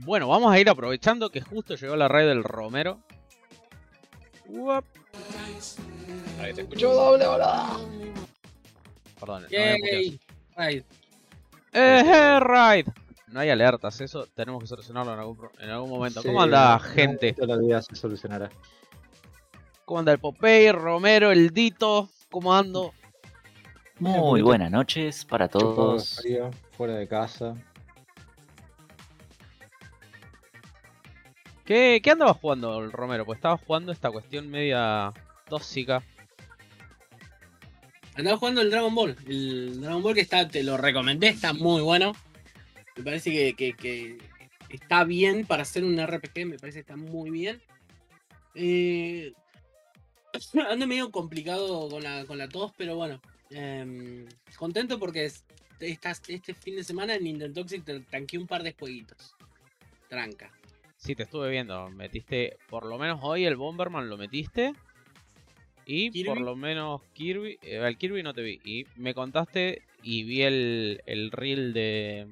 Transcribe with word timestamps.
Bueno, 0.00 0.28
vamos 0.28 0.52
a 0.52 0.58
ir 0.58 0.68
aprovechando 0.68 1.30
que 1.30 1.40
justo 1.40 1.74
llegó 1.74 1.94
la 1.96 2.08
red 2.08 2.26
del 2.28 2.42
Romero. 2.44 3.00
Uap. 4.48 4.84
Ahí 6.40 6.52
te 6.54 6.62
escucho 6.62 6.92
doble, 6.92 7.26
hola. 7.26 7.78
Perdón, 9.18 9.42
no. 9.42 9.48
Yay. 9.48 10.20
Right. 10.56 10.84
Eh, 11.72 12.02
eh. 12.04 12.84
No 13.28 13.40
hay 13.40 13.50
alertas, 13.50 14.00
eso 14.00 14.26
tenemos 14.34 14.60
que 14.62 14.66
solucionarlo 14.66 15.12
en 15.14 15.20
algún, 15.20 15.36
pro- 15.36 15.52
en 15.60 15.70
algún 15.70 15.90
momento. 15.90 16.22
¿Cómo 16.22 16.42
anda, 16.42 16.78
gente? 16.80 17.32
Todos 17.34 17.48
los 17.48 17.60
días 17.60 17.86
se 17.86 17.94
solucionará. 17.94 18.50
¿Cómo 19.84 20.00
anda 20.00 20.12
el 20.12 20.18
Popeye, 20.18 20.72
Romero, 20.72 21.30
el 21.30 21.50
Dito? 21.50 22.08
¿Cómo 22.30 22.54
ando? 22.54 22.92
Muy 23.98 24.40
buenas 24.40 24.70
noches 24.70 25.24
para 25.24 25.46
todos. 25.46 26.22
fuera 26.76 26.94
de 26.94 27.06
casa. 27.06 27.54
¿Qué, 31.70 32.00
¿Qué 32.02 32.10
andabas 32.10 32.36
jugando, 32.38 32.90
Romero? 32.90 33.24
Pues 33.24 33.36
estabas 33.36 33.60
jugando 33.64 33.92
esta 33.92 34.10
cuestión 34.10 34.50
media 34.50 35.12
tóxica. 35.48 36.02
Andaba 38.16 38.38
jugando 38.38 38.60
el 38.60 38.72
Dragon 38.72 38.92
Ball. 38.92 39.16
El 39.28 39.80
Dragon 39.80 40.02
Ball 40.02 40.14
que 40.16 40.20
está, 40.20 40.48
te 40.48 40.64
lo 40.64 40.76
recomendé, 40.76 41.28
está 41.28 41.52
muy 41.52 41.80
bueno. 41.80 42.10
Me 42.96 43.04
parece 43.04 43.54
que, 43.54 44.18
está 44.68 45.04
bien 45.04 45.46
para 45.46 45.62
hacer 45.62 45.84
un 45.84 46.04
RPG, 46.04 46.44
me 46.44 46.58
parece 46.58 46.78
que 46.78 46.92
está 46.92 46.96
muy 46.96 47.30
bien. 47.30 47.62
Eh, 48.56 49.32
ando 50.68 50.88
medio 50.88 51.12
complicado 51.12 51.88
con 51.88 52.02
la, 52.02 52.24
con 52.24 52.36
la 52.36 52.48
tos, 52.48 52.72
pero 52.76 52.96
bueno. 52.96 53.20
em, 53.50 54.26
contento 54.56 54.98
porque 54.98 55.26
es- 55.26 55.44
este 55.78 56.52
fin 56.52 56.74
de 56.74 56.82
semana 56.82 57.14
en 57.14 57.22
Nintendo 57.22 57.60
Toxic 57.60 57.84
te 57.84 58.00
tanqué 58.00 58.38
un 58.38 58.48
par 58.48 58.64
de 58.64 58.72
jueguitos. 58.72 59.36
Tranca. 60.08 60.50
Sí, 61.00 61.14
te 61.16 61.22
estuve 61.22 61.48
viendo. 61.48 61.88
Metiste, 61.90 62.58
por 62.68 62.84
lo 62.84 62.98
menos 62.98 63.20
hoy 63.22 63.46
el 63.46 63.56
Bomberman 63.56 64.08
lo 64.10 64.18
metiste. 64.18 64.74
Y 65.86 66.24
por 66.24 66.38
lo 66.40 66.54
menos 66.56 67.02
Kirby. 67.14 67.58
eh, 67.62 67.82
el 67.84 67.96
Kirby 67.96 68.22
no 68.22 68.34
te 68.34 68.42
vi. 68.42 68.60
Y 68.64 68.84
me 68.96 69.14
contaste 69.14 69.82
y 70.02 70.24
vi 70.24 70.42
el, 70.42 71.02
el 71.06 71.30
reel 71.32 71.72
de, 71.72 72.28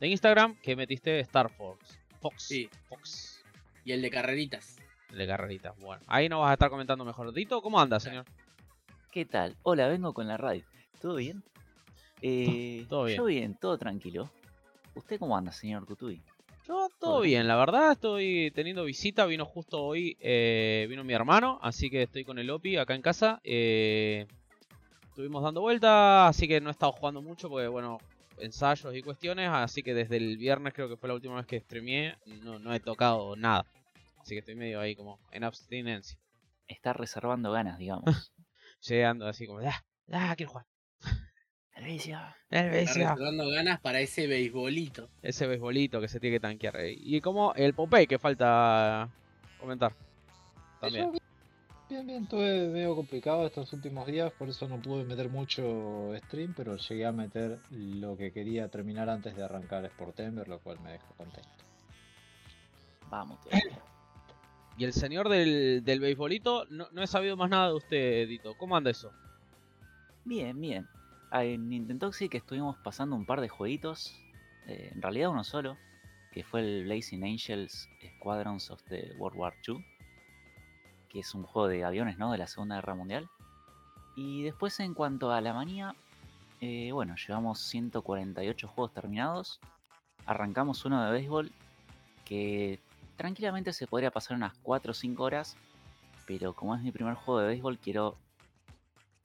de 0.00 0.06
Instagram 0.06 0.54
que 0.60 0.76
metiste 0.76 1.18
Star 1.20 1.50
Fox. 1.50 1.98
Fox. 2.20 2.42
Sí. 2.42 2.68
Fox. 2.88 3.42
Y 3.86 3.92
el 3.92 4.02
de 4.02 4.10
carreritas. 4.10 4.76
De 5.10 5.26
carreritas. 5.26 5.74
Bueno, 5.80 6.02
ahí 6.08 6.28
nos 6.28 6.40
vas 6.40 6.50
a 6.50 6.52
estar 6.52 6.68
comentando 6.68 7.06
mejor. 7.06 7.32
Dito, 7.32 7.62
¿cómo 7.62 7.80
anda, 7.80 7.98
señor? 7.98 8.26
¿Qué 9.10 9.24
tal? 9.24 9.56
Hola, 9.62 9.88
vengo 9.88 10.12
con 10.12 10.28
la 10.28 10.36
radio. 10.36 10.64
¿Todo 11.00 11.16
bien? 11.16 11.42
Eh, 12.20 12.84
todo 12.88 13.04
bien. 13.04 13.16
Yo 13.16 13.24
bien, 13.26 13.54
todo 13.54 13.78
tranquilo. 13.78 14.28
¿Usted 14.96 15.20
cómo 15.20 15.36
anda, 15.36 15.52
señor 15.52 15.86
Kutubi? 15.86 16.20
Yo 16.68 16.90
todo 17.00 17.22
bien, 17.22 17.48
la 17.48 17.56
verdad 17.56 17.92
estoy 17.92 18.52
teniendo 18.54 18.84
visita, 18.84 19.24
vino 19.24 19.46
justo 19.46 19.82
hoy, 19.82 20.18
eh, 20.20 20.84
vino 20.90 21.02
mi 21.02 21.14
hermano, 21.14 21.58
así 21.62 21.88
que 21.88 22.02
estoy 22.02 22.24
con 22.24 22.38
el 22.38 22.50
Opi 22.50 22.76
acá 22.76 22.94
en 22.94 23.00
casa. 23.00 23.40
eh, 23.42 24.26
estuvimos 25.08 25.42
dando 25.42 25.62
vueltas, 25.62 26.28
así 26.28 26.46
que 26.46 26.60
no 26.60 26.68
he 26.68 26.72
estado 26.72 26.92
jugando 26.92 27.22
mucho 27.22 27.48
porque, 27.48 27.68
bueno, 27.68 27.96
ensayos 28.36 28.94
y 28.94 29.00
cuestiones, 29.00 29.48
así 29.48 29.82
que 29.82 29.94
desde 29.94 30.18
el 30.18 30.36
viernes 30.36 30.74
creo 30.74 30.90
que 30.90 30.98
fue 30.98 31.08
la 31.08 31.14
última 31.14 31.36
vez 31.36 31.46
que 31.46 31.60
streameé, 31.60 32.18
no, 32.42 32.58
no 32.58 32.74
he 32.74 32.80
tocado 32.80 33.34
nada. 33.34 33.64
Así 34.20 34.34
que 34.34 34.40
estoy 34.40 34.54
medio 34.54 34.78
ahí 34.78 34.94
como 34.94 35.18
en 35.32 35.44
abstinencia. 35.44 36.18
Está 36.66 36.92
reservando 36.92 37.50
ganas, 37.50 37.78
digamos. 37.78 38.04
Llegando 38.86 39.26
así 39.26 39.46
como, 39.46 39.60
ah, 39.60 39.84
ah, 40.12 40.34
quiero 40.36 40.52
jugar. 40.52 40.66
El 41.78 41.86
Está 41.90 42.62
bestia. 42.70 43.10
reservando 43.14 43.48
ganas 43.50 43.80
para 43.80 44.00
ese 44.00 44.26
beisbolito. 44.26 45.08
Ese 45.22 45.46
beisbolito 45.46 46.00
que 46.00 46.08
se 46.08 46.18
tiene 46.20 46.36
que 46.36 46.40
tanquear. 46.40 46.76
ahí. 46.76 46.98
Y 47.00 47.20
como 47.20 47.54
el 47.54 47.74
Popeye 47.74 48.06
que 48.06 48.18
falta 48.18 49.08
comentar. 49.60 49.92
También. 50.80 51.12
Yo, 51.12 51.18
bien, 51.90 52.06
bien, 52.06 52.22
estuve 52.24 52.68
medio 52.68 52.94
complicado 52.94 53.46
estos 53.46 53.72
últimos 53.72 54.06
días, 54.06 54.32
por 54.32 54.48
eso 54.48 54.68
no 54.68 54.80
pude 54.80 55.04
meter 55.04 55.28
mucho 55.28 56.12
stream, 56.26 56.54
pero 56.56 56.76
llegué 56.76 57.06
a 57.06 57.12
meter 57.12 57.58
lo 57.70 58.16
que 58.16 58.32
quería 58.32 58.68
terminar 58.68 59.08
antes 59.08 59.36
de 59.36 59.42
arrancar 59.44 59.86
Sportember, 59.88 60.48
lo 60.48 60.58
cual 60.60 60.78
me 60.80 60.92
dejó 60.92 61.14
contento. 61.14 61.48
Vamos 63.10 63.40
todavía. 63.40 63.78
Y 64.76 64.84
el 64.84 64.92
señor 64.92 65.28
del, 65.28 65.82
del 65.84 65.98
beisbolito, 65.98 66.64
no, 66.66 66.88
no 66.92 67.02
he 67.02 67.06
sabido 67.06 67.36
más 67.36 67.50
nada 67.50 67.68
de 67.68 67.74
usted, 67.74 68.28
Dito. 68.28 68.54
¿Cómo 68.56 68.76
anda 68.76 68.90
eso? 68.90 69.10
Bien, 70.24 70.58
bien. 70.60 70.86
En 71.32 71.68
Nintendo 71.68 72.06
Toxic 72.06 72.34
estuvimos 72.34 72.76
pasando 72.78 73.14
un 73.16 73.26
par 73.26 73.40
de 73.40 73.48
jueguitos. 73.48 74.14
eh, 74.66 74.90
en 74.94 75.02
realidad 75.02 75.30
uno 75.30 75.44
solo. 75.44 75.76
Que 76.32 76.44
fue 76.44 76.60
el 76.60 76.84
Blazing 76.84 77.24
Angels 77.24 77.88
Squadrons 78.16 78.70
of 78.70 78.82
the 78.84 79.12
World 79.18 79.38
War 79.38 79.54
II. 79.66 79.84
Que 81.08 81.20
es 81.20 81.34
un 81.34 81.42
juego 81.42 81.68
de 81.68 81.84
aviones, 81.84 82.18
¿no? 82.18 82.32
De 82.32 82.38
la 82.38 82.46
Segunda 82.46 82.76
Guerra 82.76 82.94
Mundial. 82.94 83.28
Y 84.16 84.42
después 84.42 84.78
en 84.80 84.94
cuanto 84.94 85.30
a 85.32 85.40
la 85.40 85.52
manía. 85.54 85.94
eh, 86.60 86.90
bueno, 86.92 87.14
llevamos 87.16 87.60
148 87.60 88.68
juegos 88.68 88.92
terminados. 88.92 89.60
Arrancamos 90.26 90.84
uno 90.84 91.04
de 91.04 91.12
béisbol. 91.12 91.52
Que 92.24 92.80
tranquilamente 93.16 93.72
se 93.72 93.86
podría 93.86 94.10
pasar 94.10 94.36
unas 94.36 94.54
4 94.62 94.90
o 94.90 94.94
5 94.94 95.22
horas. 95.22 95.56
Pero 96.26 96.54
como 96.54 96.74
es 96.74 96.82
mi 96.82 96.90
primer 96.92 97.14
juego 97.14 97.40
de 97.40 97.48
béisbol, 97.48 97.78
quiero 97.78 98.16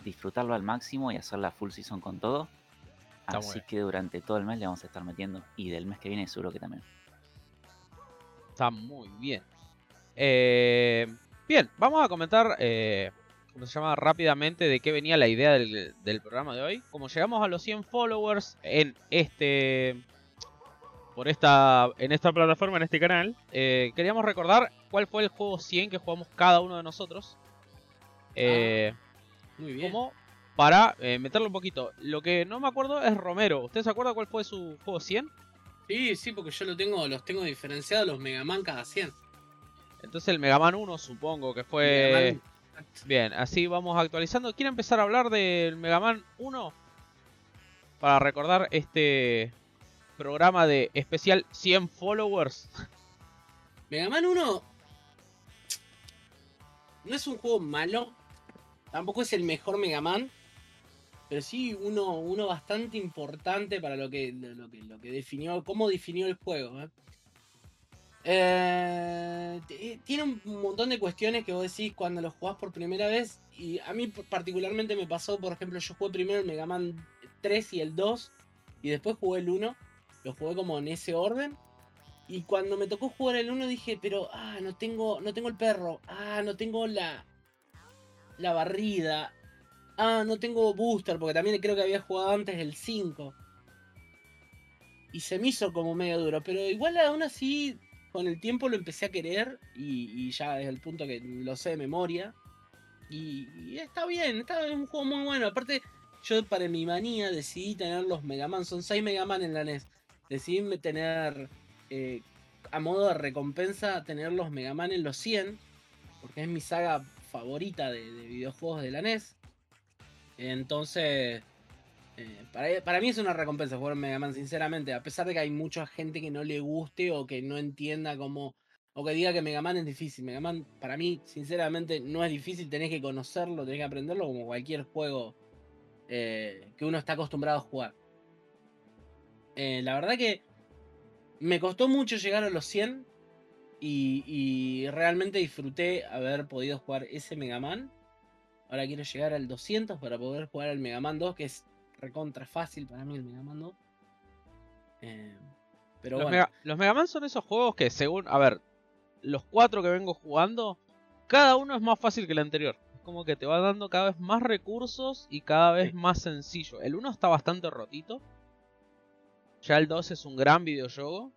disfrutarlo 0.04 0.54
al 0.54 0.64
máximo 0.64 1.12
y 1.12 1.18
hacer 1.18 1.40
la 1.40 1.52
full 1.52 1.72
season 1.72 2.02
con 2.02 2.20
todo. 2.20 2.48
Está 3.22 3.38
Así 3.38 3.62
que 3.62 3.80
durante 3.80 4.22
todo 4.22 4.38
el 4.38 4.46
mes 4.46 4.60
le 4.60 4.66
vamos 4.66 4.84
a 4.84 4.88
estar 4.88 5.04
metiendo. 5.04 5.42
Y 5.56 5.70
del 5.70 5.86
mes 5.86 6.00
que 6.00 6.10
viene 6.10 6.28
seguro 6.28 6.52
que 6.52 6.60
también. 6.60 6.84
Está 8.50 8.70
muy 8.70 9.10
bien. 9.20 9.42
Eh, 10.16 11.08
bien, 11.48 11.70
vamos 11.78 12.04
a 12.04 12.10
comentar, 12.10 12.56
eh, 12.60 13.12
¿cómo 13.54 13.66
se 13.66 13.74
llama? 13.74 13.96
Rápidamente 13.96 14.66
de 14.66 14.80
qué 14.80 14.92
venía 14.92 15.18
la 15.18 15.28
idea 15.28 15.54
del, 15.54 15.96
del 16.04 16.22
programa 16.22 16.56
de 16.56 16.62
hoy. 16.62 16.84
Como 16.92 17.08
llegamos 17.08 17.44
a 17.44 17.48
los 17.48 17.62
100 17.64 17.84
followers 17.84 18.58
en 18.64 18.96
este... 19.10 20.04
Por 21.16 21.28
esta, 21.28 21.90
en 22.00 22.12
esta 22.12 22.34
plataforma, 22.34 22.78
en 22.78 22.84
este 22.84 23.00
canal, 23.00 23.36
eh, 23.52 23.92
queríamos 23.96 24.26
recordar 24.26 24.72
cuál 24.90 25.06
fue 25.06 25.22
el 25.22 25.30
juego 25.30 25.60
100 25.60 25.92
que 25.92 26.00
jugamos 26.00 26.28
cada 26.36 26.60
uno 26.60 26.76
de 26.76 26.82
nosotros. 26.82 27.38
Eh, 28.36 28.94
Muy 29.58 29.74
bien. 29.74 29.92
como 29.92 30.14
para 30.56 30.96
eh, 31.00 31.20
meterlo 31.20 31.48
un 31.48 31.54
poquito. 31.54 31.92
Lo 32.00 32.22
que 32.22 32.46
no 32.46 32.60
me 32.60 32.68
acuerdo 32.68 33.02
es 33.02 33.16
Romero. 33.16 33.62
¿Usted 33.66 33.84
se 33.84 33.90
acuerda 33.90 34.14
cuál 34.14 34.28
fue 34.28 34.44
su 34.44 34.78
juego 34.84 35.00
100? 35.00 35.30
Sí, 35.88 36.16
sí, 36.16 36.32
porque 36.32 36.52
yo 36.52 36.66
lo 36.66 36.78
tengo, 36.78 37.08
los 37.08 37.26
tengo 37.26 37.44
diferenciados 37.44 38.08
los 38.08 38.20
Mega 38.20 38.44
Man 38.44 38.64
cada 38.64 38.86
100. 38.86 39.12
Entonces 40.02 40.28
el 40.30 40.40
Mega 40.40 40.60
Man 40.60 40.76
1 40.76 40.98
supongo 40.98 41.54
que 41.54 41.64
fue... 41.64 42.40
Bien, 43.06 43.34
así 43.34 43.68
vamos 43.68 43.98
actualizando. 44.00 44.54
¿Quiere 44.54 44.70
empezar 44.70 45.00
a 45.00 45.04
hablar 45.04 45.30
del 45.30 45.76
Mega 45.76 46.00
Man 46.00 46.24
1? 46.38 46.74
Para 48.00 48.20
recordar 48.20 48.68
este 48.72 49.52
programa 50.18 50.68
de 50.68 50.90
especial 50.94 51.46
100 51.52 51.90
followers. 51.90 52.70
Mega 53.90 54.10
Man 54.10 54.26
1 54.26 54.64
no 57.06 57.16
es 57.16 57.28
un 57.28 57.38
juego 57.38 57.60
malo, 57.60 58.14
tampoco 58.94 59.24
es 59.24 59.34
el 59.34 59.44
mejor 59.44 59.78
Mega 59.80 60.00
Man, 60.02 60.30
pero 61.28 61.42
sí 61.42 61.74
uno, 61.74 62.20
uno 62.20 62.48
bastante 62.48 62.98
importante 62.98 63.82
para 63.82 63.98
lo 63.98 64.10
que, 64.10 64.32
lo 64.32 64.70
que, 64.70 64.84
lo 64.84 65.02
que 65.02 65.12
definió, 65.12 65.64
cómo 65.64 65.90
definió 65.90 66.28
el 66.28 66.36
juego. 66.36 66.80
¿eh? 66.80 66.90
Eh, 68.24 69.60
t- 69.68 70.00
tiene 70.06 70.24
un 70.24 70.42
montón 70.62 70.90
de 70.90 71.00
cuestiones 71.00 71.44
que 71.44 71.52
vos 71.54 71.64
decís 71.64 71.94
cuando 71.96 72.22
lo 72.22 72.32
jugás 72.32 72.56
por 72.58 72.72
primera 72.72 73.08
vez. 73.08 73.40
Y 73.58 73.80
a 73.80 73.94
mí 73.94 74.08
particularmente 74.08 74.96
me 74.96 75.08
pasó, 75.08 75.40
por 75.40 75.54
ejemplo, 75.54 75.80
yo 75.80 75.96
jugué 75.96 76.12
primero 76.12 76.40
el 76.40 76.46
Mega 76.46 76.66
Man 76.66 77.04
3 77.42 77.74
y 77.74 77.82
el 77.82 77.96
2. 77.96 78.32
Y 78.84 78.90
después 78.90 79.18
jugué 79.20 79.40
el 79.42 79.50
1. 79.50 79.76
Lo 80.24 80.34
jugué 80.36 80.56
como 80.56 80.78
en 80.78 80.88
ese 80.88 81.16
orden. 81.16 81.58
Y 82.28 82.44
cuando 82.44 82.78
me 82.78 82.88
tocó 82.88 83.10
jugar 83.10 83.38
el 83.38 83.50
1 83.50 83.66
dije, 83.68 83.98
pero 84.02 84.30
ah, 84.32 84.60
no 84.62 84.76
tengo, 84.76 85.20
no 85.20 85.34
tengo 85.34 85.50
el 85.50 85.56
perro. 85.56 86.00
Ah, 86.08 86.42
no 86.46 86.56
tengo 86.56 86.86
la. 86.88 87.26
La 88.38 88.54
barrida. 88.54 89.34
Ah, 89.98 90.24
no 90.26 90.38
tengo 90.38 90.74
booster, 90.74 91.20
porque 91.20 91.34
también 91.34 91.62
creo 91.62 91.76
que 91.76 91.84
había 91.84 92.02
jugado 92.02 92.32
antes 92.32 92.58
el 92.58 92.76
5. 92.76 93.34
Y 95.12 95.20
se 95.20 95.38
me 95.38 95.50
hizo 95.50 95.72
como 95.72 95.94
medio 95.94 96.20
duro. 96.20 96.42
Pero 96.44 96.60
igual 96.60 96.98
aún 96.98 97.22
así, 97.24 97.78
con 98.12 98.28
el 98.28 98.40
tiempo 98.40 98.70
lo 98.70 98.76
empecé 98.76 99.06
a 99.06 99.12
querer. 99.12 99.60
Y, 99.76 100.32
ya 100.32 100.56
desde 100.56 100.70
el 100.70 100.82
punto 100.82 101.06
que 101.06 101.20
lo 101.22 101.56
sé 101.56 101.72
de 101.72 101.78
memoria. 101.78 102.34
Y, 103.10 103.48
y 103.56 103.78
está 103.78 104.06
bien, 104.06 104.40
está 104.40 104.66
es 104.66 104.74
un 104.74 104.88
juego 104.88 105.06
muy 105.06 105.24
bueno. 105.26 105.48
Aparte, 105.48 105.82
yo 106.24 106.44
para 106.46 106.68
mi 106.70 106.86
manía 106.86 107.32
decidí 107.32 107.76
tener 107.76 108.06
los 108.06 108.24
Mega 108.24 108.48
Man. 108.48 108.66
Son 108.66 108.82
6 108.82 109.04
Mega 109.04 109.26
Man 109.26 109.44
en 109.44 109.54
la 109.54 109.64
NES. 109.64 109.88
Decidí 110.30 110.78
tener 110.78 111.50
eh, 111.90 112.22
a 112.72 112.80
modo 112.80 113.10
de 113.10 113.14
recompensa 113.14 114.04
tener 114.04 114.32
los 114.32 114.50
Mega 114.50 114.74
Man 114.74 114.92
en 114.92 115.04
los 115.04 115.18
100, 115.18 115.60
porque 116.22 116.44
es 116.44 116.48
mi 116.48 116.62
saga 116.62 117.04
favorita 117.34 117.92
de, 117.92 118.00
de 118.00 118.28
videojuegos 118.28 118.84
de 118.84 118.92
la 118.92 119.02
NES. 119.02 119.36
Entonces, 120.38 121.44
Eh, 122.16 122.46
para, 122.52 122.68
para 122.84 123.02
mí 123.02 123.10
es 123.10 123.18
una 123.18 123.34
recompensa 123.34 123.78
jugar 123.78 123.96
Mega 123.96 124.20
Man, 124.20 124.36
sinceramente. 124.36 124.94
A 124.94 125.02
pesar 125.02 125.26
de 125.26 125.34
que 125.34 125.40
hay 125.40 125.50
mucha 125.50 125.88
gente 125.88 126.22
que 126.22 126.30
no 126.30 126.44
le 126.44 126.60
guste 126.60 127.10
o 127.10 127.26
que 127.26 127.42
no 127.42 127.58
entienda 127.58 128.16
cómo. 128.18 128.54
O 128.94 129.04
que 129.04 129.14
diga 129.14 129.34
que 129.34 129.42
Mega 129.42 129.64
Man 129.64 129.78
es 129.78 129.86
difícil. 129.86 130.24
Mega 130.24 130.40
Man, 130.40 130.64
para 130.80 130.96
mí, 130.96 131.22
sinceramente, 131.26 132.00
no 132.02 132.24
es 132.24 132.30
difícil. 132.30 132.70
Tenés 132.70 132.92
que 132.92 133.02
conocerlo, 133.02 133.66
tenés 133.66 133.80
que 133.80 133.84
aprenderlo 133.86 134.28
como 134.28 134.46
cualquier 134.46 134.84
juego 134.84 135.34
eh, 136.08 136.70
que 136.78 136.86
uno 136.86 137.00
está 137.00 137.14
acostumbrado 137.14 137.58
a 137.58 137.62
jugar. 137.62 137.96
Eh, 139.56 139.82
la 139.82 139.96
verdad 139.96 140.16
que 140.16 140.44
me 141.40 141.60
costó 141.60 141.88
mucho 141.88 142.18
llegar 142.18 142.44
a 142.44 142.52
los 142.52 142.66
100 142.66 143.08
y, 143.86 144.24
y 144.26 144.90
realmente 144.92 145.40
disfruté 145.40 146.06
haber 146.06 146.48
podido 146.48 146.80
jugar 146.80 147.04
ese 147.04 147.36
Mega 147.36 147.60
Man. 147.60 147.92
Ahora 148.70 148.86
quiero 148.88 149.04
llegar 149.04 149.34
al 149.34 149.46
200 149.50 150.00
para 150.00 150.18
poder 150.18 150.48
jugar 150.48 150.70
al 150.70 150.80
Mega 150.80 151.02
Man 151.02 151.20
2, 151.20 151.36
que 151.36 151.44
es 151.44 151.66
recontra 152.00 152.46
fácil 152.46 152.88
para 152.88 153.04
mí 153.04 153.16
el 153.16 153.24
Mega 153.26 153.44
Man 153.44 153.60
2. 153.60 153.74
Eh, 155.02 155.38
pero 156.02 156.18
los, 156.18 156.24
bueno, 156.24 156.32
Mega, 156.38 156.52
los 156.64 156.78
Mega 156.78 156.94
Man 156.94 157.08
son 157.10 157.26
esos 157.26 157.44
juegos 157.44 157.76
que 157.76 157.90
según, 157.90 158.26
a 158.30 158.38
ver, 158.38 158.62
los 159.22 159.44
cuatro 159.44 159.84
que 159.84 159.90
vengo 159.90 160.14
jugando, 160.14 160.78
cada 161.28 161.58
uno 161.58 161.76
es 161.76 161.82
más 161.82 162.00
fácil 162.00 162.26
que 162.26 162.32
el 162.32 162.40
anterior. 162.40 162.78
Es 162.96 163.02
como 163.02 163.26
que 163.26 163.36
te 163.36 163.46
va 163.46 163.60
dando 163.60 163.90
cada 163.90 164.12
vez 164.12 164.20
más 164.20 164.42
recursos 164.42 165.28
y 165.30 165.42
cada 165.42 165.74
vez 165.74 165.92
Sí. 165.92 165.98
más 165.98 166.22
sencillo. 166.22 166.82
El 166.82 166.96
1 166.96 167.10
está 167.10 167.28
bastante 167.28 167.70
rotito. 167.70 168.22
Ya 169.62 169.78
el 169.78 169.90
2 169.90 170.12
es 170.12 170.26
un 170.26 170.38
gran 170.38 170.64
videojuego. 170.64 171.34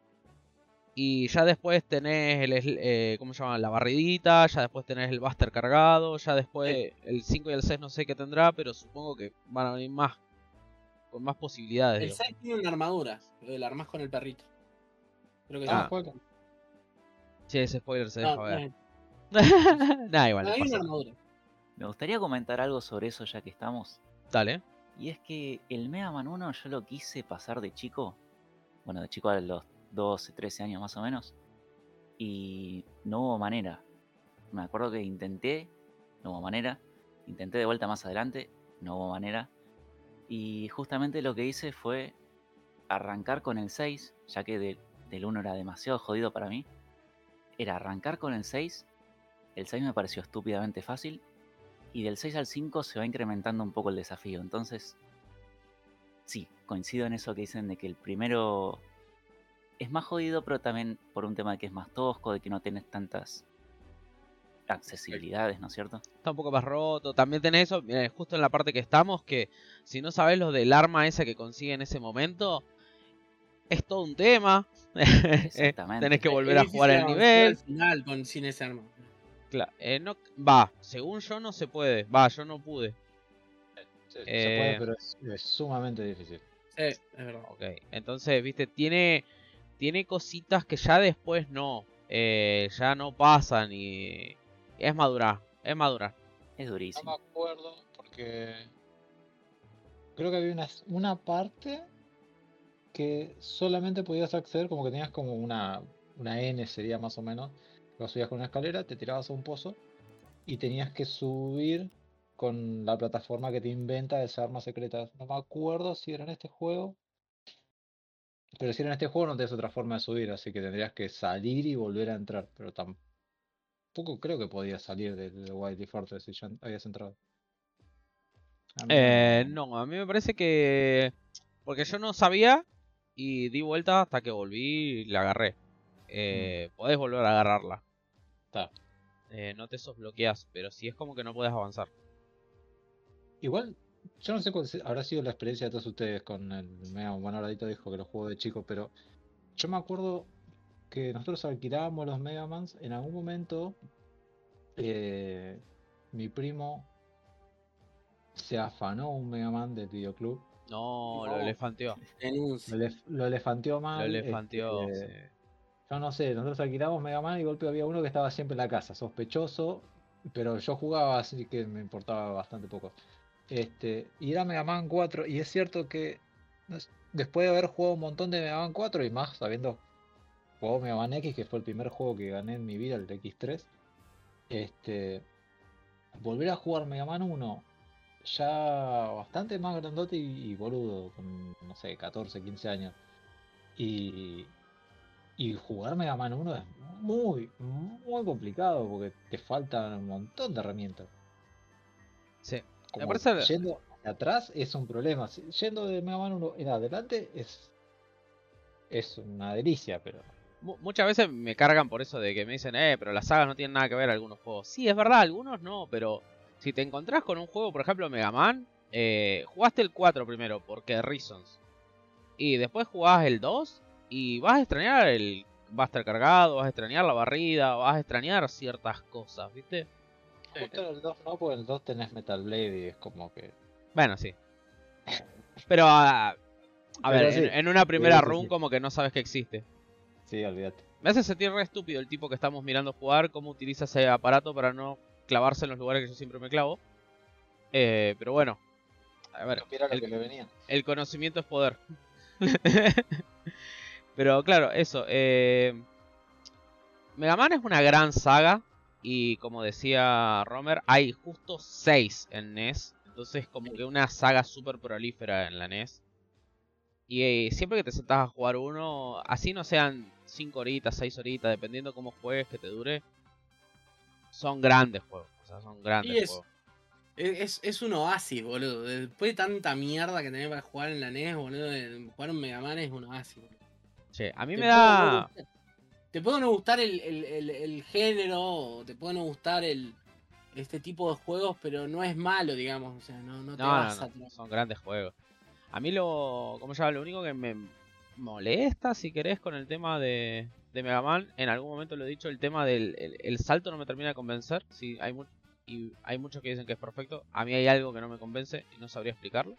Y 0.98 1.28
ya 1.28 1.44
después 1.44 1.84
tenés 1.84 2.42
el, 2.42 2.52
eh, 2.80 3.16
¿cómo 3.18 3.34
se 3.34 3.42
llama? 3.42 3.58
La 3.58 3.68
barridita, 3.68 4.46
ya 4.46 4.62
después 4.62 4.86
tenés 4.86 5.10
el 5.10 5.20
Buster 5.20 5.52
cargado, 5.52 6.16
ya 6.16 6.34
después 6.34 6.94
el 7.04 7.22
5 7.22 7.50
y 7.50 7.52
el 7.52 7.60
6 7.62 7.78
no 7.78 7.90
sé 7.90 8.06
qué 8.06 8.14
tendrá, 8.14 8.50
pero 8.52 8.72
supongo 8.72 9.14
que 9.14 9.34
van 9.44 9.66
a 9.66 9.72
venir 9.72 9.90
más, 9.90 10.14
con 11.10 11.22
más 11.22 11.36
posibilidades. 11.36 12.00
el 12.00 12.08
digo. 12.08 12.16
6 12.16 12.36
tiene 12.40 12.60
una 12.60 12.70
armadura, 12.70 13.20
la 13.42 13.66
armás 13.66 13.88
con 13.88 14.00
el 14.00 14.08
perrito. 14.08 14.44
Creo 15.48 15.60
que 15.60 15.66
Ah. 15.68 15.86
juega. 15.90 16.12
Sí, 17.46 17.58
ese 17.58 17.78
spoiler 17.78 18.10
se 18.10 18.22
No, 18.22 18.28
deja 18.30 18.36
no 18.36 18.42
ver. 18.44 18.60
es- 18.60 18.72
Nah, 20.10 20.28
igual, 20.30 20.44
no, 20.46 20.50
no 20.50 20.54
hay 20.54 20.60
pasa 20.60 20.76
una 20.76 20.78
nada. 20.78 20.78
armadura. 20.78 21.12
Me 21.76 21.86
gustaría 21.86 22.18
comentar 22.18 22.58
algo 22.62 22.80
sobre 22.80 23.08
eso 23.08 23.24
ya 23.26 23.42
que 23.42 23.50
estamos. 23.50 24.00
Dale. 24.32 24.62
Y 24.98 25.10
es 25.10 25.18
que 25.18 25.60
el 25.68 25.90
Mega 25.90 26.10
Man 26.10 26.26
1 26.26 26.50
yo 26.52 26.68
lo 26.70 26.86
quise 26.86 27.22
pasar 27.22 27.60
de 27.60 27.74
chico. 27.74 28.16
Bueno, 28.86 29.02
de 29.02 29.08
chico 29.10 29.28
a 29.28 29.38
los 29.42 29.62
12, 29.96 30.32
13 30.32 30.62
años 30.62 30.80
más 30.80 30.96
o 30.96 31.02
menos. 31.02 31.34
Y 32.18 32.84
no 33.04 33.20
hubo 33.22 33.38
manera. 33.38 33.82
Me 34.52 34.62
acuerdo 34.62 34.92
que 34.92 35.02
intenté, 35.02 35.68
no 36.22 36.30
hubo 36.30 36.40
manera. 36.40 36.78
Intenté 37.26 37.58
de 37.58 37.66
vuelta 37.66 37.88
más 37.88 38.04
adelante, 38.06 38.48
no 38.80 38.94
hubo 38.96 39.10
manera. 39.10 39.50
Y 40.28 40.68
justamente 40.68 41.20
lo 41.22 41.34
que 41.34 41.44
hice 41.44 41.72
fue 41.72 42.14
arrancar 42.88 43.42
con 43.42 43.58
el 43.58 43.70
6, 43.70 44.14
ya 44.28 44.44
que 44.44 44.58
de- 44.60 44.78
del 45.10 45.24
1 45.24 45.40
era 45.40 45.54
demasiado 45.54 45.98
jodido 45.98 46.32
para 46.32 46.48
mí. 46.48 46.64
Era 47.58 47.76
arrancar 47.76 48.18
con 48.18 48.32
el 48.34 48.44
6. 48.44 48.86
El 49.56 49.66
6 49.66 49.82
me 49.82 49.92
pareció 49.92 50.22
estúpidamente 50.22 50.82
fácil. 50.82 51.20
Y 51.92 52.02
del 52.04 52.16
6 52.16 52.36
al 52.36 52.46
5 52.46 52.82
se 52.82 52.98
va 52.98 53.06
incrementando 53.06 53.64
un 53.64 53.72
poco 53.72 53.90
el 53.90 53.96
desafío. 53.96 54.40
Entonces, 54.40 54.96
sí, 56.24 56.48
coincido 56.66 57.06
en 57.06 57.14
eso 57.14 57.34
que 57.34 57.42
dicen 57.42 57.66
de 57.68 57.76
que 57.76 57.86
el 57.86 57.94
primero 57.96 58.80
es 59.78 59.90
más 59.90 60.04
jodido, 60.04 60.42
pero 60.42 60.60
también 60.60 60.98
por 61.12 61.24
un 61.24 61.34
tema 61.34 61.52
de 61.52 61.58
que 61.58 61.66
es 61.66 61.72
más 61.72 61.92
tosco, 61.92 62.32
de 62.32 62.40
que 62.40 62.50
no 62.50 62.60
tienes 62.60 62.84
tantas 62.90 63.44
accesibilidades, 64.68 65.60
¿no 65.60 65.68
es 65.68 65.74
cierto? 65.74 66.00
Está 66.16 66.30
un 66.30 66.36
poco 66.36 66.50
más 66.50 66.64
roto. 66.64 67.14
También 67.14 67.40
tenés 67.42 67.64
eso, 67.64 67.82
mira, 67.82 68.08
justo 68.08 68.34
en 68.34 68.42
la 68.42 68.48
parte 68.48 68.72
que 68.72 68.80
estamos, 68.80 69.22
que 69.22 69.48
si 69.84 70.00
no 70.02 70.10
sabes 70.10 70.38
lo 70.38 70.50
del 70.52 70.72
arma 70.72 71.06
esa 71.06 71.24
que 71.24 71.36
consigue 71.36 71.72
en 71.72 71.82
ese 71.82 72.00
momento, 72.00 72.64
es 73.68 73.84
todo 73.84 74.02
un 74.02 74.16
tema. 74.16 74.66
Eh, 74.94 75.42
Exactamente. 75.44 76.04
tenés 76.06 76.20
que 76.20 76.28
volver 76.28 76.58
a 76.58 76.64
jugar 76.64 76.90
el 76.90 77.06
nivel. 77.06 77.48
al 77.48 77.56
final 77.56 78.04
con, 78.04 78.24
sin 78.24 78.44
ese 78.44 78.64
arma. 78.64 78.82
Cla- 79.50 79.72
eh, 79.78 80.00
no, 80.00 80.16
va, 80.36 80.72
según 80.80 81.20
yo 81.20 81.38
no 81.38 81.52
se 81.52 81.68
puede. 81.68 82.04
Va, 82.04 82.26
yo 82.28 82.44
no 82.44 82.58
pude. 82.58 82.94
Se, 84.08 84.24
se 84.24 84.24
Eh, 84.26 84.56
puede, 84.58 84.78
pero 84.78 84.92
es, 84.98 85.16
es 85.32 85.42
sumamente 85.42 86.02
difícil. 86.02 86.40
Sí, 86.76 86.82
es 86.82 87.00
verdad. 87.16 87.42
Ok, 87.50 87.62
entonces, 87.92 88.42
viste, 88.42 88.66
tiene, 88.66 89.24
tiene 89.78 90.06
cositas 90.06 90.64
que 90.64 90.76
ya 90.76 90.98
después 90.98 91.48
no. 91.50 91.86
eh, 92.08 92.68
ya 92.78 92.94
no 92.94 93.16
pasan 93.16 93.70
y 93.72 94.36
es 94.78 94.94
madura, 94.94 95.42
es 95.62 95.76
madura. 95.76 96.14
Es 96.56 96.68
No 96.68 96.70
durísimo. 96.70 97.04
me 97.04 97.12
acuerdo 97.14 97.86
porque 97.96 98.68
creo 100.16 100.30
que 100.32 100.36
había 100.38 100.52
una, 100.52 100.68
una 100.88 101.14
parte 101.16 101.80
que 102.92 103.36
solamente 103.40 104.02
podías 104.02 104.34
acceder 104.34 104.68
como 104.68 104.84
que 104.84 104.90
tenías 104.90 105.10
como 105.10 105.34
una, 105.34 105.82
una 106.16 106.40
N 106.42 106.66
sería 106.66 106.98
más 106.98 107.18
o 107.18 107.22
menos. 107.22 107.50
Lo 107.98 108.08
subías 108.08 108.28
con 108.28 108.36
una 108.38 108.46
escalera, 108.46 108.84
te 108.84 108.96
tirabas 108.96 109.30
a 109.30 109.32
un 109.32 109.42
pozo 109.42 109.76
y 110.46 110.58
tenías 110.58 110.92
que 110.92 111.04
subir 111.06 111.90
con 112.36 112.84
la 112.86 112.98
plataforma 112.98 113.52
que 113.52 113.60
te 113.62 113.68
inventa 113.70 114.22
esa 114.24 114.44
arma 114.44 114.60
secreta. 114.62 115.10
No 115.18 115.26
me 115.26 115.36
acuerdo 115.36 115.94
si 115.94 116.12
era 116.14 116.24
en 116.24 116.30
este 116.30 116.48
juego. 116.48 116.96
Pero 118.58 118.72
si 118.72 118.82
era 118.82 118.90
en 118.90 118.94
este 118.94 119.06
juego 119.08 119.26
no 119.28 119.36
tenés 119.36 119.52
otra 119.52 119.70
forma 119.70 119.96
de 119.96 120.00
subir, 120.00 120.30
así 120.30 120.52
que 120.52 120.60
tendrías 120.60 120.92
que 120.92 121.08
salir 121.08 121.66
y 121.66 121.74
volver 121.74 122.10
a 122.10 122.14
entrar. 122.14 122.48
Pero 122.56 122.72
tampoco 122.72 124.18
creo 124.20 124.38
que 124.38 124.48
podías 124.48 124.82
salir 124.82 125.14
del 125.16 125.52
Whitey 125.52 125.86
Fortress 125.86 126.22
si 126.24 126.32
ya 126.32 126.48
habías 126.62 126.86
entrado. 126.86 127.16
A 128.76 128.84
Eh, 128.88 129.44
no- 129.48 129.66
no, 129.66 129.78
a 129.78 129.86
mí 129.86 129.96
me 129.96 130.06
parece 130.06 130.34
que... 130.34 131.12
Porque 131.64 131.84
yo 131.84 131.98
no 131.98 132.12
sabía 132.12 132.64
y 133.14 133.48
di 133.48 133.60
vuelta 133.62 134.02
hasta 134.02 134.20
que 134.20 134.30
volví 134.30 135.00
y 135.00 135.04
la 135.06 135.22
agarré. 135.22 135.56
Eh, 136.08 136.70
Podés 136.76 136.96
volver 136.96 137.24
a 137.24 137.30
agarrarla. 137.30 137.82
Está. 138.46 138.70
Eh, 139.30 139.54
no 139.56 139.66
te 139.66 139.76
desbloqueas, 139.76 140.46
pero 140.52 140.70
sí 140.70 140.88
es 140.88 140.94
como 140.94 141.14
que 141.14 141.24
no 141.24 141.34
puedes 141.34 141.52
avanzar. 141.52 141.88
Igual, 143.40 143.76
yo 144.20 144.34
no 144.34 144.40
sé 144.40 144.52
cuál 144.52 144.66
habrá 144.84 145.02
sido 145.04 145.22
la 145.22 145.30
experiencia 145.30 145.66
de 145.66 145.70
todos 145.70 145.86
ustedes 145.86 146.22
con 146.22 146.50
el 146.52 146.66
Mega 146.92 147.10
Man. 147.12 147.22
Bueno, 147.22 147.38
ahorita 147.38 147.66
dijo 147.66 147.90
que 147.90 147.96
lo 147.96 148.04
jugó 148.04 148.28
de 148.28 148.36
chico, 148.36 148.62
pero 148.66 148.90
yo 149.56 149.68
me 149.68 149.76
acuerdo 149.76 150.26
que 150.90 151.12
nosotros 151.12 151.44
alquilábamos 151.44 152.06
los 152.06 152.18
Mega 152.20 152.46
Mans. 152.46 152.76
En 152.80 152.92
algún 152.92 153.12
momento, 153.14 153.74
eh, 154.76 155.58
mi 156.12 156.28
primo 156.28 156.84
se 158.34 158.58
afanó 158.58 159.10
un 159.10 159.30
Mega 159.30 159.50
Man 159.50 159.74
del 159.74 159.88
videoclub. 159.88 160.40
No, 160.70 161.24
No. 161.26 161.36
lo 161.36 161.40
elefanteó. 161.40 161.96
Lo, 162.22 162.56
elef- 162.58 163.02
lo 163.06 163.26
elefanteó 163.26 163.80
mal. 163.80 163.98
Lo 164.00 164.04
elefanteó. 164.18 164.82
este, 164.88 165.06
sí. 165.06 165.28
Yo 165.90 166.00
no 166.00 166.10
sé, 166.10 166.34
nosotros 166.34 166.58
alquilamos 166.60 167.00
Mega 167.02 167.20
Man 167.22 167.40
y 167.40 167.44
golpe 167.44 167.68
había 167.68 167.86
uno 167.86 168.00
que 168.02 168.08
estaba 168.08 168.30
siempre 168.30 168.54
en 168.54 168.58
la 168.58 168.68
casa, 168.68 168.94
sospechoso, 168.94 169.82
pero 170.32 170.58
yo 170.58 170.74
jugaba 170.76 171.18
así 171.20 171.46
que 171.46 171.64
me 171.64 171.80
importaba 171.80 172.32
bastante 172.32 172.66
poco. 172.66 172.92
Este, 173.48 174.08
y 174.18 174.32
era 174.32 174.44
Mega 174.44 174.64
Man 174.64 174.88
4, 174.88 175.26
y 175.26 175.38
es 175.38 175.48
cierto 175.48 175.88
que 175.88 176.18
después 177.12 177.46
de 177.46 177.50
haber 177.50 177.66
jugado 177.66 177.94
un 177.94 178.00
montón 178.00 178.30
de 178.30 178.40
Mega 178.40 178.58
Man 178.58 178.72
4 178.72 179.04
y 179.04 179.10
más 179.10 179.36
sabiendo 179.36 179.78
jugado 180.60 180.80
Mega 180.80 180.96
Man 180.96 181.12
X, 181.12 181.34
que 181.34 181.44
fue 181.44 181.58
el 181.60 181.64
primer 181.64 181.88
juego 181.88 182.16
que 182.16 182.30
gané 182.30 182.54
en 182.54 182.66
mi 182.66 182.76
vida, 182.76 182.96
el 182.96 183.06
X3, 183.06 183.62
este, 184.48 185.22
volver 186.20 186.50
a 186.50 186.56
jugar 186.56 186.86
Mega 186.86 187.04
Man 187.04 187.22
1 187.22 187.62
ya 188.26 188.48
bastante 189.14 189.58
más 189.58 189.76
grandote 189.76 190.16
y, 190.16 190.50
y 190.50 190.54
boludo, 190.56 191.10
con 191.12 191.50
no 191.62 191.74
sé, 191.76 191.96
14, 191.96 192.42
15 192.42 192.68
años. 192.68 192.94
Y, 193.76 194.46
y 195.36 195.54
jugar 195.54 195.96
Mega 195.96 196.16
Man 196.16 196.32
1 196.32 196.56
es 196.56 196.64
muy, 197.00 197.50
muy 197.58 198.24
complicado 198.24 198.88
porque 198.88 199.12
te 199.30 199.38
faltan 199.38 199.94
un 199.94 200.06
montón 200.06 200.54
de 200.54 200.60
herramientas. 200.60 201.06
Sí. 202.40 202.62
Como 203.00 203.12
yendo 203.44 203.80
hacia 203.98 204.10
atrás 204.10 204.52
es 204.54 204.74
un 204.74 204.86
problema. 204.86 205.28
Yendo 205.28 205.86
de 205.86 206.02
Mega 206.02 206.18
Man 206.18 206.32
1 206.32 206.54
en 206.58 206.68
adelante 206.68 207.30
es, 207.34 207.70
es 208.90 209.18
una 209.18 209.54
delicia, 209.54 210.00
pero 210.02 210.20
Mu- 210.62 210.76
Muchas 210.80 211.06
veces 211.06 211.30
me 211.30 211.54
cargan 211.54 211.88
por 211.88 212.00
eso 212.02 212.18
de 212.18 212.34
que 212.34 212.46
me 212.46 212.52
dicen, 212.52 212.74
eh, 212.74 212.96
pero 212.98 213.12
las 213.12 213.26
sagas 213.26 213.46
no 213.46 213.54
tienen 213.54 213.74
nada 213.74 213.88
que 213.88 213.94
ver 213.94 214.08
algunos 214.10 214.38
juegos. 214.40 214.66
Sí, 214.68 214.88
es 214.88 214.96
verdad, 214.96 215.20
algunos 215.20 215.60
no, 215.60 215.86
pero 215.90 216.22
si 216.58 216.72
te 216.72 216.82
encontrás 216.82 217.22
con 217.22 217.38
un 217.38 217.46
juego, 217.46 217.72
por 217.72 217.82
ejemplo, 217.82 218.08
Mega 218.08 218.32
Man, 218.32 218.66
eh, 218.90 219.44
jugaste 219.48 219.82
el 219.82 219.90
4 219.92 220.26
primero, 220.26 220.60
porque 220.60 221.02
Reasons. 221.02 221.60
Y 222.38 222.56
después 222.56 222.86
jugás 222.88 223.26
el 223.26 223.40
2 223.40 223.82
y 224.08 224.40
vas 224.40 224.54
a 224.54 224.60
extrañar 224.60 225.08
el 225.08 225.44
Buster 225.70 226.04
cargado, 226.04 226.56
vas 226.56 226.66
a 226.66 226.68
extrañar 226.70 227.04
la 227.04 227.12
barrida, 227.12 227.74
vas 227.74 227.96
a 227.96 228.00
extrañar 228.00 228.48
ciertas 228.48 229.02
cosas, 229.02 229.52
¿viste? 229.52 229.86
Justo 230.60 230.82
en 230.82 230.94
el 230.96 231.00
2 231.02 231.16
no, 231.24 231.36
porque 231.38 231.54
en 231.54 231.60
el 231.60 231.66
2 231.66 231.84
tenés 231.84 232.12
Metal 232.12 232.42
Blade 232.42 232.78
y 232.78 232.84
es 232.86 232.96
como 232.96 233.32
que. 233.32 233.52
Bueno, 233.94 234.16
sí. 234.16 234.34
Pero 235.68 235.86
a, 235.86 236.30
a 236.30 236.36
Pero 237.02 237.10
ver, 237.12 237.32
sí, 237.32 237.38
en, 237.40 237.54
en 237.54 237.68
una 237.68 237.86
primera 237.86 238.18
sí, 238.18 238.24
run 238.24 238.42
sí. 238.42 238.48
como 238.48 238.68
que 238.70 238.80
no 238.80 238.90
sabes 238.90 239.12
que 239.12 239.20
existe. 239.20 239.64
Sí, 240.26 240.44
olvídate. 240.44 240.84
Me 241.02 241.10
hace 241.10 241.22
sentir 241.22 241.52
re 241.52 241.62
estúpido 241.62 242.00
el 242.00 242.08
tipo 242.08 242.28
que 242.28 242.34
estamos 242.34 242.62
mirando 242.64 242.92
jugar, 242.92 243.30
cómo 243.30 243.50
utiliza 243.50 243.84
ese 243.84 244.08
aparato 244.08 244.54
para 244.54 244.72
no 244.72 244.98
clavarse 245.26 245.64
en 245.66 245.70
los 245.70 245.78
lugares 245.78 246.02
que 246.02 246.08
yo 246.08 246.14
siempre 246.14 246.38
me 246.38 246.48
clavo. 246.48 246.78
Eh, 247.72 248.14
pero 248.18 248.32
bueno, 248.32 248.58
A 249.34 249.44
ver, 249.44 249.60
Supiera 249.60 249.86
lo 249.88 249.94
el- 249.94 250.00
que 250.00 250.08
le 250.08 250.18
venía. 250.18 250.46
el 250.68 250.84
conocimiento 250.84 251.40
es 251.40 251.46
poder. 251.46 251.76
Pero 254.16 254.42
claro, 254.44 254.72
eso. 254.72 255.04
Eh... 255.08 255.74
Mega 257.16 257.36
Man 257.36 257.52
es 257.52 257.64
una 257.64 257.80
gran 257.82 258.12
saga. 258.12 258.62
Y 259.02 259.36
como 259.36 259.62
decía 259.62 260.42
Romer, 260.44 260.82
hay 260.86 261.12
justo 261.12 261.58
6 261.58 262.26
en 262.30 262.52
NES. 262.54 262.94
Entonces, 263.06 263.46
como 263.48 263.72
que 263.72 263.84
una 263.84 264.08
saga 264.08 264.42
súper 264.44 264.78
prolífera 264.78 265.46
en 265.46 265.58
la 265.58 265.66
NES. 265.66 266.02
Y 267.08 267.22
eh, 267.22 267.48
siempre 267.52 267.78
que 267.78 267.84
te 267.84 267.92
sentás 267.92 268.18
a 268.18 268.26
jugar 268.28 268.56
uno, 268.56 269.20
así 269.24 269.52
no 269.52 269.62
sean 269.64 270.10
5 270.24 270.58
horitas, 270.60 270.96
6 270.96 271.16
horitas, 271.18 271.50
dependiendo 271.52 271.94
cómo 271.94 272.10
juegues, 272.20 272.48
que 272.48 272.58
te 272.58 272.66
dure, 272.66 273.02
son 274.30 274.60
grandes 274.60 275.02
juegos. 275.08 275.28
O 275.44 275.46
sea, 275.46 275.60
son 275.60 275.82
grandes 275.82 276.22
es- 276.22 276.28
juegos. 276.28 276.46
Es, 277.16 277.40
es- 277.40 277.60
es 277.62 277.80
un 277.82 277.94
oasis, 277.94 278.42
boludo. 278.42 278.82
Después 278.82 279.30
de 279.32 279.36
tanta 279.36 279.74
mierda 279.74 280.20
que 280.22 280.30
tenés 280.30 280.48
para 280.48 280.60
jugar 280.60 280.90
en 280.90 281.00
la 281.00 281.08
NES, 281.08 281.36
boludo, 281.36 281.70
jugar 282.14 282.30
un 282.30 282.40
Mega 282.40 282.60
Man 282.60 282.78
es 282.78 282.90
un 282.90 283.04
oasis, 283.04 283.36
boludo. 283.36 283.56
Che, 284.12 284.32
a 284.34 284.44
mí 284.44 284.56
me 284.56 284.66
da. 284.66 285.30
Te 286.16 286.22
puede 286.22 286.40
no 286.40 286.48
gustar 286.50 286.80
el, 286.80 286.98
el- 287.00 287.24
el- 287.26 287.50
el 287.50 287.82
género, 287.84 288.40
o 288.40 288.84
te 288.86 288.94
puede 288.94 289.12
no 289.12 289.24
gustar 289.24 289.62
el 289.64 289.92
este 290.54 290.80
tipo 290.80 291.10
de 291.10 291.16
juegos, 291.18 291.58
pero 291.60 291.86
no 291.88 292.02
es 292.02 292.16
malo, 292.16 292.54
digamos. 292.54 292.96
O 293.02 293.06
sea, 293.06 293.18
no, 293.18 293.42
no 293.42 293.54
te 293.54 293.62
No, 293.62 293.68
vas 293.68 294.00
no, 294.00 294.06
a 294.06 294.30
son 294.30 294.48
grandes 294.48 294.78
juegos. 294.78 295.12
A 295.72 295.78
mí 295.78 295.92
lo, 295.92 296.56
¿cómo 296.58 296.74
se 296.74 296.78
llama? 296.82 296.92
Lo 296.92 297.02
único 297.02 297.22
que 297.22 297.34
me 297.34 297.54
molesta, 298.16 298.94
si 298.94 299.12
querés, 299.12 299.40
con 299.40 299.54
el 299.54 299.66
tema 299.66 300.00
de, 300.00 300.48
de 300.72 300.82
Mega 300.82 301.02
Man, 301.02 301.30
en 301.36 301.50
algún 301.50 301.68
momento 301.68 301.96
lo 301.96 302.06
he 302.06 302.08
dicho, 302.08 302.30
el 302.30 302.38
tema 302.38 302.64
del 302.64 302.94
el, 302.96 303.18
el 303.22 303.36
salto 303.36 303.70
no 303.70 303.76
me 303.76 303.84
termina 303.84 304.08
de 304.08 304.14
convencer. 304.14 304.64
Sí, 304.70 304.96
hay 305.02 305.12
mu- 305.12 305.26
y 305.66 305.92
hay 306.02 306.16
muchos 306.16 306.40
que 306.40 306.48
dicen 306.48 306.64
que 306.64 306.72
es 306.72 306.78
perfecto. 306.78 307.24
A 307.34 307.44
mí 307.44 307.52
hay 307.52 307.66
algo 307.66 307.92
que 307.92 308.00
no 308.00 308.08
me 308.08 308.16
convence 308.16 308.64
y 308.74 308.80
no 308.80 308.88
sabría 308.88 309.12
explicarlo. 309.12 309.54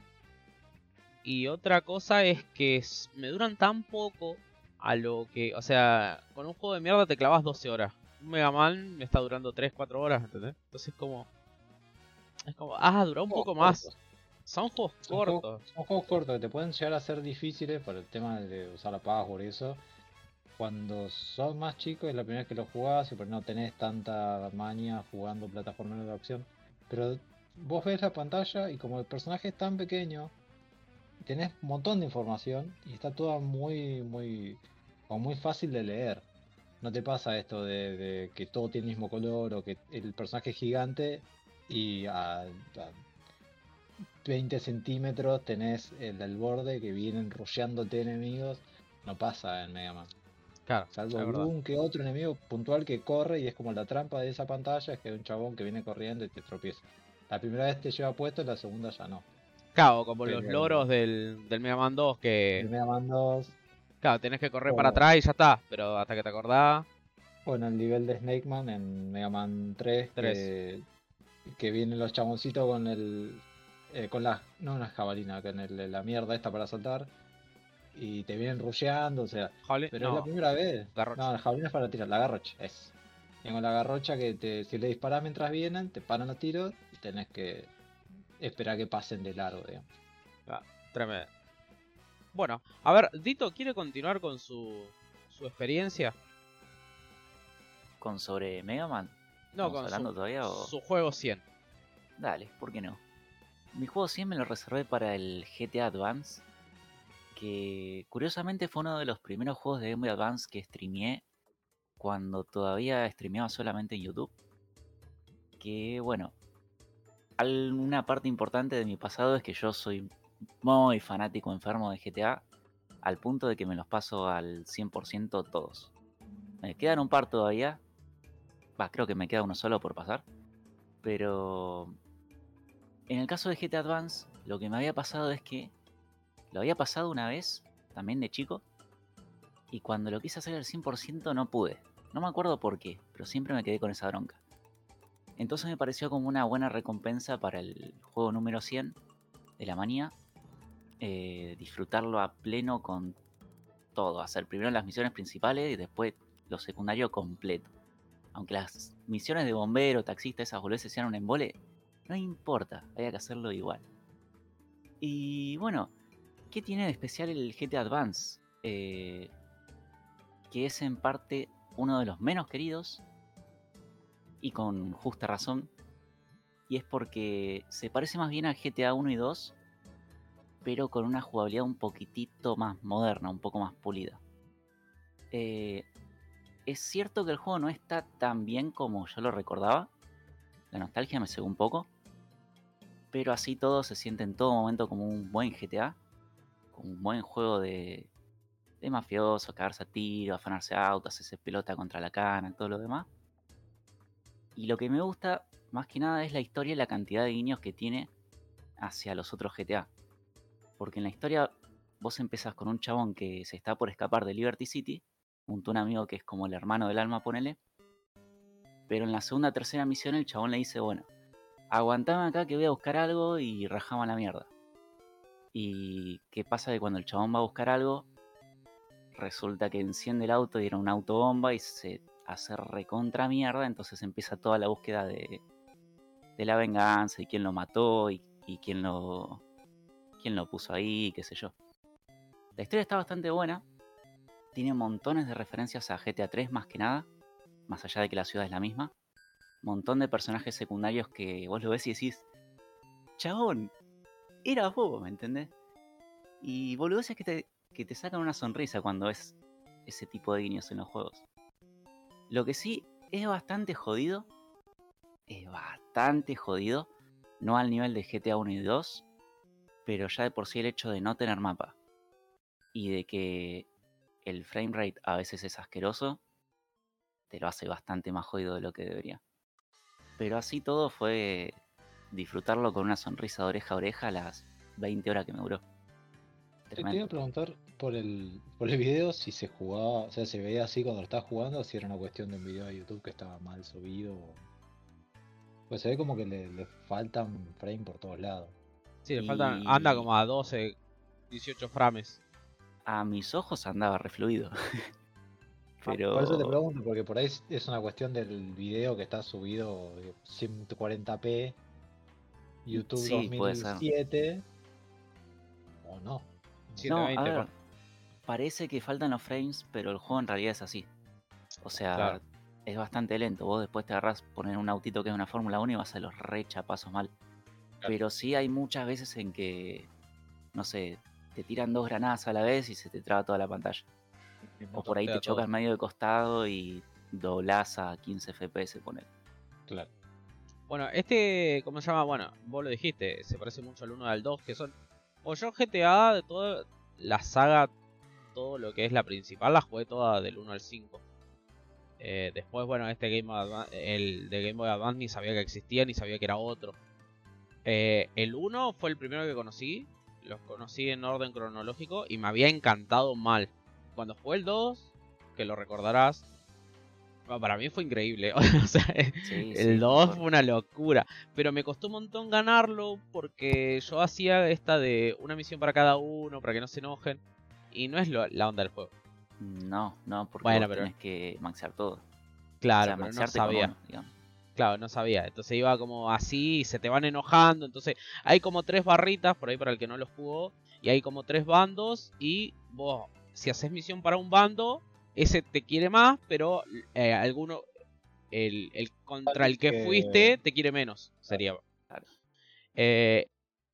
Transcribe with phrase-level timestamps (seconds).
[1.22, 2.82] Y otra cosa es que
[3.14, 4.38] me duran tan poco
[4.80, 7.94] a lo que, o sea, con un juego de mierda te clavas 12 horas.
[8.22, 10.56] Un Mega Man me está durando 3, 4 horas, ¿entendés?
[10.66, 11.26] Entonces como...
[12.46, 13.90] Es como, ah, duró un poco más.
[14.46, 15.72] Son juegos Son juegos- cortos.
[15.76, 18.92] Son juegos cortos que te pueden llegar a ser difíciles por el tema de usar
[18.94, 19.76] la password y eso.
[20.58, 23.74] Cuando sos más chico es la primera vez que lo jugás y por no tenés
[23.78, 26.46] tanta maña jugando plataformas de acción.
[26.90, 27.20] Pero
[27.68, 30.32] vos ves la pantalla y como el personaje es tan pequeño,
[31.28, 34.58] tenés un montón de información y está toda muy, muy,
[35.08, 36.22] como muy fácil de leer.
[36.82, 40.14] No te pasa esto de, de que todo tiene el mismo color o que el
[40.14, 41.22] personaje es gigante
[41.68, 42.48] y a, a
[44.26, 48.60] 20 centímetros tenés el del borde que viene enrollándote enemigos.
[49.06, 50.08] No pasa en Mega Man.
[50.66, 54.30] Claro, Salvo algún que otro enemigo puntual que corre y es como la trampa de
[54.30, 56.82] esa pantalla, es que hay un chabón que viene corriendo y te tropieza.
[57.30, 59.24] La primera vez te lleva puesto, la segunda ya no.
[59.78, 62.68] Claro, como los loros del, del Mega Man 2 El que...
[62.68, 63.48] Mega Man 2,
[64.00, 65.60] Claro, tenés que correr o- para atrás y ya está.
[65.70, 66.84] Pero hasta que te acordás...
[67.46, 70.82] o en el nivel de Snake Man en Mega Man 3, Que,
[71.60, 73.40] que vienen los chaboncitos con el.
[73.94, 74.42] eh, con la.
[74.62, 77.06] no una jabalina, con el- la mierda esta para saltar.
[78.00, 79.52] Y te vienen rusheando, o sea.
[79.92, 80.88] Pero es la primera vez.
[80.96, 81.22] garrocha.
[81.24, 82.92] No, la jabalina es para tirar, la garrocha, es.
[83.44, 86.98] Tengo la garrocha que te, si le disparas mientras vienen, te paran los tiros y
[86.98, 87.64] tenés que
[88.40, 89.92] esperar que pasen de largo, digamos.
[90.94, 91.28] Tremendo.
[92.34, 94.86] Bueno, a ver, Dito quiere continuar con su,
[95.30, 96.14] su experiencia.
[98.00, 99.10] ¿Con sobre Mega Man?
[99.54, 100.68] No, ¿Estamos con hablando su, todavía o...?
[100.68, 101.42] su juego 100.
[102.20, 102.98] Dale, ¿por qué no?
[103.74, 106.42] Mi juego 100 me lo reservé para el GTA Advance,
[107.36, 111.24] que curiosamente fue uno de los primeros juegos de Game Boy Advance que streameé
[111.98, 114.32] cuando todavía streameaba solamente en YouTube.
[115.60, 116.34] Que bueno,
[117.46, 120.10] una parte importante de mi pasado es que yo soy
[120.62, 122.42] muy fanático enfermo de GTA,
[123.02, 125.92] al punto de que me los paso al 100% todos.
[126.62, 127.80] Me quedan un par todavía,
[128.80, 130.24] va, creo que me queda uno solo por pasar,
[131.02, 131.94] pero
[133.08, 135.70] en el caso de GTA Advance, lo que me había pasado es que
[136.52, 137.64] lo había pasado una vez,
[137.94, 138.62] también de chico,
[139.72, 141.78] y cuando lo quise hacer al 100% no pude.
[142.14, 144.36] No me acuerdo por qué, pero siempre me quedé con esa bronca.
[145.38, 148.96] Entonces me pareció como una buena recompensa para el juego número 100
[149.60, 150.12] de la manía.
[151.00, 153.16] eh, disfrutarlo a pleno con
[153.94, 154.22] todo.
[154.22, 156.16] Hacer primero las misiones principales y después
[156.50, 157.70] lo secundario completo.
[158.34, 161.54] Aunque las misiones de bombero, taxista, esas boludeces sean un embole,
[162.08, 163.82] no importa, había que hacerlo igual.
[165.00, 165.90] Y bueno,
[166.50, 168.40] ¿qué tiene de especial el GTA Advance?
[168.64, 169.30] Eh,
[170.52, 173.04] que es en parte uno de los menos queridos
[174.42, 175.70] y con justa razón.
[176.70, 179.54] Y es porque se parece más bien a GTA 1 y 2,
[180.64, 184.20] pero con una jugabilidad un poquitito más moderna, un poco más pulida.
[185.32, 185.86] Eh,
[186.66, 189.90] es cierto que el juego no está tan bien como yo lo recordaba.
[190.72, 191.88] La nostalgia me cegó un poco.
[193.12, 195.96] Pero así todo se siente en todo momento como un buen GTA.
[196.74, 198.06] Como un buen juego de,
[198.82, 202.78] de mafioso, cagarse a tiro, afanarse autos, hacerse pelota contra la cana y todo lo
[202.78, 203.06] demás.
[204.58, 207.30] Y lo que me gusta más que nada es la historia y la cantidad de
[207.30, 208.10] guiños que tiene
[208.80, 209.88] hacia los otros GTA.
[210.80, 211.52] Porque en la historia
[212.00, 215.04] vos empezás con un chabón que se está por escapar de Liberty City,
[215.46, 217.60] junto a un amigo que es como el hermano del alma, ponele.
[218.88, 221.04] Pero en la segunda tercera misión el chabón le dice, bueno,
[221.70, 224.48] aguantame acá que voy a buscar algo y rajame a la mierda.
[225.54, 228.06] Y qué pasa que cuando el chabón va a buscar algo,
[229.20, 234.04] resulta que enciende el auto y era un autobomba y se hace recontra mierda, entonces
[234.04, 235.42] empieza toda la búsqueda de,
[236.38, 238.22] de la venganza y quién lo mató y,
[238.62, 239.42] quién lo
[240.22, 241.54] quién lo puso ahí, qué sé yo.
[242.56, 243.64] La historia está bastante buena.
[244.54, 247.06] Tiene montones de referencias a GTA 3 más que nada.
[247.68, 248.92] Más allá de que la ciudad es la misma.
[249.62, 252.24] Montón de personajes secundarios que vos lo ves y decís,
[253.18, 253.72] chabón,
[254.44, 255.50] era vos, ¿me entendés?
[256.42, 259.36] Y boludeces que te, que te sacan una sonrisa cuando ves
[259.86, 261.24] ese tipo de guiños en los juegos.
[262.30, 264.26] Lo que sí es bastante jodido.
[265.28, 266.90] Es bastante jodido.
[267.40, 269.06] No al nivel de GTA 1 y 2.
[269.86, 271.76] Pero ya de por sí el hecho de no tener mapa.
[272.74, 273.68] Y de que
[274.26, 276.20] el framerate a veces es asqueroso.
[277.30, 279.22] Te lo hace bastante más jodido de lo que debería.
[280.18, 281.54] Pero así todo fue
[282.12, 284.46] disfrutarlo con una sonrisa de oreja a oreja a las
[284.78, 285.62] 20 horas que me duró.
[286.74, 290.42] Te iba a preguntar por el, por el video si se jugaba, o sea, se
[290.42, 292.78] veía así cuando lo estabas jugando, o si era una cuestión de un video de
[292.78, 294.18] YouTube que estaba mal subido.
[295.70, 298.50] Pues se ve como que le, le faltan frame por todos lados.
[299.04, 299.64] Sí, le faltan.
[299.68, 300.76] Anda como a 12,
[301.30, 302.22] 18 frames.
[302.86, 304.50] A mis ojos andaba refluido.
[305.86, 306.16] Pero...
[306.16, 309.96] Por eso te pregunto, porque por ahí es una cuestión del video que está subido
[309.96, 311.54] de 140p,
[312.66, 314.42] YouTube sí, 2007,
[315.90, 316.22] o no.
[316.90, 317.48] No, a ver,
[318.28, 320.86] parece que faltan los frames, pero el juego en realidad es así.
[321.64, 322.22] O sea, Claro.
[322.66, 323.46] es bastante lento.
[323.46, 326.00] Vos después te agarrás poner un autito que es una Fórmula 1 y vas a
[326.00, 327.10] los rechapazos mal.
[327.80, 327.88] Claro.
[327.88, 329.88] Pero sí hay muchas veces en que,
[330.54, 331.00] no sé,
[331.34, 333.82] te tiran dos granadas a la vez y se te traba toda la pantalla.
[334.74, 335.20] O por ahí te Motortea todo.
[335.36, 339.06] chocas medio de costado y doblás a 15 FPS poner.
[339.66, 339.90] Claro.
[340.68, 342.04] Bueno, este, ¿cómo se llama?
[342.04, 344.74] Bueno, vos lo dijiste, se parece mucho al 1 y al 2, que son...
[345.24, 346.66] O yo GTA, de toda
[346.98, 347.70] la saga,
[348.38, 351.02] todo lo que es la principal, la jugué toda del 1 al 5.
[351.98, 355.40] Eh, después, bueno, este Game Boy Advan- el de Game Boy Advance ni sabía que
[355.40, 356.74] existía, ni sabía que era otro.
[357.66, 359.88] Eh, el 1 fue el primero que conocí,
[360.24, 363.50] los conocí en orden cronológico y me había encantado mal.
[363.96, 364.94] Cuando jugué el 2,
[365.36, 366.24] que lo recordarás,
[367.26, 368.34] bueno, para mí fue increíble.
[368.64, 368.84] o sea,
[369.24, 370.16] Sí, sí, el 2 mejor.
[370.18, 371.08] fue una locura.
[371.34, 375.98] Pero me costó un montón ganarlo porque yo hacía esta de una misión para cada
[375.98, 377.20] uno, para que no se enojen.
[377.72, 378.90] Y no es lo- la onda del juego.
[379.40, 382.00] No, no, porque Bueno, vos pero- tenés que maxear todo.
[382.60, 383.76] Claro, o sea, pero no sabía.
[383.92, 384.06] uno.
[384.56, 385.26] Claro, no sabía.
[385.28, 387.66] Entonces iba como así y se te van enojando.
[387.68, 390.52] Entonces hay como tres barritas por ahí para el que no los jugó.
[390.82, 392.12] Y hay como tres bandos.
[392.18, 394.82] Y vos, si haces misión para un bando,
[395.16, 396.64] ese te quiere más, pero
[396.96, 397.62] eh, alguno,
[398.32, 401.12] el, el contra el que que- fuiste, te quiere menos.
[401.22, 401.56] Sería.
[401.88, 402.06] Claro.
[402.74, 403.28] Eh,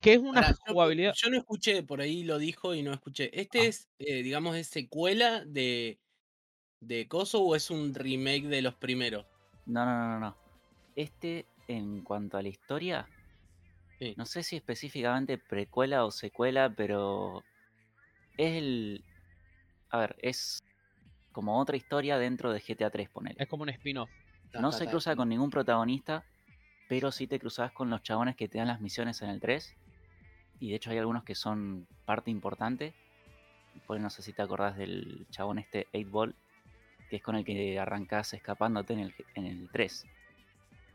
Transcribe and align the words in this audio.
¿Qué 0.04 0.14
es 0.14 0.20
una 0.20 0.50
yo- 0.52 0.56
jugabilidad? 0.68 1.14
Yo, 1.16 1.30
no 1.30 1.38
escuché, 1.38 1.82
por 1.84 2.02
ahí 2.02 2.24
lo 2.24 2.38
dijo 2.38 2.76
y 2.76 2.84
no 2.84 2.94
escuché. 2.94 3.30
¿Este 3.40 3.62
Ah. 3.62 3.64
es, 3.66 3.90
eh, 4.00 4.22
digamos, 4.22 4.56
es 4.58 4.68
secuela 4.68 5.44
de, 5.46 6.00
de 6.82 7.08
Coso 7.08 7.42
o 7.42 7.56
es 7.56 7.70
un 7.72 7.94
remake 7.96 8.44
de 8.48 8.62
los 8.62 8.76
primeros? 8.76 9.26
No, 9.66 9.86
no, 9.86 9.98
no, 9.98 10.08
no, 10.10 10.20
no. 10.20 10.38
Este, 10.96 11.46
en 11.68 12.02
cuanto 12.04 12.38
a 12.38 12.42
la 12.42 12.50
historia, 12.50 13.08
Sí. 14.00 14.14
no 14.18 14.26
sé 14.26 14.44
si 14.44 14.58
específicamente 14.58 15.38
precuela 15.38 16.04
o 16.06 16.12
secuela, 16.12 16.74
pero 16.76 17.44
es 18.38 18.58
el... 18.58 19.04
A 19.90 20.00
ver, 20.00 20.16
es 20.22 20.62
como 21.32 21.58
otra 21.60 21.78
historia 21.78 22.18
dentro 22.18 22.52
de 22.52 22.60
GTA 22.62 22.90
3, 22.90 23.10
ponele. 23.10 23.38
Es 23.40 23.48
como 23.48 23.64
un 23.64 23.70
spin-off. 23.70 24.10
No 24.54 24.72
ta, 24.72 24.78
se 24.78 24.86
ta. 24.86 24.92
cruza 24.92 25.16
con 25.16 25.30
ningún 25.30 25.50
protagonista, 25.50 26.26
pero 26.90 27.12
sí 27.12 27.26
te 27.28 27.40
cruzas 27.40 27.72
con 27.72 27.90
los 27.90 28.04
chabones 28.04 28.36
que 28.36 28.48
te 28.50 28.58
dan 28.58 28.68
las 28.68 28.82
misiones 28.82 29.22
en 29.22 29.30
el 29.30 29.40
3. 29.40 29.76
Y 30.60 30.70
de 30.70 30.76
hecho 30.76 30.92
hay 30.92 30.98
algunos 30.98 31.24
que 31.24 31.36
son 31.36 31.88
parte 32.06 32.32
importante. 32.32 32.94
Pues 33.88 34.02
no 34.02 34.10
sé 34.10 34.22
si 34.22 34.34
te 34.34 34.42
acordás 34.42 34.78
del 34.78 35.26
chabón 35.30 35.60
este 35.60 35.88
8 35.94 36.08
Ball, 36.10 36.36
que 37.10 37.18
es 37.18 37.24
con 37.24 37.36
el 37.36 37.44
que 37.44 37.80
arrancás 37.80 38.34
escapándote 38.34 38.94
en 38.94 39.00
el, 39.00 39.16
en 39.36 39.46
el 39.46 39.70
3. 39.72 40.06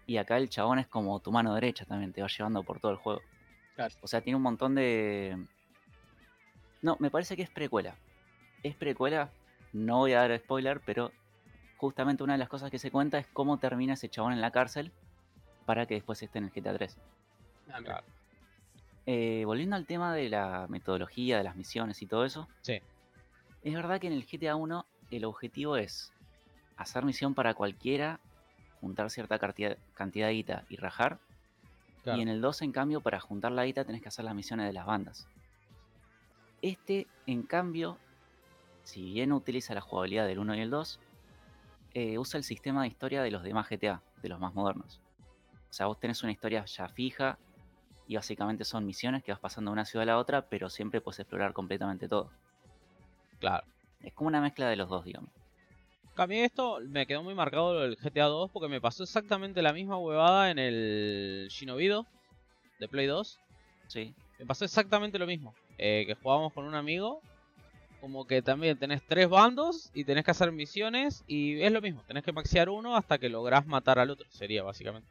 Y 0.06 0.16
acá 0.16 0.36
el 0.36 0.48
chabón 0.48 0.78
es 0.78 0.86
como 0.86 1.20
tu 1.20 1.32
mano 1.32 1.54
derecha 1.54 1.84
también, 1.84 2.12
te 2.12 2.22
va 2.22 2.28
llevando 2.28 2.62
por 2.62 2.80
todo 2.80 2.92
el 2.92 2.98
juego. 2.98 3.20
Claro. 3.74 3.94
O 4.00 4.08
sea, 4.08 4.20
tiene 4.20 4.36
un 4.36 4.42
montón 4.42 4.74
de... 4.74 5.36
No, 6.80 6.96
me 7.00 7.10
parece 7.10 7.36
que 7.36 7.42
es 7.42 7.50
precuela. 7.50 7.94
Es 8.62 8.74
precuela, 8.74 9.30
no 9.72 9.98
voy 9.98 10.12
a 10.12 10.20
dar 10.20 10.38
spoiler, 10.38 10.80
pero 10.80 11.12
justamente 11.76 12.22
una 12.22 12.34
de 12.34 12.38
las 12.38 12.48
cosas 12.48 12.70
que 12.70 12.78
se 12.78 12.90
cuenta 12.90 13.18
es 13.18 13.26
cómo 13.26 13.58
termina 13.58 13.94
ese 13.94 14.08
chabón 14.08 14.32
en 14.32 14.40
la 14.40 14.50
cárcel 14.50 14.92
para 15.66 15.86
que 15.86 15.94
después 15.94 16.22
esté 16.22 16.38
en 16.38 16.44
el 16.44 16.50
GTA 16.50 16.74
3. 16.74 16.96
Ah, 17.70 17.80
mira. 17.80 18.02
Eh, 19.10 19.46
volviendo 19.46 19.74
al 19.74 19.86
tema 19.86 20.12
de 20.12 20.28
la 20.28 20.66
metodología, 20.68 21.38
de 21.38 21.42
las 21.42 21.56
misiones 21.56 22.02
y 22.02 22.06
todo 22.06 22.26
eso. 22.26 22.46
Sí. 22.60 22.78
Es 23.62 23.72
verdad 23.72 23.98
que 23.98 24.06
en 24.06 24.12
el 24.12 24.26
GTA 24.26 24.54
1 24.54 24.84
el 25.10 25.24
objetivo 25.24 25.78
es 25.78 26.12
hacer 26.76 27.06
misión 27.06 27.32
para 27.32 27.54
cualquiera, 27.54 28.20
juntar 28.82 29.08
cierta 29.08 29.38
cantidad, 29.38 29.78
cantidad 29.94 30.26
de 30.26 30.34
guita 30.34 30.64
y 30.68 30.76
rajar. 30.76 31.18
Claro. 32.02 32.18
Y 32.18 32.22
en 32.22 32.28
el 32.28 32.42
2, 32.42 32.60
en 32.60 32.72
cambio, 32.72 33.00
para 33.00 33.18
juntar 33.18 33.52
la 33.52 33.64
guita 33.64 33.82
tenés 33.82 34.02
que 34.02 34.08
hacer 34.08 34.26
las 34.26 34.34
misiones 34.34 34.66
de 34.66 34.74
las 34.74 34.84
bandas. 34.84 35.26
Este, 36.60 37.06
en 37.26 37.44
cambio, 37.44 37.96
si 38.82 39.14
bien 39.14 39.32
utiliza 39.32 39.72
la 39.72 39.80
jugabilidad 39.80 40.26
del 40.26 40.38
1 40.38 40.54
y 40.56 40.60
el 40.60 40.68
2, 40.68 41.00
eh, 41.94 42.18
usa 42.18 42.36
el 42.36 42.44
sistema 42.44 42.82
de 42.82 42.88
historia 42.88 43.22
de 43.22 43.30
los 43.30 43.42
demás 43.42 43.70
GTA, 43.70 44.02
de 44.20 44.28
los 44.28 44.38
más 44.38 44.52
modernos. 44.52 45.00
O 45.70 45.72
sea, 45.72 45.86
vos 45.86 45.98
tenés 45.98 46.22
una 46.22 46.32
historia 46.32 46.62
ya 46.66 46.88
fija 46.90 47.38
y 48.08 48.16
básicamente 48.16 48.64
son 48.64 48.84
misiones 48.86 49.22
que 49.22 49.30
vas 49.30 49.40
pasando 49.40 49.70
de 49.70 49.74
una 49.74 49.84
ciudad 49.84 50.02
a 50.02 50.06
la 50.06 50.18
otra, 50.18 50.42
pero 50.48 50.70
siempre 50.70 51.00
puedes 51.00 51.20
explorar 51.20 51.52
completamente 51.52 52.08
todo. 52.08 52.30
Claro. 53.38 53.64
Es 54.00 54.12
como 54.14 54.28
una 54.28 54.40
mezcla 54.40 54.68
de 54.68 54.76
los 54.76 54.88
dos, 54.88 55.04
digamos. 55.04 55.30
A 56.16 56.26
mí 56.26 56.40
esto 56.40 56.80
me 56.88 57.06
quedó 57.06 57.22
muy 57.22 57.34
marcado 57.34 57.84
el 57.84 57.94
GTA 57.96 58.24
2 58.24 58.50
porque 58.50 58.68
me 58.68 58.80
pasó 58.80 59.04
exactamente 59.04 59.62
la 59.62 59.72
misma 59.72 59.98
huevada 59.98 60.50
en 60.50 60.58
el 60.58 61.46
Shinobido 61.50 62.06
de 62.80 62.88
Play 62.88 63.06
2. 63.06 63.38
Sí, 63.86 64.14
Me 64.38 64.46
pasó 64.46 64.64
exactamente 64.64 65.18
lo 65.18 65.26
mismo. 65.26 65.54
eh, 65.78 66.04
que 66.06 66.14
jugábamos 66.14 66.52
con 66.52 66.64
un 66.64 66.74
amigo. 66.74 67.20
Como 68.00 68.26
que 68.26 68.42
también 68.42 68.78
tenés 68.78 69.02
tres 69.06 69.28
bandos 69.28 69.90
y 69.92 70.04
tenés 70.04 70.24
que 70.24 70.30
hacer 70.30 70.50
misiones 70.52 71.24
y 71.26 71.60
es 71.60 71.70
lo 71.72 71.80
mismo. 71.80 72.02
Tenés 72.06 72.24
que 72.24 72.32
maxear 72.32 72.68
uno 72.68 72.96
hasta 72.96 73.18
que 73.18 73.28
lográs 73.28 73.66
matar 73.66 73.98
al 73.98 74.10
otro. 74.10 74.26
Sería 74.30 74.62
básicamente. 74.62 75.08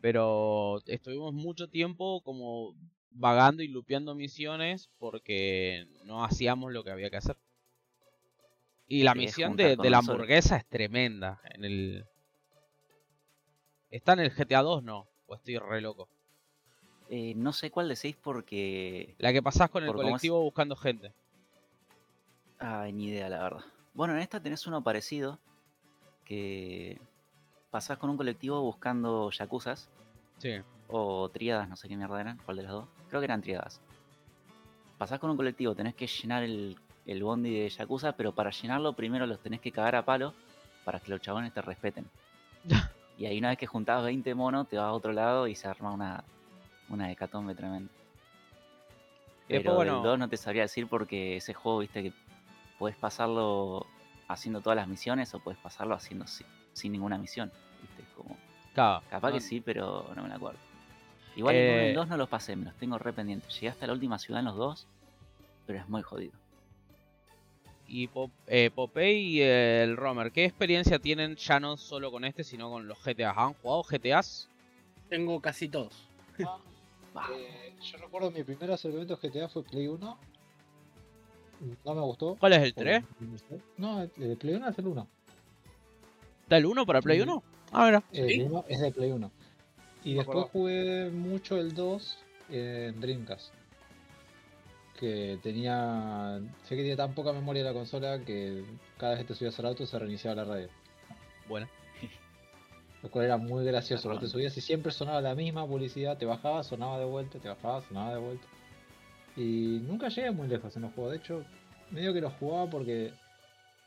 Pero 0.00 0.80
estuvimos 0.86 1.32
mucho 1.34 1.68
tiempo 1.68 2.22
como 2.22 2.74
vagando 3.10 3.62
y 3.62 3.68
lupeando 3.68 4.14
misiones 4.14 4.90
porque 4.98 5.86
no 6.04 6.24
hacíamos 6.24 6.72
lo 6.72 6.84
que 6.84 6.90
había 6.90 7.10
que 7.10 7.16
hacer. 7.16 7.36
Y 8.88 9.04
la 9.04 9.14
Sí, 9.14 9.20
misión 9.20 9.56
de, 9.56 9.76
la 9.76 9.98
hamburguesa 9.98 10.56
es 10.56 10.66
tremenda. 10.66 11.40
En 11.54 11.64
el... 11.64 12.06
¿Está 13.90 14.14
en 14.14 14.20
el 14.20 14.30
GTA 14.30 14.62
2? 14.62 14.82
No. 14.82 15.06
O 15.26 15.34
estoy 15.34 15.58
re 15.58 15.82
loco. 15.82 16.08
Eh, 17.10 17.34
no 17.36 17.52
sé 17.52 17.70
cuál 17.70 17.88
decís 17.88 18.16
porque. 18.22 19.14
La 19.18 19.32
que 19.32 19.42
pasás 19.42 19.70
con 19.70 19.84
el 19.84 19.90
es- 19.90 19.94
colectivo 19.94 20.40
buscando 20.42 20.74
gente. 20.74 21.12
Ay, 22.58 22.92
ni 22.92 23.06
idea, 23.08 23.28
la 23.28 23.42
verdad. 23.42 23.64
Bueno, 23.94 24.14
en 24.14 24.20
esta 24.20 24.40
tenés 24.40 24.66
uno 24.66 24.82
parecido. 24.82 25.38
Que 26.24 27.00
pasás 27.70 27.98
con 27.98 28.10
un 28.10 28.16
colectivo 28.16 28.60
buscando 28.62 29.30
yakuzas. 29.30 29.88
Sí. 30.38 30.60
O 30.88 31.28
triadas, 31.28 31.68
no 31.68 31.76
sé 31.76 31.88
qué 31.88 31.96
mierda 31.96 32.20
eran. 32.20 32.38
¿Cuál 32.44 32.56
de 32.58 32.62
las 32.64 32.72
dos? 32.72 32.86
Creo 33.08 33.20
que 33.20 33.26
eran 33.26 33.42
triadas. 33.42 33.80
Pasás 34.96 35.18
con 35.20 35.30
un 35.30 35.36
colectivo, 35.36 35.74
tenés 35.74 35.94
que 35.94 36.06
llenar 36.06 36.42
el, 36.42 36.76
el 37.06 37.22
bondi 37.22 37.60
de 37.60 37.68
yakuza. 37.68 38.12
Pero 38.12 38.32
para 38.32 38.50
llenarlo, 38.50 38.92
primero 38.94 39.26
los 39.26 39.40
tenés 39.40 39.60
que 39.60 39.70
cagar 39.72 39.96
a 39.96 40.04
palo. 40.04 40.34
Para 40.84 41.00
que 41.00 41.10
los 41.10 41.20
chabones 41.20 41.52
te 41.52 41.60
respeten. 41.60 42.06
y 43.18 43.26
ahí, 43.26 43.38
una 43.38 43.48
vez 43.50 43.58
que 43.58 43.66
juntás 43.66 44.02
20 44.02 44.34
monos, 44.34 44.68
te 44.68 44.76
vas 44.78 44.86
a 44.86 44.92
otro 44.92 45.12
lado 45.12 45.46
y 45.46 45.54
se 45.54 45.68
arma 45.68 45.92
una, 45.92 46.24
una 46.88 47.10
hecatombe 47.12 47.54
tremenda. 47.54 47.90
Y 49.48 49.54
después, 49.54 49.62
Pero 49.64 49.74
bueno- 49.76 49.94
del 49.94 50.02
2 50.02 50.18
no 50.18 50.28
te 50.28 50.36
sabría 50.36 50.62
decir 50.62 50.86
porque 50.88 51.36
ese 51.36 51.52
juego, 51.54 51.78
viste, 51.80 52.02
que 52.02 52.12
puedes 52.78 52.96
pasarlo 52.96 53.86
haciendo 54.28 54.60
todas 54.60 54.76
las 54.76 54.88
misiones 54.88 55.34
o 55.34 55.40
puedes 55.40 55.58
pasarlo 55.60 55.94
haciendo 55.94 56.26
sin 56.78 56.92
ninguna 56.92 57.18
misión. 57.18 57.52
¿viste? 57.82 58.04
Como, 58.16 58.36
Claro. 58.74 59.02
capaz 59.10 59.28
no- 59.28 59.34
que 59.34 59.40
sí, 59.40 59.60
pero 59.60 60.06
no 60.16 60.22
me 60.22 60.28
la 60.28 60.36
acuerdo. 60.36 60.58
Igual 61.36 61.54
Eh, 61.54 61.88
el 61.90 61.94
2 61.94 62.08
no 62.08 62.16
los 62.16 62.28
pasé, 62.28 62.56
me 62.56 62.64
los 62.64 62.74
tengo 62.76 62.98
re 62.98 63.12
pendientes. 63.12 63.52
Llegué 63.54 63.68
hasta 63.68 63.86
la 63.86 63.92
última 63.92 64.18
ciudad 64.18 64.40
en 64.40 64.46
los 64.46 64.56
dos, 64.56 64.86
pero 65.66 65.78
es 65.78 65.88
muy 65.88 66.02
jodido. 66.02 66.32
Y 67.86 68.06
Pop- 68.08 68.30
eh, 68.48 68.70
Popeye 68.74 69.18
y 69.20 69.40
el 69.40 69.96
Romer, 69.96 70.30
¿qué 70.32 70.44
experiencia 70.44 70.98
tienen 70.98 71.36
ya 71.36 71.58
no 71.60 71.76
solo 71.76 72.10
con 72.10 72.24
este, 72.24 72.44
sino 72.44 72.68
con 72.70 72.86
los 72.86 72.98
GTAs? 73.02 73.36
¿Han 73.38 73.54
jugado 73.54 73.82
GTAs? 73.82 74.48
Tengo 75.08 75.40
casi 75.40 75.68
todos. 75.68 76.06
Eh, 77.32 77.74
yo 77.82 77.98
recuerdo 77.98 78.30
mi 78.30 78.44
primer 78.44 78.70
acercamiento 78.70 79.14
a 79.14 79.16
GTA 79.16 79.48
fue 79.48 79.64
Play 79.64 79.88
1. 79.88 80.18
No 81.84 81.94
me 81.94 82.00
gustó. 82.02 82.36
¿Cuál 82.36 82.52
es 82.52 82.62
el 82.62 82.74
por- 82.74 82.84
3? 82.84 83.04
No, 83.76 84.02
el 84.02 84.10
de 84.16 84.36
Play 84.36 84.54
1 84.54 84.68
es 84.68 84.78
el 84.78 84.86
1. 84.86 85.08
¿Da 86.48 86.56
el 86.56 86.66
1 86.66 86.86
para 86.86 87.00
Play 87.02 87.18
Sí. 87.18 87.22
1? 87.22 87.42
Ah, 87.72 87.84
mira. 87.86 88.02
El 88.12 88.28
¿Sí? 88.28 88.42
1 88.42 88.64
es 88.68 88.80
de 88.80 88.90
Play 88.92 89.12
1. 89.12 89.30
Y 90.04 90.14
después 90.14 90.46
jugué 90.52 91.10
mucho 91.10 91.58
el 91.58 91.74
2 91.74 92.18
en 92.50 93.00
Dreamcast. 93.00 93.52
Que 94.98 95.38
tenía. 95.42 96.40
Sé 96.64 96.70
que 96.70 96.82
tenía 96.82 96.96
tan 96.96 97.14
poca 97.14 97.32
memoria 97.32 97.62
la 97.62 97.72
consola 97.72 98.18
que 98.24 98.64
cada 98.96 99.12
vez 99.12 99.20
que 99.20 99.28
te 99.28 99.34
subías 99.34 99.58
al 99.58 99.66
auto 99.66 99.86
se 99.86 99.98
reiniciaba 99.98 100.36
la 100.36 100.44
radio. 100.44 100.68
Bueno. 101.48 101.68
Lo 103.02 103.10
cual 103.10 103.26
era 103.26 103.36
muy 103.36 103.64
gracioso. 103.64 104.08
Vos 104.08 104.18
te 104.20 104.26
subías 104.26 104.56
y 104.56 104.60
siempre 104.60 104.90
sonaba 104.90 105.20
la 105.20 105.34
misma 105.34 105.66
publicidad. 105.66 106.18
Te 106.18 106.26
bajabas, 106.26 106.66
sonaba 106.66 106.98
de 106.98 107.04
vuelta, 107.04 107.38
te 107.38 107.48
bajabas, 107.48 107.84
sonaba 107.84 108.14
de 108.14 108.20
vuelta. 108.20 108.46
Y 109.36 109.80
nunca 109.86 110.08
llegué 110.08 110.32
muy 110.32 110.48
lejos 110.48 110.74
en 110.74 110.82
los 110.82 110.92
juegos. 110.94 111.12
De 111.12 111.18
hecho, 111.18 111.44
medio 111.90 112.12
que 112.12 112.20
los 112.20 112.32
jugaba 112.34 112.68
porque 112.68 113.12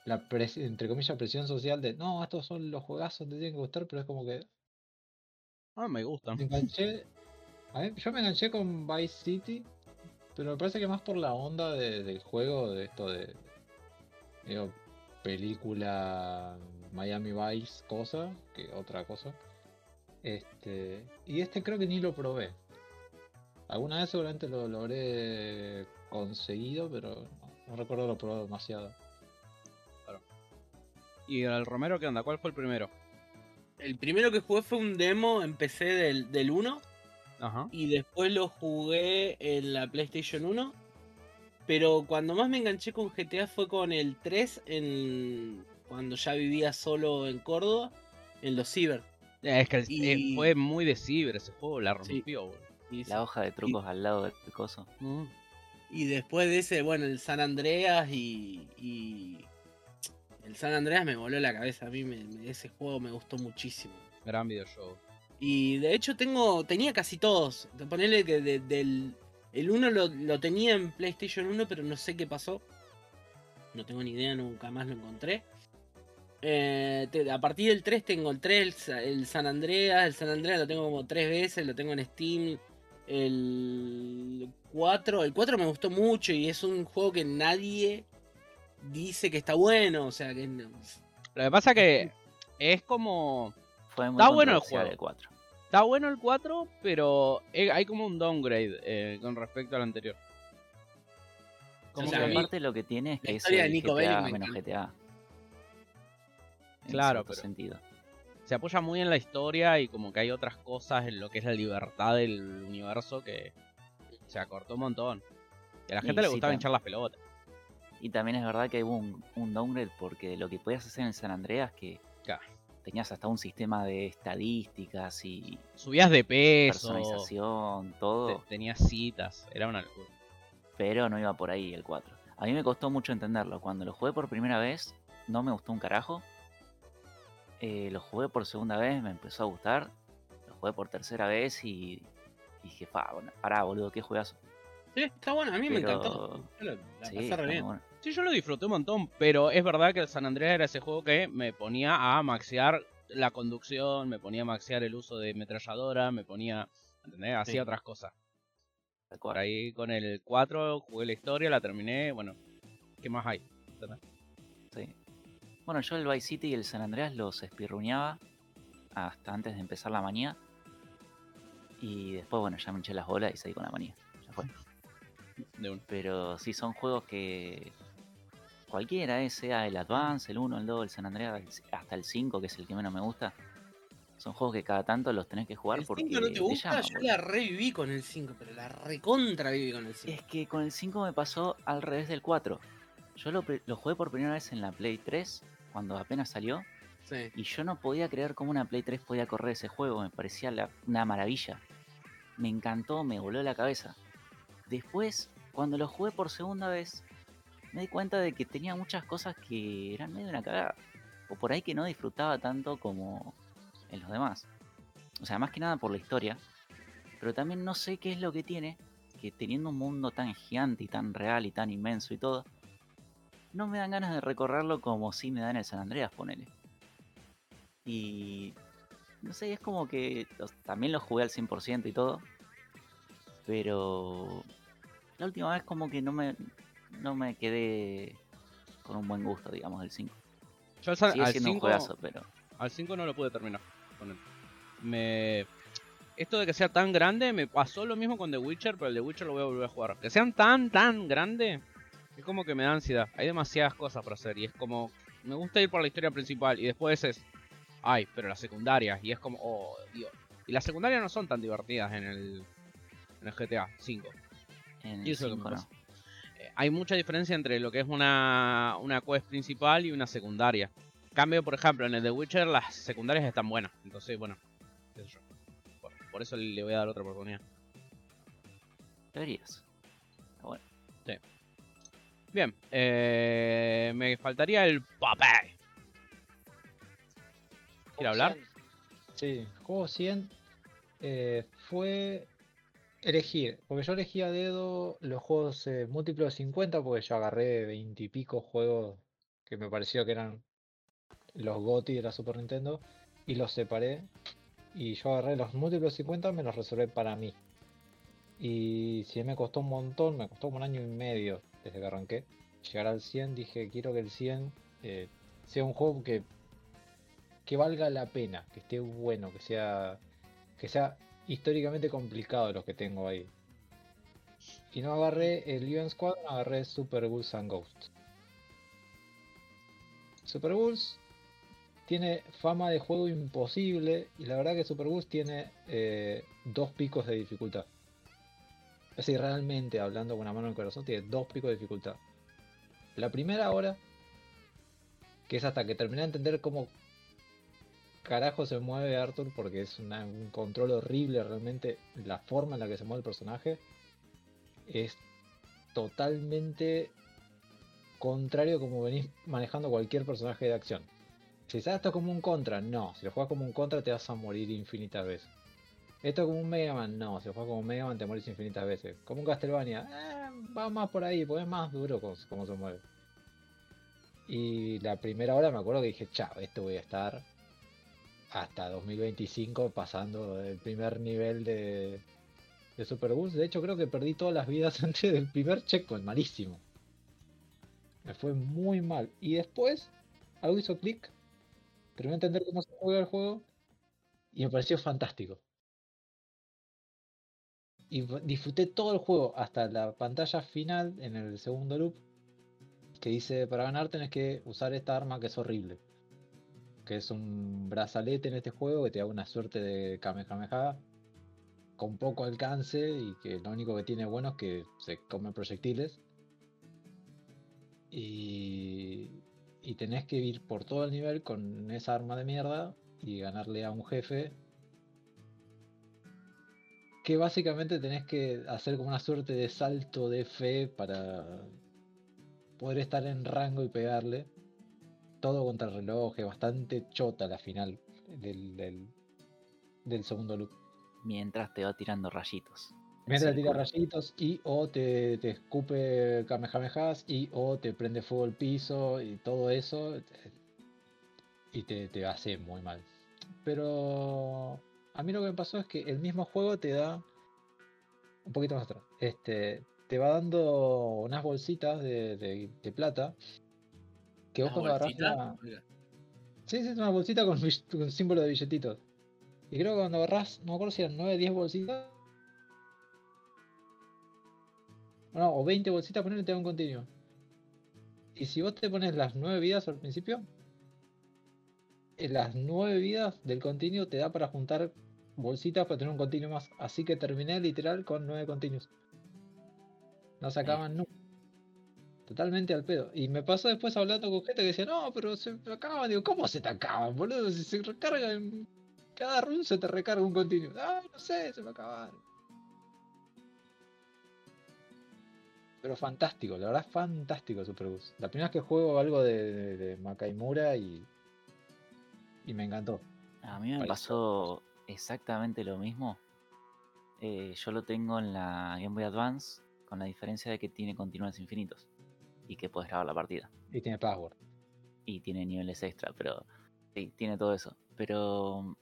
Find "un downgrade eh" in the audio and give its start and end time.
98.05-99.19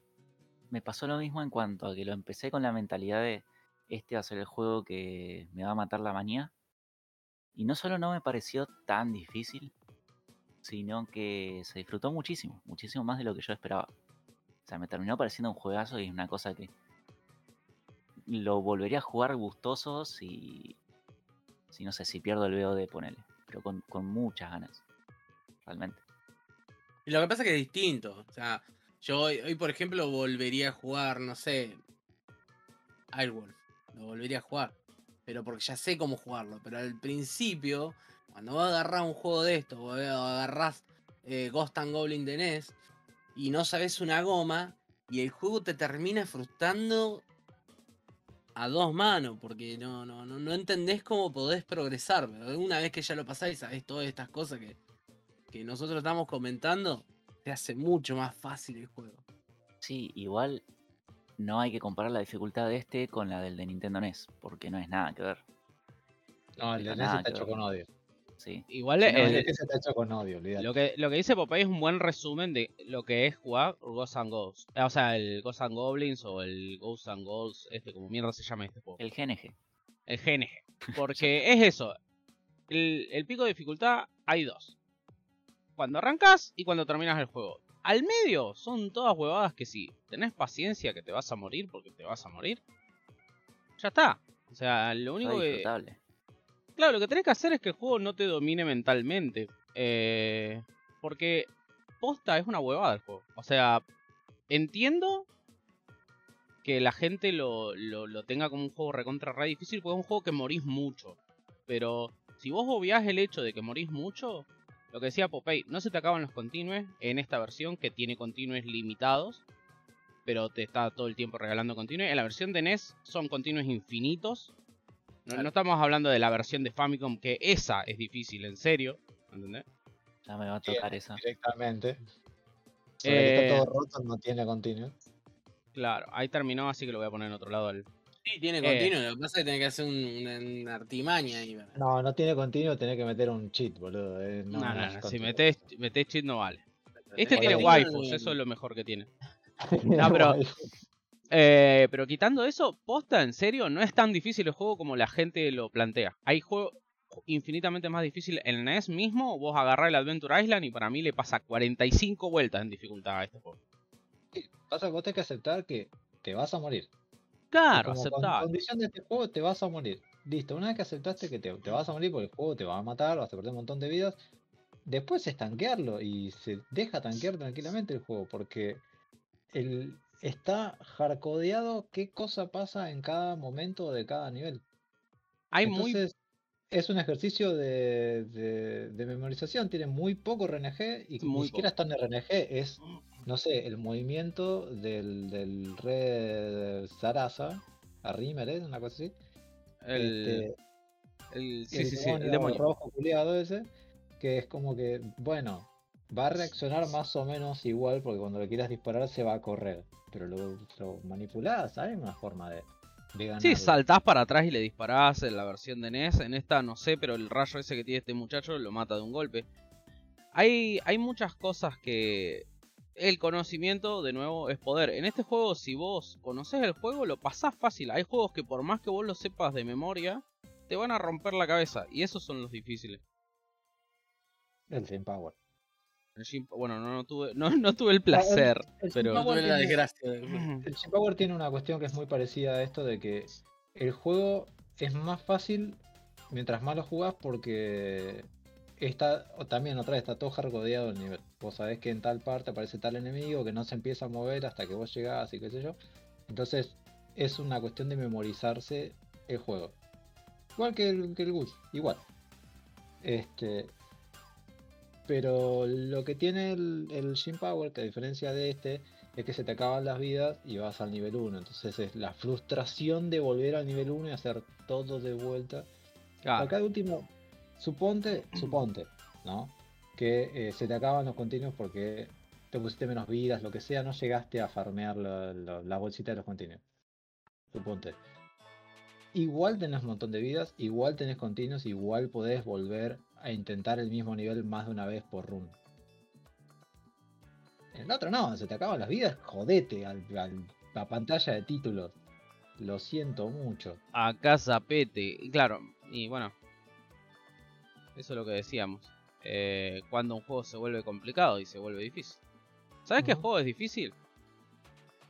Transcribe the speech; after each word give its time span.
me 0.72 0.82
pasó 0.82 1.06
lo 1.06 1.20
mismo 1.20 1.44
en 1.44 1.52
cuanto 1.52 1.86
a 1.86 1.94
que 1.94 2.04
lo 2.04 2.14
empecé 2.14 2.50
con 2.50 2.64
la 2.64 2.72
mentalidad 2.72 3.22
de 3.22 3.44
este 3.88 4.16
va 4.16 4.22
a 4.22 4.24
ser 4.24 4.40
el 4.40 4.46
juego 4.46 4.84
que 4.84 5.48
me 5.54 5.64
va 5.64 5.72
a 5.72 5.76
matar 5.76 6.00
la 6.00 6.14
manía. 6.14 6.52
Y 7.56 7.66
no 7.66 7.76
solo 7.76 8.00
no 8.00 8.12
me 8.12 8.22
pareció 8.22 8.68
tan 8.88 9.14
difícil, 9.14 9.72
sino 10.62 11.06
que 11.06 11.62
se 11.64 11.78
disfrutó 11.78 12.12
muchísimo, 12.12 12.64
muchísimo 12.66 13.04
más 13.04 13.20
de 13.20 13.24
lo 13.24 13.36
que 13.36 13.42
yo 13.42 13.54
esperaba. 13.54 13.88
O 13.88 14.68
sea, 14.68 14.80
me 14.80 14.88
terminó 14.88 15.16
pareciendo 15.16 15.52
un 15.52 15.56
juegazo 15.56 16.00
y 16.00 16.06
es 16.06 16.12
una 16.12 16.28
cosa 16.28 16.56
que 16.56 16.72
lo 18.26 18.62
volvería 18.64 18.98
a 18.98 19.02
jugar 19.02 19.36
gustoso 19.36 20.06
si, 20.06 20.76
si 21.70 21.84
no 21.84 21.92
sé, 21.92 22.04
si 22.06 22.20
pierdo 22.20 22.48
el 22.48 22.64
VOD, 22.64 22.88
ponele. 22.88 23.29
Pero 23.50 23.62
con, 23.62 24.06
muchas 24.06 24.52
ganas. 24.52 24.84
Realmente. 25.66 26.00
Y 27.06 27.12
lo 27.12 27.22
que 27.22 27.28
pasa 27.28 27.44
es 27.44 27.50
que 27.50 27.56
es 27.56 27.62
distinto. 27.62 28.24
O 28.28 28.32
sea, 28.32 28.64
yo 29.02 29.22
hoy, 29.22 29.56
por 29.56 29.70
ejemplo, 29.70 30.10
volvería 30.10 30.70
a 30.70 30.74
jugar, 30.74 31.20
no 31.20 31.36
sé. 31.36 31.78
Airwolf. 33.12 33.56
Lo 33.96 34.06
volvería 34.06 34.38
a 34.38 34.42
jugar. 34.42 34.74
Pero 35.26 35.44
porque 35.44 35.64
ya 35.64 35.76
sé 35.76 35.98
cómo 35.98 36.16
jugarlo. 36.16 36.60
Pero 36.64 36.78
al 36.78 37.00
principio, 37.00 37.96
cuando 38.32 38.54
vos 38.54 38.64
agarrás 38.64 39.02
un 39.02 39.14
juego 39.14 39.44
de 39.44 39.56
esto, 39.56 39.82
o 39.82 39.92
agarrás 39.92 40.84
eh, 41.24 41.50
Ghost 41.52 41.78
and 41.80 41.92
Goblin 41.92 42.26
de 42.26 42.38
NES, 42.38 42.74
y 43.36 43.50
no 43.50 43.66
sabes 43.66 44.02
una 44.02 44.22
goma, 44.22 44.76
y 45.10 45.22
el 45.22 45.30
juego 45.30 45.64
te 45.64 45.74
termina 45.74 46.26
frustrando 46.26 47.24
a 48.60 48.68
dos 48.68 48.94
manos, 48.94 49.38
porque 49.40 49.78
no, 49.78 50.06
no, 50.06 50.26
no, 50.26 50.38
no 50.38 50.54
entendés 50.54 51.02
cómo 51.02 51.32
podés 51.32 51.64
progresar. 51.64 52.30
Pero 52.30 52.60
una 52.60 52.80
vez 52.80 52.92
que 52.92 53.02
ya 53.02 53.16
lo 53.16 53.26
pasáis 53.26 53.54
y 53.54 53.56
sabés 53.56 53.86
todas 53.86 54.06
estas 54.06 54.28
cosas 54.28 54.60
que, 54.60 54.76
que 55.50 55.64
nosotros 55.64 56.00
estamos 56.00 56.28
comentando, 56.28 57.06
te 57.42 57.52
hace 57.52 57.74
mucho 57.74 58.18
más 58.18 58.36
fácil 58.36 58.76
el 58.76 58.88
juego. 58.88 59.16
Sí, 59.80 60.12
igual 60.14 60.62
no 61.38 61.62
hay 61.62 61.72
que 61.72 61.80
comparar 61.80 62.12
la 62.12 62.20
dificultad 62.20 62.68
de 62.68 62.76
este 62.76 63.08
con 63.08 63.30
la 63.30 63.42
del 63.42 63.56
de 63.56 63.66
Nintendo 63.66 64.02
NES, 64.02 64.28
porque 64.42 64.70
no 64.70 64.78
es 64.78 64.90
nada 64.90 65.14
que 65.14 65.24
ver. 65.24 65.38
No, 66.58 66.76
el 66.76 66.84
de 66.84 66.90
NES 66.90 66.98
nada 66.98 67.18
está 67.20 67.30
hecho 67.30 67.48
con 67.48 67.62
odio. 67.62 67.86
Sí. 68.40 68.64
Igual 68.70 69.02
No, 69.02 69.06
el- 69.08 69.16
el 69.18 69.34
de 69.34 69.44
NES 69.44 69.60
está 69.60 69.78
hecho 69.78 69.94
con 69.94 70.10
odio, 70.14 70.40
lo, 70.62 70.74
que, 70.74 70.94
lo 70.96 71.10
que 71.10 71.18
dice 71.18 71.36
Popeye 71.36 71.62
es 71.64 71.68
un 71.68 71.80
buen 71.82 72.00
resumen 72.00 72.54
de 72.54 72.72
lo 72.86 73.04
que 73.04 73.28
es 73.28 73.36
jugar 73.36 73.76
Ghosts 73.82 74.16
and 74.16 74.32
Ghosts. 74.32 74.66
Eh, 74.76 74.82
O 74.82 74.90
sea, 74.90 75.18
el 75.18 75.42
Ghosts 75.42 75.62
and 75.62 75.76
Goblins 75.76 76.24
o 76.24 76.42
el 76.42 76.78
Ghosts 76.80 77.08
and 77.10 77.26
Ghosts, 77.26 77.68
este, 77.70 77.94
como 77.94 78.08
mierda 78.10 78.32
se 78.32 78.44
llama 78.44 78.64
este 78.66 78.80
juego. 78.80 78.98
El 79.00 79.12
GNG. 79.12 79.54
El 80.06 80.18
GNG. 80.20 80.96
Porque 80.96 81.52
es 81.54 81.62
eso. 81.64 81.94
El, 82.70 83.10
el 83.12 83.26
pico 83.26 83.44
de 83.44 83.50
dificultad 83.50 84.06
hay 84.26 84.46
dos. 84.46 84.78
Cuando 85.76 85.98
arrancas 86.00 86.54
y 86.56 86.64
cuando 86.64 86.86
terminas 86.86 87.20
el 87.20 87.26
juego. 87.26 87.60
Al 87.84 88.04
medio 88.04 88.54
son 88.56 88.92
todas 88.92 89.18
huevadas 89.18 89.54
que 89.54 89.66
si 89.66 89.92
tenés 90.10 90.32
paciencia 90.34 90.94
que 90.94 91.02
te 91.02 91.12
vas 91.12 91.30
a 91.32 91.36
morir 91.36 91.68
porque 91.72 91.92
te 91.92 92.04
vas 92.04 92.26
a 92.26 92.30
morir. 92.30 92.62
Ya 93.80 93.90
está. 93.90 94.20
O 94.52 94.56
sea, 94.56 94.94
lo 94.94 95.14
único 95.16 95.40
que... 95.40 95.64
Claro, 96.80 96.94
lo 96.94 97.02
que 97.02 97.10
tenés 97.10 97.26
que 97.26 97.32
hacer 97.32 97.52
es 97.52 97.60
que 97.60 97.68
el 97.68 97.76
juego 97.76 98.00
no 98.00 98.14
te 98.14 98.24
domine 98.24 98.64
mentalmente. 98.64 99.50
Eh, 99.76 100.64
porque 101.02 101.44
posta 102.00 102.38
es 102.38 102.48
una 102.48 102.62
huevada 102.62 102.94
el 102.94 103.02
juego. 103.02 103.22
O 103.36 103.44
sea, 103.44 103.84
entiendo 104.48 105.26
que 106.64 106.80
la 106.80 106.94
gente 106.94 107.34
lo, 107.34 107.76
lo, 107.76 108.08
lo 108.08 108.24
tenga 108.24 108.50
como 108.50 108.64
un 108.64 108.70
juego 108.70 108.94
recontra 108.94 109.34
re 109.34 109.48
difícil 109.48 109.82
porque 109.82 110.00
es 110.00 110.04
un 110.06 110.08
juego 110.08 110.24
que 110.24 110.32
morís 110.32 110.64
mucho. 110.64 111.18
Pero 111.68 112.14
si 112.38 112.50
vos 112.50 112.64
obviás 112.70 113.06
el 113.06 113.20
hecho 113.20 113.42
de 113.42 113.52
que 113.52 113.62
morís 113.62 113.92
mucho, 113.92 114.46
lo 114.94 115.02
que 115.02 115.08
decía 115.08 115.28
Popeye, 115.28 115.66
no 115.68 115.82
se 115.82 115.92
te 115.92 115.98
acaban 115.98 116.22
los 116.22 116.32
continues 116.32 116.86
en 117.02 117.20
esta 117.20 117.40
versión 117.40 117.76
que 117.76 117.92
tiene 117.92 118.16
continues 118.16 118.66
limitados. 118.66 119.44
Pero 120.24 120.48
te 120.48 120.64
está 120.64 120.92
todo 120.92 121.08
el 121.08 121.18
tiempo 121.18 121.40
regalando 121.40 121.76
continues. 121.76 122.10
En 122.10 122.16
la 122.16 122.24
versión 122.24 122.54
de 122.54 122.62
NES 122.62 122.96
son 123.04 123.28
continues 123.28 123.66
infinitos. 123.66 124.54
No, 125.36 125.44
no 125.44 125.48
estamos 125.50 125.80
hablando 125.82 126.10
de 126.10 126.20
la 126.20 126.30
versión 126.30 126.64
de 126.64 126.72
Famicom, 126.72 127.18
que 127.20 127.38
esa 127.42 127.82
es 127.84 127.98
difícil, 127.98 128.46
en 128.46 128.58
serio. 128.58 129.00
¿Entendés? 129.34 129.66
Ya 130.26 130.38
me 130.38 130.50
va 130.50 130.56
a 130.58 130.62
Sí, 130.62 130.74
tocar 130.74 130.94
esa. 130.94 131.16
Directamente. 131.16 131.98
Eh, 133.04 133.46
está 133.48 133.58
todo 133.58 133.66
roto, 133.80 134.00
no 134.04 134.18
tiene 134.18 134.46
continuo. 134.46 134.92
Claro, 135.74 136.08
ahí 136.12 136.28
terminó, 136.30 136.70
así 136.70 136.86
que 136.86 136.92
lo 136.92 136.98
voy 136.98 137.08
a 137.08 137.12
poner 137.12 137.28
en 137.28 137.34
otro 137.34 137.50
lado. 137.50 137.68
al- 137.70 137.86
Sí, 138.24 138.40
tiene 138.40 138.58
Eh. 138.60 138.62
continuo, 138.64 139.02
lo 139.10 139.16
que 139.16 139.22
pasa 139.22 139.40
es 139.40 139.44
que 139.44 139.46
tenés 139.46 139.60
que 139.60 139.66
hacer 139.66 139.86
un- 139.86 140.18
una, 140.22 140.38
una 140.62 140.76
artimaña 140.76 141.40
ahí. 141.40 141.56
¿verdad? 141.56 141.74
No, 141.78 142.02
no 142.04 142.14
tiene 142.14 142.36
continuo, 142.36 142.78
tenés 142.78 142.98
que 142.98 143.06
meter 143.06 143.30
un 143.30 143.50
cheat, 143.52 143.80
boludo. 143.80 144.22
eh, 144.22 144.44
No, 144.46 144.60
No, 144.60 144.66
no, 144.74 144.76
no 144.76 144.92
no, 144.94 145.00
es 145.00 145.06
si 145.10 145.20
metés, 145.20 145.58
metés 145.78 146.08
cheat 146.08 146.26
no 146.26 146.40
vale. 146.40 146.60
Este 147.16 147.36
El 147.36 147.40
tiene 147.42 147.56
waifus, 147.56 148.12
eso 148.12 148.32
es 148.32 148.38
lo 148.38 148.46
mejor 148.46 148.76
que 148.76 148.84
tiene. 148.84 149.08
No, 150.08 150.12
pero- 150.12 150.36
Eh, 151.30 151.88
pero 151.92 152.08
quitando 152.08 152.44
eso, 152.46 152.80
posta, 152.86 153.22
en 153.22 153.34
serio, 153.34 153.70
no 153.70 153.82
es 153.82 153.94
tan 153.94 154.12
difícil 154.12 154.48
el 154.48 154.54
juego 154.54 154.78
como 154.78 154.96
la 154.96 155.08
gente 155.08 155.52
lo 155.52 155.70
plantea. 155.70 156.18
Hay 156.26 156.42
juegos 156.42 156.74
infinitamente 157.26 157.90
más 157.90 158.04
difíciles. 158.04 158.42
En 158.46 158.56
el 158.56 158.62
NES 158.62 158.90
mismo, 158.90 159.38
vos 159.38 159.56
agarrás 159.58 159.90
el 159.90 159.96
Adventure 159.96 160.42
Island 160.42 160.66
y 160.66 160.72
para 160.72 160.90
mí 160.90 161.02
le 161.02 161.14
pasa 161.14 161.40
45 161.40 162.30
vueltas 162.30 162.62
en 162.62 162.70
dificultad 162.70 163.20
a 163.20 163.24
este 163.26 163.40
juego. 163.40 163.60
Pasa 164.70 164.88
que 164.88 164.92
vos 164.92 165.04
tenés 165.04 165.16
que 165.16 165.22
aceptar 165.22 165.66
que 165.66 165.90
te 166.22 166.34
vas 166.34 166.54
a 166.54 166.60
morir. 166.60 166.88
Claro, 167.50 167.94
Como 167.94 168.10
con- 168.10 168.40
condición 168.42 168.78
de 168.80 168.86
este 168.86 169.02
juego 169.02 169.30
te 169.30 169.42
vas 169.42 169.62
a 169.64 169.68
morir. 169.68 170.00
Listo, 170.26 170.56
una 170.56 170.68
vez 170.68 170.76
que 170.76 170.82
aceptaste 170.84 171.30
que 171.30 171.40
te, 171.40 171.54
te 171.56 171.72
vas 171.72 171.90
a 171.90 171.94
morir 171.94 172.12
porque 172.12 172.26
el 172.26 172.32
juego 172.36 172.56
te 172.56 172.64
va 172.66 172.78
a 172.78 172.84
matar, 172.84 173.18
vas 173.18 173.34
a 173.34 173.36
perder 173.36 173.50
un 173.50 173.58
montón 173.58 173.80
de 173.80 173.90
vidas, 173.90 174.16
después 174.86 175.26
es 175.26 175.36
tanquearlo 175.38 176.00
y 176.02 176.30
se 176.32 176.60
deja 176.70 177.02
tanquear 177.02 177.38
tranquilamente 177.38 177.96
el 177.96 178.02
juego 178.02 178.28
porque 178.30 178.78
el, 179.54 179.98
está 180.22 180.78
hardcodeado 180.82 181.90
qué 181.92 182.12
cosa 182.12 182.48
pasa 182.52 182.92
en 182.92 183.02
cada 183.02 183.36
momento 183.36 183.92
de 183.92 184.06
cada 184.06 184.30
nivel. 184.32 184.62
Hay 185.52 185.68
muy 185.68 185.94
es 186.72 186.88
un 186.90 187.00
ejercicio 187.00 187.56
de, 187.56 188.26
de- 188.26 188.90
de 188.90 189.06
memorización, 189.08 189.70
tiene 189.70 189.88
muy 189.88 190.14
poco 190.14 190.46
RNG 190.46 191.06
y 191.10 191.20
Muy 191.26 191.42
ni 191.42 191.48
siquiera 191.48 191.70
está 191.70 191.82
en 191.84 191.94
RNG, 191.94 192.26
es, 192.30 192.80
no 193.26 193.38
sé, 193.38 193.66
el 193.66 193.78
movimiento 193.78 194.68
del, 194.68 195.32
del 195.32 195.76
Red 195.78 196.86
Sarasa, 197.00 197.64
a 198.04 198.14
Rimmer, 198.14 198.50
¿eh? 198.50 198.60
una 198.60 198.80
cosa 198.80 198.94
así. 198.96 199.14
el, 199.88 200.54
este, 201.32 201.40
el- 201.40 201.68
sí, 201.68 201.78
el 201.78 201.86
sí, 201.86 201.96
sí, 201.98 202.10
el 202.10 202.20
demonio 202.20 202.32
demonio. 202.32 202.58
rojo 202.60 202.92
culiado 202.92 203.36
ese, 203.36 203.64
que 204.20 204.38
es 204.38 204.46
como 204.46 204.76
que, 204.76 205.02
bueno, 205.18 205.68
va 206.16 206.28
a 206.28 206.30
reaccionar 206.30 206.88
más 206.90 207.16
o 207.16 207.26
menos 207.26 207.66
igual 207.66 208.04
porque 208.04 208.20
cuando 208.20 208.40
le 208.40 208.48
quieras 208.48 208.70
disparar 208.70 209.08
se 209.10 209.24
va 209.24 209.34
a 209.34 209.42
correr, 209.42 209.84
pero 210.12 210.28
lo, 210.28 210.60
lo 210.78 211.00
manipulás, 211.04 211.78
hay 211.78 211.94
una 211.94 212.14
forma 212.14 212.50
de, 212.50 212.64
de 213.14 213.26
ganar. 213.26 213.42
Sí, 213.42 213.56
saltás 213.56 214.02
para 214.02 214.22
atrás 214.22 214.46
y 214.46 214.52
le 214.52 214.60
disparás 214.60 215.24
en 215.24 215.36
la 215.36 215.46
versión 215.46 215.82
de 215.82 215.92
NES. 215.92 216.20
En 216.20 216.34
esta 216.34 216.62
no 216.62 216.76
sé, 216.76 216.98
pero 216.98 217.16
el 217.16 217.30
rayo 217.30 217.60
ese 217.60 217.76
que 217.76 217.84
tiene 217.84 218.00
este 218.00 218.14
muchacho 218.14 218.58
lo 218.58 218.72
mata 218.72 218.96
de 218.96 219.02
un 219.02 219.12
golpe. 219.12 219.46
Hay, 220.34 220.80
hay 220.86 220.98
muchas 220.98 221.36
cosas 221.36 221.78
que 221.78 222.46
el 222.96 223.18
conocimiento, 223.18 224.04
de 224.04 224.14
nuevo, 224.14 224.50
es 224.50 224.58
poder. 224.58 224.90
En 224.90 225.06
este 225.06 225.24
juego, 225.24 225.56
si 225.56 225.74
vos 225.76 226.18
conoces 226.22 226.62
el 226.62 226.74
juego, 226.74 227.06
lo 227.06 227.18
pasás 227.18 227.56
fácil. 227.56 227.92
Hay 227.92 228.04
juegos 228.04 228.32
que 228.34 228.44
por 228.44 228.62
más 228.62 228.82
que 228.82 228.90
vos 228.90 229.06
lo 229.06 229.16
sepas 229.16 229.54
de 229.54 229.64
memoria, 229.64 230.22
te 230.68 230.76
van 230.76 230.92
a 230.92 230.98
romper 230.98 231.34
la 231.34 231.48
cabeza. 231.48 231.86
Y 231.92 232.04
esos 232.04 232.24
son 232.24 232.42
los 232.42 232.52
difíciles. 232.52 233.02
El 234.70 234.86
Team 234.86 235.04
Power. 235.04 235.34
El 236.20 236.46
bueno, 236.50 236.80
no, 236.80 236.94
no 236.94 237.04
tuve, 237.04 237.34
no, 237.36 237.50
no 237.58 237.74
tuve 237.74 237.94
el 237.94 238.02
placer, 238.02 238.60
el 238.82 238.92
pero... 238.92 239.14
No 239.14 239.24
tuve 239.24 239.42
la 239.42 239.56
desgracia. 239.56 240.10
de- 240.10 240.20
El 240.20 240.64
Team 240.76 240.92
Power 240.92 241.16
tiene 241.16 241.34
una 241.36 241.50
cuestión 241.50 241.80
que 241.80 241.86
es 241.86 241.94
muy 241.94 242.06
parecida 242.06 242.54
a 242.54 242.64
esto 242.64 242.84
de 242.84 243.00
que 243.00 243.26
el 243.76 243.92
juego 243.92 244.48
es 244.80 244.94
más 244.94 245.22
fácil 245.22 245.76
mientras 246.32 246.62
más 246.62 246.76
lo 246.76 246.84
jugás 246.84 247.16
porque 247.22 248.24
está, 248.80 249.26
o 249.38 249.46
también 249.46 249.78
otra 249.78 249.94
vez 249.94 250.00
está 250.04 250.16
todo 250.18 250.30
hardcodeado 250.30 250.90
el 250.92 251.00
nivel. 251.00 251.20
Vos 251.40 251.56
sabés 251.56 251.80
que 251.80 251.90
en 251.90 252.02
tal 252.02 252.20
parte 252.22 252.52
aparece 252.52 252.78
tal 252.78 252.96
enemigo 252.96 253.44
que 253.44 253.52
no 253.54 253.64
se 253.64 253.76
empieza 253.76 254.06
a 254.06 254.10
mover 254.10 254.46
hasta 254.46 254.66
que 254.68 254.74
vos 254.76 254.94
llegás 254.94 255.34
y 255.34 255.40
qué 255.40 255.50
sé 255.50 255.62
yo. 255.62 255.76
Entonces 256.28 256.76
es 257.16 257.40
una 257.40 257.60
cuestión 257.60 257.90
de 257.90 257.96
memorizarse 257.98 258.94
el 259.28 259.38
juego. 259.38 259.72
Igual 260.54 260.76
que 260.76 260.90
el, 260.90 261.14
que 261.16 261.24
el 261.24 261.32
Gus, 261.32 261.54
igual. 261.74 261.98
Este, 263.04 263.66
pero 265.10 265.66
lo 265.66 266.04
que 266.04 266.14
tiene 266.14 266.52
el, 266.52 266.88
el 266.92 267.14
Shin 267.16 267.40
Power, 267.40 267.72
que 267.72 267.82
a 267.82 267.84
diferencia 267.84 268.32
de 268.32 268.52
este, 268.52 268.82
es 269.16 269.26
que 269.26 269.34
se 269.34 269.44
te 269.44 269.54
acaban 269.54 269.84
las 269.84 269.98
vidas 269.98 270.38
y 270.46 270.60
vas 270.60 270.82
al 270.82 270.92
nivel 270.92 271.16
1. 271.16 271.40
Entonces 271.40 271.80
es 271.80 271.96
la 271.96 272.14
frustración 272.14 273.10
de 273.10 273.20
volver 273.20 273.56
al 273.56 273.66
nivel 273.66 273.90
1 273.90 274.10
y 274.10 274.12
hacer 274.12 274.44
todo 274.68 275.00
de 275.00 275.16
vuelta. 275.16 275.64
Acá 276.44 276.58
de 276.58 276.64
último, 276.64 277.08
suponte, 277.58 278.24
suponte, 278.40 278.86
¿no? 279.26 279.50
Que 279.98 280.30
eh, 280.50 280.54
se 280.54 280.68
te 280.68 280.76
acaban 280.76 281.06
los 281.06 281.16
continuos 281.16 281.56
porque 281.58 282.08
te 282.52 282.60
pusiste 282.60 282.86
menos 282.86 283.08
vidas, 283.08 283.42
lo 283.42 283.50
que 283.50 283.62
sea, 283.62 283.82
no 283.82 283.94
llegaste 283.94 284.42
a 284.42 284.48
farmear 284.48 284.96
la, 284.96 285.34
la- 285.34 285.62
la 285.64 285.78
bolsita 285.80 286.12
de 286.12 286.18
los 286.18 286.26
continuos. 286.26 286.62
Suponte. 287.52 287.96
Igual 289.16 289.58
tenés 289.58 289.82
un 289.82 289.88
montón 289.88 290.12
de 290.12 290.20
vidas, 290.20 290.54
igual 290.60 290.96
tenés 290.96 291.18
continuos, 291.18 291.66
igual 291.66 292.10
podés 292.10 292.46
volver 292.46 293.00
a 293.22 293.32
intentar 293.32 293.80
el 293.80 293.90
mismo 293.90 294.16
nivel 294.16 294.44
más 294.44 294.66
de 294.66 294.72
una 294.72 294.86
vez 294.86 295.04
por 295.04 295.26
run. 295.28 295.50
En 297.74 297.82
el 297.84 297.92
otro 297.92 298.10
no, 298.12 298.36
se 298.36 298.48
te 298.48 298.56
acaban 298.56 298.80
las 298.80 298.90
vidas, 298.90 299.18
jodete 299.24 299.86
al, 299.86 300.04
al- 300.18 300.48
la 300.74 300.88
pantalla 300.88 301.34
de 301.34 301.42
títulos. 301.44 301.92
Lo 302.60 302.78
siento 302.78 303.30
mucho. 303.30 303.78
a 303.94 304.14
casa 304.14 304.60
pete. 304.60 305.02
Y 305.02 305.30
claro, 305.32 305.60
y 305.92 306.08
bueno, 306.10 306.32
eso 307.96 308.14
es 308.14 308.18
lo 308.18 308.26
que 308.26 308.32
decíamos. 308.32 308.82
Eh, 309.24 309.82
cuando 309.90 310.16
un 310.16 310.22
juego 310.22 310.44
se 310.44 310.58
vuelve 310.58 310.84
complicado 310.84 311.40
y 311.40 311.46
se 311.46 311.58
vuelve 311.60 311.84
difícil. 311.84 312.20
¿Sabes 312.84 313.04
qué 313.04 313.14
juego 313.14 313.40
es 313.40 313.46
difícil? 313.46 313.94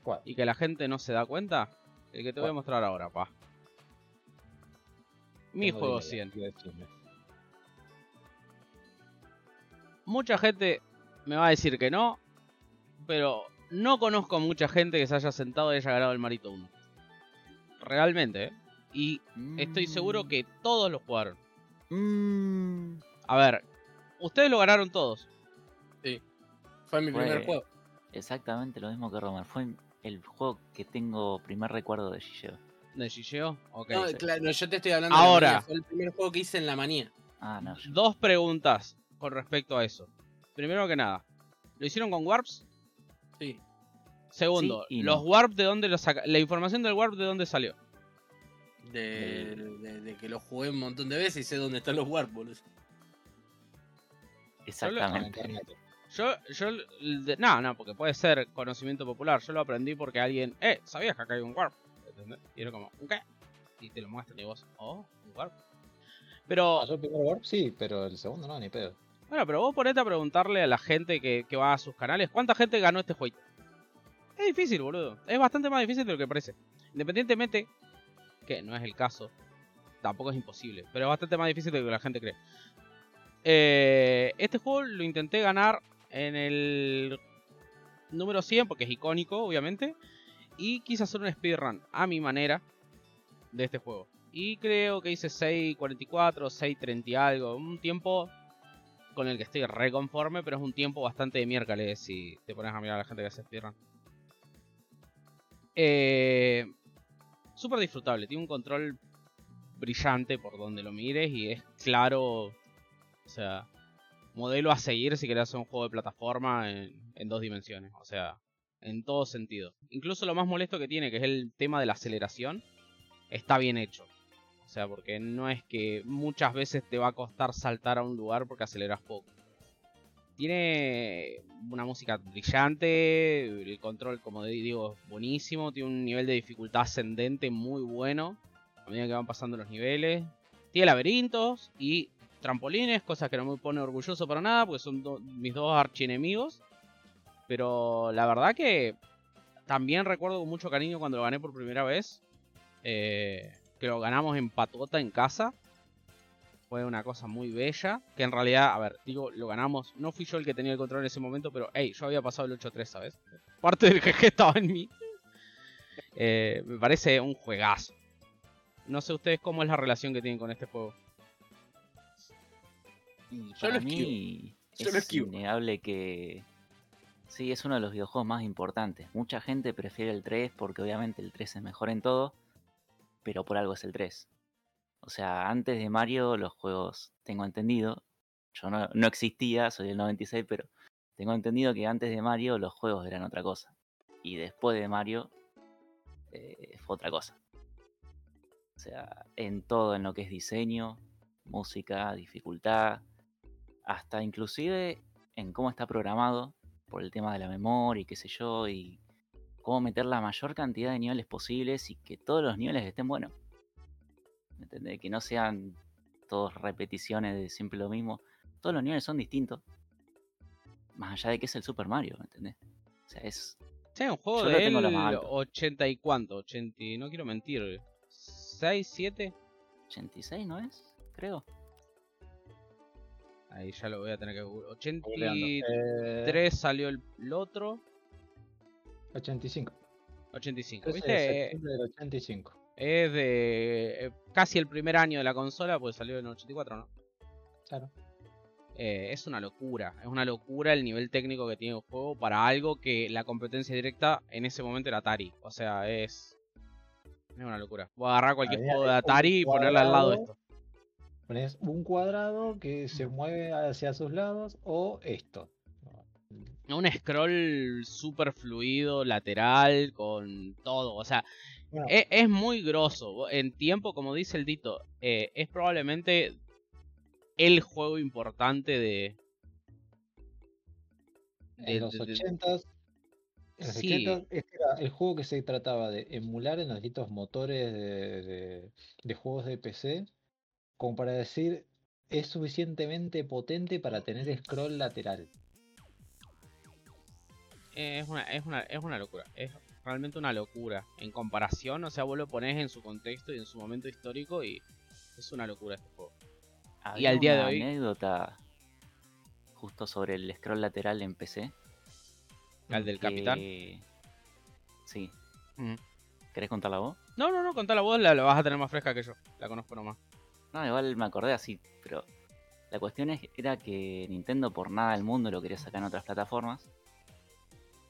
¿Cuál? 0.04 0.22
Y 0.26 0.36
que 0.36 0.46
la 0.46 0.54
gente 0.54 0.88
no 0.88 1.00
se 1.00 1.14
da 1.14 1.26
cuenta. 1.26 1.70
El 2.14 2.24
que 2.24 2.34
te 2.34 2.40
voy 2.40 2.50
a 2.50 2.54
mostrar 2.54 2.84
ahora, 2.84 3.10
pa. 3.10 3.30
Mi 5.54 5.72
juego 5.72 6.00
idea, 6.00 6.10
100. 6.10 6.32
Mucha 10.10 10.40
gente 10.40 10.82
me 11.28 11.36
va 11.36 11.46
a 11.46 11.50
decir 11.52 11.78
que 11.78 11.92
no, 11.92 12.18
pero 13.06 13.44
no 13.70 14.00
conozco 14.00 14.38
a 14.38 14.40
mucha 14.40 14.68
gente 14.68 14.98
que 14.98 15.06
se 15.06 15.14
haya 15.14 15.32
sentado 15.32 15.72
y 15.72 15.78
haya 15.78 15.92
ganado 15.92 16.12
el 16.14 16.18
Marito 16.18 16.50
1. 16.50 16.68
Realmente, 17.82 18.46
¿eh? 18.46 18.54
Y 18.92 19.22
estoy 19.58 19.86
seguro 19.86 20.28
que 20.28 20.48
todos 20.64 20.90
lo 20.92 20.98
jugaron. 21.00 21.38
Mm, 21.92 23.00
A 23.28 23.38
ver, 23.38 23.64
ustedes 24.20 24.50
lo 24.50 24.58
ganaron 24.58 24.90
todos. 24.90 25.28
Fue 26.88 27.02
mi 27.02 27.12
Fue- 27.12 27.22
primer 27.22 27.46
juego. 27.46 27.64
exactamente 28.12 28.80
lo 28.80 28.90
mismo 28.90 29.12
que 29.12 29.20
Romer. 29.20 29.46
Fue 29.46 29.68
el 30.02 30.24
juego 30.26 30.58
que 30.74 30.86
tengo 30.86 31.38
primer 31.38 31.72
recuerdo 31.72 32.10
de 32.10 32.20
Gigeo. 32.20 32.58
¿De 32.96 33.08
Gigeo? 33.12 33.60
Ok. 33.74 33.92
No, 33.92 34.08
sí. 34.08 34.16
claro, 34.16 34.42
no, 34.42 34.50
yo 34.50 34.68
te 34.70 34.78
estoy 34.78 34.92
hablando 34.94 35.16
de 35.16 35.22
Ahora. 35.24 35.48
la 35.48 35.54
manía, 35.54 35.62
Fue 35.68 35.76
el 35.76 35.84
primer 35.84 36.10
juego 36.16 36.32
que 36.32 36.40
hice 36.40 36.58
en 36.58 36.66
la 36.66 36.76
manía. 36.76 37.12
Ah, 37.40 37.62
no. 37.62 37.76
yo- 37.78 37.92
Dos 37.92 38.16
preguntas 38.16 38.98
con 39.20 39.34
respecto 39.34 39.78
a 39.78 39.86
eso. 39.86 40.08
Primero 40.56 40.88
que 40.88 40.96
nada, 40.96 41.24
¿lo 41.78 41.86
hicieron 41.86 42.10
con 42.10 42.26
Warps? 42.26 42.66
Sí. 43.40 43.60
Segundo, 44.32 44.86
Sí 44.90 45.02
los 45.02 45.24
no. 45.24 45.30
Warp 45.30 45.54
de 45.54 45.64
dónde 45.64 45.88
lo 45.90 45.98
saca 45.98 46.22
la 46.26 46.40
información 46.40 46.82
del 46.84 46.94
Warp 46.94 47.14
de 47.16 47.26
dónde 47.26 47.46
salió. 47.46 47.76
De, 48.94 49.56
de- 49.56 50.02
de 50.02 50.16
que 50.16 50.28
lo 50.30 50.40
jugué 50.40 50.70
un 50.72 50.80
montón 50.80 51.10
de 51.10 51.18
veces 51.18 51.38
y 51.38 51.44
sé 51.44 51.58
dónde 51.58 51.78
están 51.78 51.96
los 51.96 52.08
warp, 52.08 52.32
boludo. 52.34 52.56
Exactamente. 54.66 55.42
Yo, 56.16 56.34
yo, 56.52 56.72
de- 57.24 57.38
no, 57.38 57.62
no, 57.62 57.76
porque 57.76 57.94
puede 57.94 58.14
ser 58.14 58.48
conocimiento 58.54 59.06
popular. 59.06 59.42
Yo 59.42 59.54
lo 59.54 59.60
aprendí 59.62 59.96
porque 59.96 60.20
alguien, 60.20 60.56
eh, 60.60 60.80
¿sabías 60.84 61.16
que 61.16 61.22
acá 61.22 61.36
hay 61.36 61.42
un 61.42 61.56
Warp? 61.56 61.74
¿Entendés? 62.08 62.40
Y 62.56 62.62
era 62.64 62.72
como, 62.72 62.92
¿un 63.00 63.08
qué? 63.08 63.20
Y 63.80 63.90
te 63.92 64.02
lo 64.02 64.10
muestran 64.10 64.40
y 64.40 64.44
vos, 64.44 64.66
oh, 64.78 65.06
un 65.26 65.32
Warp. 65.38 65.54
Pero, 66.48 66.82
Ah, 66.82 66.86
yo 66.88 66.96
el 66.96 67.00
primer 67.00 67.22
Warp 67.22 67.44
sí, 67.44 67.74
pero 67.78 68.06
el 68.08 68.18
segundo 68.18 68.48
no, 68.48 68.60
ni 68.60 68.70
pedo. 68.70 68.96
Bueno, 69.30 69.46
pero 69.46 69.62
vos 69.62 69.76
ponete 69.76 70.00
a 70.00 70.06
preguntarle 70.06 70.64
a 70.64 70.68
la 70.68 70.78
gente 70.78 71.20
que, 71.20 71.46
va 71.56 71.74
a 71.74 71.78
sus 71.78 71.96
canales, 71.96 72.30
¿cuánta 72.30 72.56
gente 72.56 72.80
ganó 72.80 73.00
este 73.00 73.14
juego? 73.14 73.38
Es 74.36 74.48
difícil, 74.48 74.82
boludo. 74.82 75.18
Es 75.28 75.38
bastante 75.38 75.70
más 75.70 75.82
difícil 75.82 76.06
de 76.06 76.14
lo 76.14 76.18
que 76.18 76.28
parece. 76.28 76.56
Independientemente, 76.94 77.68
que 78.48 78.62
no 78.62 78.76
es 78.76 78.84
el 78.84 78.96
caso, 78.96 79.30
tampoco 80.02 80.32
es 80.32 80.38
imposible, 80.38 80.86
pero 80.92 81.06
es 81.06 81.10
bastante 81.10 81.38
más 81.38 81.48
difícil 81.48 81.72
de 81.72 81.80
lo 81.80 81.86
que 81.86 81.92
la 81.92 82.00
gente 82.00 82.20
cree. 82.20 82.36
Eh, 83.44 84.34
este 84.38 84.58
juego 84.58 84.84
lo 84.84 85.04
intenté 85.04 85.42
ganar 85.42 85.82
en 86.10 86.36
el 86.36 87.20
número 88.12 88.42
100 88.42 88.68
porque 88.68 88.86
es 88.86 88.90
icónico, 88.90 89.38
obviamente. 89.44 89.96
Y 90.58 90.82
quise 90.82 91.04
hacer 91.04 91.22
un 91.22 91.32
speedrun 91.32 91.82
a 91.92 92.08
mi 92.08 92.20
manera 92.20 92.62
de 93.52 93.66
este 93.66 93.78
juego. 93.78 94.08
Y 94.32 94.58
creo 94.58 95.02
que 95.02 95.12
hice 95.12 95.28
6.44, 95.28 96.34
6.30 96.50 97.04
y 97.06 97.16
algo. 97.16 97.56
Un 97.56 97.80
tiempo 97.80 98.30
con 99.20 99.28
el 99.28 99.36
que 99.36 99.44
estoy 99.44 99.66
reconforme, 99.66 100.44
pero 100.44 100.56
es 100.56 100.64
un 100.64 100.72
tiempo 100.72 101.02
bastante 101.02 101.40
de 101.40 101.46
miércoles 101.46 102.00
si 102.00 102.38
te 102.46 102.56
pones 102.56 102.74
a 102.74 102.80
mirar 102.80 102.96
a 102.96 102.98
la 103.00 103.04
gente 103.04 103.22
que 103.22 103.28
hace 103.28 103.44
speedrun. 103.44 103.76
Eh, 105.76 106.66
Súper 107.54 107.80
disfrutable, 107.80 108.28
tiene 108.28 108.44
un 108.44 108.48
control 108.48 108.98
brillante 109.78 110.40
por 110.40 110.58
donde 110.58 110.84
lo 110.84 110.94
mires 110.94 111.30
y 111.32 111.52
es 111.52 111.62
claro, 111.84 112.44
o 112.46 112.54
sea, 113.26 113.68
modelo 114.36 114.72
a 114.72 114.78
seguir 114.78 115.18
si 115.18 115.28
querés 115.28 115.50
hacer 115.50 115.60
un 115.60 115.66
juego 115.66 115.84
de 115.84 115.92
plataforma 115.92 116.72
en, 116.72 116.94
en 117.16 117.28
dos 117.28 117.42
dimensiones, 117.42 117.92
o 118.00 118.06
sea, 118.06 118.38
en 118.80 119.04
todo 119.04 119.26
sentido. 119.26 119.74
Incluso 119.90 120.26
lo 120.26 120.34
más 120.34 120.48
molesto 120.48 120.80
que 120.80 120.88
tiene, 120.88 121.12
que 121.12 121.18
es 121.18 121.24
el 121.24 121.52
tema 121.58 121.82
de 121.82 121.88
la 121.88 121.94
aceleración, 121.94 122.64
está 123.30 123.58
bien 123.58 123.76
hecho. 123.76 124.06
O 124.70 124.72
sea, 124.72 124.88
porque 124.88 125.20
no 125.20 125.50
es 125.50 125.64
que 125.64 126.04
muchas 126.06 126.54
veces 126.54 126.84
te 126.88 127.00
va 127.00 127.08
a 127.08 127.12
costar 127.12 127.56
saltar 127.56 127.98
a 127.98 128.04
un 128.04 128.16
lugar 128.16 128.46
porque 128.46 128.66
aceleras 128.66 129.02
poco. 129.02 129.26
Tiene 130.38 131.42
una 131.72 131.86
música 131.86 132.18
brillante, 132.18 133.48
el 133.48 133.80
control, 133.80 134.22
como 134.22 134.44
digo, 134.44 134.94
es 134.94 135.10
buenísimo, 135.10 135.72
tiene 135.72 135.90
un 135.90 136.06
nivel 136.06 136.28
de 136.28 136.34
dificultad 136.34 136.82
ascendente 136.82 137.50
muy 137.50 137.82
bueno 137.82 138.38
a 138.86 138.92
medida 138.92 139.08
que 139.08 139.14
van 139.14 139.26
pasando 139.26 139.58
los 139.58 139.68
niveles. 139.72 140.24
Tiene 140.72 140.86
laberintos 140.86 141.72
y 141.80 142.10
trampolines, 142.40 143.02
cosas 143.02 143.32
que 143.32 143.38
no 143.38 143.46
me 143.46 143.58
pone 143.58 143.82
orgulloso 143.82 144.28
para 144.28 144.40
nada, 144.40 144.68
porque 144.68 144.84
son 144.84 145.04
mis 145.42 145.56
dos 145.56 145.76
archienemigos. 145.76 146.62
Pero 147.48 148.12
la 148.12 148.28
verdad 148.28 148.54
que 148.54 148.94
también 149.66 150.06
recuerdo 150.06 150.40
con 150.40 150.48
mucho 150.48 150.70
cariño 150.70 151.00
cuando 151.00 151.18
lo 151.18 151.24
gané 151.24 151.40
por 151.40 151.56
primera 151.56 151.84
vez. 151.84 152.22
eh, 152.84 153.52
que 153.80 153.88
lo 153.88 154.00
ganamos 154.00 154.38
en 154.38 154.50
patota 154.50 155.00
en 155.00 155.12
casa. 155.12 155.54
Fue 156.68 156.86
una 156.86 157.04
cosa 157.04 157.26
muy 157.26 157.52
bella. 157.52 158.02
Que 158.16 158.24
en 158.24 158.32
realidad, 158.32 158.74
a 158.74 158.80
ver, 158.80 159.00
digo, 159.06 159.32
lo 159.32 159.48
ganamos. 159.48 159.94
No 159.96 160.12
fui 160.12 160.26
yo 160.26 160.38
el 160.38 160.46
que 160.46 160.54
tenía 160.54 160.74
el 160.74 160.78
control 160.78 161.02
en 161.02 161.08
ese 161.08 161.20
momento, 161.20 161.52
pero 161.52 161.70
hey, 161.74 161.94
yo 161.96 162.06
había 162.06 162.22
pasado 162.22 162.48
el 162.48 162.60
8-3, 162.60 162.86
¿sabes? 162.86 163.20
Parte 163.60 163.88
del 163.88 164.02
GG 164.02 164.26
estaba 164.26 164.54
en 164.56 164.68
mí. 164.68 164.90
Eh, 166.16 166.62
me 166.66 166.78
parece 166.78 167.20
un 167.20 167.34
juegazo. 167.34 167.94
No 168.88 169.02
sé 169.02 169.14
ustedes 169.14 169.40
cómo 169.40 169.64
es 169.64 169.70
la 169.70 169.78
relación 169.78 170.14
que 170.14 170.22
tienen 170.22 170.40
con 170.40 170.52
este 170.52 170.66
juego. 170.66 170.94
Y 173.32 173.50
Yo 173.50 173.60
para 173.62 173.76
lo 173.76 173.82
mí 173.82 174.56
Yo 174.78 174.92
lo 174.92 174.98
es 174.98 175.14
innegable 175.14 175.78
que 175.78 176.44
sí, 177.28 177.52
es 177.52 177.64
uno 177.66 177.76
de 177.76 177.82
los 177.82 177.92
videojuegos 177.92 178.26
más 178.26 178.44
importantes. 178.44 179.08
Mucha 179.14 179.42
gente 179.42 179.74
prefiere 179.74 180.12
el 180.12 180.24
3 180.24 180.52
porque 180.56 180.82
obviamente 180.82 181.22
el 181.22 181.32
3 181.32 181.58
es 181.58 181.62
mejor 181.62 181.90
en 181.90 182.02
todo, 182.02 182.34
pero 183.30 183.46
por 183.46 183.58
algo 183.58 183.74
es 183.74 183.84
el 183.84 183.92
3. 183.92 184.28
O 185.02 185.10
sea, 185.12 185.52
antes 185.52 185.78
de 185.78 185.88
Mario 185.88 186.36
los 186.36 186.52
juegos, 186.52 187.14
tengo 187.22 187.46
entendido, 187.46 188.02
yo 188.54 188.72
no, 188.72 188.90
no 188.96 189.06
existía, 189.06 189.70
soy 189.70 189.90
del 189.90 189.98
96, 189.98 190.46
pero 190.50 190.68
tengo 191.16 191.34
entendido 191.34 191.76
que 191.76 191.86
antes 191.86 192.10
de 192.10 192.24
Mario 192.24 192.58
los 192.58 192.74
juegos 192.74 193.06
eran 193.06 193.22
otra 193.22 193.44
cosa. 193.44 193.72
Y 194.24 194.38
después 194.38 194.80
de 194.80 194.88
Mario 194.88 195.30
eh, 196.32 196.80
fue 196.80 196.96
otra 196.96 197.12
cosa. 197.12 197.40
O 198.76 198.80
sea, 198.80 199.28
en 199.36 199.62
todo, 199.62 199.94
en 199.94 200.02
lo 200.02 200.16
que 200.16 200.24
es 200.24 200.32
diseño, 200.32 200.98
música, 201.46 202.12
dificultad, 202.14 203.02
hasta 203.84 204.24
inclusive 204.24 205.04
en 205.36 205.54
cómo 205.54 205.70
está 205.70 205.86
programado 205.86 206.56
por 206.88 207.04
el 207.04 207.12
tema 207.12 207.32
de 207.34 207.38
la 207.38 207.48
memoria 207.48 208.02
y 208.02 208.06
qué 208.06 208.16
sé 208.16 208.28
yo, 208.28 208.68
y 208.68 209.00
cómo 209.70 209.82
meter 209.82 210.04
la 210.08 210.20
mayor 210.20 210.56
cantidad 210.56 210.92
de 210.94 210.98
niveles 210.98 211.28
posibles 211.28 211.92
y 211.92 211.96
que 211.98 212.18
todos 212.18 212.42
los 212.42 212.58
niveles 212.58 212.84
estén 212.86 213.08
buenos. 213.08 213.32
¿Me 214.58 214.64
entendés? 214.64 215.00
Que 215.00 215.12
no 215.12 215.22
sean 215.22 215.76
todos 216.28 216.56
repeticiones 216.56 217.36
de 217.36 217.50
siempre 217.50 217.78
lo 217.78 217.88
mismo. 217.88 218.20
Todos 218.62 218.74
los 218.74 218.82
niveles 218.84 219.04
son 219.04 219.18
distintos. 219.18 219.62
Más 220.96 221.12
allá 221.14 221.30
de 221.30 221.38
que 221.40 221.46
es 221.46 221.56
el 221.56 221.62
Super 221.62 221.88
Mario, 221.88 222.16
¿me 222.18 222.26
entendés? 222.26 222.56
O 223.06 223.10
sea, 223.10 223.22
es. 223.22 223.60
Sí, 223.94 224.06
un 224.06 224.18
juego 224.18 224.46
Yo 224.46 224.50
de 224.50 224.58
tengo 224.58 224.82
lo 224.82 224.88
él, 224.88 224.94
más 224.96 225.14
alto. 225.14 225.30
80 225.30 225.88
y 225.88 225.98
cuánto, 225.98 226.38
80, 226.38 226.76
y- 226.84 226.98
no 226.98 227.08
quiero 227.10 227.26
mentir, 227.26 227.80
6, 228.08 228.88
7. 228.88 229.36
86, 229.86 230.48
¿no 230.48 230.58
es? 230.58 230.84
Creo. 231.14 231.44
Ahí 233.52 233.72
ya 233.72 233.88
lo 233.90 234.00
voy 234.00 234.10
a 234.10 234.18
tener 234.18 234.34
que 234.34 234.42
googlear. 234.42 235.00
Googleando. 235.02 235.46
83 235.46 236.54
Eh, 236.54 236.58
salió 236.58 236.90
el, 236.90 237.04
el 237.20 237.34
otro, 237.34 237.84
85. 239.14 239.74
85. 240.34 240.84
13 240.92 241.08
de 241.08 241.14
¿Viste? 241.14 241.42
septiembre 241.42 241.72
del 241.74 241.82
85. 241.82 242.54
Es 242.76 243.12
de 243.12 244.06
eh, 244.06 244.12
casi 244.34 244.58
el 244.58 244.68
primer 244.68 244.96
año 244.96 245.20
de 245.20 245.24
la 245.24 245.34
consola, 245.34 245.80
pues 245.80 245.96
salió 245.96 246.18
en 246.18 246.26
el 246.26 246.32
84, 246.32 246.78
¿no? 246.78 246.88
Claro. 247.68 247.92
Eh, 248.76 249.12
es 249.12 249.28
una 249.28 249.42
locura, 249.42 249.94
es 250.00 250.08
una 250.08 250.24
locura 250.24 250.72
el 250.72 250.86
nivel 250.86 251.10
técnico 251.10 251.50
que 251.50 251.58
tiene 251.58 251.76
el 251.76 251.82
juego 251.82 252.16
para 252.16 252.48
algo 252.48 252.78
que 252.78 253.10
la 253.10 253.26
competencia 253.26 253.76
directa 253.76 254.24
en 254.32 254.46
ese 254.46 254.64
momento 254.64 254.88
era 254.88 255.00
Atari. 255.00 255.34
O 255.42 255.52
sea, 255.52 255.90
es. 255.90 256.38
Es 257.32 257.44
una 257.44 257.58
locura. 257.58 257.90
Voy 257.98 258.08
a 258.08 258.12
agarrar 258.12 258.36
cualquier 258.36 258.64
juego 258.64 258.84
de 258.84 258.92
Atari 258.92 259.42
y 259.42 259.46
ponerle 259.46 259.80
al 259.80 259.92
lado 259.92 260.14
esto. 260.14 260.38
Pones 261.28 261.58
un 261.60 261.84
cuadrado 261.84 262.58
que 262.58 262.88
se 262.88 263.08
mueve 263.08 263.52
hacia 263.52 263.94
sus 263.94 264.12
lados 264.12 264.58
o 264.64 265.00
esto. 265.04 265.50
Un 266.70 266.86
scroll 266.92 267.84
super 267.86 268.32
fluido, 268.32 269.04
lateral, 269.04 269.92
con 269.94 270.56
todo. 270.64 270.94
O 270.96 271.04
sea, 271.04 271.24
Bueno, 271.72 271.88
e- 271.90 272.08
es, 272.10 272.30
muy 272.30 272.62
grosso. 272.62 273.30
En 273.30 273.52
tiempo, 273.52 273.94
como 273.94 274.14
dice 274.14 274.38
el 274.38 274.46
Dito, 274.46 274.82
eh, 275.02 275.32
es 275.36 275.48
probablemente 275.48 276.38
el 277.38 277.62
juego 277.62 277.98
importante 278.00 278.74
de. 278.74 279.16
de- 281.58 281.76
en 281.76 281.80
los 281.82 281.92
de- 281.92 282.06
de- 282.06 282.14
80s, 282.14 282.66
en 283.58 283.68
los 283.68 283.76
Sí. 283.76 283.88
80s, 284.06 284.28
este 284.30 284.56
era 284.56 284.80
el 284.80 284.90
juego 284.90 285.16
que 285.18 285.24
se 285.24 285.42
trataba 285.42 285.90
de 285.90 286.08
emular 286.12 286.60
en 286.60 286.70
los 286.70 286.78
distintos 286.78 287.10
motores 287.10 287.74
de 289.04 289.14
juegos 289.16 289.46
de 289.46 289.58
PC, 289.58 290.06
como 290.78 290.96
para 290.96 291.12
decir, 291.12 291.66
es 292.10 292.28
suficientemente 292.28 293.24
potente 293.24 293.80
para 293.80 294.02
tener 294.02 294.36
scroll 294.38 294.78
lateral. 294.78 295.28
Es 297.82 298.10
una, 298.10 298.24
es, 298.24 298.46
una, 298.46 298.60
es 298.64 298.84
una 298.84 298.98
locura. 299.00 299.24
Es 299.36 299.54
realmente 299.86 300.18
una 300.20 300.34
locura. 300.34 300.86
En 300.98 301.12
comparación, 301.12 301.82
o 301.86 301.90
sea, 301.90 302.04
vos 302.04 302.18
lo 302.18 302.28
pones 302.28 302.58
en 302.58 302.68
su 302.68 302.82
contexto 302.84 303.32
y 303.34 303.38
en 303.38 303.46
su 303.46 303.58
momento 303.58 303.88
histórico 303.88 304.44
y 304.44 304.62
es 305.18 305.32
una 305.32 305.48
locura 305.48 305.76
este 305.76 305.88
juego. 305.96 306.12
Había 306.84 307.12
al 307.12 307.20
día 307.20 307.34
de 307.36 307.40
una 307.40 307.48
hoy- 307.48 307.62
anécdota 307.62 308.36
justo 309.54 309.88
sobre 309.88 310.16
el 310.16 310.34
scroll 310.36 310.60
lateral 310.60 311.02
en 311.02 311.16
PC. 311.16 311.54
Al 312.70 312.84
del 312.84 313.00
capitán. 313.00 313.40
Sí. 314.86 315.10
Ujú. 315.58 315.76
¿Querés 316.34 316.50
contarla 316.50 316.80
vos? 316.80 316.98
No, 317.16 317.32
no, 317.32 317.42
no, 317.44 317.54
contá 317.54 317.80
vos, 317.80 317.98
la, 317.98 318.14
la 318.14 318.24
vas 318.24 318.40
a 318.40 318.44
tener 318.44 318.60
más 318.60 318.70
fresca 318.70 318.94
que 318.94 319.04
yo. 319.04 319.14
La 319.40 319.48
conozco 319.48 319.74
nomás. 319.76 319.98
No, 320.52 320.66
igual 320.66 320.98
me 320.98 321.06
acordé 321.06 321.32
así, 321.32 321.60
pero 321.82 322.04
la 322.72 322.80
cuestión 322.80 323.10
es, 323.10 323.22
era 323.38 323.56
que 323.56 324.06
Nintendo 324.10 324.52
por 324.52 324.70
nada 324.70 324.92
del 324.92 325.04
mundo 325.06 325.32
lo 325.32 325.42
quería 325.42 325.58
sacar 325.58 325.80
en 325.80 325.86
otras 325.88 326.04
plataformas. 326.04 326.66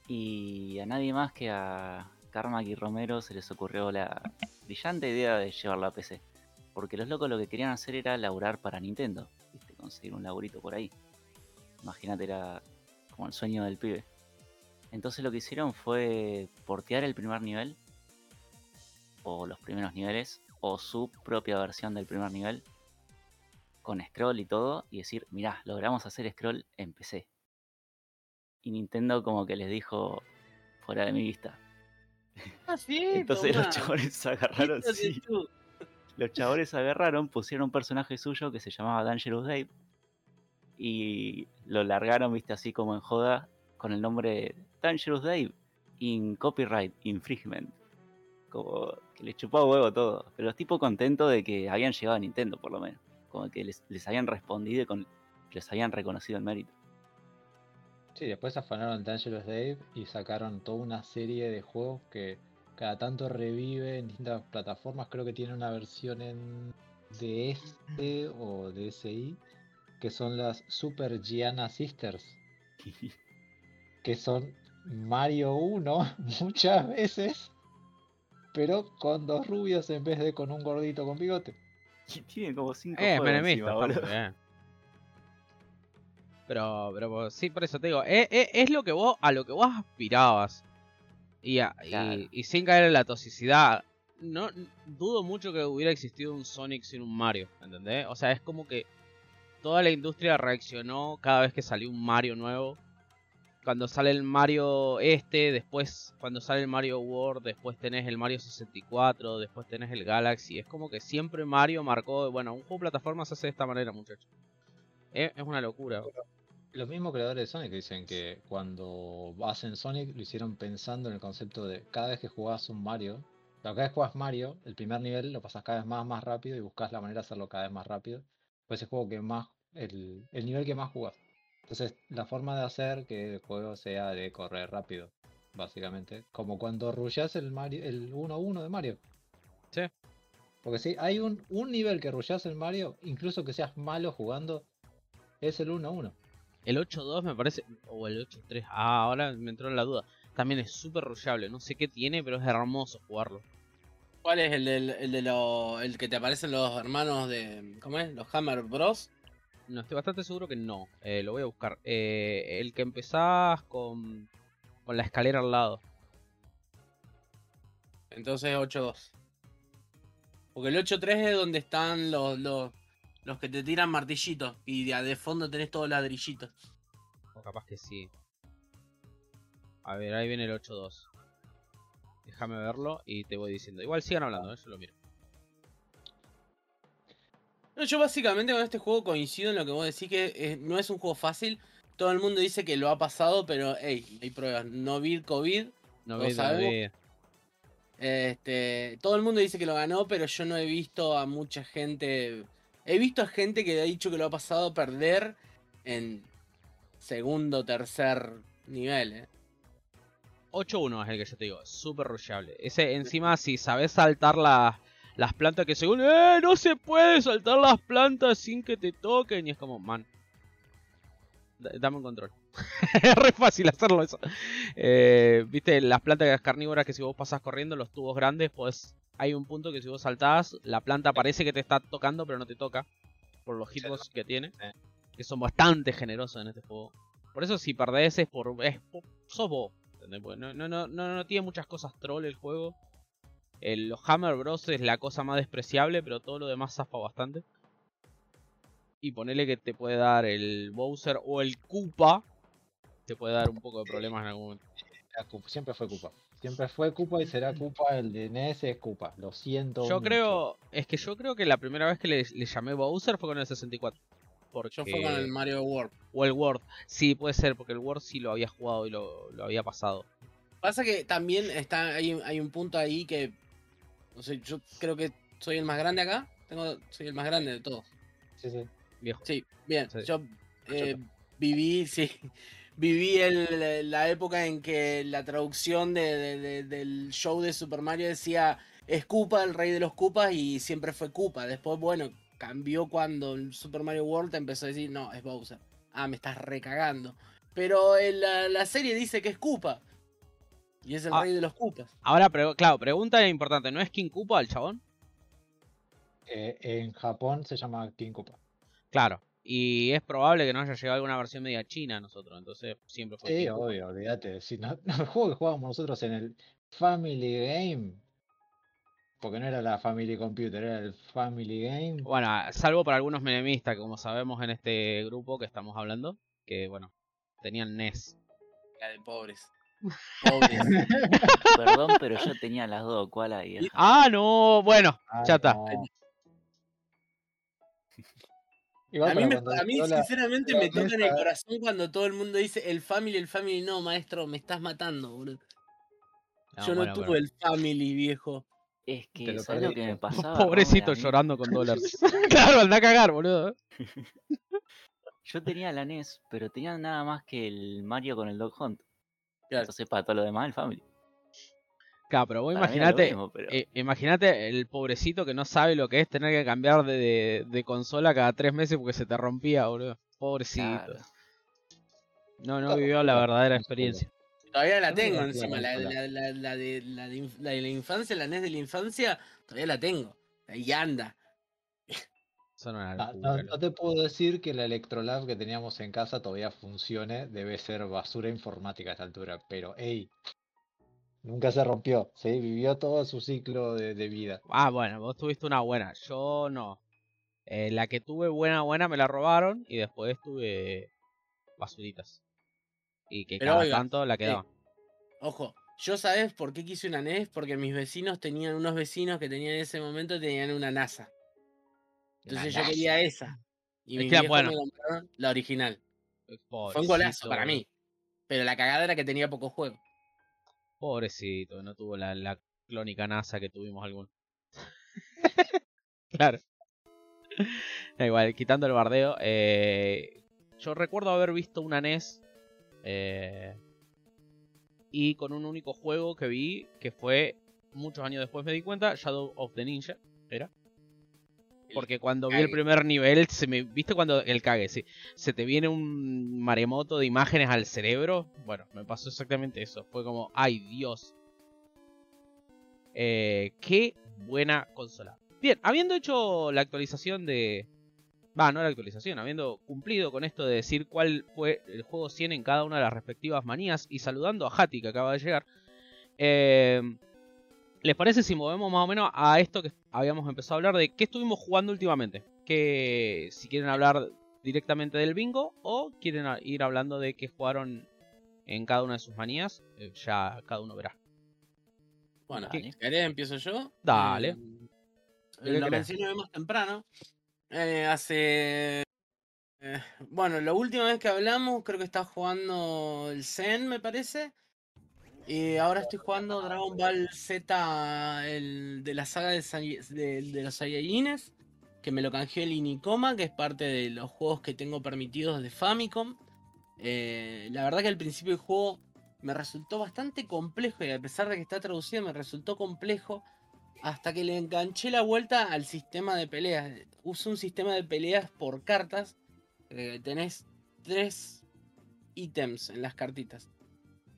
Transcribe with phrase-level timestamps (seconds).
[0.10, 4.20] Y a nadie más que a Carmack y Romero se les ocurrió la
[4.66, 6.20] brillante idea de llevarlo a PC.
[6.74, 9.28] Porque los locos lo que querían hacer era laburar para Nintendo.
[9.54, 9.76] ¿viste?
[9.76, 10.90] Conseguir un laburito por ahí.
[11.84, 12.64] Imagínate, era
[13.12, 14.04] como el sueño del pibe.
[14.92, 17.78] Entonces lo que hicieron fue portear el primer nivel.
[19.22, 20.42] O los primeros niveles.
[20.60, 22.64] O su propia versión del primer nivel.
[23.84, 24.86] Con scroll y todo.
[24.90, 27.28] Y decir, mirá, logramos hacer scroll en PC.
[28.62, 30.22] Y Nintendo como que les dijo,
[30.86, 31.58] fuera de mi vista.
[32.68, 33.66] Ah, sí, Entonces tomá.
[33.66, 35.22] los chabones se agarraron, sí.
[36.18, 39.70] Los chabones agarraron, pusieron un personaje suyo que se llamaba Dangerous Dave.
[40.78, 45.52] Y lo largaron, viste, así como en joda, con el nombre Dangerous Dave
[46.00, 47.74] in Copyright Infringement.
[48.50, 50.32] Como que les chupaba huevo todo.
[50.36, 53.00] Pero los tipos contentos de que habían llegado a Nintendo, por lo menos.
[53.30, 55.08] Como que les, les habían respondido y con,
[55.52, 56.74] les habían reconocido el mérito.
[58.16, 62.38] Sí, después afanaron Dangerous Dave y sacaron toda una serie de juegos que
[62.76, 65.08] cada tanto revive en distintas plataformas.
[65.10, 66.74] Creo que tiene una versión en
[67.20, 69.38] DS o DSi,
[70.02, 72.36] que son las Super Gianna Sisters,
[74.04, 74.54] que son
[74.86, 77.52] Mario 1 muchas veces,
[78.54, 81.54] pero con dos rubios en vez de con un gordito con bigote.
[82.34, 84.02] Tiene como cinco Eh, juegos encima, boludo.
[84.02, 84.36] bien.
[86.50, 89.46] Pero, pero sí, por eso te digo, es, es- es lo que vos, a lo
[89.46, 90.66] que vos aspirabas.
[91.44, 92.22] Y, a- y- Claro.
[92.32, 93.84] y sin caer en la toxicidad.
[94.20, 94.50] No
[94.88, 98.08] dudo mucho que hubiera existido un Sonic sin un Mario, ¿entendés?
[98.10, 98.88] O sea, es como que
[99.62, 102.78] toda la industria reaccionó cada vez que salió un Mario nuevo.
[103.64, 108.40] Cuando sale el Mario este, después cuando sale el Mario World, después tenés el Mario
[108.40, 110.58] 64, después tenés el Galaxy.
[110.58, 113.68] Es como que siempre Mario marcó, bueno, un juego de plataforma se hace de esta
[113.68, 114.28] manera, muchachos.
[115.14, 116.04] Es, es una locura.
[116.74, 121.22] Los mismos creadores de Sonic dicen que cuando hacen Sonic lo hicieron pensando en el
[121.22, 123.24] concepto de cada vez que jugás un Mario,
[123.64, 126.56] cada vez que jugás Mario, el primer nivel lo pasas cada vez más más rápido
[126.56, 128.22] y buscas la manera de hacerlo cada vez más rápido.
[128.68, 131.16] Pues el juego que más, el, el nivel que más jugás.
[131.64, 135.10] Entonces, la forma de hacer que el juego sea de correr rápido,
[135.54, 136.24] básicamente.
[136.32, 138.98] Como cuando rushás el Mario, el 1-1 de Mario.
[139.72, 139.82] Sí.
[140.64, 144.64] Porque si hay un, un nivel que rushás el Mario, incluso que seas malo jugando,
[145.42, 146.12] es el 1-1.
[146.70, 150.04] El 8.2 me parece, o el 8.3, ah, ahora me entró en la duda.
[150.36, 153.42] También es súper rushable, no sé qué tiene, pero es hermoso jugarlo.
[154.22, 157.80] ¿Cuál es el, del, el de lo, el que te aparecen los hermanos de.
[157.82, 158.14] ¿Cómo es?
[158.14, 159.10] Los Hammer Bros.
[159.68, 160.88] No, estoy bastante seguro que no.
[161.02, 161.80] Eh, lo voy a buscar.
[161.84, 164.30] Eh, el que empezás con,
[164.86, 165.82] con la escalera al lado.
[168.12, 169.10] Entonces 8-2.
[170.54, 172.72] Porque el 8-3 es donde están los, los,
[173.24, 174.56] los que te tiran martillitos.
[174.66, 176.50] Y de, de fondo tenés todos ladrillitos.
[177.36, 178.10] O capaz que sí.
[179.84, 181.08] A ver, ahí viene el 8.2.
[182.26, 183.82] Déjame verlo y te voy diciendo.
[183.82, 184.58] Igual sigan hablando, ¿eh?
[184.64, 184.94] yo lo miro.
[187.76, 190.78] No, yo básicamente con este juego coincido en lo que vos decís que eh, no
[190.78, 191.60] es un juego fácil.
[191.96, 194.66] Todo el mundo dice que lo ha pasado, pero hey, hay pruebas.
[194.66, 195.68] No vi COVID.
[196.06, 196.72] No Lo veis, no sabemos.
[196.72, 196.92] veis.
[197.98, 201.64] Este, todo el mundo dice que lo ganó, pero yo no he visto a mucha
[201.64, 202.44] gente.
[202.86, 205.36] He visto a gente que ha dicho que lo ha pasado a perder
[205.86, 206.24] en
[207.00, 208.32] segundo, tercer
[208.68, 209.14] nivel.
[209.14, 209.28] eh.
[210.52, 212.56] 8-1 es el que yo te digo, súper rushable.
[212.60, 214.76] Ese encima si sabes saltar las,
[215.16, 216.40] las plantas que según, ¡eh!
[216.42, 219.46] No se puede saltar las plantas sin que te toquen.
[219.48, 220.06] Y es como, man.
[221.60, 222.32] da- Dame un control.
[223.04, 224.20] es re fácil hacerlo eso.
[224.76, 229.34] Eh, Viste, las plantas carnívoras que si vos pasás corriendo, los tubos grandes, pues hay
[229.36, 232.46] un punto que si vos saltás, la planta parece que te está tocando, pero no
[232.48, 232.86] te toca.
[233.46, 234.52] por los hitbox que tiene.
[235.16, 236.92] Que son bastante generosos en este juego.
[237.34, 238.56] Por eso si perdés es por...
[238.66, 239.72] Es, po- sos vos.
[240.08, 242.76] no, no, no, no, tiene muchas cosas troll el juego.
[243.62, 247.44] El, los Hammer Bros es la cosa más despreciable, pero todo lo demás zafa bastante.
[249.02, 252.24] Y ponele que te puede dar el Bowser o el Koopa.
[253.06, 254.66] Te puede dar un poco de problemas en algún momento.
[255.30, 256.12] Koopa, Siempre fue Koopa.
[256.42, 257.98] Siempre fue Koopa y será Koopa.
[257.98, 259.14] El de NES es Koopa.
[259.18, 259.82] Lo siento.
[259.90, 260.02] Yo mucho.
[260.02, 263.30] creo, es que yo creo que la primera vez que le, le llamé Bowser fue
[263.30, 264.00] con el 64.
[264.52, 264.76] Porque...
[264.76, 265.92] Yo fue con el Mario World.
[266.14, 266.62] O el World.
[266.88, 270.06] Sí, puede ser, porque el World sí lo había jugado y lo, lo había pasado.
[270.62, 273.32] Pasa que también está hay, un- hay un punto ahí que.
[274.16, 276.28] No sé, yo creo que soy el más grande acá.
[276.50, 277.86] Tengo, soy el más grande de todos.
[278.38, 278.64] Sí, sí.
[279.02, 279.24] Viejo.
[279.26, 279.90] Sí, bien.
[279.90, 280.00] Sí.
[280.06, 280.22] Yo
[280.68, 280.98] eh,
[281.38, 282.10] viví, sí.
[282.80, 287.82] Viví el- la época en que la traducción de- de- de- del show de Super
[287.82, 288.58] Mario decía
[288.88, 291.46] es Koopa, el rey de los Koopas, y siempre fue Koopa.
[291.46, 295.60] Después, bueno, cambió cuando el Super Mario World empezó a decir, no, es Bowser.
[295.92, 297.16] Ah, me estás recagando.
[297.54, 299.82] Pero en la, la serie dice que es Koopa.
[300.86, 301.22] Y es el Ah.
[301.24, 301.90] rey de los Koopas.
[302.02, 303.72] Ahora, pre- claro, pregunta importante.
[303.74, 304.82] ¿No es King Koopa el chabón?
[306.28, 308.40] Eh, en Japón se llama King Koopa.
[308.90, 309.22] Claro.
[309.52, 312.38] Y es probable que no haya llegado alguna versión media china a nosotros.
[312.38, 314.42] Entonces siempre fue Sí, obvio, olvídate.
[314.42, 316.36] Si no, no, el juego que jugábamos nosotros en el
[316.70, 317.94] Family Game,
[319.20, 322.04] porque no era la Family Computer, era el Family Game.
[322.04, 326.68] Bueno, salvo por algunos menemistas, que como sabemos en este grupo que estamos hablando, que
[326.68, 326.92] bueno,
[327.42, 328.16] tenían NES.
[328.80, 329.42] La de pobres.
[330.30, 330.62] Pobres.
[331.58, 335.54] Perdón, pero yo tenía las dos koalas y Ah, no, bueno, Ah, ya está.
[335.56, 335.66] no.
[338.92, 340.92] Igual A mí, para me- cuando a mí llegó la- sinceramente la me toca en
[340.94, 343.62] el mesa- corazón cuando todo el mundo dice el family, el family.
[343.62, 345.40] No, maestro, me estás matando, boludo.
[346.58, 348.46] No, Yo no tuve el family, viejo.
[348.86, 349.98] Es que, lo ¿sabes lo que me
[350.32, 350.38] pasaba?
[350.40, 351.98] Pobrecito llorando con dólares.
[352.58, 353.56] claro, anda a cagar, boludo.
[355.24, 358.82] Yo tenía la NES, pero tenía nada más que el Mario con el Dog Hunt.
[359.50, 359.64] Claro.
[359.64, 360.82] Entonces, para todo lo demás, el Family.
[362.10, 366.10] Claro, pero vos mismo, pero- eh, imagínate el pobrecito que no sabe lo que es
[366.10, 369.98] tener que cambiar de, de- de consola cada tres meses porque se te rompía, boludo.
[370.18, 370.66] Pobrecito.
[370.86, 370.94] Claro.
[372.40, 374.10] No, no Claro, vivió la verdadera experiencia.
[374.52, 375.62] Todavía la No, tengo no, encima.
[375.62, 378.42] La, claro, la- la- la de, la, de inf- la de la infancia, la NES
[378.42, 380.16] de la infancia, todavía la tengo.
[380.48, 381.16] Ahí anda.
[382.66, 383.50] No Ah, locura, No, loco.
[383.52, 387.86] no te puedo decir que la Electrolab que teníamos en casa todavía funcione, debe ser
[387.86, 390.10] basura informática a esta altura, pero hey,
[391.24, 392.40] nunca se rompió, ¿sí?
[392.40, 394.42] Vivió todo su ciclo de, de vida.
[394.50, 395.94] Ah, bueno, vos tuviste una buena.
[396.08, 396.82] Yo no.
[397.46, 400.92] Eh, la que tuve buena, buena me la robaron y después tuve
[401.58, 402.24] basuritas.
[403.10, 404.46] Y que Pero cada oiga, tanto la quedaban.
[405.22, 409.30] Ojo, yo sabes por qué quise una NES, porque mis vecinos tenían, unos vecinos que
[409.30, 411.10] tenían en ese momento tenían una NASA.
[412.24, 412.70] Entonces yo NASA.
[412.70, 413.44] quería esa.
[413.86, 414.50] Y Es mis que, bueno.
[414.52, 415.84] me compraron la original.
[416.50, 417.68] Fue un golazo para mí.
[418.28, 419.80] Pero la cagada era que tenía poco juego.
[420.80, 424.10] Pobrecito, no tuvo la, clónica NASA que tuvimos alguno.
[426.12, 426.40] claro.
[427.98, 429.16] Da igual, quitando el bardeo.
[429.20, 430.24] eh,
[430.60, 432.22] yo recuerdo haber visto una NES.
[432.84, 433.58] eh,
[434.92, 437.36] y con un único juego que vi, que fue
[437.74, 439.98] muchos años después me di cuenta, Shadow of the Ninja,
[440.30, 440.50] era.
[441.74, 444.70] Porque cuando vi el primer nivel, se me, ¿viste cuando el cague?
[444.70, 448.28] Sí, se te viene un maremoto de imágenes al cerebro.
[448.46, 449.86] Bueno, me pasó exactamente eso.
[449.92, 451.14] Fue como, ay Dios.
[452.94, 453.94] Eh, qué
[454.26, 455.18] buena consola.
[455.42, 457.66] Bien, habiendo hecho la actualización de...
[458.40, 462.32] Va, no la actualización, habiendo cumplido con esto de decir cuál fue el juego 100
[462.32, 465.46] en cada una de las respectivas manías y saludando a Hati que acaba de llegar.
[466.18, 466.82] eh,
[467.82, 470.94] ¿Les parece si movemos más o menos a esto que habíamos empezado a hablar de
[470.96, 472.26] qué estuvimos jugando últimamente?
[472.46, 474.10] Que si quieren hablar
[474.44, 477.88] directamente del bingo o quieren ir hablando de qué jugaron
[478.46, 480.98] en cada una de sus manías, eh, ya cada uno verá.
[482.28, 483.74] Bueno, si querés empiezo yo.
[483.82, 484.30] Dale.
[484.30, 484.36] Eh,
[485.42, 485.90] ¿De qué lo querés?
[485.90, 486.86] mencioné más temprano.
[487.50, 488.84] Eh, hace.
[489.62, 494.34] eh, bueno, la última vez que hablamos, creo que estaba jugando el Zen, me parece.
[495.30, 501.34] Y ahora estoy jugando Dragon Ball Z el, de la saga de los Saiyajines.
[501.84, 505.44] Que me lo canjeó el Inicoma, que es parte de los juegos que tengo permitidos
[505.44, 506.18] de Famicom.
[506.80, 508.80] Eh, la verdad que al principio del juego
[509.22, 513.24] me resultó bastante complejo y a pesar de que está traducido me resultó complejo
[513.84, 516.72] hasta que le enganché la vuelta al sistema de peleas.
[517.04, 519.16] Uso un sistema de peleas por cartas.
[519.70, 520.48] eh, tenés
[520.82, 521.44] tres
[522.16, 523.48] ítems en las cartitas.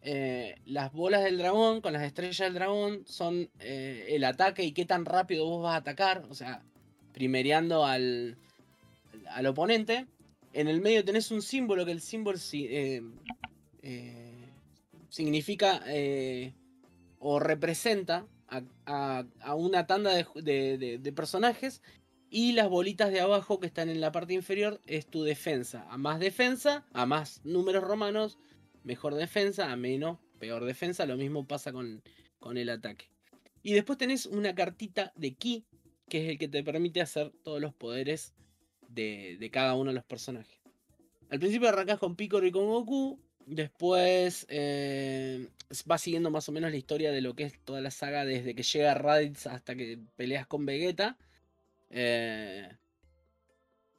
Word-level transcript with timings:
Eh, 0.03 0.55
las 0.65 0.91
bolas 0.93 1.23
del 1.23 1.37
dragón 1.37 1.81
con 1.81 1.93
las 1.93 2.01
estrellas 2.03 2.39
del 2.39 2.53
dragón 2.55 3.03
son 3.05 3.49
eh, 3.59 4.07
el 4.09 4.23
ataque 4.23 4.63
y 4.63 4.71
qué 4.71 4.85
tan 4.85 5.05
rápido 5.05 5.45
vos 5.45 5.63
vas 5.63 5.73
a 5.73 5.77
atacar. 5.77 6.25
O 6.29 6.33
sea, 6.35 6.63
primereando 7.13 7.85
al, 7.85 8.37
al 9.29 9.45
oponente. 9.45 10.07
En 10.53 10.67
el 10.67 10.81
medio 10.81 11.05
tenés 11.05 11.31
un 11.31 11.41
símbolo 11.41 11.85
que 11.85 11.91
el 11.91 12.01
símbolo 12.01 12.37
eh, 12.51 13.01
significa 15.09 15.81
o 17.19 17.39
representa 17.39 18.25
a, 18.47 19.23
a- 19.41 19.55
una 19.55 19.85
tanda 19.87 20.11
de- 20.35 20.97
de 21.01 21.11
personajes. 21.13 21.81
Y 22.33 22.53
las 22.53 22.69
bolitas 22.69 23.11
de 23.11 23.19
abajo 23.19 23.59
que 23.59 23.67
están 23.67 23.89
en 23.89 23.99
la 23.99 24.13
parte 24.13 24.33
inferior 24.33 24.79
es 24.87 25.05
tu 25.05 25.23
defensa. 25.23 25.85
A 25.89 25.97
más 25.97 26.19
defensa, 26.21 26.85
a 26.93 27.05
más 27.05 27.41
números 27.43 27.83
romanos, 27.83 28.37
mejor 28.83 29.15
defensa, 29.15 29.71
a 29.71 29.75
menos, 29.75 30.19
peor 30.39 30.65
defensa. 30.65 31.05
Lo 31.05 31.17
mismo 31.17 31.47
pasa 31.47 31.71
con, 31.71 32.01
con 32.39 32.57
el 32.57 32.69
ataque. 32.69 33.09
Y 33.63 33.73
después 33.73 33.97
tenés 33.97 34.25
una 34.25 34.55
cartita 34.55 35.11
de 35.15 35.33
ki, 35.35 35.65
que 36.09 36.23
es 36.23 36.29
el 36.31 36.37
que 36.37 36.47
te 36.47 36.63
permite 36.63 37.01
hacer 37.01 37.31
todos 37.43 37.61
los 37.61 37.73
poderes 37.73 38.33
de, 38.87 39.37
de 39.39 39.51
cada 39.51 39.75
uno 39.75 39.91
de 39.91 39.95
los 39.95 40.05
personajes. 40.05 40.61
Al 41.29 41.39
principio 41.39 41.69
arrancas 41.69 41.97
con 41.97 42.15
Piccolo 42.15 42.45
y 42.45 42.51
con 42.51 42.65
Goku. 42.65 43.19
Después 43.45 44.45
eh, 44.49 45.49
va 45.89 45.97
siguiendo 45.97 46.29
más 46.29 46.47
o 46.49 46.51
menos 46.51 46.71
la 46.71 46.77
historia 46.77 47.11
de 47.11 47.21
lo 47.21 47.33
que 47.35 47.43
es 47.43 47.59
toda 47.63 47.81
la 47.81 47.89
saga 47.89 48.25
desde 48.25 48.53
que 48.53 48.63
llega 48.63 48.93
Raditz 48.93 49.47
hasta 49.47 49.75
que 49.75 49.99
peleas 50.15 50.45
con 50.45 50.65
Vegeta. 50.65 51.17
Eh, 51.89 52.69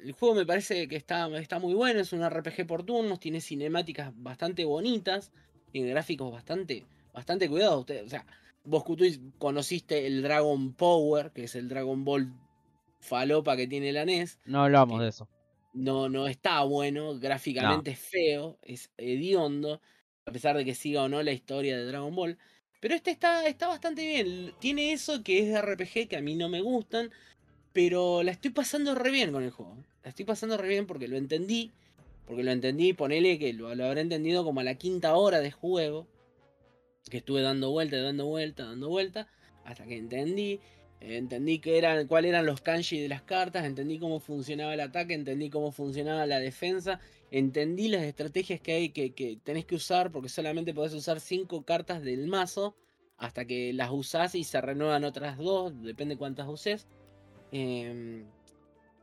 el 0.05 0.12
juego 0.12 0.34
me 0.34 0.46
parece 0.46 0.88
que 0.88 0.96
está, 0.96 1.28
está 1.38 1.59
muy 1.59 1.74
bueno, 1.74 2.00
es 2.00 2.12
un 2.12 2.28
RPG 2.28 2.66
por 2.66 2.84
turnos, 2.84 3.20
tiene 3.20 3.40
cinemáticas 3.40 4.12
bastante 4.16 4.64
bonitas, 4.64 5.32
tiene 5.70 5.90
gráficos 5.90 6.32
bastante, 6.32 6.84
bastante 7.12 7.48
cuidados. 7.48 7.80
Usted, 7.80 8.05
o 8.05 8.09
sea, 8.09 8.26
vos 8.64 8.84
Kutuis, 8.84 9.20
conociste 9.38 10.07
el 10.07 10.22
Dragon 10.22 10.72
Power, 10.74 11.30
que 11.32 11.44
es 11.44 11.55
el 11.55 11.68
Dragon 11.68 12.05
Ball 12.05 12.32
falopa 13.00 13.57
que 13.57 13.66
tiene 13.66 13.92
la 13.92 14.05
NES. 14.05 14.38
No 14.44 14.62
hablamos 14.62 14.98
que 14.98 15.05
de 15.05 15.11
eso. 15.11 15.28
No, 15.74 16.09
no 16.09 16.26
está 16.26 16.62
bueno, 16.62 17.18
gráficamente 17.18 17.92
es 17.92 17.98
feo, 17.98 18.59
es 18.62 18.90
hediondo, 18.98 19.80
a 20.26 20.32
pesar 20.32 20.57
de 20.57 20.64
que 20.64 20.74
siga 20.74 21.03
o 21.03 21.09
no 21.09 21.22
la 21.22 21.32
historia 21.32 21.76
de 21.76 21.86
Dragon 21.86 22.14
Ball. 22.14 22.38
Pero 22.80 22.94
este 22.94 23.11
está, 23.11 23.46
está 23.46 23.68
bastante 23.68 24.05
bien. 24.05 24.53
Tiene 24.59 24.92
eso 24.92 25.22
que 25.22 25.38
es 25.38 25.48
de 25.48 25.62
RPG 25.62 26.09
que 26.09 26.16
a 26.16 26.20
mí 26.20 26.34
no 26.34 26.48
me 26.48 26.61
gustan. 26.61 27.11
Pero 27.72 28.22
la 28.22 28.32
estoy 28.32 28.50
pasando 28.50 28.94
re 28.94 29.11
bien 29.11 29.32
con 29.32 29.44
el 29.44 29.50
juego. 29.50 29.76
Estoy 30.05 30.24
pasando 30.24 30.57
re 30.57 30.68
bien 30.68 30.86
porque 30.86 31.09
lo 31.09 31.16
entendí. 31.16 31.70
Porque 32.26 32.42
lo 32.44 32.53
entendí, 32.53 32.92
ponele 32.92 33.38
que 33.38 33.53
lo, 33.53 33.74
lo 33.74 33.84
habré 33.84 34.00
entendido 34.00 34.44
como 34.44 34.61
a 34.61 34.64
la 34.64 34.76
quinta 34.76 35.14
hora 35.16 35.40
de 35.40 35.50
juego. 35.50 36.07
Que 37.11 37.18
estuve 37.18 37.42
dando 37.42 37.70
vuelta, 37.70 38.00
dando 38.00 38.26
vuelta, 38.26 38.64
dando 38.64 38.88
vuelta. 38.88 39.28
Hasta 39.64 39.84
que 39.84 39.96
entendí. 39.96 40.61
eh, 41.00 41.16
entendí 41.16 41.61
eran, 41.64 42.07
cuáles 42.07 42.30
eran 42.30 42.46
los 42.46 42.61
kanji 42.61 43.00
de 43.00 43.09
las 43.09 43.22
cartas. 43.22 43.64
Entendí 43.64 43.98
cómo 43.98 44.20
funcionaba 44.20 44.74
el 44.74 44.80
ataque. 44.80 45.14
Entendí 45.14 45.50
cómo 45.50 45.72
funcionaba 45.72 46.26
la 46.26 46.38
defensa. 46.38 47.00
Entendí 47.30 47.88
las 47.88 48.03
estrategias 48.03 48.61
que 48.61 48.72
hay 48.72 48.88
que, 48.90 49.12
que 49.12 49.38
tenés 49.42 49.64
que 49.64 49.74
usar. 49.74 50.12
Porque 50.12 50.28
solamente 50.28 50.74
podés 50.74 50.94
usar 50.94 51.20
5 51.20 51.64
cartas 51.64 52.03
del 52.03 52.28
mazo. 52.28 52.76
Hasta 53.18 53.44
que 53.44 53.72
las 53.72 53.90
usás 53.90 54.34
y 54.34 54.44
se 54.44 54.61
renuevan 54.61 55.05
otras 55.05 55.38
dos. 55.38 55.82
Depende 55.82 56.16
cuántas 56.16 56.48
uses. 56.48 56.86
Em, 57.53 58.24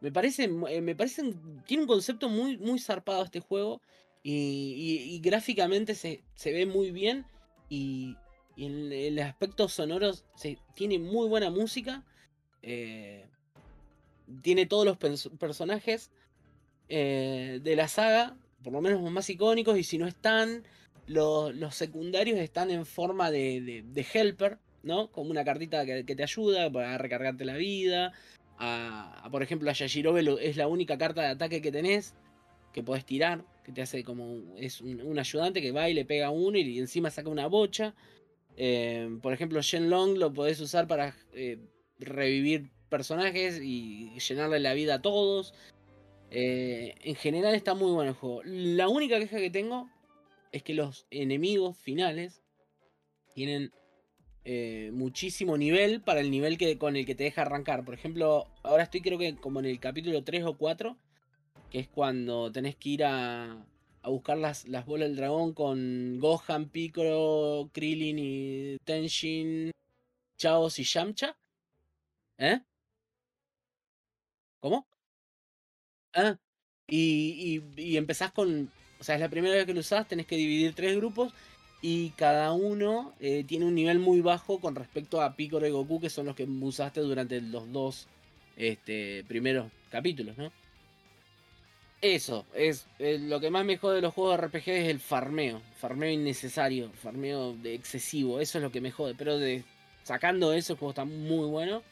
me 0.02 0.12
parece, 0.12 0.46
eh, 0.70 0.82
me 0.82 0.96
parece, 0.96 1.34
tiene 1.66 1.84
un 1.84 1.88
concepto 1.88 2.30
muy, 2.30 2.58
muy 2.58 2.80
zarpado 2.80 3.24
este 3.24 3.40
juego 3.40 3.82
y, 4.24 5.20
gráficamente 5.24 5.96
se, 5.96 6.24
se 6.36 6.52
ve 6.52 6.66
muy 6.66 6.92
bien 6.92 7.26
y, 7.70 8.16
en 8.58 8.92
el 8.92 9.20
aspecto 9.20 9.70
sonoro 9.70 10.12
se, 10.36 10.58
tiene 10.76 11.00
muy 11.00 11.28
buena 11.30 11.50
música, 11.50 12.04
eh, 12.62 13.26
tiene 14.42 14.66
todos 14.66 14.86
los 14.86 14.98
pers- 14.98 15.36
personajes 15.38 16.12
eh, 16.90 17.60
de 17.64 17.76
la 17.76 17.88
saga, 17.88 18.36
por 18.64 18.74
lo 18.74 18.82
menos 18.82 19.02
los 19.02 19.12
más 19.12 19.30
icónicos 19.30 19.78
y 19.78 19.84
si 19.84 19.98
no 19.98 20.08
están, 20.08 20.64
los, 21.08 21.56
los 21.56 21.76
secundarios 21.76 22.38
están 22.40 22.70
en 22.70 22.86
forma 22.86 23.32
de, 23.32 23.62
de- 23.62 23.84
de 23.84 24.06
helper, 24.14 24.60
¿no? 24.84 25.10
Como 25.12 25.32
una 25.32 25.46
cartita 25.46 25.86
que, 25.86 26.06
que 26.06 26.16
te 26.16 26.24
ayuda 26.24 26.70
para 26.72 26.98
recargarte 26.98 27.46
la 27.46 27.56
vida. 27.56 28.14
Por 29.32 29.44
ejemplo, 29.44 29.70
a 29.70 29.74
Yashirobe 29.74 30.22
lo- 30.24 30.40
es 30.40 30.58
la 30.58 30.68
única 30.68 30.98
carta 30.98 31.22
de 31.22 31.28
ataque 31.28 31.62
que 31.62 31.72
tenés 31.72 32.16
que 32.74 32.84
podés 32.84 33.06
tirar, 33.06 33.44
que 33.64 33.72
te 33.72 33.82
hace 33.82 34.04
como 34.04 34.42
es 34.58 34.82
un, 34.82 35.18
ayudante 35.18 35.62
que 35.62 35.72
va 35.72 35.90
y 35.90 35.94
le 35.94 36.06
pega 36.06 36.28
a 36.28 36.32
uno 36.32 36.58
y 36.58 36.80
encima 36.80 37.10
saca 37.10 37.30
una 37.30 37.48
bocha. 37.48 37.96
Eh, 38.58 39.18
por 39.22 39.34
ejemplo, 39.34 39.62
Shenlong 39.62 40.18
lo 40.18 40.34
podés 40.34 40.60
usar 40.60 40.88
para 40.88 41.16
eh, 41.34 41.58
revivir 42.00 42.70
personajes 42.90 43.60
y 43.62 44.18
llenarle 44.20 44.60
la 44.60 44.74
vida 44.74 44.96
a 44.96 45.02
todos. 45.02 45.54
Eh, 46.32 46.96
en 47.02 47.16
general 47.16 47.56
está 47.56 47.74
muy 47.74 47.92
bueno 47.92 48.12
el 48.12 48.16
juego. 48.16 48.42
La 48.44 48.88
única 48.88 49.20
queja 49.20 49.38
que 49.38 49.50
tengo 49.50 49.90
es 50.52 50.64
que 50.64 50.74
los 50.74 51.06
enemigos 51.10 51.78
finales 51.78 52.42
tienen 53.34 53.72
eh, 54.46 54.92
muchísimo 54.94 55.58
nivel 55.58 56.02
para 56.02 56.20
el 56.22 56.32
nivel 56.32 56.58
que, 56.58 56.78
con 56.78 56.96
el 56.96 57.06
que 57.06 57.16
te 57.16 57.24
deja 57.26 57.44
arrancar. 57.44 57.86
Por 57.86 57.94
ejemplo, 57.94 58.48
ahora 58.64 58.84
estoy 58.84 59.02
creo 59.02 59.18
que 59.20 59.36
como 59.36 59.60
en 59.60 59.66
el 59.68 59.80
capítulo 59.80 60.24
3 60.24 60.44
o 60.46 60.58
4, 60.58 60.98
que 61.72 61.80
es 61.80 61.88
cuando 61.90 62.52
tenés 62.52 62.76
que 62.76 62.90
ir 62.90 63.04
a, 63.06 63.66
a 64.04 64.10
buscar 64.10 64.38
las, 64.38 64.68
las 64.68 64.86
bolas 64.86 65.10
del 65.10 65.18
dragón 65.18 65.54
con 65.54 66.20
Gohan, 66.20 66.70
Piccolo, 66.70 67.70
Krillin 67.74 68.20
y 68.20 68.78
Tenshin, 68.86 69.72
Chaos 70.38 70.80
y 70.80 70.84
Yamcha. 70.84 71.38
¿Eh? 72.38 72.60
¿Cómo? 74.60 74.88
Ah, 76.14 76.38
y, 76.88 77.62
y, 77.76 77.82
y 77.84 77.98
empezás 77.98 78.32
con. 78.32 78.72
O 79.00 79.04
sea, 79.04 79.16
es 79.16 79.22
la 79.22 79.30
primera 79.30 79.56
vez 79.56 79.66
que 79.66 79.74
lo 79.74 79.80
usás, 79.82 80.08
tenés 80.08 80.26
que 80.28 80.36
dividir 80.36 80.74
tres 80.76 80.96
grupos. 80.98 81.34
Y 81.82 82.10
cada 82.12 82.52
uno 82.52 83.14
eh, 83.20 83.46
tiene 83.48 83.66
un 83.66 83.76
nivel 83.76 84.00
muy 84.00 84.20
bajo 84.22 84.60
con 84.60 84.76
respecto 84.76 85.22
a 85.22 85.36
Piccolo 85.36 85.66
y 85.66 85.72
Goku, 85.72 86.02
que 86.02 86.10
son 86.10 86.26
los 86.26 86.36
que 86.36 86.44
usaste 86.44 87.00
durante 87.00 87.40
los 87.40 87.72
dos 87.72 88.08
este, 88.58 89.24
primeros 89.28 89.72
capítulos, 89.90 90.38
¿no? 90.38 90.52
Eso, 92.02 92.46
es 92.54 92.88
eh, 93.00 93.18
lo 93.20 93.42
que 93.42 93.50
más 93.50 93.66
me 93.66 93.78
jode 93.78 93.96
de 93.96 94.02
los 94.02 94.14
juegos 94.14 94.40
de 94.40 94.48
RPG 94.48 94.70
es 94.70 94.90
el 94.90 95.00
farmeo. 95.00 95.62
Farmeo 95.78 96.10
innecesario, 96.10 96.92
farmeo 96.94 97.54
de 97.54 97.74
excesivo. 97.74 98.40
Eso 98.40 98.58
es 98.58 98.64
lo 98.64 98.72
que 98.72 98.80
me 98.80 98.92
jode. 98.92 99.16
Pero 99.16 99.38
sacando 100.04 100.54
eso, 100.54 100.74
el 100.74 100.80
juego 100.80 100.92
está 100.92 101.06
muy 101.06 101.48
bueno. 101.48 101.84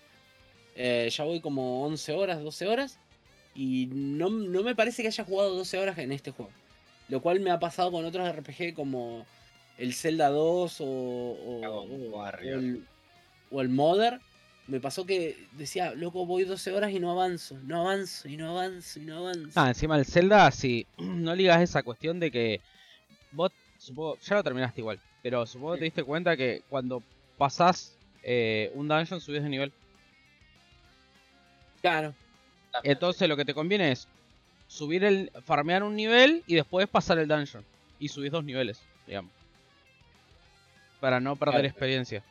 Eh, 0.76 1.10
ya 1.12 1.24
voy 1.26 1.42
como 1.42 1.84
11 1.86 2.14
horas, 2.14 2.42
12 2.42 2.68
horas. 2.68 3.00
Y 3.54 3.90
no, 3.92 4.30
no 4.30 4.64
me 4.64 4.76
parece 4.76 5.02
que 5.02 5.10
haya 5.10 5.26
jugado 5.26 5.56
12 5.56 5.78
horas 5.78 5.98
en 5.98 6.14
este 6.14 6.32
juego. 6.32 6.52
Lo 7.10 7.22
cual 7.22 7.42
me 7.42 7.52
ha 7.52 7.60
pasado 7.60 7.92
con 7.92 8.06
otros 8.06 8.34
RPG 8.34 8.76
como 8.76 9.26
el 9.78 9.94
Zelda 9.94 10.30
2 10.30 10.82
o, 10.82 10.86
o, 10.86 12.28
el, 12.42 12.86
o 13.52 13.62
el 13.62 13.70
Mother. 13.70 14.20
Me 14.68 14.82
pasó 14.82 15.06
que 15.06 15.48
decía, 15.54 15.94
loco, 15.94 16.26
voy 16.26 16.44
12 16.44 16.74
horas 16.74 16.92
y 16.92 17.00
no 17.00 17.12
avanzo, 17.12 17.58
no 17.64 17.82
avanzo, 17.82 18.28
y 18.28 18.36
no 18.36 18.50
avanzo, 18.50 19.00
y 19.00 19.06
no 19.06 19.18
avanzo. 19.20 19.60
Ah, 19.60 19.70
encima 19.70 19.98
el 19.98 20.06
Zelda, 20.06 20.52
si 20.52 20.86
no 20.98 21.34
ligas 21.36 21.62
esa 21.62 21.84
cuestión 21.84 22.20
de 22.20 22.32
que 22.32 22.60
vos, 23.32 23.52
supongo, 23.78 24.18
ya 24.20 24.36
lo 24.36 24.44
terminaste 24.44 24.82
igual, 24.82 25.00
pero 25.24 25.46
supongo 25.46 25.74
que 25.74 25.80
te 25.80 25.86
diste 25.86 26.04
cuenta 26.04 26.36
que 26.36 26.64
cuando 26.70 27.02
pasás 27.38 27.96
eh, 28.24 28.72
un 28.74 28.90
dungeon 28.90 29.22
subís 29.22 29.42
de 29.42 29.50
nivel. 29.50 29.72
Claro, 31.82 32.14
Entonces 32.84 33.30
lo 33.30 33.38
que 33.38 33.46
te 33.46 33.54
conviene 33.54 33.92
es 33.94 34.10
subir 34.68 35.06
el, 35.06 35.32
farmear 35.46 35.84
un 35.84 35.96
nivel 35.96 36.44
y 36.46 36.56
después 36.56 36.90
pasar 36.90 37.20
el 37.20 37.28
dungeon. 37.30 37.64
Y 38.00 38.10
subís 38.10 38.32
dos 38.32 38.44
niveles, 38.44 38.82
digamos. 39.08 39.32
Para 41.00 41.20
no 41.20 41.36
perder 41.36 41.56
Claro. 41.62 41.68
experiencia. 41.68 42.24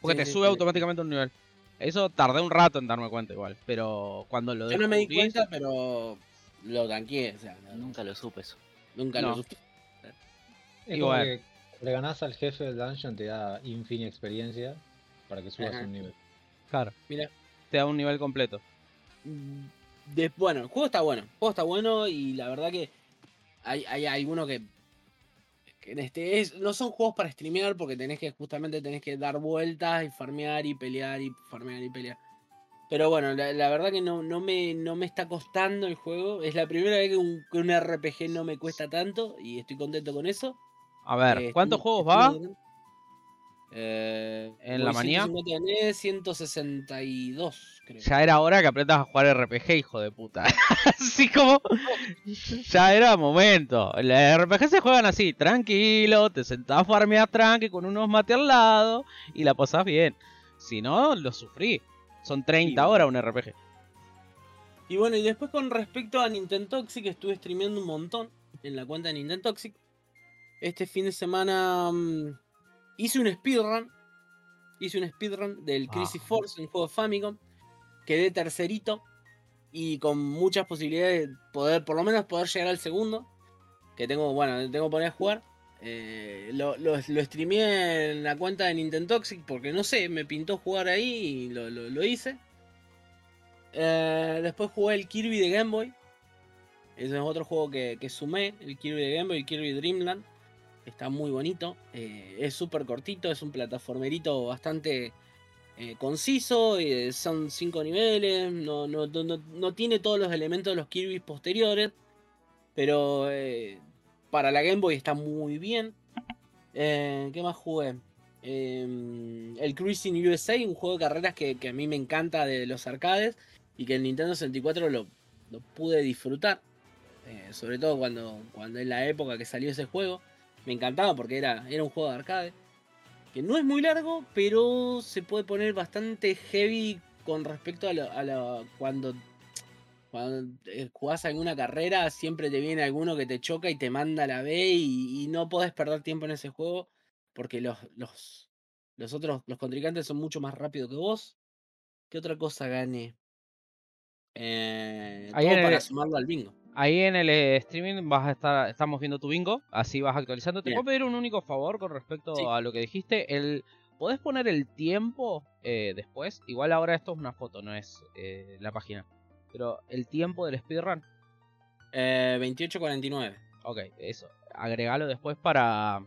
Porque 0.00 0.14
Sí, 0.14 0.18
te 0.20 0.26
sí, 0.26 0.32
sube 0.32 0.46
sí. 0.46 0.50
automáticamente 0.50 1.02
un 1.02 1.08
nivel. 1.08 1.30
Eso 1.78 2.08
tardé 2.10 2.40
un 2.40 2.50
rato 2.50 2.78
en 2.78 2.86
darme 2.86 3.08
cuenta 3.08 3.32
igual. 3.32 3.56
Pero 3.66 4.26
cuando 4.28 4.54
lo 4.54 4.70
yo 4.70 4.78
no 4.78 4.88
me 4.88 4.98
di 4.98 5.08
cuenta, 5.14 5.46
pero 5.50 6.18
lo 6.64 6.88
tanqueé, 6.88 7.34
o 7.36 7.38
sea, 7.38 7.56
no- 7.64 7.74
Nunca 7.76 8.04
lo 8.04 8.14
supe 8.14 8.40
eso. 8.42 8.56
nunca 8.94 9.20
No. 9.20 9.30
lo 9.30 9.36
supe. 9.36 9.56
Es 10.86 10.98
como 11.00 11.12
que 11.14 11.40
le 11.82 11.92
ganás 11.92 12.22
al 12.22 12.34
jefe 12.34 12.64
del 12.64 12.76
dungeon, 12.76 13.14
te 13.14 13.24
da 13.26 13.60
infinita 13.62 14.08
experiencia 14.08 14.74
para 15.28 15.42
que 15.42 15.50
subas 15.50 15.74
Ajá. 15.74 15.84
un 15.84 15.92
nivel. 15.92 16.14
Claro, 16.70 16.92
Mira, 17.08 17.28
te 17.70 17.76
da 17.76 17.86
un 17.86 17.96
nivel 17.96 18.18
completo. 18.18 18.60
De- 20.14 20.32
bueno, 20.36 20.60
el 20.60 20.66
juego 20.66 20.86
está 20.86 21.00
bueno. 21.02 21.22
El 21.22 21.28
juego 21.38 21.50
está 21.50 21.62
bueno 21.62 22.08
y 22.08 22.32
la 22.34 22.48
verdad 22.48 22.70
que 22.72 22.90
hay, 23.64 23.84
hay 23.84 24.06
alguno 24.06 24.46
que, 24.46 24.62
este 25.96 26.40
es, 26.40 26.58
no 26.58 26.72
son 26.72 26.90
juegos 26.90 27.14
para 27.16 27.30
streamear 27.30 27.76
porque 27.76 27.96
tenés 27.96 28.18
que 28.18 28.30
justamente 28.32 28.82
tenés 28.82 29.00
que 29.00 29.16
dar 29.16 29.38
vueltas 29.38 30.04
y 30.04 30.10
farmear 30.10 30.66
y 30.66 30.74
pelear 30.74 31.20
y 31.20 31.30
farmear 31.50 31.82
y 31.82 31.90
pelear. 31.90 32.18
Pero 32.90 33.10
bueno, 33.10 33.34
la, 33.34 33.52
la 33.52 33.68
verdad 33.68 33.90
que 33.90 34.00
no, 34.00 34.22
no, 34.22 34.40
me, 34.40 34.72
no 34.74 34.96
me 34.96 35.04
está 35.06 35.28
costando 35.28 35.86
el 35.86 35.94
juego. 35.94 36.42
Es 36.42 36.54
la 36.54 36.66
primera 36.66 36.96
vez 36.96 37.10
que 37.10 37.16
un, 37.18 37.42
que 37.52 37.58
un 37.58 37.70
RPG 37.70 38.30
no 38.30 38.44
me 38.44 38.56
cuesta 38.58 38.88
tanto 38.88 39.36
y 39.38 39.58
estoy 39.60 39.76
contento 39.76 40.12
con 40.14 40.26
eso. 40.26 40.56
A 41.04 41.16
ver, 41.16 41.38
Eh, 41.38 41.52
¿cuántos 41.52 41.78
estuvo- 41.78 42.02
juegos 42.04 42.16
va? 42.16 42.32
estuvo- 42.36 42.56
Eh, 43.70 44.50
¿En 44.62 44.84
la 44.84 44.92
manía? 44.92 45.24
150 45.24 45.50
gané, 45.52 45.94
162, 45.94 47.82
creo. 47.84 48.00
Ya 48.00 48.22
era 48.22 48.40
hora 48.40 48.62
que 48.62 48.66
aprendas 48.66 49.00
a 49.00 49.04
jugar 49.04 49.26
RPG, 49.36 49.70
hijo 49.72 50.00
de 50.00 50.10
puta. 50.10 50.44
así 50.98 51.28
como. 51.28 51.60
Ya 52.70 52.94
era 52.94 53.16
momento. 53.16 53.92
Los 54.02 54.38
RPG 54.38 54.68
se 54.68 54.80
juegan 54.80 55.06
así, 55.06 55.32
tranquilo, 55.34 56.30
te 56.30 56.44
sentás 56.44 56.80
a 56.80 56.84
farmear 56.84 57.28
tranqui 57.28 57.68
con 57.68 57.84
unos 57.84 58.08
mate 58.08 58.34
al 58.34 58.46
lado 58.46 59.04
y 59.34 59.44
la 59.44 59.54
pasás 59.54 59.84
bien. 59.84 60.16
Si 60.58 60.80
no, 60.82 61.14
lo 61.14 61.32
sufrí. 61.32 61.80
Son 62.24 62.44
30 62.44 62.82
Sí, 62.82 62.88
horas 62.88 63.08
un 63.08 63.20
RPG. 63.20 63.54
Y 64.88 64.96
bueno, 64.96 65.16
y 65.16 65.22
después 65.22 65.50
con 65.50 65.70
respecto 65.70 66.20
a 66.20 66.28
Nintendo 66.28 66.68
Toxic, 66.80 67.06
estuve 67.06 67.36
streameando 67.36 67.80
un 67.80 67.86
montón 67.86 68.30
en 68.62 68.76
la 68.76 68.86
cuenta 68.86 69.08
de 69.08 69.14
Nintendo 69.14 69.50
Toxic. 69.50 69.74
Este 70.60 70.86
fin 70.86 71.04
de 71.04 71.12
semana 71.12 71.90
mm, 71.92 72.38
hice 72.98 73.18
un 73.18 73.32
speedrun. 73.32 73.90
Hice 74.80 74.98
un 74.98 75.08
speedrun 75.08 75.64
del 75.64 75.88
Crisis 75.88 76.20
Ah. 76.22 76.26
Force, 76.26 76.60
un 76.60 76.66
juego 76.68 76.86
de 76.86 76.92
Famicom. 76.92 77.38
Quedé 78.06 78.30
tercerito. 78.30 79.02
Y 79.72 79.98
con 79.98 80.18
muchas 80.18 80.66
posibilidades 80.66 81.28
de 81.28 81.34
poder, 81.52 81.84
por 81.84 81.96
lo 81.96 82.04
menos 82.04 82.26
poder 82.26 82.46
llegar 82.48 82.68
al 82.68 82.78
segundo. 82.78 83.26
Que 83.96 84.06
tengo, 84.06 84.32
bueno, 84.34 84.70
tengo 84.70 84.86
que 84.86 84.90
poner 84.90 85.08
a 85.08 85.12
jugar. 85.12 85.42
Eh, 85.80 86.50
lo, 86.52 86.76
lo, 86.76 86.96
lo 86.96 87.24
streameé 87.24 88.10
en 88.10 88.22
la 88.24 88.36
cuenta 88.36 88.66
de 88.66 88.74
Nintendo 88.74 89.16
Toxic 89.16 89.44
porque 89.46 89.72
no 89.72 89.84
sé, 89.84 90.08
me 90.08 90.24
pintó 90.24 90.58
jugar 90.58 90.88
ahí 90.88 91.04
y 91.04 91.48
lo 91.50 92.04
hice. 92.04 92.36
Eh, 93.72 94.40
después 94.42 94.70
jugué 94.70 94.94
el 94.94 95.08
Kirby 95.08 95.38
de 95.40 95.50
Game 95.50 95.70
Boy. 95.70 95.92
Ese 96.96 97.14
es 97.14 97.20
otro 97.20 97.44
juego 97.44 97.70
que, 97.70 97.96
que 98.00 98.08
sumé, 98.08 98.54
el 98.60 98.76
Kirby 98.76 99.00
de 99.00 99.14
Game 99.14 99.28
Boy, 99.28 99.38
el 99.38 99.46
Kirby 99.46 99.72
Dreamland. 99.72 100.24
Está 100.88 101.10
muy 101.10 101.30
bonito. 101.30 101.76
eh, 101.92 102.36
es 102.40 102.54
súper 102.54 102.84
cortito, 102.86 103.30
es 103.30 103.42
un 103.42 103.50
plataformerito 103.52 104.46
bastante 104.46 105.12
eh, 105.76 105.94
conciso. 105.98 106.78
eh, 106.78 107.12
son 107.12 107.50
cinco 107.50 107.84
niveles. 107.84 108.50
No, 108.50 108.88
no, 108.88 109.06
no- 109.06 109.36
no- 109.36 109.74
tiene 109.74 109.98
todos 109.98 110.18
los 110.18 110.32
elementos 110.32 110.72
de 110.72 110.76
los 110.76 110.88
Kirby 110.88 111.20
posteriores. 111.20 111.92
Pero 112.74 113.28
para 114.30 114.50
la 114.50 114.62
Game 114.62 114.80
Boy 114.80 114.94
está 114.94 115.14
muy 115.14 115.58
bien. 115.58 115.94
¿Qué 116.72 117.40
más 117.42 117.56
jugué? 117.56 117.96
Eh, 118.42 119.54
el 119.60 119.74
Cruising 119.74 120.14
USA, 120.26 120.54
un 120.66 120.74
juego 120.74 120.96
de 120.96 121.04
carreras 121.04 121.34
que, 121.34 121.56
a 121.68 121.72
mí 121.72 121.86
me 121.88 121.96
encanta 121.96 122.46
de 122.46 122.66
los 122.66 122.86
arcades 122.86 123.36
y 123.76 123.84
que 123.84 123.96
en 123.96 124.04
Nintendo 124.04 124.34
64 124.34 124.90
lo, 124.90 125.06
lo 125.50 125.60
pude 125.74 126.00
disfrutar. 126.02 126.60
Sobre 127.50 127.78
todo 127.78 127.98
cuando, 127.98 128.40
cuando 128.52 128.78
en 128.78 128.88
la 128.88 129.06
época 129.06 129.36
que 129.36 129.44
salió 129.44 129.70
ese 129.70 129.84
juego. 129.84 130.22
Me 130.68 130.74
encantaba 130.74 131.14
porque 131.16 131.38
era, 131.38 131.66
era 131.70 131.82
un 131.82 131.88
juego 131.88 132.10
de 132.10 132.16
arcade. 132.16 132.52
Que 133.32 133.42
no 133.42 133.56
es 133.56 133.64
muy 133.64 133.80
largo, 133.80 134.22
pero 134.34 135.00
se 135.00 135.22
puede 135.22 135.44
poner 135.44 135.72
bastante 135.72 136.34
heavy 136.34 137.00
con 137.24 137.42
respecto 137.46 137.88
a, 137.88 137.94
lo, 137.94 138.12
a 138.12 138.22
lo- 138.22 138.66
cuando, 138.76 139.14
cuando 140.10 140.52
eh, 140.66 140.90
jugás 140.92 141.24
alguna 141.24 141.56
carrera. 141.56 142.10
Siempre 142.10 142.50
te 142.50 142.60
viene 142.60 142.82
alguno 142.82 143.16
que 143.16 143.24
te 143.24 143.40
choca 143.40 143.70
y 143.70 143.78
te 143.78 143.88
manda 143.88 144.24
a 144.24 144.26
la 144.26 144.42
B 144.42 144.66
y, 144.68 145.22
y 145.22 145.28
no 145.28 145.48
podés 145.48 145.72
perder 145.72 146.02
tiempo 146.02 146.26
en 146.26 146.32
ese 146.32 146.50
juego. 146.50 146.90
Porque 147.32 147.62
los, 147.62 147.78
los, 147.96 148.50
los 148.98 149.14
otros, 149.14 149.40
los 149.46 149.56
contrincantes 149.56 150.06
son 150.06 150.18
mucho 150.18 150.38
más 150.42 150.52
rápidos 150.52 150.90
que 150.90 150.96
vos. 150.96 151.38
¿Qué 152.10 152.18
otra 152.18 152.36
cosa 152.36 152.68
gané? 152.68 153.16
Eh, 154.34 155.30
todo 155.32 155.48
para 155.48 155.76
el- 155.76 155.80
sumarlo 155.80 156.18
al 156.18 156.26
bingo. 156.26 156.52
Ahí 156.80 157.00
en 157.00 157.16
el 157.16 157.28
eh, 157.28 157.56
streaming 157.56 158.08
vas 158.08 158.24
a 158.28 158.30
estar, 158.30 158.68
estamos 158.68 159.00
viendo 159.00 159.18
tu 159.18 159.26
bingo, 159.26 159.62
así 159.72 160.00
vas 160.00 160.16
actualizando. 160.16 160.62
Te 160.62 160.70
puedo 160.70 160.84
pedir 160.84 161.02
un 161.02 161.16
único 161.16 161.42
favor 161.42 161.78
con 161.80 161.90
respecto 161.90 162.36
Sí. 162.36 162.44
a 162.48 162.60
lo 162.60 162.70
que 162.70 162.78
dijiste. 162.78 163.34
El, 163.34 163.64
¿Podés 163.98 164.20
poner 164.20 164.46
el 164.46 164.64
tiempo 164.76 165.42
eh, 165.64 165.92
después? 165.96 166.40
Igual 166.46 166.70
ahora 166.72 166.94
esto 166.94 167.12
es 167.14 167.18
una 167.18 167.32
foto, 167.32 167.62
no 167.62 167.74
es 167.74 168.00
eh, 168.14 168.58
la 168.60 168.70
página. 168.70 169.04
Pero 169.52 169.80
el 169.88 170.06
tiempo 170.06 170.46
del 170.46 170.56
speedrun, 170.60 171.02
Eh, 171.92 172.38
28.49. 172.40 173.34
ok, 173.64 173.78
eso. 173.98 174.28
Agregalo 174.54 175.08
después 175.08 175.36
para... 175.36 176.00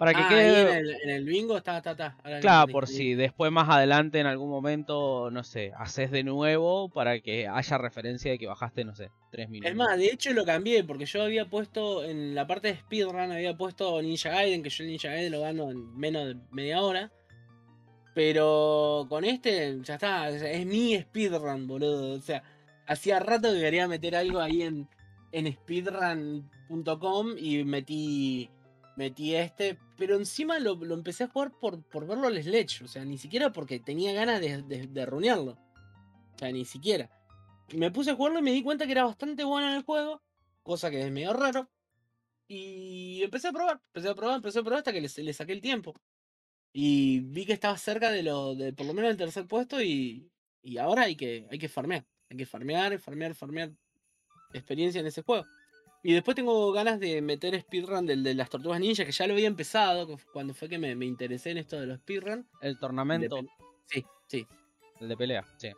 Para 0.00 0.14
que 0.14 0.20
Ah, 0.22 0.28
quede... 0.30 0.40
ahí 0.40 0.60
en 0.62 0.76
el, 0.78 0.90
en 1.02 1.10
el 1.10 1.24
bingo 1.26 1.58
está, 1.58 1.76
está, 1.76 1.90
está. 1.90 2.16
Claro, 2.40 2.72
por 2.72 2.86
si 2.86 3.12
después 3.12 3.52
más 3.52 3.68
adelante 3.68 4.18
en 4.18 4.26
algún 4.26 4.48
momento, 4.48 5.30
no 5.30 5.44
sé, 5.44 5.72
haces 5.76 6.10
de 6.10 6.24
nuevo 6.24 6.88
para 6.88 7.20
que 7.20 7.46
haya 7.46 7.76
referencia 7.76 8.30
de 8.30 8.38
que 8.38 8.46
bajaste, 8.46 8.82
no 8.86 8.94
sé, 8.94 9.10
3 9.30 9.50
minutos. 9.50 9.70
Es 9.70 9.76
más, 9.76 9.98
de 9.98 10.06
hecho 10.06 10.32
lo 10.32 10.46
cambié 10.46 10.84
porque 10.84 11.04
yo 11.04 11.22
había 11.22 11.50
puesto 11.50 12.02
en 12.02 12.34
la 12.34 12.46
parte 12.46 12.68
de 12.68 12.78
speedrun, 12.78 13.30
había 13.30 13.58
puesto 13.58 14.00
Ninja 14.00 14.30
Gaiden, 14.30 14.62
que 14.62 14.70
yo 14.70 14.84
el 14.84 14.88
Ninja 14.90 15.10
Gaiden 15.10 15.32
lo 15.32 15.42
gano 15.42 15.70
en 15.70 15.94
menos 15.94 16.28
de 16.28 16.36
media 16.50 16.80
hora. 16.80 17.12
Pero 18.14 19.04
con 19.10 19.24
este 19.26 19.80
ya 19.82 19.94
está, 19.94 20.30
es 20.30 20.64
mi 20.66 20.98
speedrun, 20.98 21.66
boludo. 21.66 22.14
O 22.14 22.20
sea, 22.20 22.42
hacía 22.86 23.20
rato 23.20 23.52
que 23.52 23.60
quería 23.60 23.86
meter 23.86 24.16
algo 24.16 24.40
ahí 24.40 24.62
en, 24.62 24.88
en 25.32 25.52
speedrun.com 25.52 27.34
y 27.38 27.64
metí, 27.64 28.50
metí 29.00 29.34
este. 29.34 29.78
Pero 29.96 30.16
encima 30.16 30.58
lo, 30.58 30.74
lo 30.76 30.94
empecé 30.94 31.24
a 31.24 31.28
jugar 31.28 31.52
por, 31.58 31.82
por 31.82 32.06
verlo 32.06 32.26
al 32.26 32.42
Sledge. 32.42 32.84
O 32.84 32.88
sea, 32.88 33.04
ni 33.04 33.18
siquiera 33.18 33.50
porque 33.52 33.80
tenía 33.80 34.12
ganas 34.12 34.40
de, 34.40 34.62
de, 34.62 34.86
de. 34.86 35.04
O 35.04 35.56
sea, 36.36 36.52
ni 36.52 36.64
siquiera. 36.64 37.10
Me 37.74 37.90
puse 37.90 38.10
a 38.10 38.14
jugarlo 38.14 38.40
y 38.40 38.42
me 38.42 38.52
di 38.52 38.62
cuenta 38.62 38.86
que 38.86 38.92
era 38.92 39.04
bastante 39.04 39.44
bueno 39.44 39.68
en 39.68 39.76
el 39.76 39.82
juego. 39.84 40.22
Cosa 40.62 40.90
que 40.90 41.00
es 41.00 41.10
medio 41.10 41.32
raro. 41.32 41.70
Y 42.46 43.22
empecé 43.22 43.48
a 43.48 43.52
probar, 43.52 43.80
empecé 43.86 44.08
a 44.08 44.14
probar, 44.14 44.36
empecé 44.36 44.58
a 44.58 44.62
probar 44.62 44.78
hasta 44.78 44.92
que 44.92 45.00
le, 45.00 45.08
le 45.08 45.32
saqué 45.32 45.52
el 45.52 45.60
tiempo. 45.60 45.94
Y 46.72 47.20
vi 47.20 47.46
que 47.46 47.52
estaba 47.52 47.78
cerca 47.78 48.10
de 48.10 48.22
lo 48.22 48.54
de 48.54 48.72
por 48.72 48.86
lo 48.86 48.94
menos 48.94 49.10
el 49.10 49.16
tercer 49.16 49.46
puesto 49.46 49.80
y, 49.80 50.30
y 50.62 50.78
ahora 50.78 51.02
hay 51.02 51.16
que, 51.16 51.46
hay 51.50 51.58
que 51.58 51.68
farmear. 51.68 52.04
Hay 52.28 52.36
que 52.36 52.46
farmear, 52.46 52.98
farmear, 52.98 53.34
farmear 53.34 53.72
experiencia 54.52 55.00
en 55.00 55.06
ese 55.06 55.22
juego. 55.22 55.46
Y 56.02 56.14
después 56.14 56.34
tengo 56.34 56.72
ganas 56.72 56.98
de 56.98 57.20
meter 57.20 57.60
speedrun 57.60 58.06
del 58.06 58.22
de 58.22 58.34
las 58.34 58.48
tortugas 58.48 58.80
ninja, 58.80 59.04
que 59.04 59.12
ya 59.12 59.26
lo 59.26 59.34
había 59.34 59.46
empezado, 59.46 60.16
cuando 60.32 60.54
fue 60.54 60.68
que 60.68 60.78
me, 60.78 60.94
me 60.94 61.04
interesé 61.04 61.50
en 61.50 61.58
esto 61.58 61.78
de 61.78 61.86
los 61.86 61.98
speedrun. 61.98 62.48
El 62.62 62.78
tornamento, 62.78 63.38
Sí, 63.86 64.04
sí. 64.26 64.46
el 65.00 65.08
de 65.08 65.16
pelea, 65.16 65.44
sí. 65.58 65.70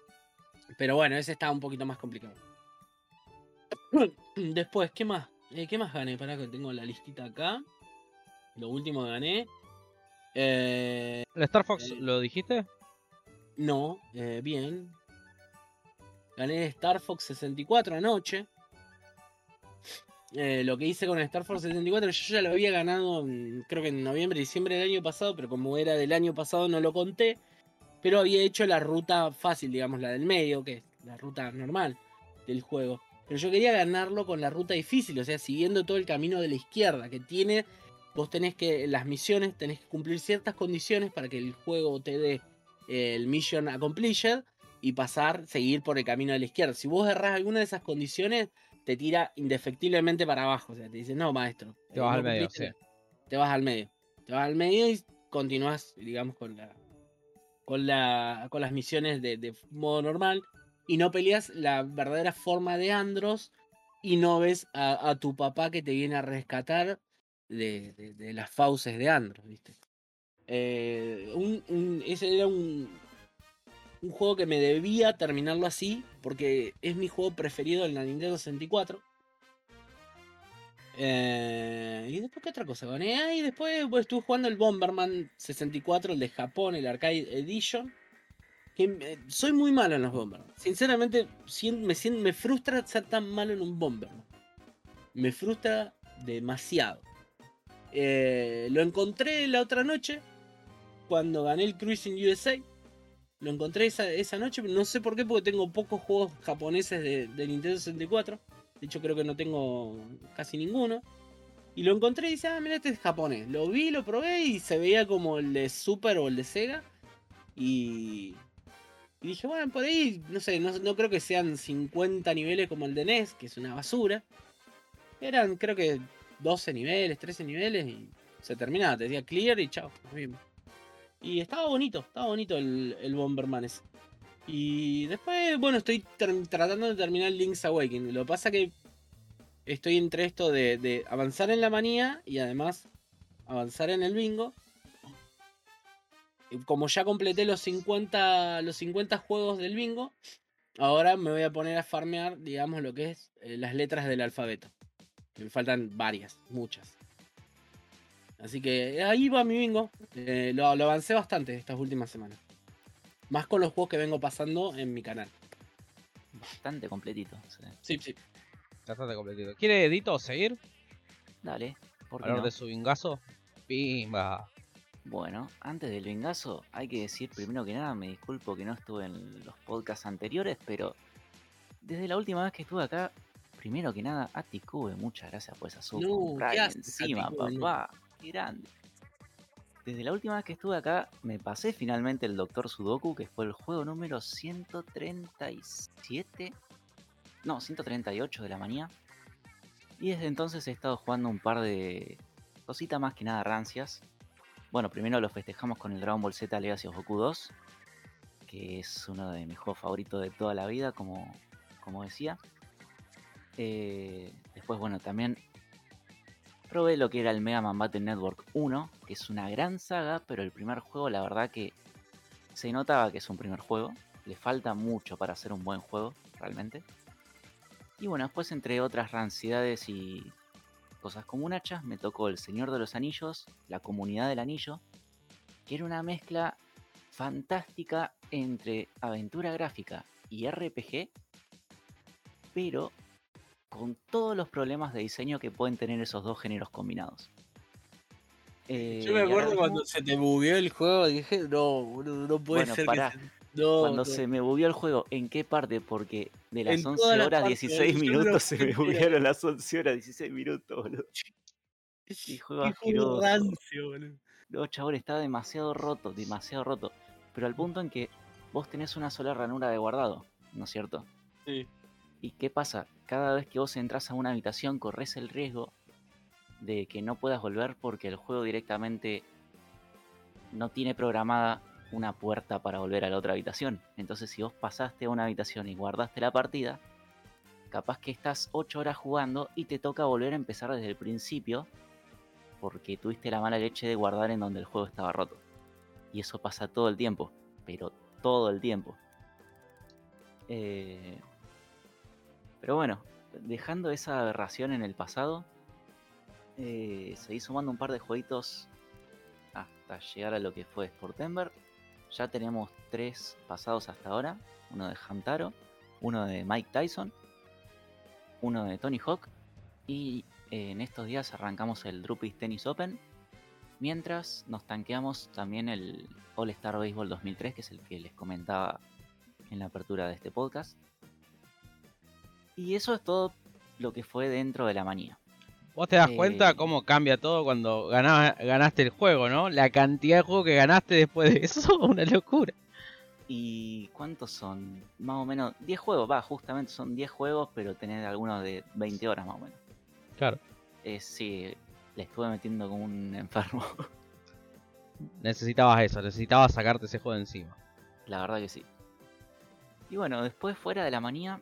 Pero 0.79 0.95
bueno, 0.97 1.17
ese 1.17 1.33
está 1.33 1.51
un 1.51 1.59
poquito 1.61 1.85
más 1.85 1.99
complicado. 1.99 2.35
Después, 4.37 4.91
¿qué 4.93 5.05
más? 5.05 5.29
Eh, 5.51 5.67
¿Qué 5.67 5.77
más 5.77 5.93
gané? 5.93 6.17
Para 6.17 6.37
que 6.37 6.47
tengo 6.49 6.73
la 6.73 6.85
listita 6.85 7.25
acá. 7.25 7.63
Lo 8.57 8.69
último 8.69 9.05
que 9.05 9.11
gané. 9.11 9.47
Eh, 10.35 11.25
¿El 11.35 11.43
Star 11.43 11.65
Fox 11.65 11.91
Eh, 11.91 11.97
lo 11.99 12.21
dijiste? 12.21 12.65
no, 13.57 13.99
eh, 14.15 14.41
bien. 14.43 14.91
Gané 16.37 16.67
Star 16.67 17.01
Fox 17.01 17.25
64 17.25 17.97
anoche. 17.97 18.47
Eh, 20.35 20.65
lo 20.65 20.79
que 20.79 20.87
hice 20.87 21.07
con 21.07 21.19
Star 21.19 21.45
Fox 21.45 21.63
64, 21.63 22.11
yo 22.11 22.35
ya 22.35 22.43
lo 22.43 22.51
había 22.51 22.71
ganado, 22.71 23.27
creo 23.69 23.83
que 23.83 23.89
en 23.89 24.03
noviembre, 24.03 24.41
diciembre 24.41 24.77
del 24.77 24.91
año 24.91 25.03
pasado, 25.03 25.37
pero 25.37 25.49
como 25.49 25.77
era 25.77 25.95
del 25.95 26.13
año 26.13 26.35
pasado 26.35 26.69
no 26.69 26.81
lo 26.81 26.93
conté. 26.93 27.39
Pero 28.01 28.19
había 28.19 28.43
hecho 28.43 28.67
la 28.67 28.81
ruta 28.81 29.31
fácil, 29.33 29.71
digamos, 29.71 30.01
la 30.01 30.09
del 30.09 30.27
medio, 30.27 30.65
que 30.65 30.73
es 30.73 30.83
la 31.05 31.17
ruta 31.17 31.53
normal 31.53 31.97
del 32.47 32.63
juego. 32.63 33.01
Pero 33.29 33.39
yo 33.39 33.51
quería 33.51 33.73
ganarlo 33.73 34.27
con 34.27 34.41
la 34.41 34.51
ruta 34.51 34.75
difícil, 34.75 35.19
o 35.21 35.25
sea, 35.25 35.39
siguiendo 35.39 35.85
todo 35.85 35.97
el 35.97 36.07
camino 36.07 36.41
de 36.41 36.49
la 36.49 36.55
izquierda, 36.57 37.09
que 37.09 37.21
tiene, 37.21 37.65
vos 38.15 38.29
tenés 38.29 38.55
que, 38.55 38.87
las 38.89 39.07
misiones, 39.07 39.57
tenés 39.57 39.81
que 39.81 39.87
cumplir 39.87 40.19
ciertas 40.19 40.55
condiciones 40.55 41.13
para 41.13 41.29
que 41.29 41.39
el 41.39 41.53
juego 41.53 42.01
te 42.01 42.19
dé 42.19 42.41
eh, 42.89 43.15
el 43.15 43.29
mission 43.29 43.69
accomplished 43.69 44.43
y 44.81 44.93
pasar, 44.93 45.47
seguir 45.47 45.83
por 45.83 45.97
el 45.99 46.05
camino 46.05 46.33
de 46.33 46.41
la 46.41 46.47
izquierda. 46.47 46.75
Si 46.75 46.89
vos 46.89 47.09
errás 47.09 47.37
alguna 47.37 47.61
de 47.61 47.65
esas 47.65 47.83
condiciones, 47.83 48.49
te 48.85 48.97
tira 48.97 49.33
indefectiblemente 49.37 50.27
para 50.27 50.45
abajo. 50.45 50.73
O 50.73 50.77
sea, 50.77 50.89
te 50.89 50.97
dice, 50.99 51.15
no, 51.15 51.33
maestro. 51.33 51.75
Te 51.93 51.99
eh, 51.99 52.03
vas 52.03 52.11
no 52.13 52.17
al 52.19 52.23
medio, 52.23 52.47
cumpliste 52.49 52.67
sí. 52.67 52.73
la-". 52.81 53.29
Te 53.29 53.37
vas 53.37 53.51
al 53.51 53.63
medio. 53.63 53.91
Te 54.27 54.33
vas 54.33 54.47
al 54.47 54.55
medio 54.57 54.89
y 54.89 55.01
continúas, 55.31 55.95
digamos, 55.97 56.37
con 56.37 56.57
la. 56.57 56.75
Con 57.65 57.87
la. 57.87 58.47
con 58.51 58.61
las 58.61 58.73
misiones 58.73 59.23
de, 59.23 59.37
de 59.37 59.55
modo 59.71 60.03
normal. 60.03 60.43
Y 60.89 60.97
no 60.97 61.11
peleas 61.11 61.51
la 61.51 61.83
verdadera 61.83 62.33
forma 62.33 62.77
de 62.77 62.93
Andros. 62.93 63.53
Y 64.03 64.17
no 64.17 64.41
ves 64.41 64.67
a, 64.75 65.09
a 65.11 65.15
tu 65.21 65.37
papá 65.37 65.71
que 65.71 65.81
te 65.83 65.93
viene 65.93 66.17
a 66.17 66.23
rescatar 66.23 66.99
de, 67.49 67.93
de- 67.93 68.15
de 68.15 68.33
las 68.33 68.51
fauces 68.51 68.99
de 68.99 69.09
Andros, 69.09 69.47
¿viste? 69.47 69.75
Eh, 70.49 71.31
un- 71.37 71.63
un- 71.69 72.03
ese 72.05 72.35
era 72.35 72.49
un, 72.49 72.89
un 74.03 74.11
juego 74.11 74.37
que 74.37 74.47
me 74.47 74.61
debía 74.61 75.17
terminarlo 75.17 75.65
así, 75.67 76.05
porque 76.21 76.75
es 76.83 76.97
mi 76.97 77.09
juego 77.09 77.35
preferido 77.35 77.87
en 77.87 77.95
la 77.95 78.05
Nintendo 78.05 78.37
64. 78.37 79.01
Eh, 80.99 82.09
y 82.11 82.21
después, 82.21 82.43
¿qué 82.43 82.51
otra 82.51 82.67
cosa 82.67 82.87
gané? 82.87 83.37
Y 83.37 83.43
después 83.43 83.87
pues, 83.89 84.03
estuve 84.03 84.23
jugando 84.23 84.49
el 84.49 84.57
Bomberman 84.57 85.31
64, 85.37 86.13
el 86.13 86.19
de 86.19 86.29
Japón, 86.29 86.75
el 86.75 86.87
Arcade 86.87 87.39
Edition. 87.39 87.95
Que 88.75 89.19
soy 89.29 89.53
muy 89.53 89.71
malo 89.71 89.95
en 89.95 90.03
los 90.03 90.13
Bomberman. 90.13 90.53
Sinceramente, 90.57 91.29
me, 91.63 92.11
me 92.11 92.33
frustra 92.33 92.85
ser 92.87 93.05
tan 93.05 93.29
malo 93.31 93.53
en 93.53 93.61
un 93.61 93.79
Bomberman. 93.79 94.25
Me 95.15 95.31
frustra 95.31 95.95
demasiado. 96.25 97.01
Eh, 97.93 98.69
lo 98.73 98.81
encontré 98.81 99.47
la 99.47 99.61
otra 99.61 99.85
noche, 99.85 100.21
cuando 101.09 101.45
gané 101.45 101.65
el 101.65 101.77
Cruising 101.77 102.15
USA. 102.27 102.57
Lo 103.43 103.51
encontré 103.51 103.87
esa, 103.87 104.09
esa 104.09 104.39
noche, 104.39 104.63
no 104.63 104.85
sé 104.85 105.01
por 105.01 105.17
qué, 105.17 105.25
porque 105.25 105.51
tengo 105.51 105.69
pocos 105.73 106.01
juegos 106.01 106.31
japoneses 106.43 107.03
de, 107.03 107.47
Nintendo 107.49 107.77
64. 107.77 108.39
De 108.81 108.87
hecho, 108.87 109.01
creo 109.01 109.17
que 109.17 109.25
no 109.25 109.35
tengo 109.35 109.97
casi 110.37 110.57
ninguno. 110.57 111.03
Y 111.75 111.83
lo 111.83 111.93
encontré 111.93 112.29
y 112.29 112.33
dice, 112.33 112.47
ah, 112.47 112.61
mira, 112.61 112.77
este 112.77 112.91
es 112.91 113.01
japonés. 113.01 113.49
Lo 113.49 113.69
vi, 113.69 113.91
lo 113.91 114.05
probé 114.05 114.43
y 114.43 114.61
se 114.61 114.79
veía 114.79 115.09
como 115.09 115.41
el 115.41 115.53
de 115.55 115.69
Super 115.71 116.19
o 116.19 116.29
el 116.29 116.37
de 116.37 116.45
Sega. 116.45 116.85
Y, 117.57 118.37
y 119.21 119.27
dije, 119.27 119.49
bueno, 119.49 119.73
por 119.73 119.83
ahí, 119.83 120.23
no 120.29 120.39
sé, 120.39 120.61
no, 120.61 120.79
no 120.79 120.95
creo 120.95 121.11
que 121.11 121.19
sean 121.19 121.59
50 121.59 122.33
niveles 122.35 122.69
como 122.69 122.87
el 122.87 122.95
de 122.95 123.05
NES, 123.05 123.35
que 123.35 123.47
es 123.47 123.57
una 123.57 123.75
basura. 123.75 124.23
Eran, 125.21 125.57
creo 125.57 125.75
que 125.75 126.01
12 126.39 126.73
niveles, 126.73 127.19
13 127.19 127.43
niveles 127.43 127.89
y 127.89 128.09
se 128.41 128.55
terminaba. 128.55 128.97
Te 128.97 129.05
decía 129.05 129.23
clear 129.23 129.59
y 129.59 129.67
chao, 129.67 129.91
nos 130.05 130.15
vimos. 130.15 130.52
Y 131.23 131.41
estaba 131.41 131.67
bonito, 131.67 132.01
estaba 132.01 132.27
bonito 132.27 132.57
el, 132.57 132.97
el 133.01 133.15
Bomberman. 133.15 133.67
Y 134.47 135.07
después, 135.07 135.59
bueno, 135.59 135.79
estoy 135.79 136.05
tratando 136.17 136.89
de 136.89 136.97
terminar 136.97 137.31
Link's 137.31 137.65
Awakening. 137.65 138.13
Lo 138.13 138.23
que 138.23 138.29
pasa 138.29 138.51
que 138.51 138.73
estoy 139.67 139.97
entre 139.97 140.25
esto 140.25 140.51
de, 140.51 141.05
avanzar 141.09 141.51
en 141.51 141.61
la 141.61 141.71
manía 141.71 142.23
y 142.25 142.39
además 142.39 142.89
avanzar 143.47 143.91
en 143.91 144.03
el 144.03 144.15
bingo. 144.15 144.55
Como 146.67 146.87
ya 146.89 147.05
completé 147.05 147.45
los 147.47 147.61
50, 147.61 148.61
los 148.63 148.77
50 148.77 149.17
juegos 149.19 149.59
del 149.59 149.75
bingo, 149.75 150.13
ahora 150.79 151.17
me 151.17 151.31
voy 151.31 151.43
a 151.43 151.53
poner 151.53 151.79
a 151.79 151.83
farmear, 151.83 152.39
digamos, 152.39 152.83
lo 152.83 152.93
que 152.93 153.13
es 153.13 153.31
eh, 153.41 153.57
las 153.57 153.75
letras 153.75 154.07
del 154.07 154.21
alfabeto. 154.21 154.69
Me 155.39 155.49
faltan 155.49 155.97
varias, 155.97 156.39
muchas. 156.51 157.02
Así 158.43 158.61
que 158.61 159.03
ahí 159.03 159.29
va 159.29 159.45
mi 159.45 159.57
bingo. 159.57 159.91
Eh, 160.15 160.53
lo, 160.55 160.75
lo 160.75 160.85
avancé 160.85 161.15
bastante 161.15 161.55
estas 161.55 161.79
últimas 161.79 162.11
semanas. 162.11 162.39
Más 163.31 163.47
con 163.47 163.61
los 163.61 163.73
juegos 163.73 163.89
que 163.91 163.97
vengo 163.97 164.19
pasando 164.21 164.75
en 164.77 164.93
mi 164.93 165.03
canal. 165.03 165.29
Bastante 166.33 166.89
completito. 166.89 167.37
sí. 167.49 167.63
Sí, 167.81 167.99
sí. 167.99 168.15
Bastante 168.87 169.15
completito. 169.15 169.55
¿Quiere 169.55 169.85
Edito 169.85 170.19
seguir? 170.19 170.59
Dale. 171.43 171.77
¿por 172.11 172.21
qué 172.21 172.25
Hablar 172.29 172.39
no? 172.41 172.45
de 172.45 172.51
su 172.51 172.67
vingazo. 172.67 173.21
Pimba. 173.67 174.49
Bueno, 175.05 175.49
antes 175.61 175.91
del 175.91 176.05
vengazo, 176.05 176.63
hay 176.73 176.89
que 176.89 177.01
decir 177.01 177.31
primero 177.31 177.65
que 177.65 177.73
nada, 177.75 177.95
me 177.95 178.09
disculpo 178.09 178.55
que 178.55 178.65
no 178.65 178.75
estuve 178.75 179.07
en 179.07 179.45
los 179.45 179.55
podcasts 179.67 180.07
anteriores, 180.07 180.59
pero 180.65 180.95
desde 181.81 182.07
la 182.07 182.17
última 182.17 182.45
vez 182.45 182.53
que 182.53 182.63
estuve 182.63 182.85
acá, 182.85 183.11
primero 183.57 183.93
que 183.93 184.03
nada, 184.03 184.31
Aticube, 184.33 184.95
muchas 184.95 185.31
gracias 185.31 185.57
por 185.59 185.69
esa 185.69 185.83
sub. 185.83 186.03
No, 186.03 186.09
comprar 186.09 186.53
¿qué 186.53 186.61
ahí 186.61 186.67
haces, 186.67 187.01
encima, 187.01 187.31
papá. 187.31 187.91
Grande. 188.23 188.69
Desde 189.85 190.05
la 190.05 190.13
última 190.13 190.37
vez 190.37 190.45
que 190.45 190.53
estuve 190.53 190.77
acá, 190.77 191.09
me 191.25 191.41
pasé 191.41 191.73
finalmente 191.73 192.27
el 192.27 192.37
Doctor 192.37 192.69
Sudoku, 192.69 193.17
que 193.17 193.27
fue 193.27 193.47
el 193.47 193.53
juego 193.53 193.85
número 193.85 194.21
137. 194.21 196.53
No, 197.45 197.61
138 197.61 198.45
de 198.45 198.49
la 198.49 198.59
manía. 198.59 198.89
Y 199.99 200.11
desde 200.11 200.27
entonces 200.27 200.69
he 200.69 200.71
estado 200.71 200.97
jugando 200.97 201.29
un 201.29 201.41
par 201.41 201.61
de 201.61 202.17
cositas 202.65 203.01
más 203.01 203.15
que 203.15 203.25
nada 203.25 203.43
rancias. 203.43 204.03
Bueno, 204.71 204.89
primero 204.89 205.21
lo 205.21 205.29
festejamos 205.29 205.79
con 205.79 205.91
el 205.93 206.01
Dragon 206.01 206.23
Ball 206.23 206.33
Z 206.33 206.61
Legacy 206.61 206.87
of 206.87 206.95
Goku 206.95 207.19
2, 207.19 207.51
que 208.47 208.79
es 208.79 209.09
uno 209.09 209.33
de 209.33 209.47
mis 209.47 209.59
juegos 209.59 209.81
favoritos 209.81 210.23
de 210.23 210.31
toda 210.31 210.55
la 210.55 210.69
vida, 210.69 210.93
como, 210.93 211.35
como 211.81 212.05
decía. 212.05 212.39
Eh, 213.57 214.33
después, 214.55 214.79
bueno, 214.79 215.01
también 215.01 215.37
probé 216.73 216.97
lo 216.97 217.11
que 217.11 217.21
era 217.21 217.31
el 217.31 217.43
Mega 217.43 217.61
Man 217.61 217.79
Battle 217.79 218.01
Network 218.01 218.47
1, 218.55 218.89
que 219.07 219.13
es 219.13 219.29
una 219.29 219.51
gran 219.51 219.79
saga, 219.79 220.23
pero 220.27 220.43
el 220.43 220.51
primer 220.51 220.79
juego, 220.79 221.11
la 221.11 221.21
verdad 221.21 221.51
que 221.51 221.75
se 222.55 222.73
notaba 222.73 223.13
que 223.13 223.19
es 223.19 223.29
un 223.29 223.37
primer 223.37 223.61
juego. 223.61 223.93
Le 224.25 224.37
falta 224.37 224.73
mucho 224.73 225.19
para 225.19 225.35
hacer 225.35 225.53
un 225.53 225.65
buen 225.65 225.83
juego, 225.83 226.15
realmente. 226.41 226.83
Y 228.01 228.07
bueno, 228.07 228.25
después 228.25 228.51
entre 228.53 228.81
otras 228.81 229.13
rancidades 229.13 229.91
y 229.91 230.25
cosas 231.03 231.27
como 231.27 231.45
un 231.45 231.53
hacha, 231.53 231.83
me 231.83 231.99
tocó 231.99 232.29
El 232.29 232.39
Señor 232.39 232.71
de 232.71 232.79
los 232.79 232.95
Anillos, 232.95 233.45
La 233.69 233.81
Comunidad 233.81 234.31
del 234.31 234.39
Anillo, 234.39 234.81
que 235.67 235.75
era 235.75 235.85
una 235.85 236.03
mezcla 236.03 236.57
fantástica 237.11 238.15
entre 238.31 238.89
aventura 239.03 239.53
gráfica 239.53 240.07
y 240.31 240.49
RPG, 240.49 241.11
pero 242.55 242.93
con 243.73 243.97
todos 244.11 244.37
los 244.37 244.49
problemas 244.51 244.93
de 244.93 245.01
diseño 245.01 245.39
que 245.39 245.51
pueden 245.51 245.77
tener 245.79 246.01
esos 246.01 246.23
dos 246.23 246.39
géneros 246.39 246.69
combinados. 246.69 247.31
Eh, 248.69 249.03
Yo 249.05 249.13
me 249.13 249.21
y 249.21 249.23
ahora 249.23 249.33
acuerdo 249.35 249.57
cuando 249.57 249.85
se 249.85 250.03
te 250.03 250.15
bugueó 250.17 250.57
el 250.57 250.69
juego 250.71 251.09
y 251.09 251.15
dije, 251.15 251.49
no, 251.49 251.83
boludo, 251.83 252.29
no 252.29 252.39
puede 252.39 252.63
Bueno, 252.63 252.75
ser 252.75 252.87
pará. 252.87 253.11
que 253.11 253.19
se... 253.19 253.25
No, 253.55 253.81
Cuando 253.81 253.97
no. 253.99 254.05
se 254.07 254.27
me 254.27 254.41
bugueó 254.41 254.67
el 254.67 254.73
juego, 254.73 255.05
¿en 255.11 255.29
qué 255.29 255.45
parte? 255.45 255.81
Porque 255.83 256.31
de 256.51 256.65
las 256.65 256.81
En 256.81 256.87
11 256.87 257.03
todas 257.03 257.19
las 257.19 257.27
horas 257.27 257.41
partes, 257.43 257.61
16 257.61 257.93
yo 257.95 257.99
me 257.99 258.07
lo 258.07 258.13
minutos 258.19 258.43
se 258.45 258.57
me 258.59 258.73
buguearon 258.75 259.23
las 259.23 259.45
11 259.45 259.79
horas 259.79 259.95
16 259.95 260.33
minutos, 260.33 260.77
boludo. 260.83 261.05
Qué 262.07 262.39
juego 262.39 262.63
asqueroso. 262.65 263.21
rancio, 263.23 263.89
boludo. 263.89 264.17
No, 264.51 264.67
chabón, 264.67 264.95
está 264.95 265.19
demasiado 265.19 265.73
roto, 265.75 266.13
demasiado 266.13 266.65
roto. 266.65 266.93
Pero 267.35 267.47
al 267.47 267.55
punto 267.55 267.81
en 267.81 267.89
que 267.91 268.09
vos 268.53 268.69
tenés 268.69 268.97
una 268.97 269.11
sola 269.11 269.33
ranura 269.35 269.71
de 269.71 269.79
guardado, 269.79 270.27
¿no 270.53 270.65
es 270.65 270.71
cierto? 270.71 271.05
Sí. 271.47 271.67
¿Y 272.23 272.31
qué 272.31 272.51
pasa? 272.51 272.87
Cada 273.07 273.35
vez 273.35 273.49
que 273.49 273.59
vos 273.59 273.77
entras 273.77 274.11
a 274.11 274.15
una 274.15 274.31
habitación 274.31 274.79
corres 274.79 275.17
el 275.17 275.29
riesgo 275.29 275.73
de 276.61 276.87
que 276.87 277.03
no 277.03 277.17
puedas 277.17 277.43
volver 277.43 277.75
porque 277.75 278.07
el 278.07 278.15
juego 278.15 278.45
directamente 278.45 279.25
no 280.53 280.69
tiene 280.69 280.95
programada 280.95 281.61
una 281.91 282.13
puerta 282.13 282.61
para 282.61 282.79
volver 282.79 283.05
a 283.05 283.11
la 283.11 283.19
otra 283.19 283.33
habitación. 283.33 283.81
Entonces 283.97 284.31
si 284.31 284.41
vos 284.41 284.53
pasaste 284.53 285.07
a 285.07 285.11
una 285.11 285.25
habitación 285.25 285.69
y 285.69 285.75
guardaste 285.75 286.21
la 286.21 286.31
partida, 286.31 286.79
capaz 287.71 287.99
que 287.99 288.13
estás 288.13 288.51
8 288.53 288.79
horas 288.79 288.97
jugando 288.97 289.51
y 289.57 289.65
te 289.65 289.81
toca 289.81 290.05
volver 290.05 290.33
a 290.33 290.37
empezar 290.37 290.71
desde 290.71 290.91
el 290.91 290.97
principio 290.97 291.67
porque 292.61 292.97
tuviste 292.97 293.33
la 293.33 293.41
mala 293.41 293.59
leche 293.59 293.89
de 293.89 293.97
guardar 293.97 294.31
en 294.31 294.39
donde 294.39 294.61
el 294.61 294.67
juego 294.67 294.87
estaba 294.87 295.11
roto. 295.11 295.37
Y 296.13 296.21
eso 296.21 296.39
pasa 296.39 296.69
todo 296.69 296.89
el 296.89 296.97
tiempo, 296.97 297.33
pero 297.67 297.93
todo 298.23 298.49
el 298.49 298.61
tiempo. 298.61 298.97
Eh, 300.49 301.19
pero 302.63 302.77
bueno, 302.77 303.01
dejando 303.41 303.91
esa 303.91 304.21
aberración 304.21 304.73
en 304.73 304.83
el 304.83 304.95
pasado, 304.95 305.45
eh, 306.57 307.15
seguí 307.17 307.41
sumando 307.41 307.73
un 307.73 307.77
par 307.77 307.91
de 307.91 307.99
jueguitos 307.99 308.69
hasta 309.53 309.99
llegar 310.15 310.33
a 310.33 310.39
lo 310.39 310.55
que 310.55 310.65
fue 310.65 310.87
Sportember. 310.87 311.51
Ya 312.13 312.29
tenemos 312.29 312.71
tres 312.93 313.37
pasados 313.49 313.89
hasta 313.89 314.09
ahora: 314.09 314.39
uno 314.71 314.89
de 314.89 314.97
Hamtaro, 315.09 315.53
uno 316.01 316.25
de 316.25 316.45
Mike 316.45 316.69
Tyson, 316.71 317.13
uno 318.43 318.65
de 318.65 318.79
Tony 318.79 319.01
Hawk. 319.05 319.29
Y 319.89 320.25
eh, 320.53 320.71
en 320.71 320.81
estos 320.81 321.07
días 321.07 321.35
arrancamos 321.35 321.85
el 321.85 322.01
Drupis 322.01 322.39
Tennis 322.39 322.65
Open. 322.69 322.97
Mientras 323.81 324.45
nos 324.47 324.65
tanqueamos 324.65 325.31
también 325.33 325.69
el 325.69 326.09
All 326.37 326.51
Star 326.51 326.79
Baseball 326.79 327.09
2003, 327.09 327.55
que 327.55 327.61
es 327.63 327.73
el 327.73 327.81
que 327.81 327.99
les 327.99 328.13
comentaba 328.13 328.79
en 329.51 329.59
la 329.59 329.65
apertura 329.65 330.07
de 330.07 330.15
este 330.15 330.31
podcast. 330.31 330.79
Y 332.57 332.75
eso 332.75 332.95
es 332.95 333.01
todo 333.03 333.33
lo 333.79 333.93
que 333.93 334.03
fue 334.03 334.29
dentro 334.29 334.67
de 334.67 334.75
la 334.75 334.85
manía. 334.85 335.19
Vos 335.75 335.89
te 335.89 335.97
das 335.97 336.11
Eh, 336.11 336.17
cuenta 336.17 336.55
cómo 336.55 336.83
cambia 336.83 337.17
todo 337.17 337.45
cuando 337.45 337.89
ganaba- 337.89 338.33
ganaste 338.39 338.83
el 338.83 338.91
juego, 338.91 339.29
¿no? 339.31 339.49
La 339.49 339.71
cantidad 339.71 340.19
de 340.19 340.23
juegos 340.23 340.45
que 340.45 340.55
ganaste 340.57 340.95
después 340.97 341.33
de 341.33 341.41
eso, 341.45 341.79
una 341.81 342.05
locura. 342.05 342.53
¿Y 343.27 343.87
cuántos 343.95 344.31
son? 344.33 344.83
Más 344.99 345.17
o 345.17 345.25
menos 345.25 345.55
10 345.61 345.81
juegos, 345.81 346.11
va, 346.11 346.21
justamente 346.21 346.71
son 346.71 346.95
10 346.95 347.11
juegos, 347.11 347.49
pero 347.55 347.75
tenés 347.75 348.07
algunos 348.07 348.43
de 348.43 348.63
20 348.75 349.09
horas 349.09 349.27
más 349.27 349.37
o 349.37 349.39
menos. 349.39 349.59
Claro. 350.19 350.39
Eh, 350.85 351.01
sí, 351.01 351.55
le 351.97 352.03
estuve 352.03 352.29
metiendo 352.29 352.69
como 352.69 352.85
un 352.85 353.15
enfermo. 353.15 353.65
Necesitabas 355.23 355.83
eso, 355.83 356.03
necesitabas 356.03 356.53
sacarte 356.53 356.87
ese 356.87 356.99
juego 356.99 357.15
de 357.15 357.23
encima. 357.23 357.57
La 358.07 358.21
verdad 358.21 358.39
que 358.39 358.49
sí. 358.49 358.65
Y 359.91 359.97
bueno, 359.97 360.23
después 360.23 360.57
fuera 360.59 360.85
de 360.85 360.91
la 360.91 361.01
manía, 361.01 361.41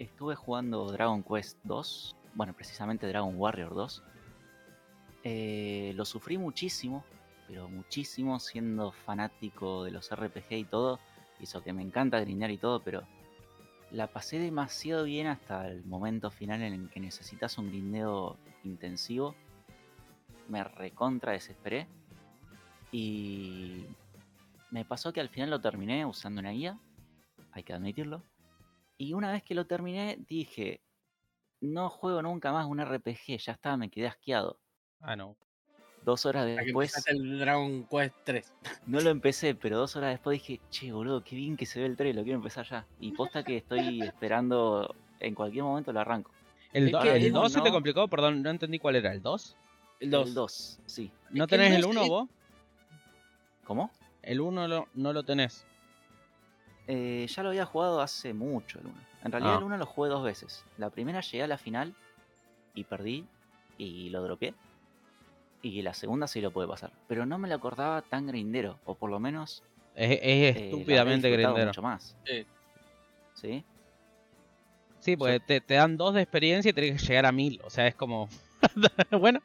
estuve 0.00 0.34
jugando 0.34 0.90
Dragon 0.90 1.22
Quest 1.22 1.58
2. 1.64 2.16
Bueno, 2.34 2.52
precisamente 2.54 3.06
Dragon 3.06 3.34
Warrior 3.36 3.74
2. 3.74 4.02
Eh, 5.22 5.92
lo 5.94 6.04
sufrí 6.04 6.38
muchísimo, 6.38 7.04
pero 7.46 7.68
muchísimo 7.68 8.40
siendo 8.40 8.92
fanático 8.92 9.84
de 9.84 9.90
los 9.90 10.10
RPG 10.10 10.52
y 10.52 10.64
todo. 10.64 10.98
Hizo 11.38 11.62
que 11.62 11.72
me 11.72 11.82
encanta 11.82 12.20
grindear 12.20 12.50
y 12.50 12.58
todo, 12.58 12.82
pero 12.82 13.02
la 13.90 14.06
pasé 14.06 14.38
demasiado 14.38 15.04
bien 15.04 15.26
hasta 15.26 15.68
el 15.68 15.84
momento 15.84 16.30
final 16.30 16.62
en 16.62 16.72
el 16.72 16.90
que 16.90 17.00
necesitas 17.00 17.58
un 17.58 17.68
grindeo 17.68 18.36
intensivo. 18.64 19.34
Me 20.48 20.64
recontra 20.64 21.32
desesperé. 21.32 21.86
Y 22.92 23.84
me 24.70 24.84
pasó 24.84 25.12
que 25.12 25.20
al 25.20 25.28
final 25.28 25.50
lo 25.50 25.60
terminé 25.60 26.04
usando 26.06 26.40
una 26.40 26.50
guía, 26.50 26.78
hay 27.52 27.62
que 27.62 27.72
admitirlo. 27.72 28.22
Y 29.00 29.14
una 29.14 29.32
vez 29.32 29.42
que 29.42 29.54
lo 29.54 29.64
terminé, 29.66 30.18
dije, 30.28 30.82
no 31.62 31.88
juego 31.88 32.20
nunca 32.20 32.52
más 32.52 32.66
un 32.66 32.80
RPG, 32.84 33.38
ya 33.38 33.52
está, 33.52 33.74
me 33.78 33.88
quedé 33.88 34.06
asqueado. 34.08 34.60
Ah, 35.00 35.16
no. 35.16 35.38
dos 36.04 36.26
horas 36.26 36.44
que 36.44 36.64
después, 36.64 36.90
empezaste 36.94 37.12
el 37.12 37.38
Dragon 37.38 37.86
Quest 37.86 38.14
3. 38.24 38.52
no 38.86 39.00
lo 39.00 39.08
empecé, 39.08 39.54
pero 39.54 39.78
dos 39.78 39.96
horas 39.96 40.10
después 40.10 40.38
dije, 40.38 40.60
che, 40.68 40.92
boludo, 40.92 41.24
qué 41.24 41.34
bien 41.34 41.56
que 41.56 41.64
se 41.64 41.80
ve 41.80 41.86
el 41.86 41.96
3, 41.96 42.14
lo 42.14 42.22
quiero 42.24 42.36
empezar 42.36 42.66
ya. 42.68 42.86
Y 43.00 43.12
posta 43.12 43.42
que 43.42 43.56
estoy 43.56 44.02
esperando, 44.02 44.94
en 45.18 45.34
cualquier 45.34 45.64
momento 45.64 45.94
lo 45.94 46.00
arranco. 46.00 46.30
¿El, 46.74 46.84
Es 46.88 46.92
do- 46.92 47.00
que 47.00 47.16
el 47.16 47.24
el 47.24 47.32
2 47.32 47.52
se 47.54 47.62
te 47.62 47.70
complicó? 47.70 48.06
Perdón, 48.06 48.42
no 48.42 48.50
entendí 48.50 48.78
cuál 48.78 48.96
era. 48.96 49.14
¿El 49.14 49.22
2? 49.22 49.56
El 50.00 50.10
2. 50.10 50.28
El 50.28 50.34
2, 50.34 50.80
sí. 50.84 51.10
¿No 51.30 51.46
que 51.46 51.56
tenés 51.56 51.72
el 51.76 51.80
2 51.80 51.90
1 51.90 52.02
es- 52.02 52.08
vos? 52.10 52.28
¿Cómo? 53.64 53.90
El 54.20 54.42
1 54.42 54.68
lo- 54.68 54.88
no 54.92 55.14
lo 55.14 55.22
tenés. 55.22 55.66
Eh, 56.86 57.26
ya 57.28 57.42
lo 57.42 57.50
había 57.50 57.66
jugado 57.66 58.00
hace 58.00 58.32
mucho 58.34 58.78
el 58.80 58.86
1. 58.86 58.94
En 59.24 59.32
realidad 59.32 59.54
Ah. 59.54 59.58
el 59.58 59.64
1 59.64 59.76
lo 59.76 59.86
jugué 59.86 60.08
dos 60.08 60.24
veces. 60.24 60.64
La 60.78 60.90
primera 60.90 61.20
llegué 61.20 61.42
a 61.44 61.46
la 61.46 61.58
final 61.58 61.94
y 62.74 62.84
perdí 62.84 63.26
y 63.78 64.08
lo 64.10 64.22
dropeé. 64.22 64.54
Y 65.62 65.82
la 65.82 65.92
segunda 65.94 66.26
sí 66.26 66.40
lo 66.40 66.50
pude 66.50 66.66
pasar. 66.66 66.90
Pero 67.06 67.26
no 67.26 67.38
me 67.38 67.48
lo 67.48 67.54
acordaba 67.54 68.00
tan 68.02 68.26
grindero. 68.26 68.78
O 68.86 68.94
por 68.94 69.10
lo 69.10 69.20
menos 69.20 69.62
Es, 69.94 70.12
es 70.12 70.18
eh, 70.22 70.48
estúpidamente 70.66 71.28
disfrutado 71.28 71.54
grindero. 71.54 71.68
mucho 71.70 71.82
más. 71.82 72.16
Sí. 72.24 72.46
¿Sí? 73.34 73.64
Sí, 75.00 75.16
porque 75.16 75.40
te, 75.40 75.60
te 75.60 75.74
dan 75.74 75.96
dos 75.96 76.14
de 76.14 76.22
experiencia 76.22 76.70
y 76.70 76.72
tenés 76.72 77.00
que 77.00 77.06
llegar 77.08 77.26
a 77.26 77.32
1000. 77.32 77.60
O 77.64 77.70
sea, 77.70 77.86
es 77.86 77.94
como. 77.94 78.28
bueno, 79.12 79.40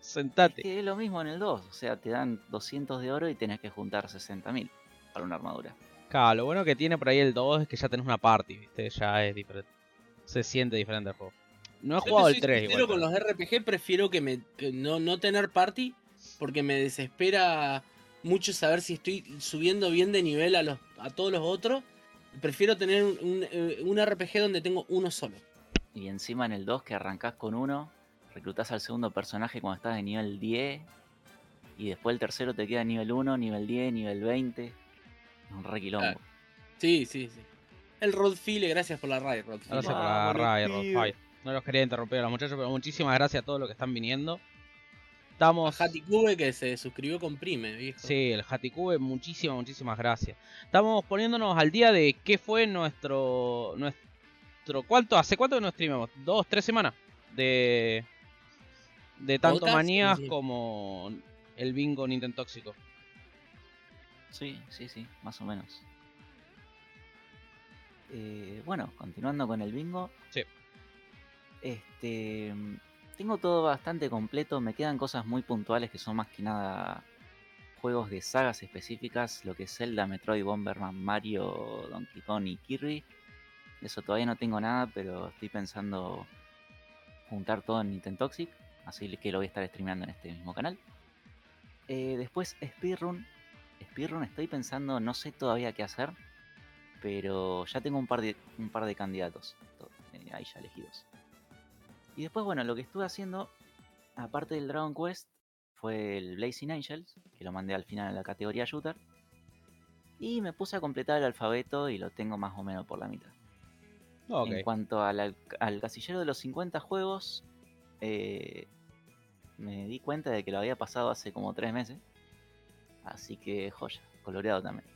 sentate. 0.00 0.62
Que 0.62 0.78
es 0.80 0.84
lo 0.84 0.96
mismo 0.96 1.20
en 1.20 1.28
el 1.28 1.38
2. 1.38 1.60
O 1.68 1.72
sea, 1.72 1.96
te 1.96 2.10
dan 2.10 2.40
200 2.48 3.00
de 3.02 3.12
oro 3.12 3.28
y 3.28 3.34
tenés 3.34 3.60
que 3.60 3.70
juntar 3.70 4.06
60.000 4.08 4.70
para 5.12 5.24
una 5.24 5.36
armadura. 5.36 5.74
Claro, 6.10 6.34
lo 6.38 6.44
bueno 6.44 6.64
que 6.64 6.76
tiene 6.76 6.98
por 6.98 7.08
ahí 7.08 7.18
el 7.18 7.32
2 7.32 7.62
es 7.62 7.68
que 7.68 7.76
ya 7.76 7.88
tenés 7.88 8.04
una 8.04 8.18
party, 8.18 8.56
¿viste? 8.58 8.90
Ya 8.90 9.24
es 9.24 9.34
diferente. 9.34 9.70
Se 10.24 10.42
siente 10.42 10.76
diferente 10.76 11.10
el 11.10 11.16
juego. 11.16 11.32
No 11.82 11.94
he 11.96 11.98
Yo 11.98 12.02
jugado 12.02 12.28
el 12.28 12.34
soy 12.34 12.40
3 12.42 12.60
sincero, 12.62 12.84
igual. 12.84 13.00
con 13.00 13.00
los 13.00 13.18
RPG 13.20 13.64
prefiero 13.64 14.10
que 14.10 14.20
me 14.20 14.40
que 14.56 14.72
no, 14.72 15.00
no 15.00 15.18
tener 15.18 15.48
party 15.50 15.94
porque 16.38 16.62
me 16.62 16.74
desespera 16.74 17.82
mucho 18.22 18.52
saber 18.52 18.82
si 18.82 18.94
estoy 18.94 19.24
subiendo 19.38 19.90
bien 19.90 20.12
de 20.12 20.22
nivel 20.22 20.56
a 20.56 20.62
los 20.62 20.78
a 20.98 21.10
todos 21.10 21.32
los 21.32 21.40
otros. 21.42 21.82
Prefiero 22.40 22.76
tener 22.76 23.02
un, 23.04 23.18
un, 23.22 23.46
eh, 23.50 23.78
un 23.82 24.04
RPG 24.04 24.40
donde 24.40 24.60
tengo 24.60 24.84
uno 24.88 25.10
solo. 25.10 25.36
Y 25.94 26.08
encima 26.08 26.44
en 26.46 26.52
el 26.52 26.64
2 26.66 26.82
que 26.82 26.94
arrancás 26.94 27.34
con 27.34 27.54
uno, 27.54 27.90
reclutás 28.34 28.70
al 28.72 28.80
segundo 28.80 29.10
personaje 29.10 29.60
cuando 29.60 29.76
estás 29.76 29.96
de 29.96 30.02
nivel 30.02 30.38
10. 30.38 30.82
Y 31.78 31.88
después 31.88 32.14
el 32.14 32.20
tercero 32.20 32.52
te 32.52 32.66
queda 32.66 32.84
nivel 32.84 33.10
1, 33.10 33.36
nivel 33.38 33.66
10, 33.66 33.92
nivel 33.92 34.20
20. 34.20 34.72
Un 35.50 35.64
re 35.64 35.80
quilombo. 35.80 36.06
Claro. 36.06 36.20
Sí, 36.78 37.06
sí, 37.06 37.28
sí. 37.28 37.40
El 38.00 38.12
Rodfile, 38.12 38.68
gracias 38.68 38.98
por 38.98 39.10
la 39.10 39.20
raid, 39.20 39.44
Rodfile. 39.44 39.70
Gracias 39.70 39.92
por 39.92 40.02
la 40.02 40.60
los 40.68 40.80
pibes. 40.80 40.94
Rodfire. 40.94 41.16
No 41.44 41.52
los 41.52 41.64
quería 41.64 41.82
interrumpir 41.82 42.18
a 42.18 42.22
los 42.22 42.30
muchachos, 42.30 42.56
pero 42.56 42.70
muchísimas 42.70 43.14
gracias 43.14 43.42
a 43.42 43.46
todos 43.46 43.60
los 43.60 43.68
que 43.68 43.72
están 43.72 43.92
viniendo. 43.92 44.34
A 44.34 45.32
Estamos. 45.32 45.80
Hatikube 45.80 46.36
que 46.36 46.52
se 46.52 46.76
suscribió 46.76 47.18
con 47.18 47.36
Prime, 47.36 47.74
viejo. 47.76 47.98
Sí, 47.98 48.32
el 48.32 48.44
Hatikube, 48.46 48.98
muchísimas, 48.98 49.56
muchísimas 49.56 49.96
gracias. 49.96 50.36
Estamos 50.64 51.04
poniéndonos 51.04 51.56
al 51.56 51.70
día 51.70 51.92
de 51.92 52.14
qué 52.24 52.36
fue 52.36 52.66
nuestro. 52.66 53.74
nuestro 53.76 54.82
¿Cuánto? 54.86 55.16
¿Hace 55.16 55.36
cuánto 55.36 55.56
que 55.56 55.62
no 55.62 55.70
streamamos? 55.70 56.10
¿Dos, 56.24 56.46
tres 56.46 56.64
semanas? 56.64 56.94
De. 57.34 58.04
De 59.18 59.38
tanto 59.38 59.66
manías 59.66 60.18
sí. 60.18 60.26
como 60.26 61.10
el 61.56 61.72
bingo 61.72 62.06
Nintendo 62.06 62.36
Tóxico. 62.36 62.74
Sí, 64.30 64.60
sí, 64.68 64.88
sí, 64.88 65.06
más 65.22 65.40
o 65.40 65.44
menos. 65.44 65.82
Eh, 68.12 68.62
bueno, 68.64 68.92
continuando 68.96 69.46
con 69.46 69.60
el 69.62 69.72
bingo. 69.72 70.10
Sí. 70.30 70.42
Este. 71.62 72.54
Tengo 73.16 73.38
todo 73.38 73.64
bastante 73.64 74.08
completo. 74.08 74.60
Me 74.60 74.74
quedan 74.74 74.96
cosas 74.96 75.26
muy 75.26 75.42
puntuales 75.42 75.90
que 75.90 75.98
son 75.98 76.16
más 76.16 76.28
que 76.28 76.42
nada 76.42 77.04
juegos 77.80 78.10
de 78.10 78.22
sagas 78.22 78.62
específicas. 78.62 79.44
Lo 79.44 79.54
que 79.54 79.64
es 79.64 79.76
Zelda, 79.76 80.06
Metroid, 80.06 80.42
Bomberman, 80.42 80.94
Mario, 80.94 81.86
Donkey 81.90 82.22
Kong 82.22 82.46
y 82.46 82.56
Kirby. 82.56 83.04
Eso 83.82 84.02
todavía 84.02 84.26
no 84.26 84.36
tengo 84.36 84.60
nada, 84.60 84.86
pero 84.92 85.28
estoy 85.28 85.48
pensando 85.48 86.26
juntar 87.28 87.62
todo 87.62 87.80
en 87.80 87.90
Nintendo 87.90 88.26
Toxic. 88.26 88.50
Así 88.86 89.14
que 89.16 89.32
lo 89.32 89.38
voy 89.38 89.46
a 89.46 89.48
estar 89.48 89.66
streameando 89.66 90.04
en 90.04 90.10
este 90.10 90.32
mismo 90.32 90.54
canal. 90.54 90.78
Eh, 91.88 92.16
después 92.16 92.56
Speedrun. 92.64 93.26
Speedrun 93.84 94.24
estoy 94.24 94.46
pensando, 94.46 95.00
no 95.00 95.14
sé 95.14 95.32
todavía 95.32 95.72
qué 95.72 95.82
hacer. 95.82 96.10
Pero 97.02 97.64
ya 97.64 97.80
tengo 97.80 97.98
un 97.98 98.06
par 98.06 98.20
de, 98.20 98.36
un 98.58 98.68
par 98.68 98.84
de 98.84 98.94
candidatos 98.94 99.56
to- 99.78 99.88
eh, 100.12 100.28
ahí 100.32 100.44
ya 100.44 100.60
elegidos. 100.60 101.06
Y 102.16 102.22
después, 102.22 102.44
bueno, 102.44 102.62
lo 102.64 102.74
que 102.74 102.82
estuve 102.82 103.04
haciendo, 103.06 103.48
aparte 104.16 104.54
del 104.54 104.68
Dragon 104.68 104.94
Quest, 104.94 105.28
fue 105.76 106.18
el 106.18 106.36
Blazing 106.36 106.70
Angels, 106.72 107.14
que 107.38 107.44
lo 107.44 107.52
mandé 107.52 107.74
al 107.74 107.84
final 107.84 108.08
en 108.10 108.14
la 108.16 108.22
categoría 108.22 108.66
Shooter. 108.66 108.96
Y 110.18 110.42
me 110.42 110.52
puse 110.52 110.76
a 110.76 110.80
completar 110.80 111.16
el 111.16 111.24
alfabeto 111.24 111.88
y 111.88 111.96
lo 111.96 112.10
tengo 112.10 112.36
más 112.36 112.52
o 112.58 112.62
menos 112.62 112.86
por 112.86 112.98
la 112.98 113.08
mitad. 113.08 113.30
En 114.58 114.62
cuanto 114.62 115.02
al 115.02 115.34
casillero 115.80 116.18
de 116.20 116.26
los 116.26 116.36
50 116.38 116.80
juegos, 116.80 117.42
eh, 118.02 118.68
me 119.56 119.86
di 119.86 119.98
cuenta 120.00 120.30
de 120.30 120.44
que 120.44 120.50
lo 120.52 120.58
había 120.58 120.76
pasado 120.76 121.08
hace 121.10 121.32
como 121.32 121.54
3 121.54 121.72
meses. 121.72 121.98
Así 123.10 123.36
que 123.36 123.70
joya, 123.70 124.00
coloreado 124.22 124.62
también. 124.62 124.88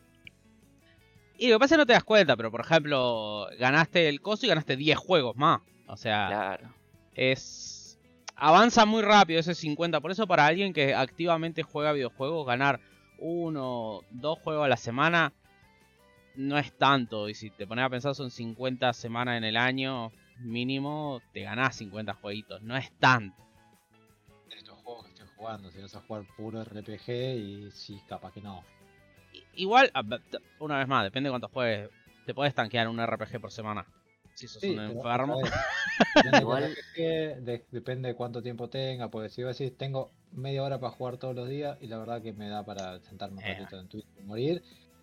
Y 1.37 1.49
lo 1.49 1.57
que 1.57 1.61
pasa 1.61 1.75
es 1.75 1.79
que 1.79 1.83
no 1.83 1.87
te 1.87 1.93
das 1.95 2.05
cuenta, 2.05 2.37
pero 2.37 2.51
por 2.51 2.61
ejemplo, 2.61 3.49
ganaste 3.59 4.09
el 4.09 4.21
coso 4.21 4.47
y 4.47 4.49
ganaste 4.49 4.77
10 4.77 4.97
juegos 4.97 5.37
más. 5.37 5.61
O 5.89 5.97
sea, 5.97 6.29
Claro. 6.29 6.75
es. 7.15 7.99
Avanza 8.37 8.85
muy 8.87 9.03
rápido 9.03 9.41
ese 9.41 9.55
50. 9.55 10.01
Por 10.01 10.11
eso, 10.11 10.27
para 10.27 10.47
alguien 10.47 10.73
que 10.73 10.95
activamente 10.95 11.63
juega 11.63 11.93
videojuegos, 11.93 12.47
ganar 12.47 12.81
uno, 13.19 14.01
dos 14.11 14.39
juegos 14.41 14.65
a 14.65 14.69
la 14.69 14.77
semana 14.77 15.33
no 16.37 16.59
es 16.59 16.73
tanto. 16.77 17.29
Y 17.29 17.35
si 17.35 17.51
te 17.51 17.67
pones 17.67 17.85
a 17.85 17.91
pensar, 17.91 18.15
son 18.15 18.31
50 18.31 18.93
semanas 18.93 19.37
en 19.39 19.45
el 19.45 19.57
año 19.57 20.13
mínimo, 20.41 21.21
te 21.33 21.43
ganás 21.43 21.77
50 21.77 22.15
jueguitos. 22.15 22.63
No 22.63 22.77
es 22.77 22.93
tanto. 22.99 23.44
Jugando, 25.37 25.71
si 25.71 25.81
vas 25.81 25.95
a 25.95 26.01
jugar 26.01 26.25
puro 26.37 26.63
RPG 26.63 27.09
y 27.37 27.71
sí, 27.71 28.01
capaz 28.09 28.33
que 28.33 28.41
no. 28.41 28.63
Igual, 29.55 29.91
una 30.61 30.79
vez 30.79 30.89
más, 30.89 31.05
depende 31.05 31.29
de 31.29 31.33
cuánto 31.33 31.49
juegues. 31.49 31.91
Te 32.27 32.35
puedes 32.35 32.55
tanquear 32.55 32.89
un 32.89 32.99
RPG 33.05 33.41
por 33.41 33.51
semana. 33.53 33.85
Si 34.35 34.49
sos 34.49 34.61
Sí, 34.61 34.71
un 34.71 34.81
enfermo. 34.81 35.41
depende, 36.15 36.39
Igual- 36.41 36.75
de- 36.97 37.65
depende 37.71 38.09
de 38.09 38.15
cuánto 38.17 38.43
tiempo 38.43 38.69
tenga, 38.69 39.09
porque 39.11 39.29
si 39.29 39.43
vos 39.45 39.57
decís 39.57 39.77
tengo 39.77 40.11
media 40.33 40.63
hora 40.63 40.81
para 40.81 40.93
jugar 40.93 41.19
todos 41.19 41.37
los 41.37 41.49
días 41.49 41.79
y 41.81 41.87
la 41.87 41.99
verdad 41.99 42.21
que 42.23 42.33
me 42.33 42.49
da 42.49 42.65
para 42.65 42.99
sentarme 43.01 43.39
un 43.39 43.45
Eh. 43.45 43.55
ratito 43.55 43.79
en 43.79 43.89
Twitch 43.89 44.07
y 44.19 44.23
morir 44.23 44.63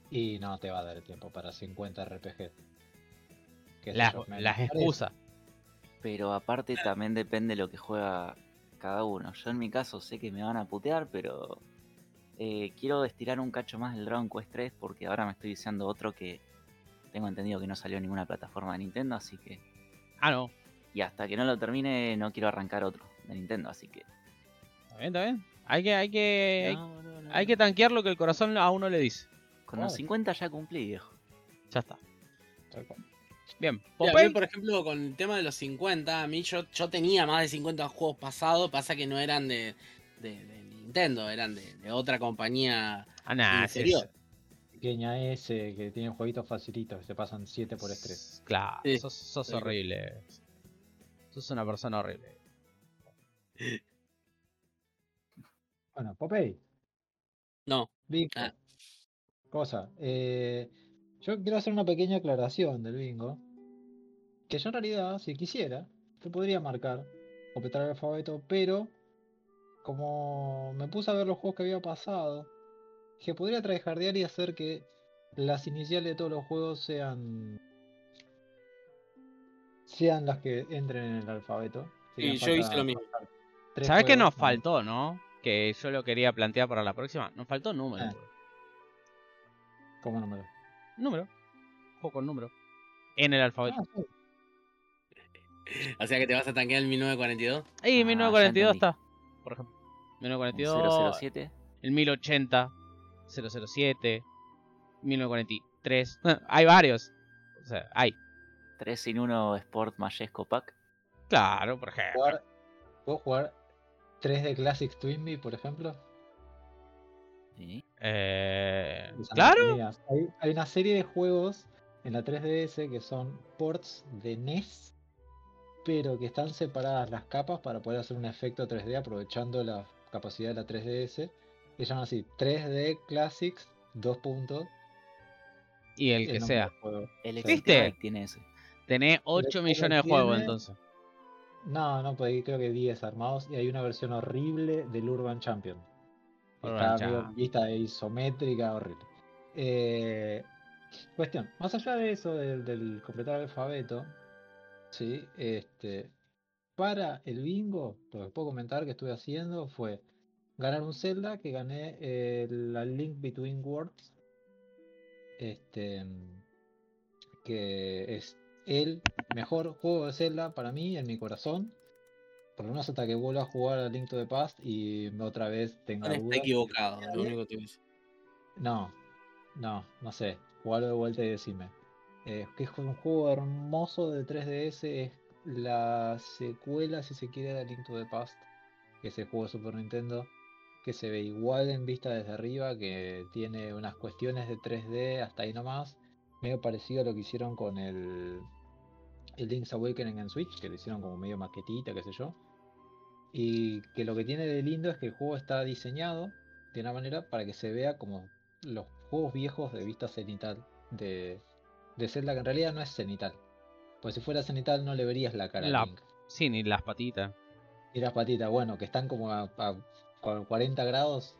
y 0.09 0.39
no 0.39 0.57
te 0.59 0.69
va 0.71 0.79
a 0.79 0.83
dar 0.83 0.97
el 0.97 1.03
tiempo 1.03 1.29
para 1.31 1.51
50 1.53 2.03
RPG. 2.03 2.51
Sé 3.83 3.93
Las, 3.93 4.13
excusas. 4.59 5.11
Pero 6.01 6.33
aparte 6.33 6.75
también 6.83 7.13
depende 7.13 7.55
de 7.55 7.61
lo 7.61 7.69
que 7.69 7.77
juega 7.77 8.35
cada 8.81 9.03
uno. 9.05 9.31
Yo 9.33 9.49
en 9.49 9.57
mi 9.59 9.69
caso 9.69 10.01
sé 10.01 10.19
que 10.19 10.31
me 10.31 10.43
van 10.43 10.57
a 10.57 10.65
putear, 10.65 11.07
pero 11.07 11.59
eh, 12.39 12.73
quiero 12.79 13.05
estirar 13.05 13.39
un 13.39 13.51
cacho 13.51 13.77
más 13.79 13.95
del 13.95 14.05
Dragon 14.05 14.29
Quest 14.29 14.51
3 14.51 14.73
porque 14.79 15.05
ahora 15.07 15.25
me 15.25 15.31
estoy 15.33 15.51
deseando 15.51 15.87
otro 15.87 16.11
que 16.13 16.41
tengo 17.13 17.27
entendido 17.27 17.59
que 17.59 17.67
no 17.67 17.75
salió 17.75 17.97
en 17.97 18.03
ninguna 18.03 18.25
plataforma 18.25 18.73
de 18.73 18.79
Nintendo, 18.79 19.15
así 19.15 19.37
que... 19.37 19.59
Ah, 20.19 20.31
no. 20.31 20.49
Y 20.93 21.01
hasta 21.01 21.27
que 21.27 21.37
no 21.37 21.45
lo 21.45 21.57
termine 21.57 22.15
no 22.17 22.31
quiero 22.33 22.47
arrancar 22.47 22.83
otro 22.83 23.05
de 23.27 23.35
Nintendo, 23.35 23.69
así 23.69 23.87
que... 23.87 24.03
Está 24.87 24.97
bien, 24.97 25.07
está 25.07 25.23
bien. 25.23 25.45
Hay 25.65 25.83
que, 25.83 25.93
hay 25.95 26.09
que, 26.09 26.65
hay, 26.69 26.75
No, 26.75 27.01
no, 27.01 27.21
no. 27.21 27.29
hay 27.33 27.45
que 27.45 27.55
tanquear 27.57 27.91
lo 27.91 28.01
que 28.03 28.09
el 28.09 28.17
corazón 28.17 28.57
a 28.57 28.69
uno 28.71 28.89
le 28.89 28.99
dice. 28.99 29.27
Con 29.65 29.79
los 29.79 29.87
Claro. 29.93 29.97
50 29.97 30.33
ya 30.33 30.49
cumplí, 30.49 30.85
viejo. 30.87 31.13
Ya 31.69 31.79
está. 31.79 31.97
Tal 32.71 32.85
cual. 32.87 33.05
Bien. 33.59 33.79
Sí, 33.79 33.85
a 33.87 33.89
mí, 34.05 34.11
Popeye. 34.11 34.29
por 34.31 34.43
ejemplo, 34.43 34.83
con 34.83 34.99
el 35.05 35.15
tema 35.15 35.37
de 35.37 35.43
los 35.43 35.55
50, 35.55 36.23
a 36.23 36.27
mí 36.27 36.41
yo, 36.43 36.65
yo 36.71 36.89
tenía 36.89 37.25
más 37.25 37.41
de 37.43 37.47
50 37.49 37.87
juegos 37.89 38.17
pasados, 38.17 38.69
pasa 38.71 38.95
que 38.95 39.05
no 39.07 39.19
eran 39.19 39.47
de, 39.47 39.75
de- 40.19 40.43
de 40.45 40.61
Nintendo, 40.63 41.29
eran 41.29 41.53
de, 41.55 41.73
de 41.75 41.91
otra 41.91 42.17
compañía. 42.19 43.05
Ah, 43.23 43.35
nah, 43.35 43.67
sí, 43.67 43.79
inferior. 43.79 44.09
Pequeña 44.71 45.21
S 45.31 45.75
que 45.75 45.91
tiene 45.91 46.09
jueguitos 46.09 46.47
facilitos 46.47 46.99
que 46.99 47.05
se 47.05 47.13
pasan 47.13 47.45
7 47.45 47.77
por 47.77 47.91
estrés. 47.91 48.41
Claro, 48.45 48.81
Sí. 48.83 48.97
sos, 48.97 49.13
sos 49.13 49.45
Sí. 49.47 49.53
horrible. 49.53 50.23
Sos 51.29 51.49
una 51.51 51.63
persona 51.65 51.99
horrible. 51.99 52.37
Bueno, 55.93 56.15
Popeye, 56.15 56.57
No, 57.67 57.91
Víctor. 58.07 58.43
Ah. 58.43 58.53
Cosa. 59.51 59.89
eh, 59.99 60.69
yo 61.21 61.41
quiero 61.41 61.57
hacer 61.57 61.73
una 61.73 61.85
pequeña 61.85 62.17
aclaración 62.17 62.83
del 62.83 62.95
bingo. 62.95 63.37
Que 64.49 64.59
yo 64.59 64.69
en 64.69 64.73
realidad, 64.73 65.17
si 65.19 65.33
quisiera, 65.33 65.87
yo 66.23 66.31
podría 66.31 66.59
marcar, 66.59 67.05
completar 67.53 67.83
el 67.83 67.89
alfabeto, 67.89 68.41
pero 68.47 68.87
como 69.83 70.73
me 70.73 70.87
puse 70.87 71.09
a 71.09 71.13
ver 71.13 71.27
los 71.27 71.37
juegos 71.37 71.55
que 71.55 71.63
había 71.63 71.79
pasado, 71.79 72.45
que 73.19 73.33
podría 73.33 73.61
tryhardear 73.61 74.17
y 74.17 74.23
hacer 74.23 74.55
que 74.55 74.83
las 75.35 75.67
iniciales 75.67 76.11
de 76.11 76.15
todos 76.15 76.31
los 76.31 76.45
juegos 76.45 76.83
sean 76.83 77.61
sean 79.85 80.25
las 80.25 80.39
que 80.39 80.65
entren 80.69 81.03
en 81.03 81.15
el 81.17 81.29
alfabeto. 81.29 81.89
Sí, 82.15 82.35
yo 82.37 82.55
hice 82.55 82.75
lo 82.75 82.83
mismo. 82.83 83.01
¿Sabes 83.81 84.03
qué 84.03 84.17
nos 84.17 84.35
faltó, 84.35 84.83
no? 84.83 85.19
que 85.41 85.73
yo 85.73 85.91
lo 85.91 86.03
quería 86.03 86.31
plantear 86.31 86.67
para 86.67 86.83
la 86.83 86.93
próxima. 86.93 87.31
Nos 87.35 87.47
faltó 87.47 87.73
número. 87.73 88.05
Ah. 88.05 88.15
¿Cómo 90.03 90.19
número? 90.19 90.43
Número. 90.97 91.27
Juego 92.01 92.13
con 92.13 92.25
número. 92.25 92.51
En 93.17 93.33
el 93.33 93.41
alfabeto. 93.41 93.77
Ah, 93.79 93.83
sí. 93.95 94.05
O 95.99 96.07
sea 96.07 96.19
que 96.19 96.27
te 96.27 96.33
vas 96.33 96.47
a 96.47 96.53
tanquear 96.53 96.81
el 96.81 96.87
1942. 96.89 97.63
Ahí, 97.83 98.01
Ah, 98.01 98.05
1942 98.05 98.33
ya 98.43 98.47
entendí. 98.47 98.77
está. 98.77 98.97
Por 99.43 99.53
ejemplo. 99.53 99.75
Un 99.75 100.19
1942. 100.21 101.15
007. 101.19 101.51
El 101.81 101.91
1080. 101.91 102.69
007. 103.27 104.23
1943. 105.03 106.19
hay 106.47 106.65
varios. 106.65 107.11
O 107.63 107.65
sea, 107.65 107.89
hay. 107.93 108.13
3 108.79 108.99
sin 108.99 109.19
1 109.19 109.55
Sport 109.57 109.95
Majesco 109.97 110.45
Pack. 110.45 110.73
Claro, 111.29 111.79
por 111.79 111.89
ejemplo. 111.89 112.13
Jugar- 112.21 112.43
¿Puedo 113.05 113.17
jugar 113.19 113.53
3D 114.21 114.55
Classics 114.55 114.97
Twinbee, 114.99 115.37
por 115.37 115.53
ejemplo? 115.53 115.95
Sí. 117.61 117.85
Eh, 117.99 119.13
claro. 119.33 119.67
tenías. 119.69 120.01
Hay, 120.09 120.27
hay 120.39 120.51
una 120.51 120.65
serie 120.65 120.95
de 120.95 121.03
juegos 121.03 121.67
en 122.03 122.13
la 122.13 122.23
3DS 122.23 122.89
que 122.89 123.01
son 123.01 123.39
ports 123.59 124.03
de 124.23 124.35
NES, 124.35 124.95
pero 125.85 126.17
que 126.17 126.25
están 126.25 126.49
separadas 126.49 127.11
las 127.11 127.25
capas 127.25 127.59
para 127.59 127.81
poder 127.81 127.99
hacer 127.99 128.17
un 128.17 128.25
efecto 128.25 128.67
3D 128.67 128.97
aprovechando 128.97 129.63
la 129.63 129.87
capacidad 130.11 130.49
de 130.49 130.55
la 130.55 130.65
3DS. 130.67 131.29
Que 131.77 131.85
llaman 131.85 132.03
así 132.03 132.25
3D 132.37 132.99
Classics 133.07 133.71
2 133.93 134.17
puntos. 134.17 134.65
Y 135.97 136.11
el 136.11 136.23
el 136.23 136.31
que 136.31 136.41
sea. 136.41 136.71
El. 137.23 137.43
¿Viste? 137.43 137.95
Tiene 138.01 138.23
ese. 138.23 138.39
Tenés 138.87 139.19
8 139.23 139.47
Pero 139.51 139.63
millones 139.63 140.03
de 140.03 140.09
juegos 140.09 140.29
tiene- 140.29 140.41
entonces. 140.41 140.75
No, 141.65 142.01
no, 142.01 142.15
pues 142.15 142.43
creo 142.43 142.57
que 142.57 142.71
10 142.71 143.03
armados 143.03 143.47
y 143.51 143.55
hay 143.55 143.69
una 143.69 143.83
versión 143.83 144.13
horrible 144.13 144.87
del 144.91 145.07
Urban 145.07 145.39
Champion. 145.39 145.77
Está 146.63 146.97
medio 146.97 147.31
vista 147.33 147.71
isométrica, 147.71 148.73
horrible. 148.73 149.05
Eh, 149.55 150.43
cuestión, 151.15 151.49
más 151.59 151.73
allá 151.73 151.95
de 151.95 152.11
eso, 152.11 152.35
del, 152.35 152.63
del 152.63 153.01
completar 153.01 153.35
el 153.35 153.43
alfabeto, 153.43 154.05
sí, 154.91 155.25
este, 155.37 156.11
para 156.75 157.21
el 157.25 157.41
bingo, 157.41 157.97
lo 158.11 158.25
que 158.25 158.31
puedo 158.31 158.49
comentar 158.49 158.85
que 158.85 158.91
estuve 158.91 159.11
haciendo 159.11 159.67
fue 159.67 160.01
ganar 160.57 160.83
un 160.83 160.93
Zelda, 160.93 161.39
que 161.39 161.51
gané 161.51 161.97
eh, 161.99 162.47
la 162.49 162.85
Link 162.85 163.19
Between 163.19 163.61
Worlds, 163.65 164.13
este, 165.39 166.05
que 167.43 168.15
es 168.15 168.37
el 168.67 169.01
mejor 169.33 169.73
juego 169.81 170.05
de 170.05 170.13
Zelda 170.13 170.53
para 170.53 170.71
mí, 170.71 170.97
en 170.97 171.07
mi 171.07 171.17
corazón. 171.17 171.73
Por 172.55 172.65
lo 172.65 172.73
menos 172.73 172.89
hasta 172.89 173.07
que 173.07 173.15
vuelva 173.15 173.43
a 173.43 173.45
jugar 173.45 173.79
a 173.79 173.89
Link 173.89 174.09
to 174.09 174.17
the 174.17 174.25
Past 174.25 174.59
y 174.61 175.07
otra 175.19 175.47
vez 175.47 175.77
tenga 175.85 176.13
está 176.13 176.35
equivocado, 176.35 177.01
lo 177.13 177.21
único 177.21 177.41
que 177.41 177.45
te 177.45 177.55
voy 177.55 177.63
a 177.63 177.67
decir. 177.67 177.81
No, 178.57 178.91
no, 179.55 179.85
no 180.01 180.11
sé. 180.11 180.37
Jugalo 180.63 180.87
de 180.87 180.93
vuelta 180.93 181.23
y 181.23 181.29
decime. 181.29 181.69
Eh, 182.25 182.47
que 182.55 182.65
es 182.65 182.77
un 182.77 182.93
juego 182.95 183.31
hermoso 183.31 184.11
de 184.11 184.25
3DS. 184.25 184.83
Es 184.83 185.11
la 185.45 186.19
secuela, 186.19 187.01
si 187.03 187.13
se 187.13 187.29
quiere, 187.29 187.53
de 187.53 187.65
Link 187.65 187.85
to 187.85 187.97
the 187.97 188.05
Past. 188.05 188.35
Que 189.01 189.07
es 189.07 189.17
el 189.17 189.27
juego 189.27 189.45
de 189.45 189.51
Super 189.51 189.75
Nintendo. 189.75 190.27
Que 190.85 190.93
se 190.93 191.09
ve 191.09 191.21
igual 191.21 191.69
en 191.69 191.85
vista 191.85 192.09
desde 192.09 192.33
arriba. 192.33 192.77
Que 192.77 193.25
tiene 193.33 193.73
unas 193.73 193.95
cuestiones 193.95 194.47
de 194.47 194.57
3D 194.57 195.21
hasta 195.23 195.43
ahí 195.43 195.53
nomás. 195.53 195.97
Medio 196.41 196.61
parecido 196.61 197.01
a 197.01 197.05
lo 197.05 197.13
que 197.13 197.21
hicieron 197.21 197.55
con 197.55 197.77
el, 197.77 198.39
el 199.43 199.49
Link's 199.49 199.73
Awakening 199.73 200.19
en 200.19 200.29
Switch. 200.29 200.59
Que 200.59 200.69
lo 200.69 200.75
hicieron 200.75 201.01
como 201.01 201.17
medio 201.17 201.37
maquetita, 201.37 201.93
qué 201.93 202.03
sé 202.03 202.11
yo. 202.17 202.33
Y 203.33 203.81
que 203.95 204.03
lo 204.03 204.15
que 204.15 204.25
tiene 204.25 204.45
de 204.45 204.61
lindo 204.61 204.89
es 204.89 204.97
que 204.97 205.07
el 205.07 205.13
juego 205.13 205.37
está 205.37 205.63
diseñado 205.63 206.31
de 206.73 206.81
una 206.81 206.93
manera 206.93 207.29
para 207.29 207.45
que 207.45 207.53
se 207.53 207.71
vea 207.71 207.97
como 207.97 208.27
los 208.63 208.85
juegos 209.09 209.33
viejos 209.33 209.71
de 209.73 209.85
vista 209.85 210.07
cenital 210.07 210.65
de, 210.91 211.41
de 211.97 212.07
Zelda, 212.09 212.33
que 212.33 212.39
en 212.39 212.45
realidad 212.45 212.73
no 212.73 212.81
es 212.81 212.89
cenital. 212.89 213.33
Pues 214.01 214.15
si 214.15 214.21
fuera 214.21 214.43
cenital 214.43 214.83
no 214.83 214.95
le 214.95 215.05
verías 215.05 215.33
la 215.33 215.49
cara 215.49 215.67
a 215.67 215.69
La- 215.69 215.85
Link. 215.85 215.99
Sí, 216.27 216.49
ni 216.49 216.63
las 216.63 216.81
patitas. 216.81 217.33
Y 217.93 217.99
las 217.99 218.13
patitas, 218.13 218.49
bueno, 218.49 218.77
que 218.77 218.85
están 218.85 219.07
como 219.07 219.31
a, 219.31 219.41
a 219.57 219.75
cua- 220.21 220.45
40 220.47 220.83
grados. 220.85 221.35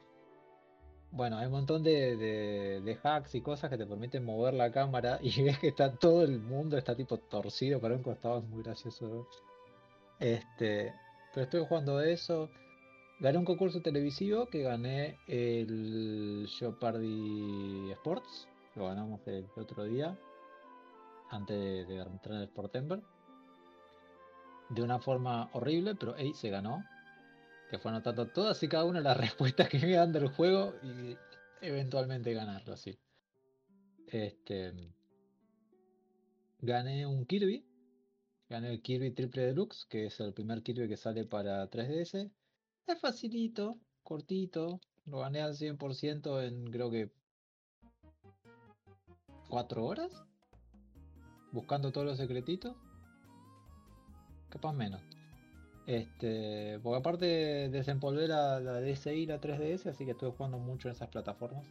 Bueno, 1.12 1.38
hay 1.38 1.48
un 1.48 1.52
montón 1.52 1.84
de, 1.84 2.98
hacks 3.04 3.36
y 3.36 3.42
cosas 3.42 3.70
que 3.70 3.78
te 3.78 3.86
permiten 3.86 4.24
mover 4.24 4.54
la 4.54 4.72
cámara 4.72 5.20
y 5.22 5.44
ves 5.44 5.60
que 5.60 5.68
está 5.68 5.94
todo 5.94 6.24
el 6.24 6.40
mundo, 6.40 6.78
está 6.78 6.96
tipo 6.96 7.18
torcido 7.18 7.80
para 7.82 7.96
un 7.96 8.04
costado, 8.04 8.40
es 8.40 8.46
muy 8.46 8.64
gracioso. 8.64 9.28
Este, 10.20 10.94
pero 11.34 11.44
estoy 11.44 11.66
jugando 11.68 12.00
eso. 12.02 12.50
Gané 13.20 13.38
un 13.38 13.46
concurso 13.46 13.82
televisivo 13.82 14.48
que 14.48 14.64
gané 14.64 15.20
el 15.28 16.48
Jeopardy 16.50 17.92
Sports. 17.92 18.48
Lo 18.76 18.88
ganamos 18.88 19.20
el 19.28 19.46
otro 19.58 19.84
día. 19.84 20.18
Antes 21.30 21.88
de, 21.88 21.98
entrar 21.98 22.36
en 22.36 22.42
el 22.42 22.48
Sportember. 22.48 23.02
De 24.70 24.82
una 24.82 25.00
forma 25.00 25.50
horrible, 25.54 25.96
pero 25.96 26.16
ahí 26.16 26.34
se 26.34 26.50
ganó. 26.50 26.84
Que 27.72 27.80
fue 27.80 27.90
anotando 27.90 28.28
todas 28.28 28.62
y 28.64 28.68
cada 28.68 28.84
una 28.84 29.00
de 29.00 29.06
las 29.06 29.18
respuestas 29.26 29.70
que 29.70 29.80
me 29.80 29.92
iba 29.92 30.02
dando 30.02 30.20
el 30.20 30.28
juego 30.28 30.76
y 30.84 31.18
eventualmente 31.62 32.34
ganarlo 32.34 32.74
así. 32.74 33.00
Este. 34.08 34.74
Gané 36.60 37.08
un 37.08 37.26
Kirby. 37.26 37.66
Gané 38.50 38.72
el 38.74 38.82
Kirby 38.82 39.12
Triple 39.12 39.44
Deluxe, 39.44 39.86
que 39.86 40.08
es 40.08 40.20
el 40.20 40.34
primer 40.34 40.62
Kirby 40.62 40.90
que 40.90 40.98
sale 40.98 41.24
para 41.24 41.70
3DS. 41.72 42.30
Es 42.88 43.00
facilito, 43.00 43.80
cortito. 44.04 44.82
Lo 45.06 45.20
gané 45.20 45.40
al 45.40 45.56
100% 45.56 46.46
en 46.46 46.70
creo 46.72 46.92
que 46.92 47.10
4 49.48 49.86
horas. 49.86 50.12
Buscando 51.54 51.94
todos 51.94 52.06
los 52.06 52.18
secretitos. 52.18 52.76
Capaz 54.50 54.74
menos. 54.74 55.02
Este, 55.88 56.80
porque 56.84 57.00
aparte 57.00 57.70
desempolvé 57.70 58.28
la, 58.28 58.60
la 58.60 58.80
DSi 58.80 59.10
y 59.10 59.26
la 59.26 59.42
3DS, 59.42 59.88
así 59.88 60.06
que 60.06 60.12
estuve 60.12 60.32
jugando 60.32 60.60
mucho 60.60 60.88
en 60.88 60.96
esas 60.96 61.10
plataformas. 61.10 61.66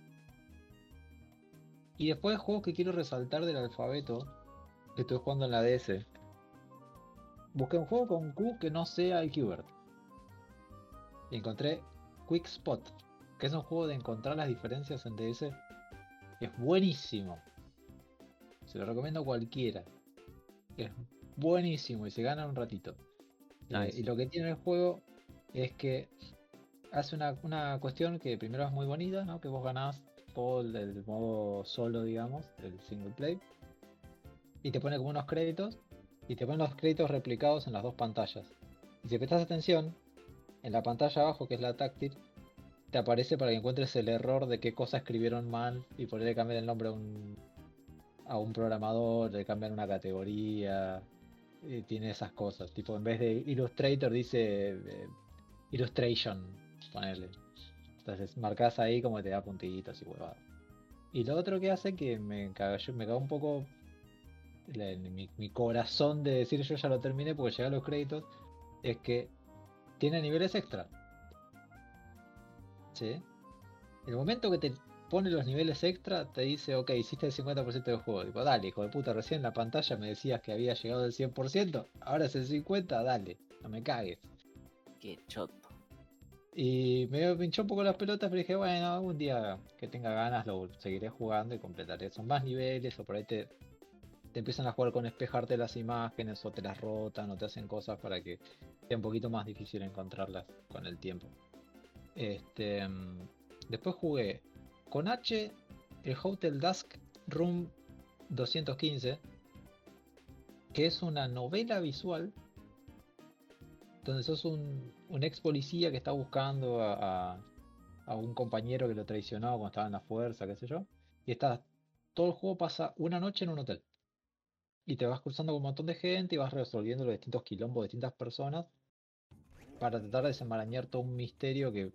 Y 1.97 2.09
después 2.09 2.39
juegos 2.39 2.63
que 2.63 2.73
quiero 2.73 2.93
resaltar 2.93 3.45
del 3.45 3.57
alfabeto, 3.57 4.27
que 4.97 5.03
estoy 5.03 5.19
jugando 5.19 5.45
en 5.45 5.51
la 5.51 5.63
DS. 5.63 6.07
Busqué 7.53 7.77
un 7.77 7.87
juego 7.87 8.09
con 8.09 8.33
Q 8.33 8.59
que 8.59 8.71
no 8.71 8.87
sea 8.87 9.23
el 9.23 9.31
Qbert. 9.31 9.67
Y 11.31 11.37
encontré 11.37 11.83
Quick 12.29 12.47
Spot, 12.47 12.83
que 13.39 13.47
es 13.47 13.53
un 13.53 13.63
juego 13.63 13.87
de 13.87 13.95
encontrar 13.95 14.37
las 14.37 14.49
diferencias 14.49 15.05
en 15.07 15.17
DS. 15.17 15.43
Es 16.41 16.59
buenísimo. 16.59 17.39
Se 18.65 18.79
lo 18.79 18.87
recomiendo 18.87 19.21
a 19.21 19.25
cualquiera. 19.25 19.85
Es 20.77 20.91
buenísimo 21.37 22.07
y 22.07 22.11
se 22.11 22.23
gana 22.23 22.47
un 22.47 22.57
ratito. 22.57 22.95
Eh, 23.71 23.79
Nice. 23.79 24.01
y 24.01 24.03
lo 24.03 24.17
que 24.17 24.27
tiene 24.27 24.51
el 24.51 24.57
juego 24.57 25.01
es 25.55 25.73
que 25.73 26.09
hace 26.93 27.17
una, 27.17 27.37
una 27.43 27.79
cuestión 27.81 28.19
que 28.19 28.37
primero 28.39 28.65
es 28.65 28.73
muy 28.73 28.87
bonita, 28.87 29.25
¿no? 29.25 29.41
Que 29.41 29.49
vos 29.49 29.65
ganás 29.65 30.01
todo 30.35 30.61
el, 30.61 30.75
el 30.77 31.05
modo 31.07 31.65
solo, 31.65 32.03
digamos, 32.03 32.47
el 32.63 32.79
single 32.81 33.11
play. 33.11 33.39
Y 34.63 34.71
te 34.71 34.81
pone 34.81 34.97
como 34.97 35.11
unos 35.11 35.25
créditos. 35.27 35.79
Y 36.29 36.37
te 36.37 36.47
pone 36.47 36.59
los 36.59 36.75
créditos 36.77 37.11
replicados 37.11 37.67
en 37.67 37.73
las 37.73 37.83
dos 37.83 37.95
pantallas. 37.95 38.47
Y 39.05 39.09
si 39.09 39.19
prestas 39.19 39.43
atención, 39.43 39.97
en 40.63 40.73
la 40.73 40.83
pantalla 40.83 41.23
abajo, 41.23 41.49
que 41.49 41.55
es 41.55 41.61
la 41.61 41.77
táctil, 41.77 42.13
te 42.91 42.99
aparece 42.99 43.39
para 43.39 43.51
que 43.51 43.57
encuentres 43.57 43.97
el 43.97 44.09
error 44.09 44.47
de 44.47 44.61
qué 44.61 44.75
cosa 44.75 44.99
escribieron 44.99 45.51
mal 45.51 45.85
y 45.97 46.07
por 46.07 46.21
ahí 46.21 46.27
le 46.27 46.35
cambian 46.35 46.59
el 46.61 46.67
nombre 46.67 46.89
a 46.89 46.93
un, 46.93 47.37
a 48.27 48.37
un 48.39 48.53
programador, 48.53 49.33
le 49.33 49.45
cambian 49.45 49.73
una 49.73 49.89
categoría. 49.89 51.03
Y 51.63 51.83
tiene 51.83 52.11
esas 52.11 52.33
cosas. 52.33 52.73
Tipo, 52.73 52.97
en 52.97 53.05
vez 53.05 53.21
de 53.21 53.33
Illustrator 53.47 54.11
dice 54.11 54.71
eh, 54.71 55.07
Illustration, 55.73 56.43
ponerle. 56.93 57.29
Entonces 57.99 58.37
marcas 58.37 58.79
ahí 58.79 59.03
como 59.03 59.23
te 59.23 59.29
da 59.31 59.43
puntitos 59.43 60.01
y 60.03 60.05
huevadas. 60.05 60.39
Y 61.13 61.25
lo 61.25 61.37
otro 61.37 61.61
que 61.61 61.71
hace 61.71 61.95
que 61.95 62.19
me 62.19 62.53
cagó, 62.53 62.77
me 62.95 63.07
cagó 63.07 63.19
un 63.19 63.29
poco 63.29 63.65
la- 64.75 64.97
mi, 64.97 65.29
mi 65.37 65.51
corazón 65.51 66.23
de 66.23 66.33
decir 66.33 66.63
yo 66.63 66.77
ya 66.77 66.89
lo 66.89 67.01
terminé 67.01 67.35
porque 67.35 67.53
llegué 67.53 67.65
a 67.67 67.71
los 67.71 67.85
créditos, 67.85 68.25
es 68.83 68.97
que 68.99 69.29
tiene 69.99 70.23
niveles 70.23 70.55
extra. 70.55 70.87
¿Sí? 72.95 73.21
El 74.07 74.17
momento 74.17 74.51
que 74.51 74.59
te 74.59 74.73
pone 75.11 75.29
los 75.29 75.45
niveles 75.45 75.83
extra, 75.83 76.25
te 76.25 76.43
dice, 76.43 76.77
ok, 76.77 76.91
hiciste 76.91 77.27
el 77.27 77.33
50% 77.33 77.85
del 77.85 77.97
juego. 77.97 78.25
Tipo, 78.25 78.45
dale, 78.45 78.69
hijo 78.69 78.83
de 78.83 78.89
puta, 78.89 79.13
recién 79.13 79.39
en 79.39 79.43
la 79.43 79.53
pantalla 79.53 79.97
me 79.97 80.09
decías 80.09 80.41
que 80.41 80.53
había 80.53 80.73
llegado 80.75 81.05
al 81.05 81.13
100%, 81.13 81.87
ahora 82.01 82.27
es 82.27 82.37
el 82.37 82.47
50%, 82.47 83.03
dale, 83.03 83.37
no 83.63 83.69
me 83.69 83.83
cagues. 83.83 84.19
Qué 85.01 85.19
choto. 85.27 85.55
Y 86.55 87.07
me 87.11 87.35
pinchó 87.37 87.63
un 87.63 87.69
poco 87.69 87.83
las 87.83 87.97
pelotas, 87.97 88.29
pero 88.31 88.39
dije, 88.39 88.55
bueno, 88.57 88.87
algún 88.95 89.19
día 89.19 89.59
que 89.79 89.89
tenga 89.89 90.13
ganas 90.13 90.47
lo 90.47 90.69
seguiré 90.79 91.09
jugando 91.09 91.55
y 91.55 91.59
completaré. 91.59 92.11
Son 92.11 92.27
más 92.27 92.45
niveles, 92.45 92.99
o 92.99 93.05
por 93.05 93.17
ahí 93.17 93.25
te, 93.25 93.49
te 94.33 94.39
empiezan 94.39 94.67
a 94.67 94.73
jugar 94.73 94.93
con 94.93 95.07
espejarte 95.07 95.57
las 95.57 95.77
imágenes, 95.77 96.45
o 96.45 96.51
te 96.51 96.63
las 96.63 96.81
rotan, 96.81 97.31
o 97.31 97.37
te 97.37 97.47
hacen 97.47 97.67
cosas 97.67 97.99
para 97.99 98.21
que 98.21 98.39
sea 98.87 98.97
un 98.97 99.03
poquito 99.03 99.29
más 99.29 99.45
difícil 99.47 99.83
encontrarlas 99.83 100.45
con 100.69 100.87
el 100.87 100.99
tiempo. 100.99 101.27
Este, 102.15 102.87
mm, 102.87 103.29
después 103.69 103.97
jugué 103.97 104.41
con 104.91 105.07
H 105.07 105.53
el 106.03 106.17
Hotel 106.21 106.61
Dusk 106.61 106.97
Room 107.29 107.71
215, 108.29 109.19
que 110.75 110.87
es 110.87 111.03
una 111.03 111.29
novela 111.29 111.79
visual 111.79 112.33
donde 114.05 114.25
sos 114.25 114.45
un, 114.45 114.93
ex 115.23 115.41
policía 115.41 115.91
que 115.91 115.99
está 115.99 116.11
buscando 116.11 116.83
a, 116.83 117.39
un 118.09 118.35
compañero 118.35 118.89
que 118.89 118.95
lo 118.95 119.07
traicionó 119.07 119.51
cuando 119.51 119.69
estaba 119.69 119.87
en 119.87 119.93
la 119.93 120.01
fuerza, 120.01 120.45
qué 120.47 120.57
sé 120.57 120.67
yo. 120.67 120.85
Y 121.25 121.33
está, 121.33 121.63
todo 122.13 122.29
el 122.29 122.33
juego 122.33 122.59
pasa 122.59 122.93
una 122.97 123.21
noche 123.21 123.45
en 123.45 123.51
un 123.51 123.61
hotel. 123.61 123.83
Y 124.85 124.97
te 124.97 125.07
vas 125.07 125.21
cruzando 125.21 125.53
con 125.53 125.59
un 125.59 125.63
montón 125.63 125.87
de 125.87 125.95
gente 125.95 126.35
y 126.35 126.39
vas 126.39 126.53
resolviendo 126.53 127.05
los 127.05 127.13
distintos 127.13 127.45
quilombos 127.45 127.83
de 127.83 127.87
distintas 127.87 128.13
personas 128.15 128.67
para 129.79 130.01
tratar 130.01 130.23
de 130.25 130.29
desenmarañar 130.29 130.87
todo 130.87 131.03
un 131.03 131.15
misterio 131.15 131.73
que 131.73 131.93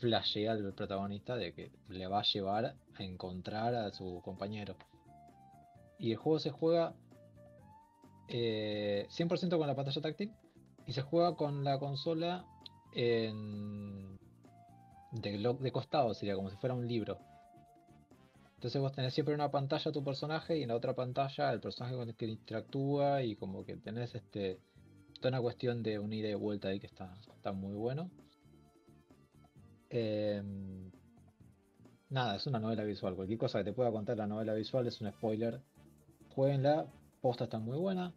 flashea 0.00 0.52
al 0.52 0.72
protagonista 0.74 1.36
de 1.36 1.52
que 1.52 1.70
le 1.88 2.06
va 2.06 2.20
a 2.20 2.24
llevar 2.24 2.74
a 2.94 3.02
encontrar 3.02 3.74
a 3.74 3.90
su 3.90 4.20
compañero. 4.24 4.76
Y 5.98 6.12
el 6.12 6.16
juego 6.16 6.38
se 6.38 6.50
juega 6.50 6.94
eh, 8.28 9.06
100% 9.10 9.58
con 9.58 9.66
la 9.66 9.74
pantalla 9.74 10.00
táctil 10.00 10.32
y 10.86 10.92
se 10.92 11.02
juega 11.02 11.34
con 11.34 11.64
la 11.64 11.78
consola 11.78 12.44
en 12.94 14.18
de, 15.12 15.56
de 15.60 15.72
costado, 15.72 16.14
sería 16.14 16.34
como 16.34 16.50
si 16.50 16.56
fuera 16.56 16.74
un 16.74 16.86
libro. 16.86 17.18
Entonces 18.54 18.80
vos 18.80 18.92
tenés 18.92 19.14
siempre 19.14 19.34
una 19.34 19.50
pantalla 19.50 19.92
tu 19.92 20.02
personaje 20.02 20.58
y 20.58 20.62
en 20.62 20.68
la 20.68 20.76
otra 20.76 20.94
pantalla 20.94 21.52
el 21.52 21.60
personaje 21.60 21.94
con 21.94 22.08
el 22.08 22.16
que 22.16 22.26
interactúa 22.26 23.22
y 23.22 23.36
como 23.36 23.64
que 23.64 23.76
tenés 23.76 24.14
este 24.14 24.58
toda 25.20 25.30
una 25.30 25.40
cuestión 25.40 25.82
de 25.82 25.98
un 25.98 26.12
ida 26.12 26.28
y 26.28 26.34
vuelta 26.34 26.68
ahí 26.68 26.80
que 26.80 26.86
está, 26.86 27.16
está 27.36 27.52
muy 27.52 27.74
bueno. 27.74 28.10
Em, 29.90 30.90
nada, 32.10 32.36
es 32.36 32.46
una 32.46 32.58
novela 32.60 32.84
visual. 32.84 33.14
Cualquier 33.14 33.38
cosa 33.38 33.58
que 33.58 33.64
te 33.64 33.72
pueda 33.72 33.90
contar 33.90 34.16
la 34.16 34.26
novela 34.26 34.54
visual 34.54 34.86
es 34.86 35.00
un 35.00 35.10
spoiler. 35.10 35.60
Jueguenla, 36.34 36.86
posta 37.20 37.44
está 37.44 37.58
muy 37.58 37.78
buena. 37.78 38.12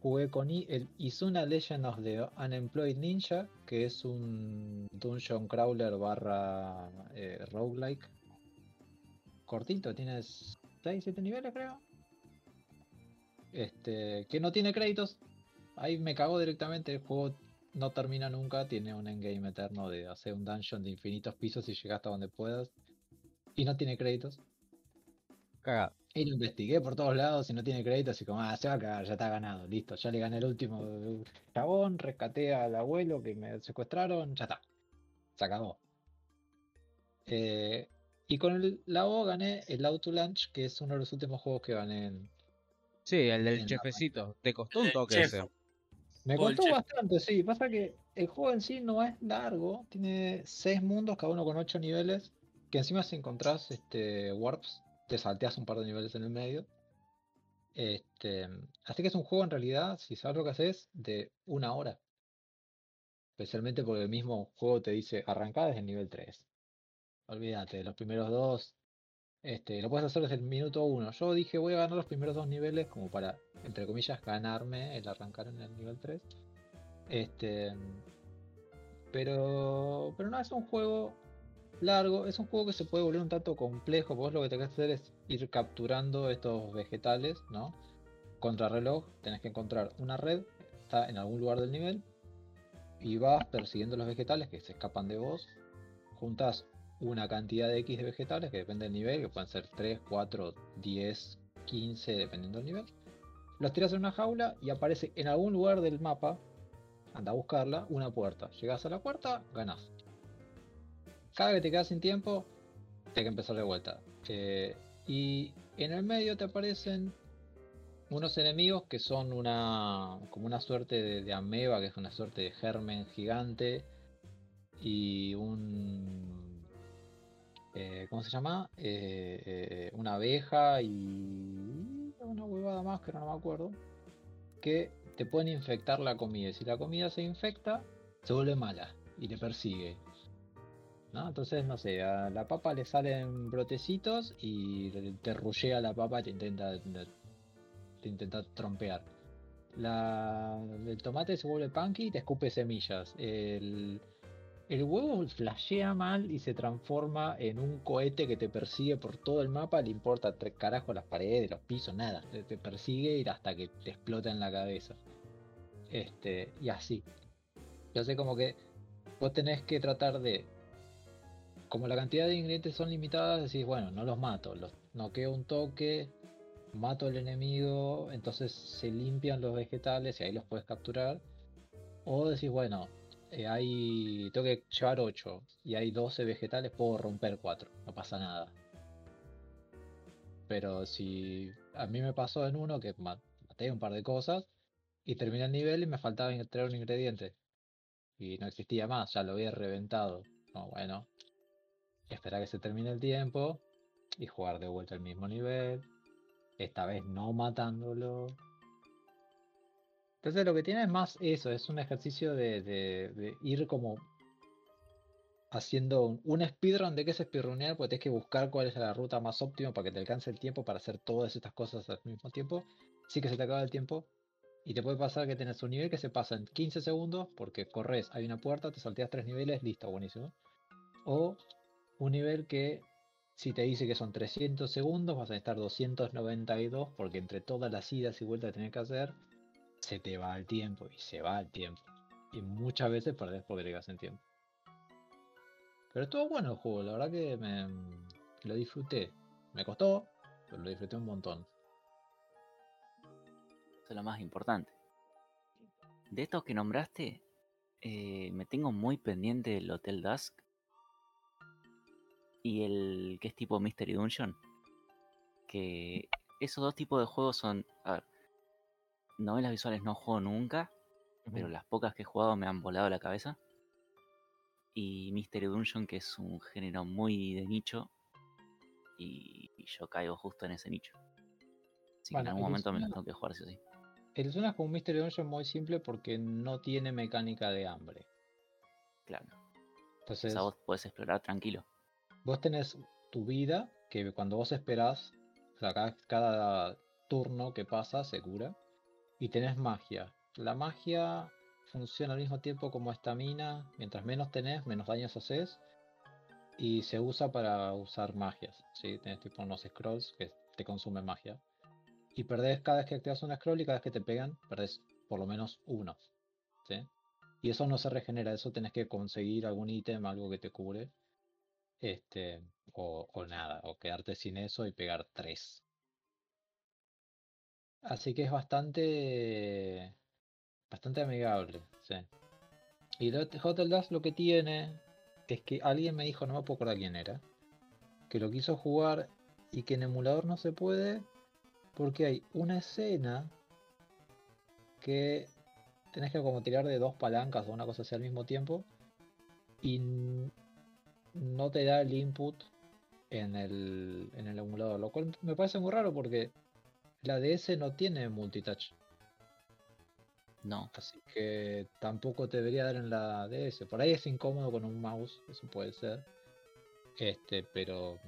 Jugué 0.00 0.30
con 0.30 0.50
I- 0.50 0.66
el 0.68 0.88
Izuna 0.98 1.44
Legend 1.46 1.86
of 1.86 2.02
the 2.02 2.26
Unemployed 2.38 2.96
Ninja, 2.96 3.48
que 3.66 3.84
es 3.84 4.04
un 4.04 4.86
dungeon 4.92 5.48
crawler 5.48 5.96
barra 5.96 6.88
eh, 7.14 7.44
roguelike. 7.50 8.08
Cortito, 9.46 9.94
tienes 9.94 10.58
6, 10.82 11.02
7 11.04 11.22
niveles 11.22 11.52
creo. 11.52 11.80
Este, 13.52 14.26
que 14.28 14.38
no 14.40 14.52
tiene 14.52 14.72
créditos. 14.72 15.16
Ahí 15.76 15.98
me 15.98 16.14
cagó 16.14 16.38
directamente, 16.38 16.92
el 16.94 17.00
juego 17.00 17.34
no 17.76 17.90
termina 17.90 18.30
nunca, 18.30 18.66
tiene 18.66 18.94
un 18.94 19.06
endgame 19.06 19.50
eterno 19.50 19.88
de 19.88 20.08
hacer 20.08 20.32
un 20.32 20.44
dungeon 20.44 20.82
de 20.82 20.90
infinitos 20.90 21.34
pisos 21.34 21.68
y 21.68 21.74
llegar 21.74 21.96
hasta 21.96 22.08
donde 22.08 22.28
puedas. 22.28 22.70
Y 23.54 23.64
no 23.64 23.76
tiene 23.76 23.96
créditos. 23.96 24.40
Cagado. 25.62 25.92
Y 26.14 26.24
lo 26.24 26.34
investigué 26.34 26.80
por 26.80 26.96
todos 26.96 27.14
lados 27.14 27.50
y 27.50 27.52
no 27.52 27.62
tiene 27.62 27.84
créditos 27.84 28.20
y 28.22 28.24
como, 28.24 28.40
ah, 28.40 28.56
se 28.56 28.68
va 28.68 28.74
a 28.74 28.78
cagar, 28.78 29.04
ya 29.04 29.12
está 29.12 29.28
ganado, 29.28 29.66
listo, 29.66 29.94
ya 29.96 30.10
le 30.10 30.18
gané 30.18 30.38
el 30.38 30.46
último 30.46 31.22
chabón, 31.52 31.98
rescaté 31.98 32.54
al 32.54 32.74
abuelo 32.74 33.22
que 33.22 33.34
me 33.34 33.60
secuestraron, 33.60 34.34
ya 34.34 34.44
está. 34.44 34.60
Se 35.34 35.44
acabó. 35.44 35.78
Eh, 37.26 37.86
y 38.28 38.38
con 38.38 38.54
el, 38.54 38.80
la 38.86 39.06
O 39.06 39.24
gané 39.24 39.64
el 39.68 39.84
Auto 39.84 40.10
Lunch, 40.10 40.50
que 40.52 40.64
es 40.64 40.80
uno 40.80 40.94
de 40.94 41.00
los 41.00 41.12
últimos 41.12 41.42
juegos 41.42 41.60
que 41.60 41.74
gané 41.74 42.06
en, 42.06 42.30
Sí, 43.04 43.28
el 43.28 43.44
del 43.44 43.66
chefecito. 43.66 44.34
Te 44.42 44.52
costó 44.52 44.80
un 44.80 44.90
toque 44.90 45.20
ese. 45.20 45.48
Me 46.26 46.36
costó 46.36 46.64
chef. 46.64 46.72
bastante, 46.72 47.20
sí. 47.20 47.42
Pasa 47.44 47.68
que 47.68 47.96
el 48.16 48.26
juego 48.26 48.52
en 48.52 48.60
sí 48.60 48.80
no 48.80 49.02
es 49.02 49.14
largo. 49.22 49.86
Tiene 49.88 50.42
seis 50.44 50.82
mundos, 50.82 51.16
cada 51.16 51.32
uno 51.32 51.44
con 51.44 51.56
ocho 51.56 51.78
niveles. 51.78 52.32
Que 52.70 52.78
encima 52.78 53.04
si 53.04 53.14
encontrás 53.14 53.70
este, 53.70 54.32
warps, 54.32 54.82
te 55.08 55.18
salteas 55.18 55.56
un 55.56 55.64
par 55.64 55.78
de 55.78 55.86
niveles 55.86 56.16
en 56.16 56.24
el 56.24 56.30
medio. 56.30 56.66
Este, 57.74 58.48
así 58.84 59.02
que 59.02 59.08
es 59.08 59.14
un 59.14 59.22
juego 59.22 59.44
en 59.44 59.50
realidad, 59.50 59.98
si 59.98 60.16
sabes 60.16 60.36
lo 60.36 60.42
que 60.42 60.50
haces, 60.50 60.90
de 60.94 61.30
una 61.46 61.72
hora. 61.74 62.00
Especialmente 63.30 63.84
porque 63.84 64.02
el 64.02 64.08
mismo 64.08 64.50
juego 64.56 64.82
te 64.82 64.90
dice 64.90 65.22
arrancá 65.28 65.66
desde 65.66 65.80
el 65.80 65.86
nivel 65.86 66.08
3. 66.08 66.44
Olvídate, 67.26 67.84
los 67.84 67.94
primeros 67.94 68.30
dos. 68.30 68.74
Este, 69.46 69.80
lo 69.80 69.88
puedes 69.88 70.06
hacer 70.06 70.22
desde 70.22 70.34
el 70.34 70.40
minuto 70.40 70.82
uno. 70.82 71.12
Yo 71.12 71.32
dije 71.32 71.56
voy 71.56 71.74
a 71.74 71.76
ganar 71.76 71.92
los 71.92 72.06
primeros 72.06 72.34
dos 72.34 72.48
niveles 72.48 72.88
como 72.88 73.08
para, 73.08 73.38
entre 73.62 73.86
comillas, 73.86 74.20
ganarme 74.20 74.96
el 74.96 75.06
arrancar 75.06 75.46
en 75.46 75.60
el 75.60 75.76
nivel 75.76 76.00
3. 76.00 76.20
Este. 77.08 77.72
Pero. 79.12 80.14
Pero 80.16 80.30
no 80.30 80.40
es 80.40 80.50
un 80.50 80.66
juego 80.66 81.14
largo, 81.80 82.26
es 82.26 82.40
un 82.40 82.46
juego 82.46 82.66
que 82.66 82.72
se 82.72 82.86
puede 82.86 83.04
volver 83.04 83.20
un 83.20 83.28
tanto 83.28 83.54
complejo. 83.54 84.16
Vos 84.16 84.32
lo 84.32 84.42
que 84.42 84.48
tenés 84.48 84.66
que 84.66 84.72
hacer 84.72 84.90
es 84.90 85.12
ir 85.28 85.48
capturando 85.48 86.28
estos 86.28 86.72
vegetales, 86.72 87.38
¿no? 87.48 87.72
Contrarreloj, 88.40 89.04
tenés 89.22 89.40
que 89.40 89.48
encontrar 89.48 89.92
una 89.98 90.16
red, 90.16 90.42
está 90.82 91.08
en 91.08 91.18
algún 91.18 91.38
lugar 91.38 91.60
del 91.60 91.70
nivel. 91.70 92.02
Y 93.00 93.18
vas 93.18 93.46
persiguiendo 93.46 93.96
los 93.96 94.08
vegetales 94.08 94.48
que 94.48 94.60
se 94.60 94.72
escapan 94.72 95.06
de 95.06 95.18
vos. 95.18 95.46
Juntas 96.18 96.66
una 97.00 97.28
cantidad 97.28 97.68
de 97.68 97.78
X 97.78 97.98
de 97.98 98.04
vegetales 98.04 98.50
que 98.50 98.58
depende 98.58 98.84
del 98.84 98.92
nivel, 98.92 99.20
que 99.20 99.28
pueden 99.28 99.48
ser 99.48 99.68
3, 99.68 100.00
4, 100.08 100.54
10, 100.76 101.38
15, 101.66 102.12
dependiendo 102.12 102.58
del 102.58 102.66
nivel. 102.66 102.84
Los 103.58 103.72
tiras 103.72 103.92
en 103.92 103.98
una 103.98 104.12
jaula 104.12 104.54
y 104.60 104.70
aparece 104.70 105.12
en 105.14 105.28
algún 105.28 105.52
lugar 105.52 105.80
del 105.80 106.00
mapa, 106.00 106.38
anda 107.14 107.32
a 107.32 107.34
buscarla, 107.34 107.86
una 107.88 108.10
puerta. 108.10 108.50
Llegas 108.60 108.84
a 108.84 108.90
la 108.90 109.02
puerta, 109.02 109.42
ganás. 109.54 109.78
Cada 111.34 111.50
vez 111.50 111.58
que 111.58 111.68
te 111.68 111.70
quedas 111.70 111.88
sin 111.88 112.00
tiempo, 112.00 112.46
tienes 113.14 113.24
que 113.24 113.28
empezar 113.28 113.56
de 113.56 113.62
vuelta. 113.62 114.00
Eh, 114.28 114.76
y 115.06 115.52
en 115.76 115.92
el 115.92 116.02
medio 116.02 116.36
te 116.36 116.44
aparecen 116.44 117.12
unos 118.10 118.36
enemigos 118.38 118.84
que 118.88 118.98
son 118.98 119.32
una 119.32 120.18
como 120.30 120.46
una 120.46 120.60
suerte 120.60 121.02
de, 121.02 121.22
de 121.22 121.32
ameba, 121.32 121.80
que 121.80 121.86
es 121.86 121.96
una 121.96 122.10
suerte 122.10 122.42
de 122.42 122.50
germen 122.52 123.06
gigante. 123.06 123.84
Y 124.78 125.34
un 125.34 126.35
eh, 127.78 128.06
¿cómo 128.08 128.22
se 128.22 128.30
llama? 128.30 128.70
Eh, 128.78 129.42
eh, 129.44 129.90
una 129.92 130.14
abeja 130.14 130.80
y 130.80 132.14
una 132.20 132.44
huevada 132.44 132.82
más 132.82 133.02
que 133.02 133.12
no 133.12 133.26
me 133.26 133.38
acuerdo. 133.38 133.70
Que 134.62 134.90
te 135.18 135.26
pueden 135.26 135.48
infectar 135.48 136.00
la 136.00 136.16
comida. 136.16 136.48
Y 136.48 136.54
si 136.54 136.64
la 136.64 136.78
comida 136.78 137.10
se 137.10 137.20
infecta, 137.20 137.84
se 138.22 138.32
vuelve 138.32 138.56
mala 138.56 138.94
y 139.18 139.28
te 139.28 139.36
persigue. 139.36 139.94
¿no? 141.12 141.28
Entonces, 141.28 141.66
no 141.66 141.76
sé, 141.76 142.02
a 142.02 142.30
la 142.30 142.48
papa 142.48 142.72
le 142.72 142.86
salen 142.86 143.50
brotecitos 143.50 144.34
y 144.40 145.12
te 145.22 145.34
rullea 145.34 145.78
la 145.82 145.92
papa 145.92 146.20
y 146.20 146.22
te 146.22 146.30
intenta, 146.30 146.80
te 148.00 148.08
intenta 148.08 148.42
trompear. 148.54 149.02
La, 149.76 150.58
el 150.86 150.96
tomate 151.02 151.36
se 151.36 151.46
vuelve 151.46 151.68
punky 151.68 152.06
y 152.06 152.10
te 152.10 152.18
escupe 152.18 152.48
semillas. 152.48 153.14
El, 153.18 154.00
el 154.68 154.82
huevo 154.82 155.24
flashea 155.28 155.94
mal 155.94 156.30
y 156.30 156.40
se 156.40 156.52
transforma 156.52 157.36
en 157.38 157.58
un 157.58 157.78
cohete 157.78 158.26
que 158.26 158.36
te 158.36 158.48
persigue 158.48 158.96
por 158.96 159.16
todo 159.16 159.40
el 159.42 159.48
mapa, 159.48 159.80
le 159.80 159.90
importa 159.90 160.36
tres 160.36 160.54
carajos 160.54 160.94
las 160.94 161.04
paredes, 161.04 161.50
los 161.50 161.60
pisos, 161.60 161.94
nada. 161.94 162.22
Te, 162.30 162.58
persigue 162.58 163.18
y 163.18 163.28
hasta 163.28 163.54
que 163.54 163.68
te 163.68 163.90
explota 163.90 164.30
en 164.30 164.40
la 164.40 164.50
cabeza. 164.50 164.96
Este, 165.90 166.52
y 166.60 166.68
así. 166.68 167.04
Yo 167.94 168.04
sé 168.04 168.16
como 168.16 168.34
que 168.34 168.56
vos 169.20 169.32
tenés 169.32 169.62
que 169.62 169.78
tratar 169.78 170.18
de. 170.18 170.44
Como 171.68 171.86
la 171.86 171.96
cantidad 171.96 172.26
de 172.26 172.34
ingredientes 172.34 172.74
son 172.74 172.90
limitadas, 172.90 173.42
decís, 173.42 173.66
bueno, 173.66 173.90
no 173.90 174.04
los 174.04 174.18
mato, 174.18 174.54
los 174.54 174.72
noqueo 174.94 175.32
un 175.32 175.44
toque, 175.44 176.08
mato 176.72 177.06
al 177.06 177.16
enemigo, 177.16 178.10
entonces 178.12 178.52
se 178.52 178.90
limpian 178.90 179.40
los 179.40 179.54
vegetales 179.54 180.20
y 180.20 180.24
ahí 180.24 180.32
los 180.32 180.44
puedes 180.44 180.64
capturar. 180.64 181.20
O 182.04 182.28
decís, 182.28 182.50
bueno, 182.50 182.88
eh, 183.36 183.46
hay 183.46 184.30
tengo 184.32 184.44
que 184.44 184.64
llevar 184.70 184.98
8 185.00 185.42
y 185.62 185.74
hay 185.74 185.90
12 185.90 186.24
vegetales, 186.24 186.72
puedo 186.72 186.98
romper 186.98 187.38
4, 187.38 187.70
no 187.84 187.94
pasa 187.94 188.18
nada. 188.18 188.50
Pero 190.48 190.86
si 190.86 191.50
a 191.74 191.86
mí 191.86 192.00
me 192.00 192.12
pasó 192.12 192.46
en 192.46 192.56
uno 192.56 192.80
que 192.80 192.94
ma- 192.98 193.20
maté 193.48 193.70
un 193.70 193.78
par 193.78 193.92
de 193.92 194.02
cosas 194.02 194.44
y 195.04 195.16
terminé 195.16 195.44
el 195.44 195.52
nivel 195.52 195.82
y 195.82 195.86
me 195.86 195.98
faltaba 195.98 196.32
traer 196.46 196.68
un 196.68 196.76
ingrediente 196.76 197.34
y 198.18 198.38
no 198.38 198.46
existía 198.46 198.86
más, 198.86 199.12
ya 199.12 199.22
lo 199.22 199.32
había 199.32 199.50
reventado. 199.50 200.22
No, 200.54 200.68
bueno, 200.70 201.06
esperar 202.08 202.40
que 202.40 202.46
se 202.46 202.58
termine 202.58 202.90
el 202.92 203.00
tiempo 203.00 203.60
y 204.18 204.26
jugar 204.26 204.58
de 204.58 204.68
vuelta 204.68 204.94
el 204.94 205.00
mismo 205.00 205.28
nivel, 205.28 205.82
esta 206.58 206.86
vez 206.86 207.04
no 207.04 207.32
matándolo. 207.32 208.28
Entonces 210.26 210.44
lo 210.44 210.54
que 210.54 210.64
tiene 210.64 210.82
es 210.82 210.88
más 210.88 211.16
eso, 211.20 211.52
es 211.52 211.68
un 211.68 211.78
ejercicio 211.78 212.34
de, 212.34 213.36
ir 213.42 213.64
como 213.68 213.94
haciendo 215.52 216.04
un, 216.04 216.20
un 216.24 216.44
speedrun 216.44 216.96
de 216.96 217.04
qué 217.04 217.12
es 217.12 217.18
speedrunear, 217.18 217.76
porque 217.76 217.90
tienes 217.90 218.02
que 218.02 218.10
buscar 218.10 218.50
cuál 218.50 218.66
es 218.66 218.74
la 218.74 218.92
ruta 218.92 219.20
más 219.20 219.40
óptima 219.40 219.72
para 219.72 219.84
que 219.84 219.92
te 219.92 220.00
alcance 220.00 220.28
el 220.28 220.40
tiempo 220.40 220.64
para 220.64 220.78
hacer 220.78 220.98
todas 220.98 221.36
estas 221.36 221.52
cosas 221.52 221.88
al 221.88 222.00
mismo 222.02 222.28
tiempo. 222.32 222.64
Sí 223.06 223.20
que 223.20 223.28
se 223.28 223.36
te 223.36 223.42
acaba 223.44 223.62
el 223.62 223.70
tiempo. 223.70 224.08
Y 224.64 224.74
te 224.74 224.82
puede 224.82 224.96
pasar 224.96 225.28
que 225.28 225.36
tenés 225.36 225.62
un 225.62 225.70
nivel 225.70 225.90
que 225.90 225.96
se 225.96 226.10
pasa 226.10 226.34
en 226.34 226.46
15 226.46 226.80
segundos, 226.80 227.28
porque 227.36 227.68
corres, 227.68 228.10
hay 228.12 228.24
una 228.24 228.40
puerta, 228.40 228.72
te 228.72 228.80
salteas 228.80 229.10
tres 229.10 229.26
niveles, 229.26 229.62
listo, 229.62 229.88
buenísimo. 229.88 230.32
O 231.04 231.36
un 232.00 232.10
nivel 232.10 232.48
que 232.48 232.80
si 233.36 233.52
te 233.52 233.62
dice 233.62 233.86
que 233.86 233.94
son 233.94 234.12
300 234.12 234.68
segundos, 234.68 235.16
vas 235.16 235.30
a 235.30 235.36
estar 235.36 235.54
292 235.54 236.88
porque 236.96 237.18
entre 237.18 237.40
todas 237.40 237.70
las 237.70 237.92
idas 237.92 238.20
y 238.20 238.24
vueltas 238.24 238.48
que 238.48 238.54
tenés 238.54 238.72
que 238.72 238.80
hacer, 238.80 239.14
se 239.86 240.00
te 240.00 240.18
va 240.18 240.36
el 240.36 240.46
tiempo 240.46 240.88
y 240.90 240.98
se 240.98 241.22
va 241.22 241.38
el 241.38 241.48
tiempo. 241.48 241.80
Y 242.32 242.40
muchas 242.40 242.90
veces 242.90 243.14
perdés 243.14 243.44
quedas 243.46 243.88
en 243.88 243.98
tiempo. 243.98 244.20
Pero 245.92 246.04
estuvo 246.04 246.28
bueno 246.28 246.50
el 246.50 246.56
juego, 246.56 246.82
la 246.82 246.92
verdad 246.92 247.10
que 247.10 247.36
me, 247.36 247.68
lo 248.42 248.54
disfruté. 248.54 249.12
Me 249.52 249.64
costó, 249.64 250.08
pero 250.50 250.60
lo 250.60 250.70
disfruté 250.70 250.96
un 250.96 251.06
montón. 251.06 251.46
Eso 253.78 253.90
es 253.90 253.96
lo 253.96 254.02
más 254.02 254.18
importante. 254.20 254.72
De 256.10 256.24
estos 256.24 256.42
que 256.42 256.52
nombraste, 256.52 257.22
eh, 257.80 258.30
me 258.32 258.44
tengo 258.44 258.72
muy 258.72 258.96
pendiente 258.96 259.58
el 259.58 259.70
Hotel 259.70 260.02
Dusk 260.02 260.34
y 262.42 262.64
el 262.64 263.18
que 263.20 263.28
es 263.28 263.36
tipo 263.36 263.60
Mystery 263.60 263.92
Dungeon. 263.92 264.36
Que 265.46 266.08
esos 266.40 266.62
dos 266.62 266.74
tipos 266.74 266.98
de 267.00 267.06
juegos 267.06 267.36
son. 267.36 267.64
A 267.84 267.92
ver, 267.92 268.04
novelas 269.18 269.50
visuales 269.50 269.82
no 269.82 269.94
juego 269.94 270.20
nunca, 270.20 270.70
pero 271.32 271.48
las 271.48 271.64
pocas 271.64 271.94
que 271.94 272.02
he 272.02 272.04
jugado 272.04 272.36
me 272.36 272.46
han 272.46 272.62
volado 272.62 272.88
la 272.88 272.98
cabeza. 272.98 273.38
Y 274.74 275.10
Mystery 275.12 275.46
Dungeon, 275.46 275.86
que 275.86 275.96
es 275.96 276.18
un 276.18 276.40
género 276.40 276.84
muy 276.84 277.34
de 277.34 277.46
nicho, 277.46 277.90
y, 278.98 279.50
yo 279.66 279.88
caigo 279.88 280.16
justo 280.16 280.46
en 280.46 280.52
ese 280.52 280.70
nicho. 280.70 280.96
Así 282.02 282.14
que 282.14 282.20
en 282.20 282.28
algún 282.28 282.42
momento 282.42 282.72
me 282.72 282.80
lo 282.80 282.86
tengo 282.86 283.04
que 283.04 283.12
jugar, 283.12 283.34
sí 283.34 283.44
o 283.44 283.46
sí. 283.46 283.58
El 284.14 284.32
Zona 284.32 284.50
es 284.50 284.54
como 284.54 284.66
un 284.66 284.72
Mystery 284.72 285.00
Dungeon 285.00 285.26
muy 285.26 285.44
simple 285.44 285.80
porque 285.80 286.18
no 286.18 286.60
tiene 286.60 286.92
mecánica 286.92 287.50
de 287.50 287.66
hambre. 287.66 288.06
Claro. 289.04 289.26
Entonces, 290.00 290.32
o 290.32 290.34
sea, 290.34 290.42
vos 290.42 290.56
podés 290.64 290.86
explorar 290.86 291.20
tranquilo. 291.20 291.66
Vos 292.24 292.40
tenés 292.40 292.78
tu 293.10 293.24
vida, 293.24 293.70
que 293.90 294.12
cuando 294.12 294.36
vos 294.36 294.52
esperás, 294.52 295.12
o 295.56 295.58
sea, 295.58 295.74
cada, 296.06 296.76
turno 297.08 297.52
que 297.52 297.64
pasa 297.64 298.04
se 298.04 298.20
cura. 298.20 298.56
Y 299.18 299.28
tenés 299.28 299.56
magia. 299.56 300.12
La 300.36 300.54
magia 300.54 301.32
funciona 301.72 302.14
al 302.14 302.20
mismo 302.20 302.40
tiempo 302.40 302.70
como 302.70 302.92
estamina. 302.92 303.70
Mientras 303.78 304.04
menos 304.04 304.30
tenés, 304.30 304.66
menos 304.66 304.86
daños 304.86 305.16
haces. 305.16 305.58
Y 306.58 306.82
se 306.82 307.00
usa 307.00 307.30
para 307.30 307.72
usar 307.72 308.14
magias. 308.14 308.56
¿sí? 308.74 308.98
Tenés 308.98 309.20
tipo 309.20 309.42
unos 309.42 309.62
scrolls 309.62 310.14
que 310.18 310.32
te 310.56 310.64
consumen 310.64 311.04
magia. 311.04 311.40
Y 312.14 312.24
perdés 312.24 312.60
cada 312.60 312.78
vez 312.78 312.86
que 312.86 312.94
activas 312.94 313.22
un 313.22 313.34
scroll 313.34 313.60
y 313.60 313.66
cada 313.66 313.78
vez 313.78 313.84
que 313.84 313.90
te 313.90 314.00
pegan, 314.00 314.38
perdés 314.48 314.80
por 315.08 315.18
lo 315.18 315.26
menos 315.26 315.60
uno. 315.66 315.96
¿sí? 316.66 316.88
Y 317.42 317.50
eso 317.50 317.66
no 317.66 317.78
se 317.78 317.90
regenera, 317.90 318.32
eso 318.32 318.52
tenés 318.52 318.72
que 318.72 318.88
conseguir 318.88 319.46
algún 319.46 319.70
ítem, 319.70 320.04
algo 320.06 320.30
que 320.30 320.38
te 320.38 320.50
cubre. 320.50 320.90
Este, 321.80 322.40
o, 322.72 323.26
nada, 323.26 323.60
o 323.64 323.78
quedarte 323.78 324.14
sin 324.14 324.36
eso 324.36 324.66
y 324.66 324.72
pegar 324.72 325.06
tres. 325.12 325.62
Así 327.88 328.14
que 328.14 328.24
es 328.24 328.30
bastante, 328.30 329.94
bastante 330.70 331.02
amigable. 331.02 331.62
Y 332.98 333.14
Hotel 333.14 333.70
Dust 333.70 333.92
lo 333.92 334.02
que 334.02 334.10
tiene 334.10 334.80
es 335.28 335.40
que 335.42 335.60
alguien 335.62 335.94
me 335.94 336.04
dijo, 336.04 336.26
no 336.26 336.34
me 336.34 336.42
puedo 336.42 336.56
acordar 336.56 336.76
quién 336.76 336.96
era, 336.96 337.20
que 338.08 338.18
lo 338.18 338.30
quiso 338.30 338.56
jugar 338.56 339.08
y 339.52 339.62
que 339.62 339.74
en 339.74 339.84
emulador 339.84 340.24
no 340.24 340.36
se 340.36 340.52
puede 340.52 341.02
porque 341.74 342.06
hay 342.06 342.22
una 342.32 342.58
escena 342.58 343.30
que 344.80 345.28
tenés 345.92 346.10
que 346.10 346.22
como 346.22 346.42
tirar 346.42 346.64
de 346.64 346.78
dos 346.78 346.94
palancas 346.94 347.46
o 347.46 347.52
una 347.52 347.66
cosa 347.66 347.82
así 347.82 347.94
al 347.94 348.00
mismo 348.00 348.24
tiempo 348.24 348.64
y 349.60 349.78
no 351.14 351.50
te 351.50 351.64
da 351.64 351.82
el 351.82 351.92
input 351.92 352.42
en 353.10 353.36
el, 353.36 354.10
en 354.14 354.26
el 354.26 354.38
emulador, 354.38 354.80
lo 354.80 354.90
cual 354.90 355.16
me 355.22 355.36
parece 355.36 355.58
muy 355.58 355.70
raro 355.70 355.92
porque 355.92 356.32
la 357.06 357.18
DS 357.20 357.56
no 357.58 357.72
tiene 357.72 358.08
multitouch. 358.08 358.72
No. 360.42 360.70
Así 360.74 361.00
que 361.12 361.68
tampoco 361.80 362.28
te 362.28 362.38
debería 362.38 362.64
dar 362.64 362.76
en 362.76 362.90
la 362.90 363.28
DS. 363.28 363.66
Por 363.66 363.80
ahí 363.80 363.92
es 363.92 364.06
incómodo 364.06 364.50
con 364.52 364.64
un 364.64 364.80
mouse, 364.80 365.22
eso 365.28 365.48
puede 365.48 365.72
ser. 365.72 366.04
Este, 366.98 367.42
pero. 367.42 367.98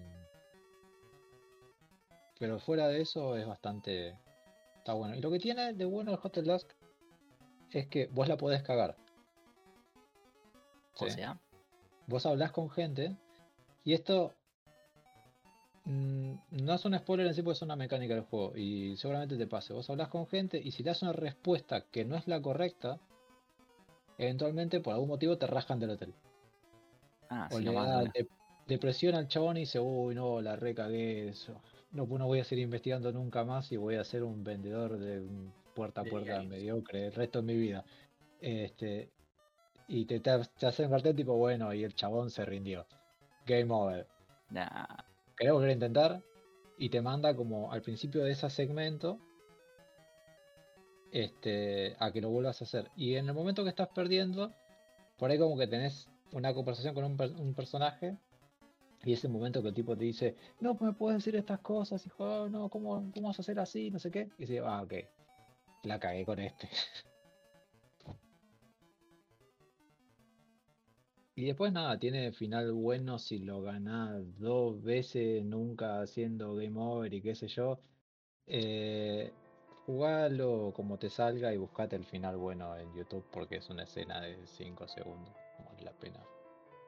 Pero 2.38 2.60
fuera 2.60 2.88
de 2.88 3.00
eso 3.00 3.36
es 3.36 3.46
bastante. 3.46 4.18
Está 4.76 4.92
bueno. 4.92 5.16
Y 5.16 5.20
lo 5.20 5.30
que 5.30 5.38
tiene 5.38 5.72
de 5.74 5.84
bueno 5.84 6.12
el 6.12 6.20
Hotel 6.22 6.44
Dusk 6.44 6.70
es 7.72 7.86
que 7.88 8.06
vos 8.06 8.28
la 8.28 8.36
podés 8.36 8.62
cagar. 8.62 8.96
O 11.00 11.08
sea 11.08 11.38
vos 12.08 12.24
hablas 12.26 12.50
con 12.52 12.70
gente 12.70 13.14
y 13.84 13.92
esto 13.92 14.32
mm, 14.32 14.37
no 15.88 16.74
es 16.74 16.84
un 16.84 16.98
spoiler 16.98 17.26
en 17.26 17.34
sí 17.34 17.42
porque 17.42 17.56
es 17.56 17.62
una 17.62 17.76
mecánica 17.76 18.14
del 18.14 18.24
juego 18.24 18.54
y 18.56 18.96
seguramente 18.98 19.38
te 19.38 19.46
pase. 19.46 19.72
Vos 19.72 19.88
hablas 19.88 20.08
con 20.08 20.26
gente 20.26 20.60
y 20.62 20.70
si 20.72 20.82
te 20.82 20.90
das 20.90 21.02
una 21.02 21.12
respuesta 21.12 21.86
que 21.90 22.04
no 22.04 22.16
es 22.16 22.28
la 22.28 22.42
correcta, 22.42 23.00
eventualmente 24.18 24.80
por 24.80 24.92
algún 24.92 25.08
motivo 25.08 25.38
te 25.38 25.46
rascan 25.46 25.80
del 25.80 25.90
hotel. 25.90 26.14
Ah, 27.30 27.48
o 27.52 27.58
le 27.58 27.72
da 27.72 28.04
depresión 28.66 29.14
al 29.14 29.28
chabón 29.28 29.56
y 29.56 29.60
dice, 29.60 29.80
uy 29.80 30.14
no, 30.14 30.42
la 30.42 30.56
recagué, 30.56 31.32
no, 31.92 32.06
no 32.06 32.26
voy 32.26 32.40
a 32.40 32.44
seguir 32.44 32.64
investigando 32.64 33.10
nunca 33.12 33.44
más 33.44 33.72
y 33.72 33.78
voy 33.78 33.96
a 33.96 34.04
ser 34.04 34.24
un 34.24 34.44
vendedor 34.44 34.98
de 34.98 35.26
puerta 35.74 36.02
a 36.02 36.04
puerta 36.04 36.42
mediocre 36.42 37.06
el 37.06 37.14
resto 37.14 37.40
de 37.40 37.46
mi 37.46 37.58
vida. 37.58 37.82
Este, 38.42 39.10
y 39.86 40.04
te, 40.04 40.20
te, 40.20 40.30
hace 40.30 40.84
un 40.84 40.90
cartel 40.90 41.16
tipo, 41.16 41.34
bueno, 41.34 41.72
y 41.72 41.82
el 41.82 41.94
chabón 41.94 42.30
se 42.30 42.44
rindió. 42.44 42.86
Game 43.46 43.72
over. 43.72 44.06
Nah. 44.50 45.07
¿Querés 45.38 45.52
volver 45.52 45.70
a 45.70 45.72
intentar? 45.72 46.22
Y 46.76 46.90
te 46.90 47.00
manda 47.00 47.34
como 47.34 47.72
al 47.72 47.82
principio 47.82 48.24
de 48.24 48.32
ese 48.32 48.50
segmento 48.50 49.18
este, 51.12 51.96
a 51.98 52.12
que 52.12 52.20
lo 52.20 52.30
vuelvas 52.30 52.60
a 52.60 52.64
hacer. 52.64 52.90
Y 52.96 53.14
en 53.14 53.28
el 53.28 53.34
momento 53.34 53.62
que 53.62 53.70
estás 53.70 53.88
perdiendo, 53.88 54.52
por 55.16 55.30
ahí 55.30 55.38
como 55.38 55.56
que 55.56 55.66
tenés 55.66 56.08
una 56.32 56.52
conversación 56.52 56.94
con 56.94 57.04
un, 57.04 57.54
personaje 57.54 58.16
y 59.04 59.12
ese 59.12 59.28
momento 59.28 59.62
que 59.62 59.68
el 59.68 59.74
tipo 59.74 59.96
te 59.96 60.04
dice, 60.04 60.36
no 60.60 60.76
me 60.80 60.92
puedes 60.92 61.18
decir 61.18 61.36
estas 61.36 61.60
cosas, 61.60 62.04
hijo, 62.04 62.48
no, 62.48 62.68
¿cómo, 62.68 63.10
¿cómo 63.14 63.28
vas 63.28 63.38
a 63.38 63.42
hacer 63.42 63.58
así? 63.60 63.90
No 63.90 63.98
sé 63.98 64.10
qué. 64.10 64.28
Y 64.38 64.42
dice, 64.42 64.60
ah, 64.64 64.82
ok, 64.82 64.94
la 65.84 65.98
cagué 65.98 66.24
con 66.24 66.40
este. 66.40 66.68
Y 71.38 71.44
después 71.44 71.72
nada, 71.72 71.96
tiene 72.00 72.32
final 72.32 72.72
bueno 72.72 73.16
si 73.16 73.38
lo 73.38 73.62
ganás 73.62 74.36
dos 74.40 74.82
veces, 74.82 75.44
nunca 75.44 76.00
haciendo 76.00 76.56
game 76.56 76.74
over 76.74 77.14
y 77.14 77.22
qué 77.22 77.36
sé 77.36 77.46
yo. 77.46 77.78
Eh, 78.48 79.32
jugalo 79.86 80.72
como 80.74 80.98
te 80.98 81.08
salga 81.08 81.54
y 81.54 81.56
buscate 81.56 81.94
el 81.94 82.04
final 82.04 82.36
bueno 82.38 82.76
en 82.76 82.92
YouTube 82.92 83.24
porque 83.30 83.58
es 83.58 83.70
una 83.70 83.84
escena 83.84 84.20
de 84.20 84.44
5 84.48 84.88
segundos. 84.88 85.32
Vale 85.64 85.82
la 85.84 85.92
pena. 85.92 86.18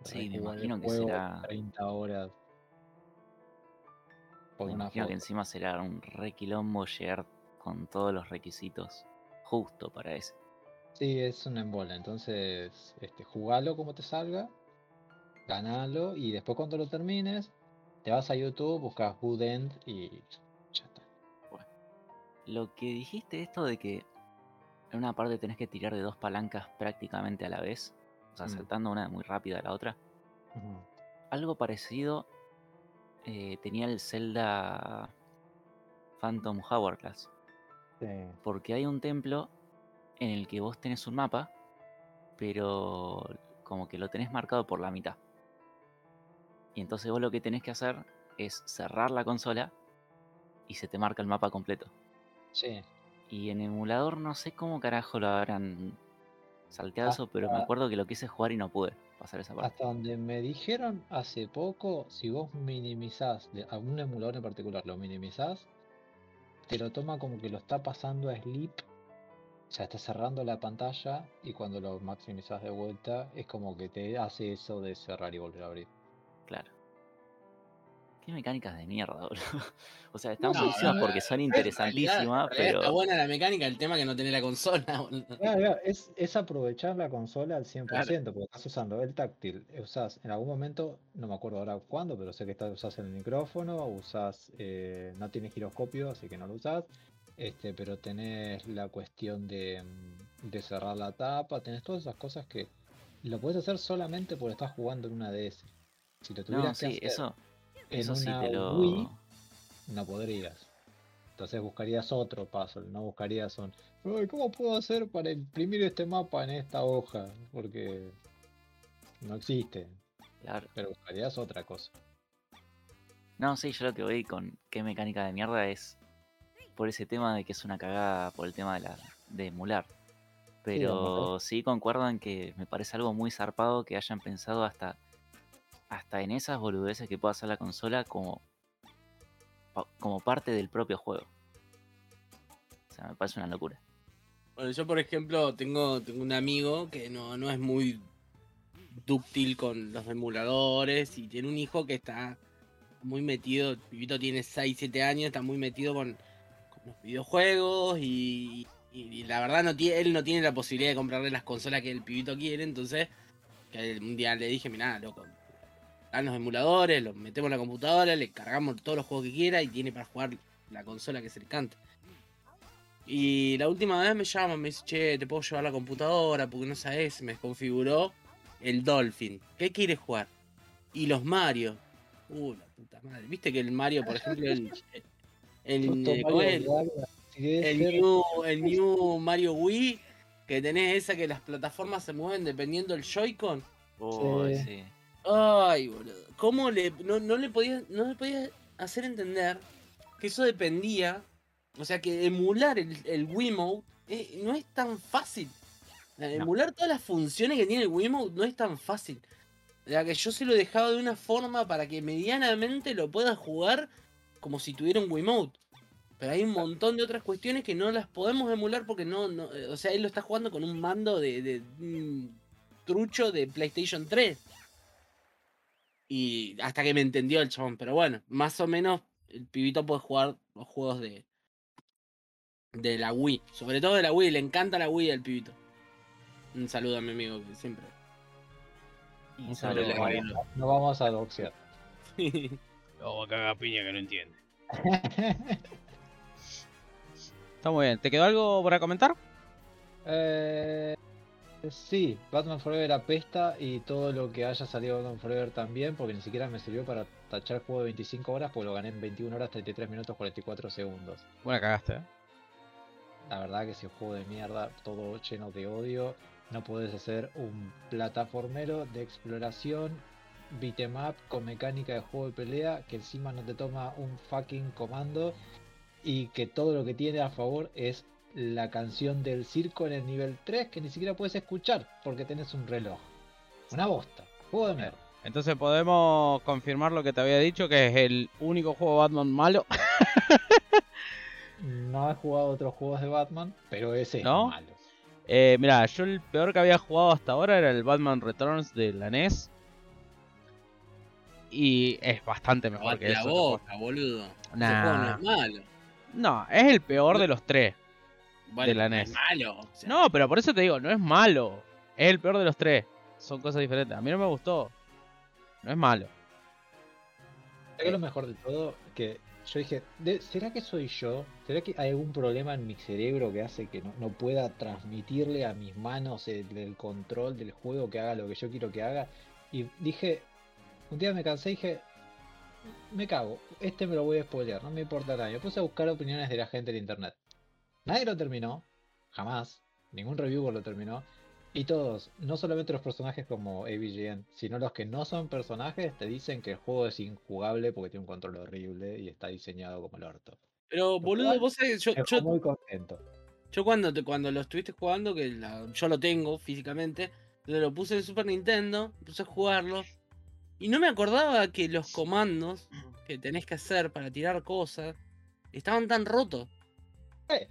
Sí, 0.02 0.28
me 0.28 0.38
imagino 0.38 0.80
que 0.80 0.90
será. 0.90 1.40
30 1.46 1.86
horas. 1.86 2.32
me 4.58 4.72
imagino 4.72 5.06
que 5.06 5.12
encima 5.12 5.44
será 5.44 5.80
un 5.80 6.02
requilombo 6.02 6.86
llegar 6.86 7.24
con 7.60 7.86
todos 7.86 8.12
los 8.12 8.28
requisitos 8.28 9.06
justo 9.44 9.90
para 9.90 10.16
ese. 10.16 10.39
Sí, 11.00 11.18
es 11.18 11.46
un 11.46 11.56
embola. 11.56 11.96
Entonces, 11.96 12.94
este, 13.00 13.24
jugalo 13.24 13.74
como 13.74 13.94
te 13.94 14.02
salga, 14.02 14.50
ganalo 15.48 16.14
y 16.14 16.30
después 16.30 16.56
cuando 16.56 16.76
lo 16.76 16.88
termines, 16.88 17.50
te 18.04 18.10
vas 18.10 18.30
a 18.30 18.34
YouTube, 18.34 18.82
buscas 18.82 19.18
Good 19.18 19.40
End 19.40 19.72
y 19.86 20.10
ya 20.10 20.84
está. 20.84 21.02
Bueno, 21.50 21.66
lo 22.44 22.74
que 22.74 22.84
dijiste 22.84 23.40
esto 23.40 23.64
de 23.64 23.78
que 23.78 24.04
en 24.92 24.98
una 24.98 25.14
parte 25.14 25.38
tenés 25.38 25.56
que 25.56 25.66
tirar 25.66 25.94
de 25.94 26.02
dos 26.02 26.16
palancas 26.18 26.68
prácticamente 26.78 27.46
a 27.46 27.48
la 27.48 27.62
vez, 27.62 27.94
o 28.34 28.36
sea, 28.36 28.44
mm. 28.44 28.50
saltando 28.50 28.90
una 28.90 29.08
muy 29.08 29.22
rápida 29.22 29.60
a 29.60 29.62
la 29.62 29.72
otra. 29.72 29.96
Algo 31.30 31.54
parecido 31.54 32.26
eh, 33.24 33.56
tenía 33.62 33.86
el 33.86 34.00
Zelda 34.00 35.08
Phantom 36.20 36.60
Hourglass. 36.70 37.30
Sí. 38.00 38.06
Porque 38.42 38.74
hay 38.74 38.84
un 38.84 39.00
templo 39.00 39.48
en 40.20 40.30
el 40.30 40.46
que 40.46 40.60
vos 40.60 40.78
tenés 40.78 41.06
un 41.06 41.16
mapa, 41.16 41.50
pero 42.36 43.28
como 43.64 43.88
que 43.88 43.98
lo 43.98 44.08
tenés 44.08 44.30
marcado 44.30 44.66
por 44.66 44.80
la 44.80 44.90
mitad. 44.90 45.16
Y 46.74 46.82
entonces 46.82 47.10
vos 47.10 47.20
lo 47.20 47.30
que 47.30 47.40
tenés 47.40 47.62
que 47.62 47.70
hacer 47.70 47.96
es 48.38 48.62
cerrar 48.66 49.10
la 49.10 49.24
consola 49.24 49.72
y 50.68 50.74
se 50.74 50.86
te 50.86 50.98
marca 50.98 51.22
el 51.22 51.28
mapa 51.28 51.50
completo. 51.50 51.86
Sí. 52.52 52.80
Y 53.28 53.50
en 53.50 53.60
emulador 53.60 54.18
no 54.18 54.34
sé 54.34 54.52
cómo 54.52 54.78
carajo 54.78 55.18
lo 55.18 55.28
habrán 55.28 55.96
salteado 56.68 57.10
eso, 57.10 57.26
pero 57.26 57.50
me 57.50 57.58
acuerdo 57.58 57.88
que 57.88 57.96
lo 57.96 58.06
quise 58.06 58.28
jugar 58.28 58.52
y 58.52 58.56
no 58.56 58.68
pude 58.68 58.92
pasar 59.18 59.40
esa 59.40 59.54
parte. 59.54 59.68
Hasta 59.68 59.84
donde 59.84 60.16
me 60.16 60.40
dijeron 60.40 61.04
hace 61.10 61.48
poco, 61.48 62.06
si 62.08 62.30
vos 62.30 62.52
minimizás, 62.54 63.52
de 63.52 63.64
algún 63.70 63.98
emulador 63.98 64.36
en 64.36 64.42
particular, 64.42 64.84
lo 64.86 64.96
minimizás, 64.96 65.66
te 66.68 66.78
lo 66.78 66.90
toma 66.92 67.18
como 67.18 67.40
que 67.40 67.50
lo 67.50 67.58
está 67.58 67.82
pasando 67.82 68.30
a 68.30 68.36
sleep 68.36 68.72
o 69.70 69.72
sea, 69.72 69.84
estás 69.84 70.02
cerrando 70.02 70.42
la 70.42 70.58
pantalla 70.58 71.30
y 71.44 71.52
cuando 71.52 71.80
lo 71.80 72.00
maximizas 72.00 72.60
de 72.60 72.70
vuelta 72.70 73.30
es 73.36 73.46
como 73.46 73.76
que 73.76 73.88
te 73.88 74.18
hace 74.18 74.52
eso 74.52 74.80
de 74.80 74.96
cerrar 74.96 75.32
y 75.32 75.38
volver 75.38 75.62
a 75.62 75.66
abrir. 75.66 75.88
Claro. 76.44 76.72
Qué 78.20 78.32
mecánicas 78.32 78.76
de 78.76 78.84
mierda, 78.84 79.14
boludo. 79.28 79.64
O 80.12 80.18
sea, 80.18 80.32
están 80.32 80.50
No, 80.52 80.58
buenísimas 80.58 80.96
no, 80.96 81.00
porque 81.00 81.20
son 81.20 81.40
interesantísimas, 81.40 82.50
realidad 82.50 82.50
pero. 82.56 82.78
Está 82.80 82.90
buena 82.90 83.14
la 83.16 83.28
mecánica, 83.28 83.64
el 83.66 83.78
tema 83.78 83.96
que 83.96 84.04
no 84.04 84.16
tenés 84.16 84.32
la 84.32 84.40
consola. 84.40 84.84
Claro, 85.40 85.58
claro, 85.58 85.78
es, 85.84 86.12
es 86.16 86.34
aprovechar 86.36 86.96
la 86.96 87.08
consola 87.08 87.56
al 87.56 87.64
100%, 87.64 88.24
porque 88.24 88.44
estás 88.44 88.66
usando 88.66 89.00
el 89.02 89.14
táctil, 89.14 89.64
usás 89.80 90.20
en 90.24 90.32
algún 90.32 90.48
momento, 90.48 90.98
no 91.14 91.28
me 91.28 91.34
acuerdo 91.36 91.58
ahora 91.58 91.78
cuándo, 91.78 92.18
pero 92.18 92.32
sé 92.32 92.44
que 92.44 92.50
estás, 92.52 92.72
usás 92.72 92.98
el 92.98 93.06
micrófono, 93.06 93.86
usás, 93.86 94.52
eh, 94.58 95.14
no 95.16 95.30
tienes 95.30 95.54
giroscopio, 95.54 96.10
así 96.10 96.28
que 96.28 96.36
no 96.36 96.48
lo 96.48 96.54
usás, 96.54 96.84
este, 97.40 97.72
pero 97.72 97.98
tenés 97.98 98.66
la 98.66 98.88
cuestión 98.88 99.48
de, 99.48 99.82
de 100.42 100.60
cerrar 100.62 100.94
la 100.96 101.12
tapa, 101.12 101.62
tenés 101.62 101.82
todas 101.82 102.02
esas 102.02 102.16
cosas 102.16 102.44
que 102.46 102.68
lo 103.22 103.38
puedes 103.40 103.56
hacer 103.56 103.78
solamente 103.78 104.36
porque 104.36 104.52
estás 104.52 104.72
jugando 104.72 105.08
en 105.08 105.14
una 105.14 105.32
DS. 105.32 105.64
Si 106.20 106.34
lo 106.34 106.42
No, 106.42 106.44
tuvieras 106.44 106.78
que 106.78 106.86
sí, 106.86 106.92
hacer 106.98 107.04
eso. 107.10 107.34
en 107.88 108.00
Eso 108.00 108.14
sí 108.14 108.28
una 108.28 108.40
te 108.40 108.52
lo. 108.52 108.78
Wii, 108.78 109.08
no 109.88 110.04
podrías. 110.04 110.66
Entonces 111.30 111.62
buscarías 111.62 112.12
otro 112.12 112.44
puzzle, 112.44 112.88
no 112.88 113.00
buscarías 113.00 113.56
un. 113.56 113.72
"Ay, 114.04 114.26
¿Cómo 114.26 114.52
puedo 114.52 114.76
hacer 114.76 115.08
para 115.08 115.30
imprimir 115.30 115.82
este 115.82 116.04
mapa 116.04 116.44
en 116.44 116.50
esta 116.50 116.84
hoja? 116.84 117.32
Porque 117.52 118.10
no 119.22 119.34
existe, 119.36 119.86
Claro. 120.42 120.68
pero 120.74 120.90
buscarías 120.90 121.38
otra 121.38 121.64
cosa. 121.64 121.90
No, 123.38 123.56
sí, 123.56 123.72
yo 123.72 123.86
lo 123.86 123.94
que 123.94 124.02
voy 124.02 124.24
con 124.24 124.58
qué 124.68 124.82
mecánica 124.82 125.24
de 125.24 125.32
mierda 125.32 125.66
es 125.68 125.96
por 126.80 126.88
ese 126.88 127.04
tema 127.04 127.36
de 127.36 127.44
que 127.44 127.52
es 127.52 127.62
una 127.66 127.76
cagada 127.76 128.30
por 128.30 128.46
el 128.46 128.54
tema 128.54 128.72
de 128.72 128.80
la 128.80 128.96
de 129.28 129.48
emular. 129.48 129.84
Pero 130.64 131.38
sí 131.38 131.62
concuerdo 131.62 132.08
en 132.08 132.18
que 132.18 132.54
me 132.56 132.64
parece 132.64 132.96
algo 132.96 133.12
muy 133.12 133.30
zarpado 133.30 133.84
que 133.84 133.98
hayan 133.98 134.18
pensado 134.18 134.64
hasta 134.64 134.96
hasta 135.90 136.22
en 136.22 136.30
esas 136.30 136.58
boludeces 136.58 137.06
que 137.06 137.18
puede 137.18 137.32
hacer 137.32 137.50
la 137.50 137.58
consola 137.58 138.04
como 138.04 138.40
como 139.98 140.20
parte 140.20 140.52
del 140.52 140.70
propio 140.70 140.96
juego. 140.96 141.26
O 142.88 142.94
sea, 142.94 143.08
me 143.08 143.14
parece 143.14 143.40
una 143.40 143.46
locura. 143.46 143.78
Bueno, 144.54 144.70
yo 144.70 144.86
por 144.86 144.98
ejemplo 144.98 145.54
tengo, 145.54 146.02
tengo 146.02 146.22
un 146.22 146.32
amigo 146.32 146.88
que 146.88 147.10
no, 147.10 147.36
no 147.36 147.50
es 147.50 147.58
muy 147.58 148.00
dúctil 149.04 149.58
con 149.58 149.92
los 149.92 150.06
emuladores 150.06 151.18
y 151.18 151.28
tiene 151.28 151.46
un 151.46 151.58
hijo 151.58 151.84
que 151.84 151.96
está 151.96 152.38
muy 153.02 153.20
metido, 153.20 153.72
el 153.72 153.76
pibito 153.76 154.18
tiene 154.18 154.42
6, 154.42 154.76
7 154.78 155.02
años, 155.02 155.26
está 155.26 155.42
muy 155.42 155.58
metido 155.58 155.92
con 155.92 156.16
los 156.84 156.94
videojuegos 157.02 157.98
y, 158.00 158.66
y- 158.92 159.00
y 159.20 159.24
la 159.24 159.40
verdad 159.40 159.62
no 159.62 159.76
tiene, 159.76 160.00
él 160.00 160.12
no 160.12 160.24
tiene 160.24 160.42
la 160.42 160.52
posibilidad 160.52 160.90
de 160.90 160.96
comprarle 160.96 161.30
las 161.30 161.42
consolas 161.42 161.82
que 161.82 161.90
el 161.90 162.02
pibito 162.02 162.36
quiere, 162.36 162.62
entonces 162.64 163.08
que 163.72 163.98
un 163.98 164.16
día 164.16 164.34
le 164.34 164.46
dije, 164.48 164.68
mirá, 164.68 164.98
loco, 164.98 165.24
dan 166.12 166.24
los 166.24 166.34
emuladores, 166.34 167.02
los 167.02 167.14
metemos 167.14 167.46
en 167.46 167.52
la 167.52 167.58
computadora, 167.58 168.16
le 168.16 168.30
cargamos 168.30 168.82
todos 168.82 168.96
los 168.96 169.06
juegos 169.06 169.26
que 169.26 169.32
quiera 169.32 169.62
y 169.62 169.68
tiene 169.68 169.92
para 169.92 170.04
jugar 170.06 170.30
la 170.70 170.82
consola 170.84 171.22
que 171.22 171.28
se 171.30 171.40
le 171.40 171.46
cante. 171.46 171.76
Y 173.06 173.56
la 173.58 173.68
última 173.68 174.00
vez 174.02 174.14
me 174.14 174.24
llama, 174.24 174.56
me 174.56 174.68
dice, 174.68 174.82
che, 174.84 175.18
te 175.18 175.26
puedo 175.26 175.42
llevar 175.42 175.64
la 175.64 175.72
computadora 175.72 176.46
porque 176.48 176.66
no 176.66 176.74
sabes, 176.74 177.14
se 177.14 177.24
me 177.24 177.32
desconfiguró 177.32 178.12
el 178.60 178.84
Dolphin. 178.84 179.40
¿Qué 179.58 179.72
quieres 179.72 179.98
jugar? 179.98 180.28
Y 180.92 181.06
los 181.06 181.24
Mario. 181.24 181.76
Uh, 182.28 182.54
la 182.54 182.64
puta 182.66 183.00
madre. 183.02 183.26
Viste 183.26 183.52
que 183.52 183.60
el 183.60 183.72
Mario, 183.72 184.04
por 184.04 184.16
ejemplo, 184.16 184.46
el, 184.50 184.72
el, 185.64 186.06
eh, 187.36 187.70
el, 187.70 187.78
new, 187.78 188.22
el 188.44 188.62
new 188.62 189.18
Mario 189.18 189.52
Wii, 189.54 190.00
que 190.46 190.60
tenés 190.60 190.96
esa 190.96 191.16
que 191.16 191.28
las 191.28 191.40
plataformas 191.40 192.04
se 192.04 192.12
mueven 192.12 192.44
dependiendo 192.44 192.94
del 192.94 193.04
Joy-Con. 193.04 193.62
Uy, 193.98 194.56
Sí. 194.56 194.64
sí. 194.64 194.84
Ay, 195.24 195.88
boludo. 195.88 196.14
¿Cómo 196.36 196.70
le, 196.70 196.90
no, 197.04 197.20
no 197.20 197.36
le 197.36 197.50
podías, 197.50 197.88
no 197.90 198.08
le 198.08 198.14
podías 198.14 198.50
hacer 198.78 199.04
entender 199.04 199.58
que 200.18 200.28
eso 200.28 200.42
dependía? 200.42 201.22
O 201.78 201.84
sea, 201.84 202.00
que 202.00 202.24
emular 202.26 202.78
el, 202.78 202.96
el 203.04 203.24
Wiimote 203.26 203.84
eh, 204.08 204.40
no 204.42 204.54
es 204.54 204.64
tan 204.74 204.98
fácil. 204.98 205.48
Emular 206.18 206.72
todas 206.72 206.88
las 206.88 207.02
funciones 207.02 207.56
que 207.58 207.66
tiene 207.66 207.84
el 207.84 207.88
Wiimote 207.88 208.34
no 208.34 208.44
es 208.44 208.54
tan 208.56 208.78
fácil. 208.78 209.20
O 209.86 209.88
sea, 209.88 210.04
que 210.04 210.14
yo 210.14 210.32
se 210.32 210.44
lo 210.44 210.52
he 210.52 210.58
dejado 210.58 210.92
de 210.92 211.00
una 211.00 211.16
forma 211.16 211.66
para 211.66 211.86
que 211.86 212.02
medianamente 212.02 212.94
lo 212.94 213.10
pueda 213.10 213.34
jugar 213.36 213.88
como 214.40 214.58
si 214.58 214.74
tuviera 214.74 215.00
un 215.00 215.10
Wiimote. 215.10 215.58
Pero 216.18 216.32
hay 216.32 216.42
un 216.42 216.50
montón 216.50 216.96
de 216.96 217.02
otras 217.02 217.22
cuestiones 217.22 217.64
que 217.64 217.74
no 217.74 217.90
las 217.90 218.06
podemos 218.06 218.52
emular 218.52 218.84
porque 218.84 219.06
no, 219.06 219.28
no 219.28 219.54
eh, 219.54 219.68
o 219.68 219.76
sea, 219.76 219.92
él 219.92 220.02
lo 220.02 220.08
está 220.08 220.20
jugando 220.20 220.50
con 220.50 220.64
un 220.64 220.78
mando 220.78 221.18
de, 221.18 221.40
de 221.40 221.62
un 221.78 222.38
trucho 222.84 223.32
de 223.32 223.46
PlayStation 223.46 224.06
3. 224.06 224.38
Y 226.08 226.56
hasta 226.60 226.82
que 226.82 226.92
me 226.92 227.00
entendió 227.00 227.40
el 227.40 227.48
chabón. 227.48 227.76
Pero 227.78 227.94
bueno, 227.94 228.20
más 228.28 228.60
o 228.60 228.66
menos 228.66 229.00
el 229.28 229.46
pibito 229.46 229.86
puede 229.86 230.00
jugar 230.00 230.36
los 230.54 230.66
juegos 230.68 231.00
de, 231.00 231.24
de 232.72 232.98
la 232.98 233.12
Wii. 233.12 233.40
Sobre 233.52 233.80
todo 233.80 233.94
de 233.94 234.02
la 234.02 234.12
Wii, 234.12 234.30
le 234.30 234.40
encanta 234.40 234.78
la 234.78 234.90
Wii 234.90 235.10
al 235.12 235.22
pibito. 235.22 235.52
Un 236.54 236.68
saludo 236.68 236.98
a 236.98 237.00
mi 237.00 237.12
amigo 237.12 237.40
que 237.46 237.54
siempre. 237.54 237.86
Un 239.38 239.56
saludo, 239.56 239.94
Marino. 239.96 240.34
No 240.56 240.66
vamos 240.66 241.00
a 241.00 241.10
doxear. 241.10 241.52
Luego 243.00 243.26
caga 243.26 243.54
piña 243.54 243.82
que 243.82 243.92
no 243.92 243.98
entiende. 243.98 244.36
Está 247.56 247.70
muy 247.70 247.86
bien. 247.86 247.98
¿Te 247.98 248.10
quedó 248.10 248.24
algo 248.24 248.62
para 248.62 248.78
comentar? 248.78 249.14
Eh, 250.06 250.96
sí, 251.68 252.18
Batman 252.30 252.60
Forever 252.60 252.92
apesta 252.92 253.56
y 253.58 253.80
todo 253.80 254.12
lo 254.12 254.32
que 254.32 254.44
haya 254.44 254.66
salido 254.66 254.96
de 254.96 255.02
Batman 255.02 255.20
Forever 255.20 255.50
también, 255.50 255.96
porque 255.96 256.14
ni 256.14 256.20
siquiera 256.20 256.48
me 256.48 256.58
sirvió 256.58 256.84
para 256.84 257.04
tachar 257.30 257.58
el 257.58 257.62
juego 257.64 257.80
de 257.80 257.86
25 257.86 258.32
horas, 258.32 258.50
porque 258.52 258.66
lo 258.66 258.74
gané 258.74 258.88
en 258.88 259.00
21 259.00 259.34
horas 259.36 259.50
33 259.50 259.90
minutos 259.90 260.16
44 260.16 260.70
segundos. 260.70 261.20
Bueno, 261.44 261.60
cagaste, 261.60 261.94
¿eh? 261.94 262.00
La 263.28 263.38
verdad 263.38 263.66
que 263.66 263.74
si 263.74 263.86
es 263.86 263.92
un 263.92 263.98
juego 263.98 264.14
de 264.14 264.24
mierda, 264.24 264.70
todo 264.82 265.20
lleno 265.22 265.52
de 265.52 265.66
odio, 265.66 266.16
no 266.50 266.64
puedes 266.64 266.92
hacer 266.92 267.30
un 267.36 267.72
plataformero 267.88 268.86
de 268.86 269.02
exploración, 269.02 269.92
beat'em 270.60 270.96
up 270.96 271.14
con 271.28 271.44
mecánica 271.44 271.94
de 271.94 272.00
juego 272.00 272.26
de 272.26 272.32
pelea, 272.32 272.82
que 272.88 272.96
encima 272.96 273.32
no 273.32 273.42
te 273.42 273.54
toma 273.54 273.92
un 273.96 274.18
fucking 274.28 274.70
comando 274.72 275.34
y 276.02 276.28
que 276.28 276.46
todo 276.46 276.74
lo 276.74 276.84
que 276.84 276.94
tiene 276.94 277.20
a 277.20 277.30
favor 277.30 277.70
es 277.74 278.04
la 278.34 278.70
canción 278.70 279.22
del 279.22 279.44
circo 279.44 279.86
en 279.86 279.92
el 279.92 280.06
nivel 280.06 280.38
3 280.44 280.68
que 280.68 280.80
ni 280.80 280.88
siquiera 280.88 281.14
puedes 281.14 281.34
escuchar 281.34 281.88
porque 282.04 282.24
tenés 282.24 282.54
un 282.54 282.66
reloj. 282.66 282.98
Una 283.72 283.86
bosta. 283.86 284.24
Juego 284.50 284.68
de 284.68 284.74
mierda. 284.74 284.98
Entonces 285.22 285.54
podemos 285.56 286.40
confirmar 286.42 286.92
lo 286.92 287.02
que 287.02 287.12
te 287.12 287.20
había 287.20 287.38
dicho, 287.38 287.68
que 287.68 287.88
es 287.88 287.96
el 287.96 288.30
único 288.40 288.74
juego 288.74 288.98
Batman 288.98 289.30
malo. 289.30 289.66
No 291.62 292.10
he 292.10 292.14
jugado 292.14 292.48
otros 292.48 292.74
juegos 292.74 293.00
de 293.00 293.08
Batman, 293.08 293.54
pero 293.68 293.94
ese 293.94 294.18
es 294.18 294.24
¿No? 294.24 294.48
malo. 294.48 294.68
Eh, 295.26 295.56
mira, 295.60 295.84
yo 295.86 296.04
el 296.04 296.20
peor 296.20 296.52
que 296.52 296.58
había 296.58 296.78
jugado 296.78 297.12
hasta 297.12 297.32
ahora 297.32 297.58
era 297.58 297.70
el 297.70 297.84
Batman 297.84 298.20
Returns 298.20 298.74
de 298.74 298.92
la 298.92 299.10
NES. 299.10 299.50
Y 301.50 301.98
es 302.00 302.24
bastante 302.24 302.70
mejor 302.70 302.98
que 302.98 303.08
la 303.08 303.20
eso. 303.20 303.28
boca, 303.28 303.76
boludo. 303.76 304.24
Ese 304.24 304.56
Nah. 304.56 304.82
juego 304.82 304.98
no 304.98 305.10
es 305.16 305.20
malo. 305.22 305.62
No, 306.14 306.46
es 306.50 306.64
el 306.64 306.80
peor 306.80 307.18
de 307.18 307.28
los 307.28 307.42
tres. 307.42 307.74
Bueno, 308.52 308.68
De 308.68 308.74
la 308.74 308.88
no 308.88 308.96
es 308.96 309.08
NES. 309.10 309.14
malo. 309.30 309.60
o 309.60 309.68
sea, 309.72 309.88
No, 309.88 310.10
pero 310.10 310.28
por 310.28 310.38
eso 310.38 310.52
te 310.54 310.60
digo, 310.60 310.80
no 310.80 310.90
es 310.90 310.98
malo. 310.98 311.62
Es 311.96 312.08
el 312.10 312.18
peor 312.20 312.38
de 312.38 312.44
los 312.44 312.56
tres. 312.56 312.84
Son 313.18 313.40
cosas 313.40 313.60
diferentes. 313.60 313.96
A 313.96 314.00
mí 314.00 314.10
no 314.10 314.18
me 314.18 314.26
gustó. 314.26 314.70
No 315.62 315.70
es 315.70 315.76
malo. 315.76 316.06
¿Sabes 316.06 317.78
qué 317.78 317.86
es 317.86 317.92
lo 317.92 317.98
mejor 317.98 318.26
de 318.26 318.34
todo? 318.34 318.74
Que 318.94 319.20
yo 319.46 319.58
dije, 319.58 319.82
"De- 319.98 320.20
¿será 320.20 320.52
que 320.52 320.60
soy 320.60 320.86
yo? 320.88 321.24
¿Será 321.46 321.60
que 321.60 321.74
hay 321.78 321.90
algún 321.90 322.12
problema 322.12 322.54
en 322.54 322.66
mi 322.66 322.74
cerebro 322.74 323.32
que 323.32 323.42
hace 323.42 323.66
que 323.68 323.82
no, 323.82 323.92
no 323.98 324.08
pueda 324.10 324.48
transmitirle 324.50 325.44
a 325.46 325.54
mis 325.54 325.76
manos 325.76 326.28
el, 326.28 326.56
el 326.56 326.76
control 326.76 327.36
del 327.36 327.52
juego 327.52 327.88
que 327.90 328.00
haga 328.00 328.14
lo 328.14 328.28
que 328.28 328.34
yo 328.34 328.50
quiero 328.50 328.70
que 328.70 328.82
haga? 328.82 329.08
Y 329.52 329.66
dije, 329.80 330.22
un 330.90 330.98
día 330.98 331.12
me 331.14 331.24
cansé 331.24 331.50
y 331.50 331.54
dije, 331.56 331.80
me 332.92 333.06
cago, 333.06 333.38
este 333.60 333.86
me 333.86 333.94
lo 333.94 334.04
voy 334.04 334.18
a 334.18 334.24
spoilear, 334.24 334.62
no 334.62 334.70
me 334.70 334.82
importa 334.82 335.16
nada. 335.16 335.30
Me 335.30 335.40
puse 335.40 335.60
a 335.60 335.62
buscar 335.62 335.88
opiniones 335.88 336.28
de 336.28 336.36
la 336.36 336.46
gente 336.46 336.70
en 336.70 336.78
internet. 336.78 337.14
Nadie 337.84 338.04
lo 338.04 338.16
terminó, 338.16 338.64
jamás, 339.10 339.62
ningún 339.92 340.18
reviewer 340.18 340.52
lo 340.52 340.62
terminó. 340.62 341.02
Y 341.52 341.64
todos, 341.64 342.10
no 342.18 342.36
solamente 342.36 342.72
los 342.72 342.82
personajes 342.82 343.26
como 343.26 343.64
AVGN, 343.64 344.24
sino 344.34 344.58
los 344.60 344.70
que 344.72 344.86
no 344.86 345.04
son 345.04 345.28
personajes, 345.28 345.96
te 345.98 346.06
dicen 346.06 346.42
que 346.42 346.52
el 346.52 346.56
juego 346.58 346.86
es 346.86 347.00
injugable 347.00 347.72
porque 347.72 347.90
tiene 347.90 348.02
un 348.02 348.06
control 348.06 348.36
horrible 348.36 348.98
y 349.00 349.08
está 349.08 349.28
diseñado 349.28 349.82
como 349.82 349.96
el 349.96 350.04
orto. 350.04 350.38
Pero, 350.68 351.00
boludo, 351.00 351.38
vos 351.40 351.54
sabés, 351.54 351.80
yo, 351.82 351.92
yo, 352.08 352.22
muy 352.22 352.38
contento. 352.38 353.00
yo 353.50 353.64
cuando, 353.64 353.92
te- 353.92 354.04
cuando 354.04 354.30
lo 354.30 354.40
estuviste 354.42 354.70
jugando, 354.72 355.12
que 355.12 355.26
la- 355.28 355.66
yo 355.72 355.88
lo 355.88 355.98
tengo 355.98 356.38
físicamente, 356.38 357.10
lo 357.46 357.74
puse 357.74 357.96
en 357.96 358.04
Super 358.04 358.26
Nintendo, 358.26 358.92
puse 359.04 359.22
a 359.22 359.24
jugarlo, 359.26 359.82
y 360.60 360.68
no 360.68 360.78
me 360.78 360.86
acordaba 360.88 361.50
que 361.50 361.68
los 361.68 361.90
comandos 361.90 362.68
que 363.06 363.18
tenés 363.18 363.44
que 363.46 363.54
hacer 363.54 363.90
para 363.90 364.10
tirar 364.12 364.44
cosas 364.44 364.94
estaban 365.52 365.88
tan 365.88 366.04
rotos. 366.04 366.48
Eh. 367.28 367.48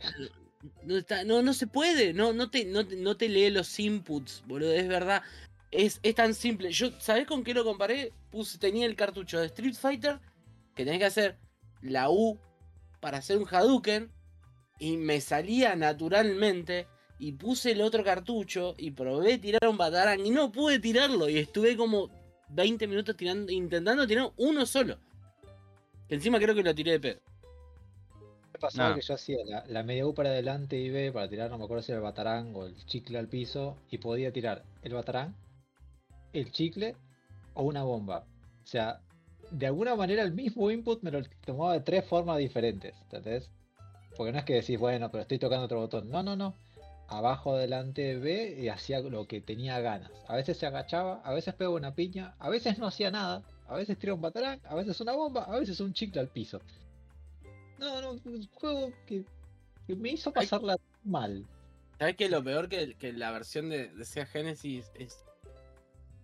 No, 0.84 0.98
está- 0.98 1.23
no, 1.23 1.41
no 1.41 1.53
se 1.53 1.68
puede, 1.68 2.14
no, 2.14 2.34
no, 2.34 2.49
te, 2.49 2.65
no, 2.65 2.84
no 2.84 3.18
te 3.18 3.30
lee 3.30 3.49
los 3.49 3.80
inputs, 3.80 4.44
boludo, 4.45 4.73
es 4.73 4.88
verdad. 4.88 5.23
Es, 5.72 5.99
es 6.03 6.15
tan 6.15 6.34
simple. 6.34 6.72
Yo, 6.72 6.91
¿sabés 6.99 7.26
con 7.26 7.44
qué 7.44 7.53
lo 7.53 7.64
comparé? 7.64 8.11
Puse, 8.30 8.57
tenía 8.57 8.86
el 8.86 8.95
cartucho 8.95 9.40
de 9.40 9.48
Street 9.48 9.76
Fighter, 9.76 10.19
que 10.76 10.84
tenés 10.84 10.99
que 10.99 11.06
hacer 11.06 11.38
la 11.81 12.10
U 12.10 12.38
para 12.99 13.19
hacer 13.19 13.38
un 13.38 13.48
Hadouken, 13.49 14.11
y 14.80 14.98
me 14.98 15.22
salía 15.22 15.76
naturalmente. 15.76 16.88
Y 17.22 17.34
puse 17.34 17.72
el 17.72 17.81
otro 17.81 18.03
cartucho 18.03 18.76
y 18.77 18.91
probé 18.91 19.38
tirar 19.38 19.68
un 19.68 19.77
Batarang 19.77 20.26
y 20.26 20.30
no 20.30 20.52
pude 20.52 20.80
tirarlo. 20.80 21.30
Y 21.30 21.38
estuve 21.38 21.76
como 21.76 22.10
20 22.49 22.88
minutos 22.88 23.15
tirando, 23.15 23.51
intentando 23.51 24.05
tirar 24.07 24.31
uno 24.38 24.65
solo. 24.65 24.97
Que 26.07 26.15
encima 26.15 26.39
creo 26.39 26.55
que 26.55 26.63
lo 26.63 26.73
tiré 26.73 26.93
de 26.93 26.99
pedo. 26.99 27.19
Me 28.53 28.59
pasaba 28.59 28.89
No. 28.89 28.95
que 28.95 29.01
yo 29.01 29.13
hacía 29.13 29.38
la, 29.45 29.63
la 29.67 29.84
media 29.84 30.07
U 30.07 30.13
para 30.13 30.30
adelante 30.30 30.77
y 30.77 30.89
B 30.89 31.11
para 31.11 31.30
tirar, 31.30 31.49
no 31.49 31.57
me 31.57 31.65
acuerdo 31.65 31.84
si 31.84 31.91
era 31.91 31.99
el 31.99 32.03
batarán 32.03 32.51
o 32.55 32.65
el 32.65 32.76
chicle 32.85 33.17
al 33.19 33.27
piso, 33.27 33.77
y 33.91 33.99
podía 33.99 34.31
tirar 34.34 34.63
el 34.81 34.93
batarán, 34.93 35.35
el 36.34 36.51
chicle 36.51 36.95
o 37.53 37.63
una 37.63 37.84
bomba. 37.84 38.26
O 38.63 38.67
sea, 38.67 39.01
de 39.51 39.67
alguna 39.67 39.95
manera 39.95 40.23
el 40.23 40.34
mismo 40.34 40.69
input 40.71 41.01
me 41.03 41.11
lo 41.11 41.21
tomaba 41.45 41.73
de 41.73 41.81
tres 41.81 42.05
formas 42.05 42.38
diferentes, 42.38 42.95
¿entendés? 43.03 43.49
Porque 44.17 44.31
no 44.31 44.39
es 44.39 44.45
que 44.45 44.55
decís, 44.55 44.77
bueno, 44.80 45.09
pero 45.11 45.21
estoy 45.21 45.39
tocando 45.39 45.65
otro 45.65 45.80
botón. 45.80 46.09
No, 46.09 46.21
no, 46.23 46.35
no. 46.35 46.53
Abajo, 47.10 47.53
adelante, 47.56 48.18
B 48.18 48.56
y 48.60 48.69
hacía 48.69 48.99
lo 49.02 49.27
que 49.27 49.41
tenía 49.41 49.80
ganas. 49.80 50.11
A 50.27 50.36
veces 50.36 50.57
se 50.57 50.65
agachaba, 50.68 51.22
a 51.23 51.34
veces 51.34 51.53
pegaba 51.56 51.76
una 51.76 51.95
piña, 51.95 52.36
a 52.40 52.49
veces 52.49 52.77
no 52.77 52.88
hacía 52.88 53.10
nada, 53.10 53.44
a 53.68 53.76
veces 53.76 53.98
tiraba 53.98 54.15
un 54.15 54.22
batarán, 54.22 54.61
a 54.65 54.76
veces 54.76 54.99
una 55.02 55.14
bomba, 55.14 55.44
a 55.44 55.57
veces 55.60 55.80
un 55.80 55.94
chicle 55.94 56.22
al 56.22 56.27
piso. 56.30 56.61
No, 57.80 58.02
no, 58.02 58.11
un 58.11 58.48
juego 58.53 58.91
que, 59.07 59.23
que 59.88 59.95
me 59.95 60.10
hizo 60.10 60.30
Ay. 60.36 60.45
pasarla 60.45 60.77
mal. 61.03 61.45
¿Sabes 61.98 62.15
qué? 62.15 62.30
Lo 62.30 62.44
peor 62.44 62.69
que, 62.69 62.94
que 62.95 63.11
la 63.11 63.31
versión 63.31 63.69
de, 63.69 63.88
de 63.90 64.06
Sega 64.06 64.26
Genesis 64.27 64.91
es 64.95 65.26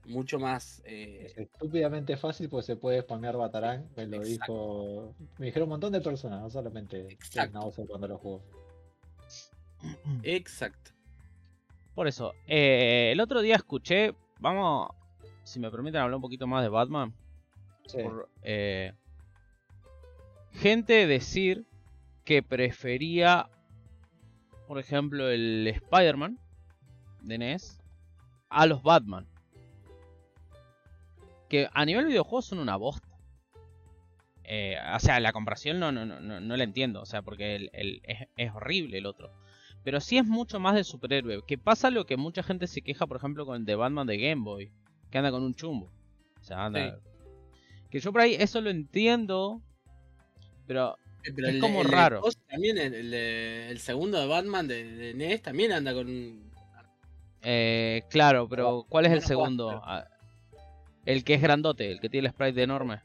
mucho 0.05 0.37
más. 0.37 0.81
eh, 0.85 1.23
Es 1.25 1.37
estúpidamente 1.37 2.15
fácil 2.15 2.47
pues 2.47 2.65
se 2.65 2.75
puede 2.75 3.01
spamear 3.01 3.37
Batarán, 3.37 3.89
me 3.95 4.05
lo 4.05 4.17
Exacto. 4.23 4.53
dijo. 4.53 5.15
Me 5.39 5.47
dijeron 5.47 5.67
un 5.67 5.71
montón 5.71 5.93
de 5.93 6.01
personas, 6.01 6.41
no 6.41 6.49
solamente 6.49 7.07
Exacto. 7.09 7.51
Schnauzer 7.59 7.87
cuando 7.87 8.07
lo 8.07 8.17
jugó. 8.19 8.43
Exacto. 10.23 10.91
Por 11.93 12.07
eso, 12.07 12.33
eh, 12.47 13.09
el 13.13 13.19
otro 13.21 13.41
día 13.41 13.55
escuché, 13.55 14.13
vamos, 14.39 14.89
si 15.43 15.59
me 15.59 15.71
permiten 15.71 16.01
hablar 16.01 16.15
un 16.15 16.21
poquito 16.21 16.45
más 16.47 16.61
de 16.63 16.69
Batman, 16.69 17.13
Sí. 17.87 17.97
por, 18.01 18.29
eh, 18.41 18.93
gente 20.53 21.05
decir 21.07 21.65
que 22.23 22.41
prefería, 22.41 23.49
por 24.67 24.79
ejemplo, 24.79 25.29
el 25.29 25.67
Spider-Man 25.67 26.39
de 27.21 27.37
NES 27.37 27.79
a 28.49 28.65
los 28.65 28.81
Batman. 28.81 29.27
Que 31.49 31.69
a 31.71 31.85
nivel 31.85 32.07
videojuego 32.07 32.41
son 32.41 32.59
una 32.59 32.75
bosta. 32.75 33.07
Eh, 34.43 34.77
o 34.95 34.99
sea, 34.99 35.19
la 35.19 35.31
comparación 35.33 35.79
no, 35.79 35.91
no, 35.91 36.05
no, 36.05 36.19
no, 36.19 36.39
no 36.39 36.57
la 36.57 36.63
entiendo. 36.63 37.01
O 37.01 37.05
sea, 37.05 37.21
porque 37.21 37.55
el, 37.55 37.69
el- 37.73 38.01
es, 38.03 38.27
es 38.35 38.51
horrible 38.53 38.97
el 38.97 39.05
otro. 39.05 39.31
Pero 39.85 40.01
sí 40.01 40.17
es 40.17 40.25
mucho 40.25 40.59
más 40.59 40.75
de 40.75 40.83
superhéroe. 40.83 41.43
Que 41.47 41.57
pasa 41.57 41.89
lo 41.91 42.05
que 42.05 42.17
mucha 42.17 42.43
gente 42.43 42.67
se 42.67 42.81
queja, 42.81 43.05
por 43.07 43.15
ejemplo, 43.17 43.45
con 43.45 43.55
el 43.55 43.65
de 43.65 43.75
Batman 43.75 44.05
de 44.07 44.17
Game 44.17 44.41
Boy. 44.43 44.71
Que 45.11 45.19
anda 45.19 45.31
con 45.31 45.43
un 45.43 45.53
chumbo. 45.55 45.89
O 46.41 46.43
sea, 46.43 46.65
anda. 46.65 46.99
Que 47.89 47.99
yo 48.01 48.11
por 48.11 48.21
ahí 48.21 48.35
eso 48.37 48.59
lo 48.61 48.69
entiendo. 48.71 49.61
Pero 50.67 50.97
Pero 51.23 51.47
Es 51.47 51.53
el, 51.55 51.61
como 51.61 51.81
el 51.83 51.87
de 51.87 51.93
raro. 51.93 52.21
Cos 52.21 52.35
también, 52.49 52.77
el, 52.79 52.93
el 52.95 53.11
de- 53.11 53.69
el 53.69 53.79
segundo 53.79 54.19
de 54.19 54.27
Batman 54.27 54.67
de, 54.67 54.83
de 54.83 55.13
NES 55.13 55.41
también 55.43 55.71
anda 55.71 55.93
con 55.93 56.07
un. 56.09 56.51
Eh, 57.43 58.01
claro, 58.09 58.49
pero 58.49 58.85
¿cuál 58.89 59.05
es 59.05 59.11
el 59.11 59.21
segundo? 59.21 59.81
Ah, 59.85 60.07
El 61.05 61.23
que 61.23 61.35
es 61.35 61.41
grandote, 61.41 61.91
el 61.91 61.99
que 61.99 62.09
tiene 62.09 62.27
el 62.27 62.33
sprite 62.33 62.63
enorme. 62.63 63.01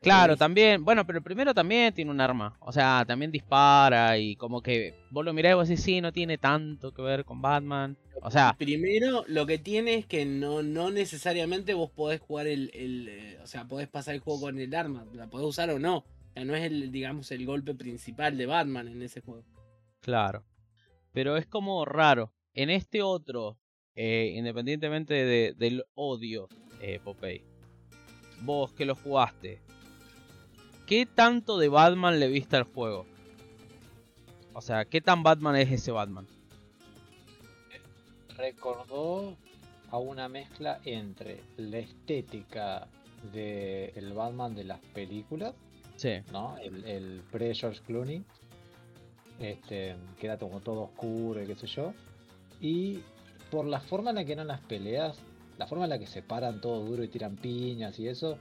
Claro, 0.00 0.32
Sí. 0.32 0.38
también, 0.38 0.82
bueno, 0.84 1.06
pero 1.06 1.18
el 1.18 1.22
primero 1.24 1.52
también 1.52 1.92
tiene 1.92 2.10
un 2.10 2.20
arma. 2.22 2.56
O 2.60 2.72
sea, 2.72 3.04
también 3.06 3.30
dispara 3.30 4.16
y 4.16 4.34
como 4.36 4.62
que 4.62 4.94
vos 5.10 5.24
lo 5.24 5.32
mirás 5.34 5.52
y 5.52 5.54
vos 5.56 5.68
decís, 5.68 5.84
sí, 5.84 6.00
no 6.00 6.10
tiene 6.10 6.38
tanto 6.38 6.92
que 6.94 7.02
ver 7.02 7.24
con 7.26 7.42
Batman. 7.42 7.98
O 8.22 8.30
sea, 8.30 8.54
Primero, 8.58 9.24
lo 9.28 9.44
que 9.46 9.58
tiene 9.58 9.94
es 9.94 10.06
que 10.06 10.24
no, 10.24 10.62
no 10.62 10.90
necesariamente 10.90 11.74
vos 11.74 11.90
podés 11.90 12.20
jugar 12.20 12.46
el, 12.46 12.70
el, 12.74 13.08
eh, 13.08 13.38
O 13.42 13.46
sea, 13.46 13.66
podés 13.66 13.88
pasar 13.88 14.14
el 14.14 14.20
juego 14.20 14.40
con 14.40 14.58
el 14.58 14.74
arma. 14.74 15.04
La 15.12 15.26
podés 15.28 15.46
usar 15.46 15.68
o 15.70 15.78
no. 15.78 15.98
O 15.98 16.04
sea, 16.34 16.44
no 16.46 16.54
es 16.54 16.64
el, 16.64 16.90
digamos, 16.92 17.30
el 17.30 17.44
golpe 17.44 17.74
principal 17.74 18.38
de 18.38 18.46
Batman 18.46 18.88
en 18.88 19.02
ese 19.02 19.20
juego. 19.20 19.44
claro. 20.00 20.44
Pero 21.12 21.36
es 21.36 21.44
como 21.44 21.84
raro. 21.84 22.32
En 22.54 22.70
este 22.70 23.02
otro, 23.02 23.58
eh, 23.96 24.32
independientemente 24.36 25.12
de- 25.12 25.54
del 25.58 25.84
odio, 25.94 26.48
eh, 26.80 27.00
Popeye, 27.02 27.44
vos 28.42 28.72
que 28.72 28.84
lo 28.84 28.94
jugaste, 28.94 29.60
¿qué 30.90 31.06
tanto 31.06 31.56
de 31.56 31.68
Batman 31.68 32.18
le 32.18 32.26
viste 32.26 32.56
al 32.56 32.64
juego? 32.64 33.06
O 34.52 34.60
sea, 34.60 34.84
¿qué 34.84 35.00
tan 35.00 35.22
Batman 35.22 35.54
es 35.54 35.70
ese 35.70 35.92
Batman? 35.92 36.26
Recordó 38.36 39.36
a 39.90 39.98
una 39.98 40.28
mezcla 40.28 40.80
entre 40.84 41.40
la 41.56 41.78
estética 41.78 42.88
del 43.32 44.12
Batman 44.12 44.54
de 44.54 44.64
las 44.64 44.80
películas, 44.92 45.54
Sí. 45.96 46.14
¿no? 46.32 46.56
El, 46.58 46.84
el 46.86 47.22
pre-George 47.30 47.80
Clooney, 47.86 48.24
este, 49.38 49.94
que 50.18 50.26
era 50.26 50.38
como 50.38 50.60
todo 50.60 50.82
oscuro 50.82 51.40
y 51.42 51.46
qué 51.46 51.54
sé 51.54 51.66
yo. 51.68 51.92
Y 52.60 53.00
por 53.50 53.66
la 53.66 53.80
forma 53.80 54.10
en 54.10 54.16
la 54.16 54.24
que 54.24 54.32
eran 54.32 54.48
las 54.48 54.60
peleas, 54.60 55.18
la 55.58 55.66
forma 55.66 55.84
en 55.84 55.90
la 55.90 55.98
que 56.00 56.06
se 56.06 56.22
paran 56.22 56.60
todo 56.60 56.84
duro 56.84 57.04
y 57.04 57.08
tiran 57.08 57.36
piñas 57.36 57.98
y 58.00 58.08
eso, 58.08 58.38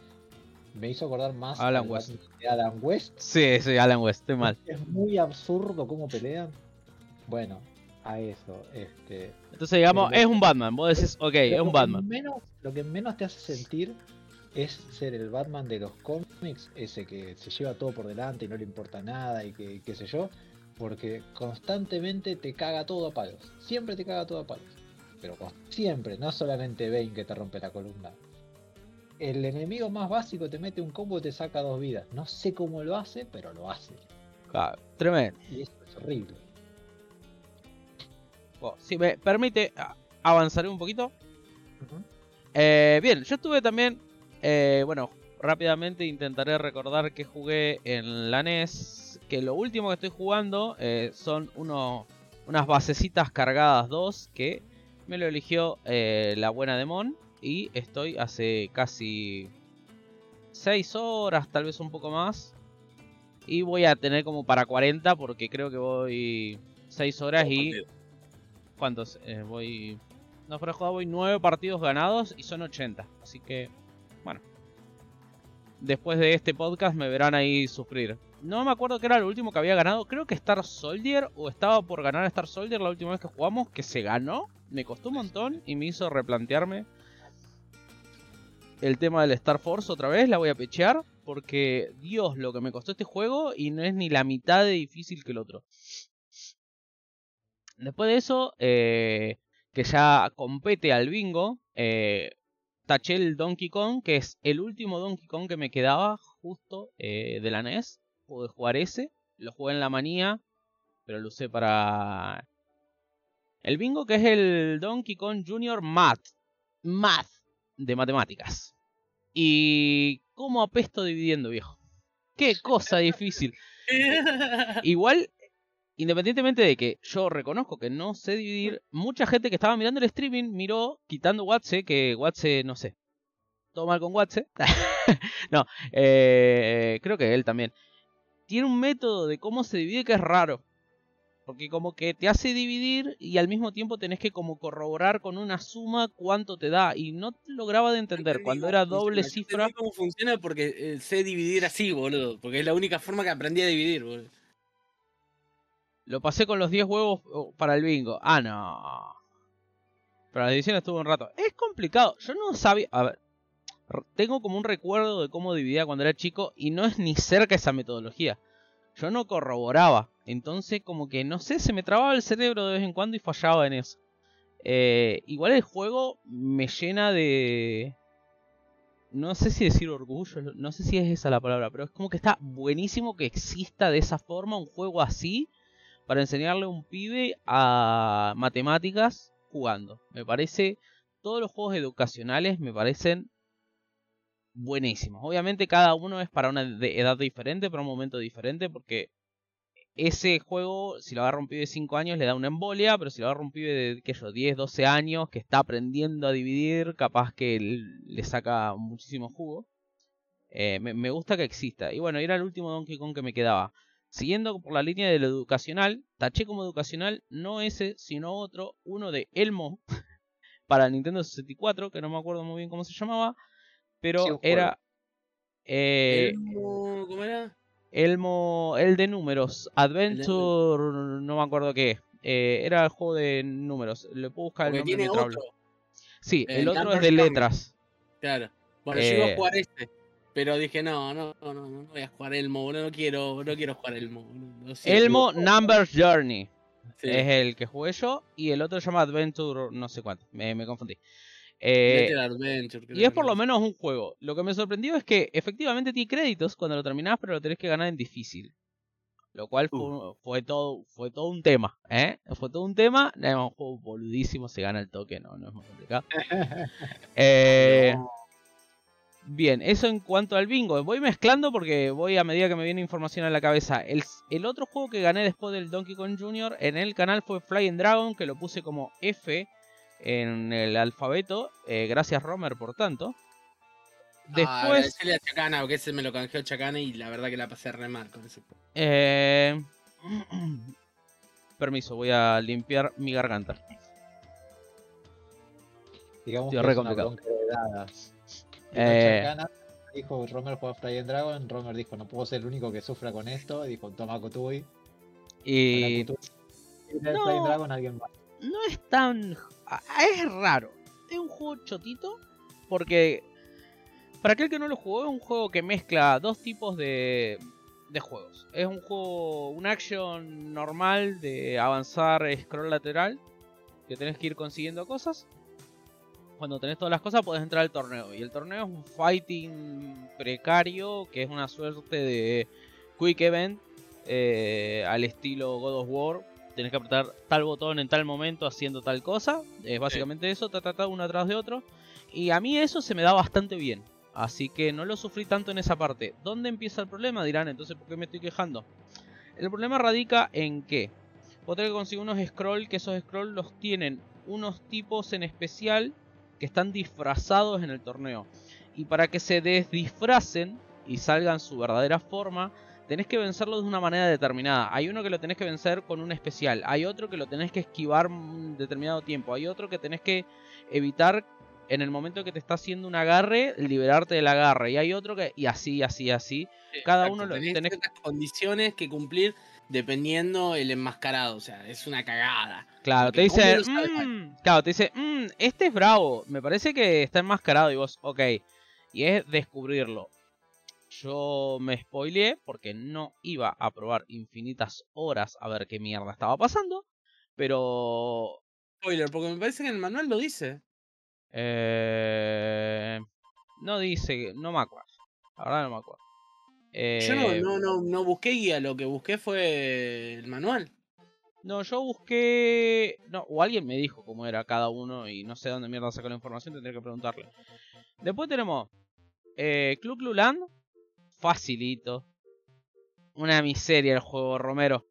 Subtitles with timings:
[0.80, 2.12] me hizo acordar más Alan al West.
[2.40, 3.14] De Adam West.
[3.18, 4.58] Sí, sí, Alan West, estoy mal.
[4.66, 6.50] Es muy absurdo cómo pelean.
[7.28, 7.60] Bueno,
[8.04, 9.34] a eso, este.
[9.52, 10.76] Entonces, digamos, es un Batman.
[10.76, 12.08] Vos decís, ok, es un Batman.
[12.08, 13.94] Menos, lo que menos te hace sentir
[14.56, 18.48] es ser el Batman de los cómics, ese que se lleva todo por delante y
[18.48, 20.30] no le importa nada y que qué sé yo,
[20.78, 23.52] porque constantemente te caga todo a palos.
[23.60, 24.66] Siempre te caga todo a palos.
[25.22, 25.36] Pero
[25.70, 28.12] siempre, no solamente Bane que te rompe la columna.
[29.20, 32.06] El enemigo más básico te mete un combo y te saca dos vidas.
[32.14, 33.94] No sé cómo lo hace, pero lo hace.
[34.54, 35.38] Ah, tremendo.
[35.52, 36.36] Y eso es horrible.
[38.62, 41.12] Oh, si me permite, a- avanzaré un poquito.
[42.54, 44.00] Eh, bien, yo estuve también,
[44.42, 45.10] eh, bueno,
[45.42, 49.20] rápidamente intentaré recordar que jugué en la NES.
[49.30, 54.62] Que lo último que estoy jugando eh, son unas basecitas cargadas 2 que
[55.08, 57.16] me lo eligió la buena Demon.
[57.42, 59.50] Y estoy hace casi
[60.52, 62.54] 6 horas, tal vez un poco más.
[63.48, 66.60] Y voy a tener como para 40 porque creo que voy
[66.90, 67.72] 6 horas y...
[68.78, 69.20] ¿Cuántos?
[69.26, 70.00] Eh, voy.
[70.48, 73.06] No, fuera joda, voy 9 partidos ganados y son 80.
[73.22, 73.70] Así que,
[74.24, 74.40] bueno.
[75.82, 78.18] Después de este podcast me verán ahí sufrir.
[78.42, 80.06] No me acuerdo qué era lo último que había ganado.
[80.06, 83.70] Creo que Star Soldier o estaba por ganar Star Soldier la última vez que jugamos.
[83.70, 84.48] Que se ganó.
[84.70, 86.86] Me costó un montón y me hizo replantearme
[88.82, 90.30] el tema del Star Force otra vez.
[90.30, 91.04] La voy a pechear.
[91.24, 94.72] Porque, Dios, lo que me costó este juego y no es ni la mitad de
[94.72, 95.64] difícil que el otro.
[97.78, 99.38] Después de eso, eh,
[99.74, 102.32] que ya compete al bingo, eh,
[102.86, 107.40] taché el Donkey Kong, que es el último Donkey Kong que me quedaba justo eh,
[107.42, 108.02] de la NES.
[108.26, 110.42] Pude jugar ese, lo jugué en la manía,
[111.06, 112.48] pero lo usé para
[113.62, 116.20] el bingo, que es el Donkey Kong Junior Matt.
[116.82, 117.39] math,
[117.80, 118.76] de matemáticas.
[119.34, 121.78] Y cómo apesto dividiendo, viejo.
[122.36, 123.54] Qué cosa difícil.
[124.84, 125.30] Igual,
[125.96, 130.06] independientemente de que yo reconozco que no sé dividir, mucha gente que estaba mirando el
[130.06, 132.96] streaming miró quitando Watse, que Watse, no sé.
[133.74, 134.48] Todo mal con Watse.
[135.52, 137.72] no, eh, creo que él también.
[138.46, 140.64] Tiene un método de cómo se divide que es raro.
[141.50, 145.36] Porque como que te hace dividir y al mismo tiempo tenés que como corroborar con
[145.36, 146.96] una suma cuánto te da.
[146.96, 148.44] Y no lograba de entender.
[148.44, 149.68] Cuando era doble cifra...
[149.68, 152.40] No cómo funciona porque eh, sé dividir así, boludo.
[152.40, 154.30] Porque es la única forma que aprendí a dividir, boludo.
[156.06, 158.20] Lo pasé con los 10 huevos oh, para el bingo.
[158.22, 159.16] Ah, no.
[160.32, 161.32] Pero la división estuvo un rato.
[161.36, 162.16] Es complicado.
[162.20, 162.88] Yo no sabía...
[162.92, 163.20] A ver.
[164.14, 167.56] Tengo como un recuerdo de cómo dividía cuando era chico y no es ni cerca
[167.56, 168.38] esa metodología.
[169.00, 170.10] Yo no corroboraba.
[170.26, 173.20] Entonces como que no sé, se me trababa el cerebro de vez en cuando y
[173.20, 173.98] fallaba en eso.
[174.64, 177.96] Eh, igual el juego me llena de...
[179.12, 182.10] No sé si decir orgullo, no sé si es esa la palabra, pero es como
[182.10, 185.50] que está buenísimo que exista de esa forma un juego así
[186.06, 190.00] para enseñarle a un pibe a matemáticas jugando.
[190.12, 190.78] Me parece,
[191.22, 193.32] todos los juegos educacionales me parecen
[194.54, 195.22] buenísimos.
[195.24, 199.10] Obviamente cada uno es para una edad diferente, para un momento diferente, porque
[199.96, 203.10] ese juego, si lo agarra un pibe de 5 años, le da una embolia, pero
[203.10, 206.32] si lo agarra un pibe de, qué yo, 10, 12 años, que está aprendiendo a
[206.32, 209.68] dividir, capaz que le saca muchísimo jugo.
[210.50, 211.94] Eh, me, gusta que exista.
[211.94, 213.72] Y bueno, era el último Donkey Kong que me quedaba.
[214.10, 219.30] Siguiendo por la línea de educacional, taché como educacional no ese, sino otro, uno de
[219.34, 219.80] Elmo,
[220.68, 223.36] para Nintendo 64, que no me acuerdo muy bien cómo se llamaba,
[224.02, 224.80] pero era...
[225.66, 227.56] Eh, Elmo, ¿Cómo era?
[227.92, 232.00] Elmo, el de números, Adventure, no me acuerdo qué.
[232.22, 234.08] Eh, era el juego de números.
[234.14, 235.40] Le puedo buscar el nombre tiene otro.
[236.22, 237.74] Sí, el, otro es de letras.
[238.20, 238.50] Claro.
[238.84, 239.90] Bueno, yo iba a eh, jugar este.
[240.34, 243.76] Pero dije, no, no, no, no, no voy a jugar Elmo, no quiero, no quiero
[243.76, 244.28] jugar Elmo.
[244.86, 246.48] Elmo Number Journey.
[247.02, 248.24] Es el que jugué yo.
[248.36, 250.28] Y el otro se llama Adventure, no sé cuánto.
[250.32, 250.98] Me, me confundí.
[251.62, 252.10] Eh,
[252.90, 254.16] y es por lo menos un juego.
[254.20, 257.58] Lo que me sorprendió es que efectivamente tiene créditos cuando lo terminás, pero lo tenés
[257.58, 258.54] que ganar en difícil.
[259.34, 262.18] Lo cual fue, todo, fue todo un tema, ¿eh?
[262.34, 263.12] Fue todo un tema.
[263.16, 266.04] Es un juego boludísimo, se gana el toque, no, no es muy complicado.
[267.16, 267.96] Eh,
[269.26, 270.84] bien, eso en cuanto al bingo.
[270.84, 273.82] Voy mezclando porque voy a medida que me viene información a la cabeza.
[273.82, 276.58] El, el otro juego que gané después del Donkey Kong Jr.
[276.60, 279.48] en el canal fue Flying Dragon, que lo puse como F
[280.00, 281.52] en el alfabeto.
[281.68, 283.14] Eh, gracias Romer por tanto.
[283.16, 284.96] Ah, Después.
[285.04, 287.72] Ah, a Chacana, porque ese me lo canjeó Chacana y la verdad que la pasé
[287.72, 288.42] re mal con ese
[288.76, 289.62] eh...
[291.58, 293.56] Permiso, voy a limpiar mi garganta.
[296.26, 297.16] Digamos que re complicado.
[298.72, 299.22] Eh...
[299.24, 299.50] Chacana
[299.94, 301.50] dijo Romer juega Fly Dragon.
[301.50, 303.64] Romer dijo: No puedo ser el único que sufra con esto.
[303.64, 304.64] Dijo: Toma Kotui.
[305.44, 306.06] Y.
[307.02, 308.10] No, Dragon, alguien más.
[308.42, 309.36] no es tan
[310.02, 310.72] es raro.
[311.10, 312.18] Es un juego chotito
[312.68, 313.24] porque
[314.22, 317.40] para aquel que no lo jugó es un juego que mezcla dos tipos de,
[317.90, 318.48] de juegos.
[318.54, 323.20] Es un juego, un action normal de avanzar scroll lateral,
[323.88, 325.26] que tenés que ir consiguiendo cosas.
[326.38, 328.14] Cuando tenés todas las cosas podés entrar al torneo.
[328.14, 332.48] Y el torneo es un fighting precario, que es una suerte de
[332.98, 333.60] quick event
[334.06, 336.29] eh, al estilo God of War,
[336.60, 339.44] Tienes que apretar tal botón en tal momento haciendo tal cosa.
[339.64, 341.64] Es básicamente eso, ta, ta, uno atrás de otro.
[342.12, 343.82] Y a mí eso se me da bastante bien.
[344.14, 346.16] Así que no lo sufrí tanto en esa parte.
[346.22, 347.24] ¿Dónde empieza el problema?
[347.24, 348.66] Dirán, entonces, ¿por qué me estoy quejando?
[349.38, 350.92] El problema radica en que
[351.46, 355.94] vos tenés que conseguir unos scroll, que esos scroll los tienen unos tipos en especial
[356.42, 358.26] que están disfrazados en el torneo.
[358.76, 362.52] Y para que se desdisfracen y salgan su verdadera forma,
[362.90, 364.68] tenés que vencerlo de una manera determinada.
[364.74, 367.52] Hay uno que lo tenés que vencer con un especial, hay otro que lo tenés
[367.52, 370.26] que esquivar un determinado tiempo, hay otro que tenés que
[370.72, 371.24] evitar
[371.70, 375.16] en el momento que te está haciendo un agarre, liberarte del agarre, y hay otro
[375.16, 376.48] que y así, así, así.
[376.84, 379.36] Cada uno lo tenés, tenés condiciones que cumplir
[379.70, 382.66] dependiendo el enmascarado, o sea, es una cagada.
[382.82, 387.20] Claro, te dice, mm", claro, te dice, mm, este es bravo, me parece que está
[387.20, 388.20] enmascarado y vos, ok,
[388.94, 390.10] y es descubrirlo.
[390.90, 396.36] Yo me spoileé porque no iba a probar infinitas horas a ver qué mierda estaba
[396.38, 396.86] pasando.
[397.36, 398.40] Pero.
[398.82, 400.62] Spoiler, porque me parece que en el manual lo dice.
[401.32, 403.00] Eh...
[403.62, 404.88] No dice, no me acuerdo.
[405.38, 406.04] La verdad no me acuerdo.
[406.72, 410.72] Yo no, eh, no, no, no busqué guía, lo que busqué fue el manual.
[411.44, 412.98] No, yo busqué.
[413.10, 416.10] No, o alguien me dijo cómo era cada uno y no sé dónde mierda sacó
[416.10, 417.28] la información, tendría que preguntarle.
[418.02, 418.70] Después tenemos
[419.36, 420.40] eh, Club Luland,
[421.20, 422.06] facilito.
[423.16, 424.86] Una miseria el juego, Romero.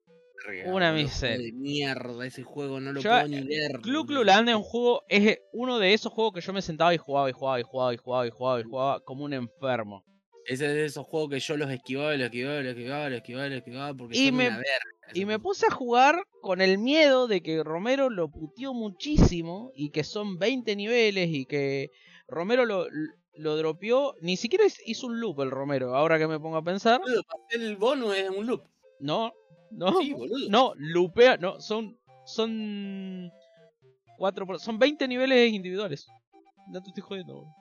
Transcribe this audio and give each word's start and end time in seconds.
Una 0.66 0.92
miseria. 0.92 1.38
de 1.38 1.52
mierda 1.52 2.24
ese 2.26 2.42
juego, 2.42 2.80
no 2.80 2.92
lo 2.92 3.00
Yo, 3.00 3.10
puedo 3.10 3.28
ni 3.28 3.42
ver. 3.42 3.78
Boludo. 3.80 4.14
Luland 4.14 4.48
es 4.48 4.54
un 4.54 4.62
juego, 4.62 5.02
es 5.08 5.38
uno 5.52 5.78
de 5.78 5.92
esos 5.92 6.12
juegos 6.12 6.32
que 6.34 6.40
yo 6.40 6.52
me 6.52 6.62
sentaba 6.62 6.94
y 6.94 6.96
jugaba 6.98 7.28
y 7.28 7.32
jugaba 7.32 7.60
y 7.60 7.64
jugaba 7.64 7.92
y 7.94 7.96
jugaba 7.98 8.26
y 8.26 8.30
jugaba 8.30 8.60
y 8.60 8.62
jugaba 8.64 9.00
como 9.00 9.24
un 9.24 9.32
enfermo. 9.34 10.04
Ese 10.46 10.64
es 10.66 10.72
de 10.74 10.84
esos 10.86 11.04
juegos 11.06 11.28
que 11.30 11.40
yo 11.40 11.56
los 11.58 11.70
esquivaba, 11.70 12.14
y 12.14 12.18
los 12.18 12.26
esquivaba, 12.26 12.60
y 12.60 12.62
los 12.62 12.70
esquivaba, 12.74 13.06
y 13.06 13.10
los 13.10 13.18
esquivaba, 13.18 13.48
los 13.48 13.58
esquivaba 13.58 13.94
porque 13.94 14.16
Y 14.16 14.26
son 14.28 14.36
me- 14.36 14.46
una 14.48 14.56
verga. 14.56 15.12
Y 15.12 15.24
me 15.26 15.38
puse 15.38 15.66
a 15.66 15.70
jugar 15.70 16.22
con 16.40 16.60
el 16.62 16.78
miedo 16.78 17.26
de 17.28 17.42
que 17.42 17.62
Romero 17.62 18.08
lo 18.08 18.30
puteó 18.30 18.72
muchísimo 18.74 19.72
y 19.74 19.90
que 19.90 20.04
son 20.04 20.38
20 20.38 20.76
niveles 20.76 21.28
y 21.30 21.44
que 21.46 21.90
Romero 22.28 22.64
lo, 22.64 22.86
lo 23.38 23.56
dropeó. 23.56 24.14
Ni 24.20 24.36
siquiera 24.36 24.64
hizo 24.86 25.06
un 25.06 25.20
loop 25.20 25.40
el 25.40 25.50
Romero, 25.50 25.94
ahora 25.96 26.18
que 26.18 26.26
me 26.26 26.38
pongo 26.40 26.56
a 26.56 26.62
pensar. 26.62 27.00
Boludo, 27.00 27.22
el 27.50 27.76
bonus 27.76 28.16
es 28.16 28.30
un 28.30 28.46
loop. 28.46 28.62
No, 29.00 29.32
no, 29.70 29.98
Sí, 30.00 30.12
boludo. 30.12 30.48
no, 30.50 30.72
loopea, 30.76 31.36
no, 31.36 31.60
son, 31.60 31.96
son, 32.26 33.30
cuatro, 34.16 34.46
por- 34.46 34.60
son 34.60 34.78
20 34.78 35.06
niveles 35.08 35.52
individuales. 35.52 36.06
No 36.70 36.82
te 36.82 36.88
estoy 36.90 37.02
jodiendo, 37.02 37.34
boludo. 37.34 37.54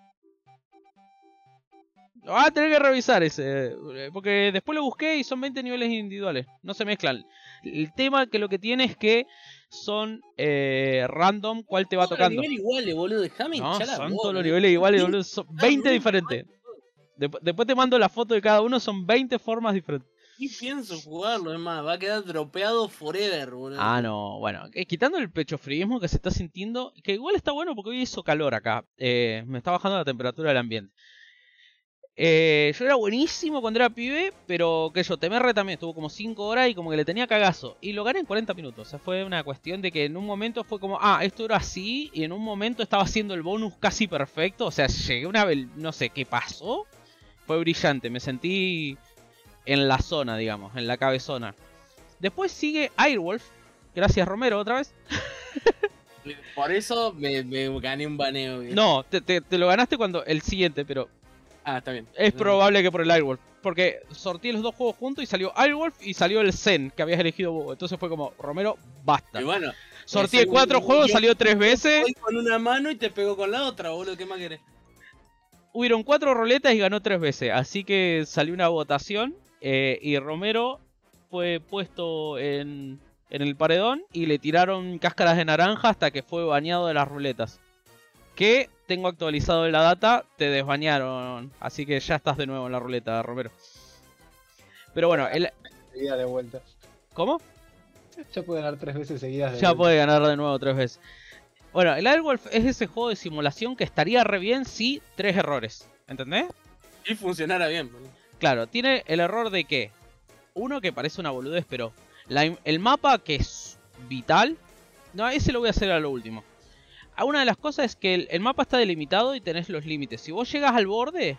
Vas 2.25 2.47
a 2.47 2.51
tener 2.51 2.71
que 2.71 2.79
revisar 2.79 3.23
ese, 3.23 3.67
eh, 3.95 4.09
porque 4.11 4.49
después 4.51 4.75
lo 4.75 4.83
busqué 4.83 5.15
y 5.17 5.23
son 5.23 5.39
20 5.39 5.63
niveles 5.63 5.89
individuales, 5.89 6.45
no 6.61 6.73
se 6.73 6.83
mezclan. 6.83 7.23
El 7.63 7.93
tema 7.93 8.27
que 8.27 8.39
lo 8.39 8.49
que 8.49 8.59
tiene 8.59 8.83
es 8.83 8.97
que 8.97 9.27
son 9.69 10.21
eh, 10.37 11.05
random 11.07 11.63
cuál 11.63 11.87
te 11.87 11.95
va 11.95 12.03
Todos 12.05 12.19
los 12.19 12.19
tocando. 12.19 12.41
niveles 12.41 12.59
iguales, 12.59 12.95
boludo. 12.95 13.21
Déjame 13.21 13.57
No, 13.59 13.73
hinchar 13.73 13.87
la 13.87 13.95
son 13.97 14.15
todos 14.15 14.33
los 14.33 14.43
niveles 14.43 14.71
iguales, 14.71 15.01
boludo, 15.01 15.23
son 15.23 15.45
ah, 15.49 15.53
20 15.61 15.79
boludo, 15.81 15.93
diferentes. 15.93 16.45
Después 17.41 17.67
te 17.67 17.73
mando 17.75 17.97
la 17.97 18.09
foto 18.09 18.33
de 18.35 18.41
cada 18.41 18.61
uno, 18.61 18.79
son 18.79 19.05
20 19.05 19.39
formas 19.39 19.73
diferentes. 19.73 20.07
Y 20.39 20.49
pienso 20.49 20.95
jugarlo, 21.01 21.51
es 21.51 21.59
más, 21.59 21.83
va 21.83 21.93
a 21.93 21.97
quedar 21.97 22.23
dropeado 22.23 22.87
forever, 22.89 23.49
boludo. 23.51 23.79
Ah, 23.81 24.03
no, 24.03 24.37
bueno, 24.37 24.65
eh, 24.73 24.85
quitando 24.85 25.17
el 25.17 25.31
pecho 25.31 25.57
fríismo 25.57 25.99
que 25.99 26.07
se 26.07 26.17
está 26.17 26.29
sintiendo, 26.29 26.93
que 27.03 27.13
igual 27.13 27.35
está 27.35 27.51
bueno 27.51 27.73
porque 27.75 27.89
hoy 27.89 28.01
hizo 28.01 28.21
calor 28.23 28.53
acá, 28.53 28.85
eh, 28.97 29.43
me 29.47 29.57
está 29.57 29.71
bajando 29.71 29.97
la 29.97 30.05
temperatura 30.05 30.49
del 30.49 30.57
ambiente. 30.59 30.93
Eh, 32.19 32.73
yo 32.77 32.85
era 32.85 32.95
buenísimo 32.95 33.61
cuando 33.61 33.79
era 33.79 33.91
pibe, 33.91 34.33
pero 34.47 34.89
que 34.91 35.03
yo, 35.03 35.17
TMR 35.17 35.53
también 35.53 35.75
estuvo 35.75 35.93
como 35.93 36.09
5 36.09 36.43
horas 36.45 36.67
y 36.67 36.73
como 36.73 36.89
que 36.89 36.97
le 36.97 37.05
tenía 37.05 37.27
cagazo. 37.27 37.77
Y 37.79 37.93
lo 37.93 38.03
gané 38.03 38.19
en 38.19 38.25
40 38.25 38.55
minutos. 38.55 38.87
O 38.87 38.89
sea, 38.89 38.97
fue 38.97 39.23
una 39.23 39.43
cuestión 39.43 39.81
de 39.83 39.91
que 39.91 40.05
en 40.05 40.17
un 40.17 40.25
momento 40.25 40.63
fue 40.63 40.79
como, 40.79 40.97
ah, 40.99 41.19
esto 41.23 41.45
era 41.45 41.57
así. 41.57 42.09
Y 42.13 42.23
en 42.23 42.31
un 42.31 42.41
momento 42.43 42.81
estaba 42.81 43.03
haciendo 43.03 43.35
el 43.35 43.43
bonus 43.43 43.73
casi 43.79 44.07
perfecto. 44.07 44.65
O 44.65 44.71
sea, 44.71 44.87
llegué 44.87 45.27
una. 45.27 45.45
vel- 45.45 45.69
No 45.75 45.91
sé 45.91 46.09
qué 46.09 46.25
pasó. 46.25 46.85
Fue 47.45 47.59
brillante. 47.59 48.09
Me 48.09 48.19
sentí 48.19 48.97
en 49.67 49.87
la 49.87 49.99
zona, 49.99 50.37
digamos, 50.37 50.75
en 50.75 50.87
la 50.87 50.97
cabezona. 50.97 51.53
Después 52.19 52.51
sigue 52.51 52.91
Airwolf. 52.97 53.43
Gracias, 53.95 54.27
Romero, 54.27 54.59
otra 54.59 54.77
vez. 54.77 54.91
Por 56.55 56.71
eso 56.71 57.13
me, 57.13 57.43
me 57.43 57.79
gané 57.79 58.05
un 58.07 58.17
baneo. 58.17 58.59
viejo. 58.59 58.75
No, 58.75 59.03
te, 59.03 59.21
te- 59.21 59.39
te 59.41 59.57
lo 59.57 59.67
ganaste 59.67 59.97
cuando 59.97 60.25
el 60.25 60.41
siguiente, 60.41 60.83
pero 60.83 61.07
Ah, 61.69 61.79
está 61.79 61.91
bien. 61.91 62.07
es 62.15 62.31
probable 62.31 62.81
que 62.81 62.89
por 62.91 63.01
el 63.01 63.11
Airwolf. 63.11 63.41
Porque 63.61 63.99
sorteé 64.11 64.53
los 64.53 64.61
dos 64.61 64.73
juegos 64.73 64.95
juntos 64.95 65.21
y 65.23 65.27
salió 65.27 65.51
Airwolf 65.59 65.95
y 66.01 66.13
salió 66.13 66.39
el 66.39 66.53
Zen 66.53 66.91
que 66.95 67.01
habías 67.01 67.19
elegido 67.19 67.51
vos. 67.51 67.73
Entonces 67.73 67.99
fue 67.99 68.07
como, 68.07 68.33
Romero, 68.39 68.77
basta. 69.03 69.41
Y 69.41 69.43
bueno, 69.43 69.73
ese 70.05 70.47
cuatro 70.47 70.79
un- 70.79 70.85
juegos, 70.85 71.11
salió 71.11 71.35
tres 71.35 71.57
veces. 71.57 72.03
voy 72.03 72.13
con 72.13 72.37
una 72.37 72.57
mano 72.57 72.89
y 72.89 72.95
te 72.95 73.09
pego 73.09 73.35
con 73.35 73.51
la 73.51 73.63
otra, 73.65 73.89
boludo. 73.89 74.15
¿Qué 74.15 74.25
más 74.25 74.37
querés? 74.37 74.61
Hubieron 75.73 76.03
cuatro 76.03 76.33
roletas 76.33 76.73
y 76.73 76.77
ganó 76.77 77.01
tres 77.01 77.19
veces. 77.19 77.51
Así 77.53 77.83
que 77.83 78.23
salió 78.25 78.53
una 78.53 78.69
votación. 78.69 79.35
eh, 79.59 79.99
y 80.01 80.17
Romero 80.19 80.79
fue 81.29 81.59
puesto 81.59 82.37
en, 82.39 82.99
en 83.29 83.41
el 83.41 83.55
paredón 83.57 84.03
y 84.13 84.27
le 84.27 84.39
tiraron 84.39 84.99
cáscaras 84.99 85.35
de 85.35 85.43
naranja 85.43 85.89
hasta 85.89 86.11
que 86.11 86.23
fue 86.23 86.45
bañado 86.45 86.87
de 86.87 86.93
las 86.93 87.07
ruletas. 87.07 87.59
Que 88.35 88.69
tengo 88.87 89.07
actualizado 89.07 89.67
la 89.67 89.81
data, 89.81 90.25
te 90.37 90.49
desbañaron. 90.49 91.51
Así 91.59 91.85
que 91.85 91.99
ya 91.99 92.15
estás 92.15 92.37
de 92.37 92.47
nuevo 92.47 92.65
en 92.65 92.71
la 92.71 92.79
ruleta, 92.79 93.21
Romero. 93.21 93.51
Pero 94.93 95.09
bueno, 95.09 95.27
el... 95.27 95.51
Seguida 95.93 96.17
de 96.17 96.25
vuelta. 96.25 96.61
¿cómo? 97.13 97.41
Ya 98.33 98.41
puede 98.43 98.61
ganar 98.61 98.79
tres 98.79 98.95
veces 98.95 99.19
seguidas 99.19 99.53
de 99.53 99.59
Ya 99.59 99.69
vuelta. 99.69 99.77
puede 99.77 99.97
ganar 99.97 100.25
de 100.25 100.37
nuevo 100.37 100.57
tres 100.57 100.75
veces. 100.75 100.99
Bueno, 101.73 101.93
el 101.95 102.07
Airwolf 102.07 102.47
es 102.51 102.65
ese 102.65 102.87
juego 102.87 103.09
de 103.09 103.15
simulación 103.15 103.75
que 103.75 103.83
estaría 103.83 104.23
re 104.23 104.39
bien 104.39 104.65
si 104.65 105.01
tres 105.15 105.35
errores. 105.35 105.87
¿Entendés? 106.07 106.45
Y 107.05 107.15
funcionara 107.15 107.67
bien, 107.67 107.91
boludo. 107.91 108.09
Claro, 108.39 108.67
tiene 108.67 109.03
el 109.07 109.19
error 109.19 109.49
de 109.49 109.65
que. 109.65 109.91
Uno 110.53 110.81
que 110.81 110.93
parece 110.93 111.21
una 111.21 111.29
boludez, 111.29 111.65
pero. 111.69 111.91
la 112.27 112.43
el 112.63 112.79
mapa 112.79 113.19
que 113.19 113.35
es 113.35 113.77
vital. 114.07 114.57
No, 115.13 115.27
ese 115.27 115.51
lo 115.51 115.59
voy 115.59 115.67
a 115.67 115.71
hacer 115.71 115.91
a 115.91 115.99
lo 115.99 116.09
último. 116.09 116.43
Ah, 117.17 117.25
Una 117.25 117.39
de 117.39 117.45
las 117.45 117.57
cosas 117.57 117.85
es 117.85 117.95
que 117.95 118.13
el, 118.13 118.27
el 118.31 118.39
mapa 118.39 118.61
está 118.61 118.77
delimitado 118.77 119.35
y 119.35 119.41
tenés 119.41 119.69
los 119.69 119.85
límites. 119.85 120.21
Si 120.21 120.31
vos 120.31 120.51
llegas 120.51 120.75
al 120.75 120.87
borde, 120.87 121.37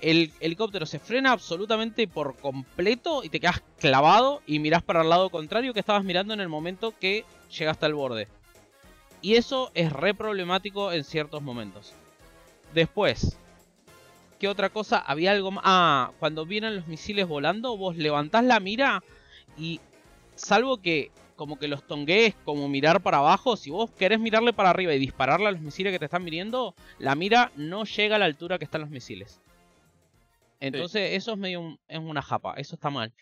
el 0.00 0.32
helicóptero 0.40 0.84
se 0.84 0.98
frena 0.98 1.32
absolutamente 1.32 2.06
por 2.06 2.36
completo 2.36 3.24
y 3.24 3.30
te 3.30 3.40
quedas 3.40 3.62
clavado 3.78 4.42
y 4.46 4.58
mirás 4.58 4.82
para 4.82 5.00
el 5.00 5.08
lado 5.08 5.30
contrario 5.30 5.72
que 5.72 5.80
estabas 5.80 6.04
mirando 6.04 6.34
en 6.34 6.40
el 6.40 6.48
momento 6.48 6.92
que 7.00 7.24
llegaste 7.58 7.86
al 7.86 7.94
borde. 7.94 8.28
Y 9.22 9.36
eso 9.36 9.70
es 9.74 9.90
re 9.90 10.12
problemático 10.12 10.92
en 10.92 11.04
ciertos 11.04 11.40
momentos. 11.40 11.94
Después, 12.74 13.38
¿qué 14.38 14.48
otra 14.48 14.68
cosa? 14.68 14.98
Había 14.98 15.30
algo 15.30 15.50
más. 15.52 15.64
Ah, 15.64 16.10
cuando 16.18 16.44
vienen 16.44 16.76
los 16.76 16.86
misiles 16.86 17.26
volando, 17.26 17.78
vos 17.78 17.96
levantás 17.96 18.44
la 18.44 18.60
mira 18.60 19.02
y 19.56 19.80
salvo 20.34 20.82
que 20.82 21.10
como 21.36 21.58
que 21.58 21.68
los 21.68 21.86
tonguees 21.86 22.34
como 22.44 22.68
mirar 22.68 23.02
para 23.02 23.18
abajo, 23.18 23.56
si 23.56 23.70
vos 23.70 23.90
querés 23.90 24.20
mirarle 24.20 24.52
para 24.52 24.70
arriba 24.70 24.94
y 24.94 24.98
dispararle 24.98 25.48
a 25.48 25.52
los 25.52 25.60
misiles 25.60 25.92
que 25.92 25.98
te 25.98 26.04
están 26.04 26.24
viniendo, 26.24 26.74
la 26.98 27.14
mira 27.14 27.52
no 27.56 27.84
llega 27.84 28.16
a 28.16 28.18
la 28.18 28.24
altura 28.24 28.58
que 28.58 28.64
están 28.64 28.82
los 28.82 28.90
misiles. 28.90 29.40
Entonces 30.60 31.14
eso 31.14 31.32
es 31.32 31.38
medio 31.38 31.78
una 31.90 32.22
japa, 32.22 32.54
eso 32.54 32.76
está 32.76 32.90
mal. 32.90 33.12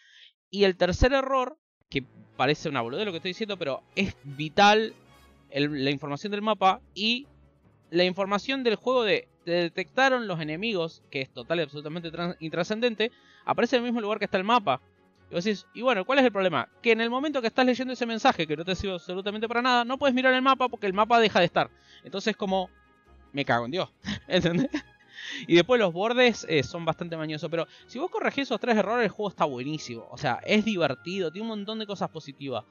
Y 0.50 0.64
el 0.64 0.76
tercer 0.76 1.12
error, 1.12 1.58
que 1.88 2.04
parece 2.36 2.68
una 2.68 2.82
boludez 2.82 3.04
lo 3.04 3.12
que 3.12 3.18
estoy 3.18 3.30
diciendo, 3.30 3.56
pero 3.56 3.82
es 3.96 4.14
vital 4.24 4.94
la 5.50 5.90
información 5.90 6.30
del 6.30 6.42
mapa 6.42 6.80
y 6.94 7.26
la 7.90 8.04
información 8.04 8.62
del 8.64 8.76
juego 8.76 9.04
de 9.04 9.28
te 9.44 9.52
detectaron 9.52 10.28
los 10.28 10.40
enemigos, 10.40 11.02
que 11.10 11.20
es 11.20 11.30
total 11.30 11.58
y 11.58 11.62
absolutamente 11.62 12.10
intrascendente, 12.40 13.10
aparece 13.44 13.76
en 13.76 13.82
el 13.82 13.86
mismo 13.86 14.00
lugar 14.00 14.18
que 14.18 14.24
está 14.24 14.38
el 14.38 14.44
mapa. 14.44 14.80
Y 15.32 15.34
vos 15.34 15.44
decís, 15.44 15.66
y 15.72 15.80
bueno, 15.80 16.04
¿cuál 16.04 16.18
es 16.18 16.26
el 16.26 16.30
problema? 16.30 16.68
Que 16.82 16.92
en 16.92 17.00
el 17.00 17.08
momento 17.08 17.40
que 17.40 17.46
estás 17.46 17.64
leyendo 17.64 17.94
ese 17.94 18.04
mensaje, 18.04 18.46
que 18.46 18.54
no 18.54 18.66
te 18.66 18.74
sirve 18.74 18.92
absolutamente 18.92 19.48
para 19.48 19.62
nada, 19.62 19.82
no 19.82 19.96
puedes 19.96 20.14
mirar 20.14 20.34
el 20.34 20.42
mapa 20.42 20.68
porque 20.68 20.86
el 20.86 20.92
mapa 20.92 21.18
deja 21.20 21.40
de 21.40 21.46
estar. 21.46 21.70
Entonces 22.04 22.36
como, 22.36 22.68
me 23.32 23.42
cago 23.42 23.64
en 23.64 23.70
Dios, 23.70 23.88
¿entendés? 24.28 24.68
Y 25.46 25.54
después 25.54 25.80
los 25.80 25.90
bordes 25.90 26.44
eh, 26.50 26.62
son 26.62 26.84
bastante 26.84 27.16
mañosos, 27.16 27.50
pero 27.50 27.66
si 27.86 27.98
vos 27.98 28.10
corregís 28.10 28.42
esos 28.42 28.60
tres 28.60 28.76
errores, 28.76 29.06
el 29.06 29.10
juego 29.10 29.30
está 29.30 29.46
buenísimo. 29.46 30.06
O 30.10 30.18
sea, 30.18 30.38
es 30.44 30.66
divertido, 30.66 31.32
tiene 31.32 31.44
un 31.44 31.56
montón 31.56 31.78
de 31.78 31.86
cosas 31.86 32.10
positivas. 32.10 32.64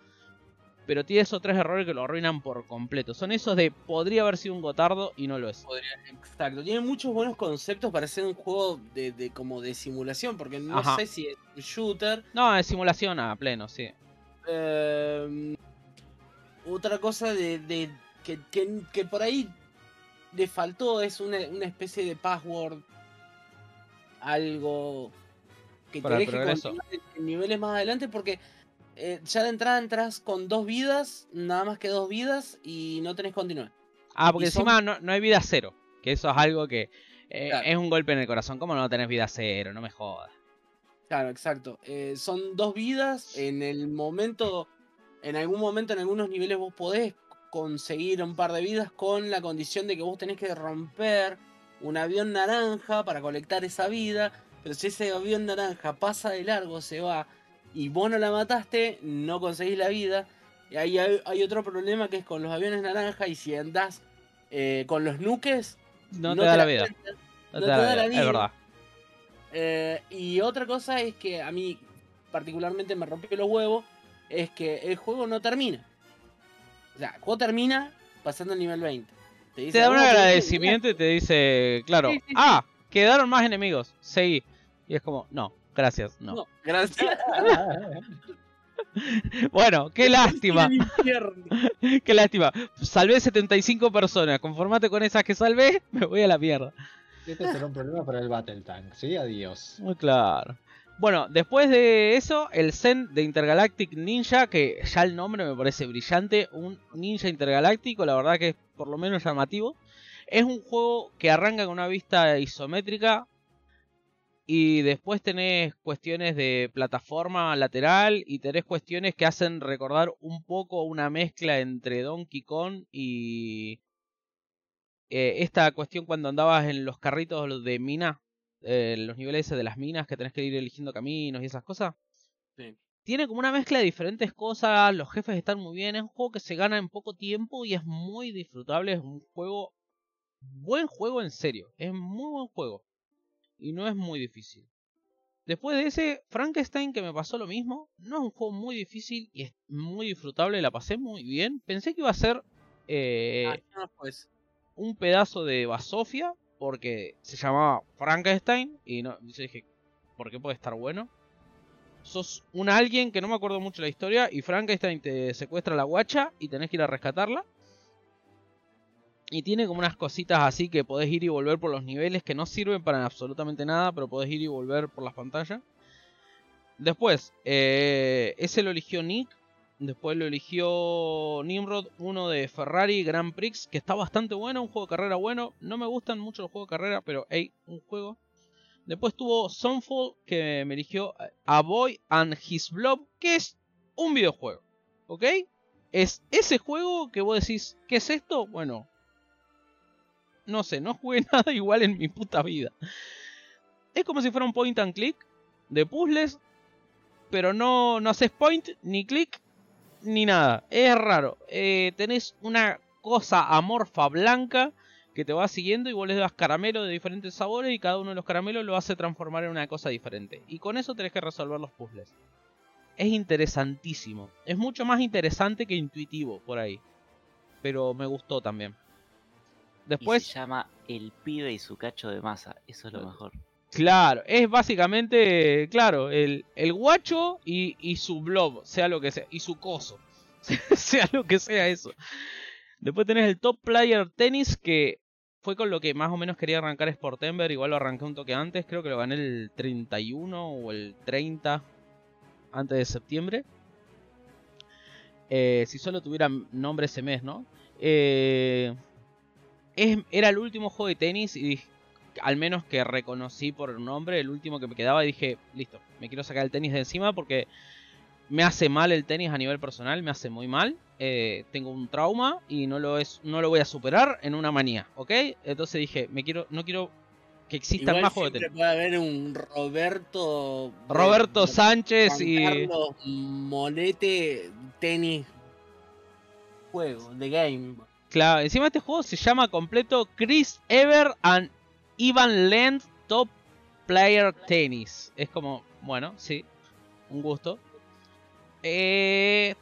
Pero 0.88 1.06
tiene 1.06 1.22
esos 1.22 1.42
tres 1.42 1.56
errores 1.58 1.86
que 1.86 1.94
lo 1.94 2.04
arruinan 2.04 2.42
por 2.42 2.66
completo. 2.66 3.14
Son 3.14 3.32
esos 3.32 3.56
de 3.56 3.72
podría 3.72 4.24
haber 4.24 4.36
sido 4.38 4.56
un 4.56 4.62
gotardo 4.62 5.14
y 5.16 5.28
no 5.28 5.38
lo 5.38 5.48
es. 5.48 5.64
Podría- 5.64 5.88
exacto. 6.10 6.64
Tiene 6.64 6.80
muchos 6.82 7.14
buenos 7.14 7.36
conceptos 7.38 7.92
para 7.92 8.06
hacer 8.06 8.26
un 8.26 8.34
juego 8.34 8.80
de, 8.96 9.12
de- 9.12 9.30
como 9.30 9.62
de 9.62 9.74
simulación, 9.76 10.38
porque 10.38 10.60
no 10.60 10.80
Ajá. 10.80 10.96
sé 10.98 11.06
si 11.06 11.28
es 11.28 11.36
un 11.56 11.62
shooter. 11.62 12.24
No, 12.34 12.56
es 12.58 12.66
simulación 12.66 13.20
a 13.20 13.36
pleno, 13.36 13.68
sí. 13.70 13.90
Eh, 14.48 15.56
otra 16.68 16.98
cosa 16.98 17.32
de, 17.34 17.60
de- 17.60 17.92
que, 18.24 18.40
que- 18.52 18.82
que 18.92 19.06
por 19.06 19.22
ahí 19.22 19.48
le 20.34 20.48
faltó 20.48 21.02
es 21.02 21.20
una, 21.22 21.38
una 21.48 21.66
especie 21.66 22.04
de 22.04 22.16
password, 22.16 22.80
algo 24.20 25.12
que 25.92 26.02
Para 26.02 26.18
te 26.18 26.26
deje 26.26 26.44
continuar 26.46 26.86
en 27.16 27.26
niveles 27.26 27.60
más 27.60 27.76
adelante, 27.76 28.08
porque 28.08 28.40
eh, 28.96 29.20
ya 29.24 29.44
de 29.44 29.50
entrada 29.50 29.80
entras 29.80 30.20
con 30.20 30.48
dos 30.48 30.66
vidas, 30.66 31.28
nada 31.34 31.64
más 31.66 31.80
que 31.80 31.88
dos 31.88 32.08
vidas 32.10 32.60
y 32.64 33.00
no 33.04 33.16
tenés 33.16 33.34
continuar. 33.34 33.72
Ah, 34.16 34.32
porque 34.32 34.48
Y 34.48 34.52
son- 34.52 34.62
encima 34.64 34.82
no, 34.82 35.00
no 35.00 35.12
hay 35.12 35.20
vida 35.22 35.40
cero. 35.42 35.74
Que 36.04 36.12
eso 36.14 36.30
es 36.30 36.38
algo 36.38 36.68
que 36.68 36.90
eh, 37.30 37.50
Claro. 37.50 37.66
es 37.68 37.78
un 37.78 37.90
golpe 37.90 38.12
en 38.12 38.20
el 38.20 38.28
corazón. 38.28 38.60
¿Cómo 38.60 38.76
no 38.76 38.90
tenés 38.90 39.08
vida 39.08 39.28
cero? 39.28 39.72
No 39.74 39.82
me 39.82 39.90
jodas. 39.90 40.30
Claro, 41.08 41.30
exacto. 41.30 41.80
Eh, 41.84 42.16
son 42.18 42.56
dos 42.58 42.74
vidas. 42.74 43.38
En 43.38 43.62
el 43.62 43.88
momento, 43.88 44.68
en 45.24 45.36
algún 45.38 45.60
momento, 45.60 45.94
en 45.94 46.00
algunos 46.00 46.28
niveles 46.30 46.58
vos 46.58 46.74
podés 46.74 47.14
conseguir 47.50 48.24
un 48.24 48.36
par 48.36 48.52
de 48.54 48.62
vidas 48.62 48.92
con 48.92 49.30
la 49.30 49.42
condición 49.42 49.88
de 49.88 49.96
que 49.98 50.04
vos 50.04 50.18
tenés 50.18 50.38
que 50.38 50.54
romper 50.56 51.38
un 51.82 51.98
avión 51.98 52.32
naranja 52.34 53.04
para 53.06 53.22
colectar 53.22 53.64
esa 53.64 53.88
vida. 53.88 54.32
Pero 54.64 54.76
si 54.76 54.88
ese 54.88 55.12
avión 55.12 55.46
naranja 55.46 55.94
pasa 55.94 56.30
de 56.32 56.44
largo, 56.44 56.82
se 56.82 57.00
va 57.02 57.28
y 57.74 57.90
vos 57.90 58.10
no 58.10 58.18
la 58.18 58.32
mataste, 58.32 59.00
no 59.02 59.40
conseguís 59.40 59.78
la 59.78 59.90
vida. 59.90 60.28
Y 60.70 60.78
ahí 60.78 60.98
hay, 60.98 61.22
hay 61.26 61.44
otro 61.44 61.64
problema 61.64 62.08
que 62.08 62.18
es 62.18 62.26
con 62.26 62.42
los 62.42 62.52
aviones 62.52 62.82
naranja 62.82 63.28
y 63.28 63.36
si 63.36 63.56
andás 63.56 64.02
eh, 64.50 64.86
con 64.88 65.06
los 65.06 65.20
nuques, 65.20 65.78
No, 66.12 66.36
te 66.36 66.44
da 66.44 66.58
la 66.58 66.66
vida. 66.66 66.88
No, 67.54 67.60
te, 67.60 67.66
da, 67.66 67.96
la 67.96 68.08
vida. 68.08 68.20
Es 68.20 68.26
verdad. 68.26 68.52
Eh, 69.54 70.02
y 70.10 70.42
otra 70.42 70.66
cosa 70.66 71.00
es 71.02 71.16
que 71.16 71.42
a 71.42 71.52
mí 71.52 71.78
particularmente 72.32 72.96
me 72.96 73.06
rompió 73.06 73.38
los 73.38 73.50
huevos, 73.50 73.86
es 74.30 74.50
que 74.50 74.78
el 74.78 74.96
juego 74.96 75.28
no 75.28 75.40
termina. 75.42 75.86
O 76.96 77.00
sea, 77.00 77.10
el 77.16 77.22
juego 77.22 77.38
termina 77.38 77.92
pasando 78.24 78.54
el 78.54 78.60
nivel 78.60 78.80
20. 78.80 79.12
Te, 79.56 79.62
dice, 79.62 79.72
te 79.74 79.80
da 79.80 79.90
un 79.90 79.98
agradecimiento 79.98 80.88
y 80.90 80.94
te 80.94 81.04
dice, 81.06 81.84
claro, 81.86 82.12
ah, 82.36 82.64
quedaron 82.90 83.30
más 83.30 83.46
enemigos, 83.46 83.94
seguí. 84.00 84.44
Y 84.88 84.96
es 84.96 85.02
como, 85.02 85.28
no, 85.32 85.54
gracias, 85.76 86.20
no. 86.20 86.36
no 86.36 86.48
gracias. 86.64 87.18
bueno, 89.52 89.90
qué 89.92 90.10
lástima. 90.10 90.70
qué 92.04 92.14
lástima. 92.14 92.52
Salvé 92.82 93.20
75 93.20 93.92
personas. 93.92 94.40
Conformate 94.40 94.90
con 94.90 95.04
esas 95.04 95.24
que 95.24 95.36
salvé, 95.36 95.82
me 95.92 96.06
voy 96.06 96.22
a 96.22 96.28
la 96.28 96.38
mierda. 96.38 96.74
Este 97.26 97.52
será 97.52 97.68
un 97.68 97.74
problema 97.74 98.04
para 98.06 98.20
el 98.20 98.30
Battle 98.30 98.62
Tank, 98.62 98.94
¿sí? 98.94 99.16
Adiós. 99.16 99.78
Muy 99.80 99.96
claro. 99.96 100.58
Bueno, 100.98 101.28
después 101.30 101.70
de 101.70 102.16
eso, 102.16 102.50
el 102.52 102.74
Zen 102.74 103.14
de 103.14 103.24
Intergalactic 103.24 103.94
Ninja, 103.94 104.48
que 104.48 104.82
ya 104.84 105.04
el 105.04 105.16
nombre 105.16 105.46
me 105.46 105.56
parece 105.56 105.88
brillante, 105.88 106.48
un 106.52 106.80
ninja 106.94 107.28
intergaláctico, 107.28 108.06
la 108.06 108.16
verdad 108.16 108.38
que 108.38 108.50
es 108.50 108.56
por 108.76 108.88
lo 108.88 108.98
menos 108.98 109.24
llamativo. 109.24 109.76
Es 110.28 110.44
un 110.44 110.62
juego 110.62 111.12
que 111.18 111.32
arranca 111.32 111.66
con 111.66 111.74
una 111.74 111.88
vista 111.88 112.38
isométrica 112.38 113.28
y 114.46 114.82
después 114.82 115.22
tenés 115.22 115.76
cuestiones 115.76 116.36
de 116.36 116.70
plataforma 116.74 117.56
lateral 117.56 118.24
y 118.26 118.40
tenés 118.40 118.66
cuestiones 118.66 119.16
que 119.16 119.26
hacen 119.26 119.62
recordar 119.62 120.14
un 120.20 120.44
poco 120.44 120.84
una 120.84 121.10
mezcla 121.10 121.60
entre 121.60 122.02
Donkey 122.02 122.42
Kong 122.42 122.86
y 122.92 123.82
eh, 125.10 125.36
esta 125.40 125.72
cuestión 125.72 126.06
cuando 126.06 126.30
andabas 126.30 126.66
en 126.66 126.86
los 126.86 126.98
carritos 127.00 127.64
de 127.64 127.80
mina 127.80 128.22
eh, 128.62 128.96
los 128.98 129.18
niveles 129.18 129.50
de 129.50 129.64
las 129.64 129.78
minas 129.78 130.08
que 130.08 130.18
tenés 130.18 130.34
que 130.34 130.44
ir 130.44 130.56
eligiendo 130.56 130.94
caminos 130.94 131.42
y 131.42 131.46
esas 131.46 131.64
cosas. 131.64 131.96
Tiene 133.04 133.28
como 133.28 133.40
una 133.40 133.52
mezcla 133.52 133.80
de 133.80 133.86
diferentes 133.86 134.34
cosas, 134.34 134.94
los 134.96 135.12
jefes 135.12 135.36
están 135.36 135.60
muy 135.60 135.76
bien, 135.76 135.96
es 135.96 136.04
un 136.04 136.08
juego 136.10 136.32
que 136.32 136.40
se 136.40 136.56
gana 136.56 136.78
en 136.78 136.90
poco 136.90 137.16
tiempo 137.16 137.66
y 137.66 137.74
es 137.74 137.84
muy 137.84 138.32
disfrutable, 138.32 138.94
es 138.94 139.00
un 139.00 139.22
juego, 139.34 139.74
buen 140.40 140.86
juego 140.86 141.22
en 141.22 141.32
serio, 141.32 141.74
es 141.78 141.92
muy 141.92 142.32
buen 142.32 142.48
juego 142.50 142.84
y 143.62 143.72
no 143.72 143.88
es 143.88 143.96
muy 143.96 144.20
difícil. 144.20 144.66
Después 145.46 145.78
de 145.78 145.88
ese 145.88 146.24
Frankenstein 146.28 146.94
que 146.94 147.02
me 147.02 147.14
pasó 147.14 147.38
lo 147.38 147.48
mismo, 147.48 147.90
no 147.98 148.18
es 148.18 148.22
un 148.24 148.32
juego 148.32 148.52
muy 148.52 148.76
difícil 148.76 149.30
y 149.34 149.44
es 149.44 149.54
muy 149.68 150.08
disfrutable, 150.08 150.62
la 150.62 150.72
pasé 150.72 150.98
muy 150.98 151.24
bien. 151.24 151.62
Pensé 151.66 151.94
que 151.94 152.02
iba 152.02 152.10
a 152.10 152.14
ser 152.14 152.44
eh, 152.88 153.64
ah, 153.76 153.90
pues. 153.98 154.30
un 154.76 154.96
pedazo 154.96 155.46
de 155.46 155.66
Basofia, 155.66 156.34
porque 156.60 157.16
se 157.22 157.38
llamaba 157.38 157.82
Frankenstein 157.98 158.80
y 158.86 159.02
no, 159.02 159.18
yo 159.22 159.42
dije, 159.42 159.66
¿por 160.16 160.30
qué 160.30 160.40
puede 160.40 160.56
estar 160.56 160.76
bueno? 160.76 161.10
Sos 162.04 162.44
un 162.54 162.70
alguien 162.70 163.12
que 163.12 163.22
no 163.22 163.28
me 163.28 163.36
acuerdo 163.36 163.60
mucho 163.60 163.82
la 163.82 163.88
historia 163.88 164.30
y 164.32 164.42
Frankenstein 164.42 165.00
te 165.00 165.34
secuestra 165.34 165.76
la 165.76 165.84
guacha 165.84 166.34
y 166.40 166.50
tenés 166.50 166.70
que 166.70 166.78
ir 166.78 166.82
a 166.82 166.88
rescatarla. 166.88 167.44
Y 169.32 169.42
tiene 169.42 169.66
como 169.66 169.80
unas 169.80 169.96
cositas 169.96 170.42
así 170.42 170.70
que 170.70 170.84
podés 170.84 171.10
ir 171.10 171.24
y 171.24 171.30
volver 171.30 171.58
por 171.58 171.72
los 171.72 171.84
niveles 171.84 172.22
que 172.22 172.36
no 172.36 172.46
sirven 172.46 172.84
para 172.84 173.04
absolutamente 173.04 173.66
nada, 173.66 173.92
pero 173.92 174.08
podés 174.08 174.30
ir 174.30 174.42
y 174.42 174.48
volver 174.48 174.90
por 174.90 175.04
las 175.04 175.16
pantallas. 175.16 175.62
Después, 176.78 177.34
eh, 177.46 178.36
ese 178.38 178.62
lo 178.62 178.70
eligió 178.72 179.02
Nick 179.02 179.30
Después 179.82 180.16
lo 180.16 180.28
eligió 180.28 181.42
Nimrod, 181.44 181.88
uno 181.98 182.30
de 182.30 182.48
Ferrari 182.48 183.04
Grand 183.04 183.34
Prix, 183.34 183.66
que 183.66 183.80
está 183.80 183.96
bastante 183.96 184.36
bueno, 184.36 184.62
un 184.62 184.68
juego 184.68 184.86
de 184.86 184.92
carrera 184.92 185.16
bueno. 185.16 185.56
No 185.60 185.76
me 185.76 185.88
gustan 185.88 186.20
mucho 186.20 186.44
los 186.44 186.52
juegos 186.52 186.68
de 186.68 186.78
carrera, 186.78 187.02
pero 187.02 187.26
hey, 187.32 187.52
un 187.66 187.82
juego. 187.88 188.16
Después 188.86 189.16
tuvo 189.16 189.50
Sunfall, 189.50 190.14
que 190.28 190.66
me 190.68 190.76
eligió 190.76 191.16
A 191.48 191.64
Boy 191.64 192.00
and 192.10 192.38
His 192.48 192.70
Blob, 192.70 193.08
que 193.18 193.36
es 193.36 193.58
un 193.96 194.14
videojuego. 194.14 194.62
¿Ok? 195.08 195.24
Es 195.92 196.22
ese 196.30 196.60
juego 196.60 197.12
que 197.12 197.22
vos 197.22 197.40
decís, 197.40 197.76
¿qué 197.88 197.96
es 197.96 198.12
esto? 198.12 198.46
Bueno, 198.46 198.88
no 200.52 200.64
sé, 200.64 200.82
no 200.82 200.94
jugué 200.94 201.22
nada 201.32 201.52
igual 201.52 201.84
en 201.84 201.98
mi 201.98 202.08
puta 202.08 202.42
vida. 202.44 202.72
Es 203.94 204.04
como 204.04 204.22
si 204.22 204.32
fuera 204.32 204.46
un 204.46 204.54
point 204.54 204.78
and 204.80 204.94
click 204.94 205.16
de 205.70 205.86
puzzles, 205.86 206.40
pero 207.30 207.54
no, 207.54 208.00
no 208.00 208.10
haces 208.10 208.30
point 208.30 208.70
ni 208.82 209.06
click 209.06 209.42
ni 210.02 210.26
nada. 210.26 210.64
Es 210.70 210.96
raro. 210.96 211.38
Eh, 211.48 211.94
tenés 211.98 212.36
una 212.42 212.80
cosa 213.02 213.48
amorfa 213.56 214.08
blanca 214.10 214.72
que 215.14 215.26
te 215.26 215.34
va 215.34 215.48
siguiendo 215.48 215.90
y 215.90 215.94
vos 215.94 216.08
le 216.08 216.16
das 216.16 216.32
caramelo 216.32 216.84
de 216.84 216.92
diferentes 216.92 217.34
sabores 217.34 217.74
y 217.74 217.80
cada 217.80 217.98
uno 217.98 218.10
de 218.10 218.16
los 218.16 218.26
caramelos 218.26 218.64
lo 218.64 218.78
hace 218.78 218.96
transformar 218.96 219.44
en 219.44 219.52
una 219.52 219.68
cosa 219.68 219.90
diferente. 219.90 220.42
Y 220.48 220.60
con 220.60 220.78
eso 220.78 220.96
tenés 220.96 221.12
que 221.12 221.22
resolver 221.22 221.60
los 221.60 221.72
puzzles. 221.72 222.16
Es 222.98 223.08
interesantísimo. 223.08 224.30
Es 224.46 224.58
mucho 224.58 224.86
más 224.86 225.00
interesante 225.02 225.66
que 225.66 225.76
intuitivo 225.76 226.40
por 226.42 226.60
ahí. 226.60 226.80
Pero 227.62 227.94
me 227.94 228.06
gustó 228.06 228.42
también. 228.42 228.76
Después... 229.86 230.26
se 230.26 230.40
llama 230.40 230.70
El 230.88 231.12
pibe 231.24 231.52
y 231.52 231.60
su 231.60 231.78
cacho 231.78 232.10
de 232.10 232.22
masa. 232.22 232.56
Eso 232.68 232.88
es 232.88 232.94
lo 232.94 233.06
mejor. 233.06 233.32
Claro, 233.72 234.22
es 234.26 234.50
básicamente, 234.50 235.70
claro, 235.70 236.12
el, 236.12 236.46
el 236.56 236.74
guacho 236.74 237.40
y, 237.46 237.78
y, 237.80 237.96
su 237.96 238.22
blob, 238.22 238.66
sea 238.66 238.90
lo 238.90 239.00
que 239.00 239.12
sea, 239.12 239.26
y 239.30 239.40
su 239.40 239.62
coso, 239.62 239.98
sea 240.76 241.08
lo 241.14 241.24
que 241.24 241.40
sea 241.40 241.70
eso. 241.70 241.94
Después 242.82 243.08
tenés 243.08 243.30
el 243.30 243.40
Top 243.40 243.60
Player 243.64 244.10
Tennis, 244.10 244.58
que 244.58 245.00
fue 245.42 245.56
con 245.56 245.70
lo 245.70 245.80
que 245.80 245.94
más 245.94 246.12
o 246.12 246.18
menos 246.18 246.36
quería 246.36 246.58
arrancar 246.58 246.92
Sportember, 246.92 247.50
igual 247.50 247.70
lo 247.70 247.78
arranqué 247.78 248.04
un 248.04 248.14
toque 248.14 248.34
antes, 248.34 248.66
creo 248.66 248.84
que 248.84 248.90
lo 248.90 248.98
gané 248.98 249.16
el 249.16 249.52
31 249.56 250.50
o 250.50 250.72
el 250.72 250.94
30 251.06 251.64
antes 252.52 252.78
de 252.78 252.86
septiembre. 252.86 253.46
Eh, 255.30 255.64
si 255.66 255.78
solo 255.78 256.02
tuviera 256.02 256.28
nombre 256.52 256.88
ese 256.88 257.02
mes, 257.02 257.24
¿no? 257.24 257.46
Eh, 257.80 258.76
es, 259.82 260.00
era 260.12 260.30
el 260.30 260.38
último 260.38 260.70
juego 260.70 260.88
de 260.88 260.96
tenis 260.96 261.36
y 261.36 261.42
dije, 261.42 261.68
al 262.22 262.38
menos 262.38 262.64
que 262.66 262.84
reconocí 262.84 263.52
por 263.52 263.70
el 263.70 263.84
nombre, 263.84 264.20
el 264.20 264.30
último 264.30 264.60
que 264.60 264.68
me 264.68 264.76
quedaba, 264.76 265.04
y 265.04 265.08
dije, 265.08 265.38
listo, 265.54 265.80
me 266.00 266.08
quiero 266.08 266.24
sacar 266.24 266.44
el 266.44 266.52
tenis 266.52 266.74
de 266.74 266.80
encima 266.80 267.14
porque 267.14 267.48
me 268.30 268.44
hace 268.44 268.70
mal 268.70 268.92
el 268.92 269.06
tenis 269.06 269.30
a 269.30 269.38
nivel 269.38 269.60
personal, 269.60 270.02
me 270.04 270.12
hace 270.12 270.30
muy 270.30 270.48
mal. 270.48 270.78
Eh, 271.00 271.46
tengo 271.52 271.72
un 271.72 271.88
trauma 271.88 272.40
y 272.48 272.68
no 272.68 272.78
lo 272.78 273.00
es, 273.00 273.22
no 273.24 273.42
lo 273.42 273.50
voy 273.50 273.60
a 273.60 273.66
superar 273.66 274.20
en 274.22 274.36
una 274.36 274.52
manía, 274.52 274.88
¿ok? 274.96 275.12
Entonces 275.44 275.80
dije, 275.80 276.08
me 276.12 276.24
quiero, 276.24 276.46
no 276.52 276.64
quiero 276.64 276.92
que 277.50 277.58
existan 277.58 278.02
más 278.02 278.14
juegos 278.14 278.34
de 278.34 278.40
tenis. 278.40 278.56
puede 278.56 278.72
haber 278.72 279.00
un 279.00 279.34
Roberto, 279.34 280.72
Roberto 280.88 281.48
Sánchez 281.48 282.22
y 282.22 282.44
Carlos 282.44 282.96
Monete 283.06 284.52
tenis 284.80 285.26
juego 286.72 287.14
de 287.16 287.30
game. 287.30 287.76
Claro, 288.12 288.42
encima 288.42 288.68
este 288.68 288.82
juego 288.82 289.04
se 289.04 289.16
llama 289.16 289.48
completo 289.48 290.06
Chris 290.16 290.60
Ever 290.68 291.16
and 291.22 291.50
Ivan 291.96 292.50
Lend 292.50 292.84
Top 293.08 293.30
Player 293.88 294.34
Tennis. 294.34 295.14
Es 295.16 295.30
como, 295.30 295.64
bueno, 295.82 296.14
sí, 296.18 296.44
un 297.10 297.22
gusto. 297.22 297.58
Eh, 298.64 299.56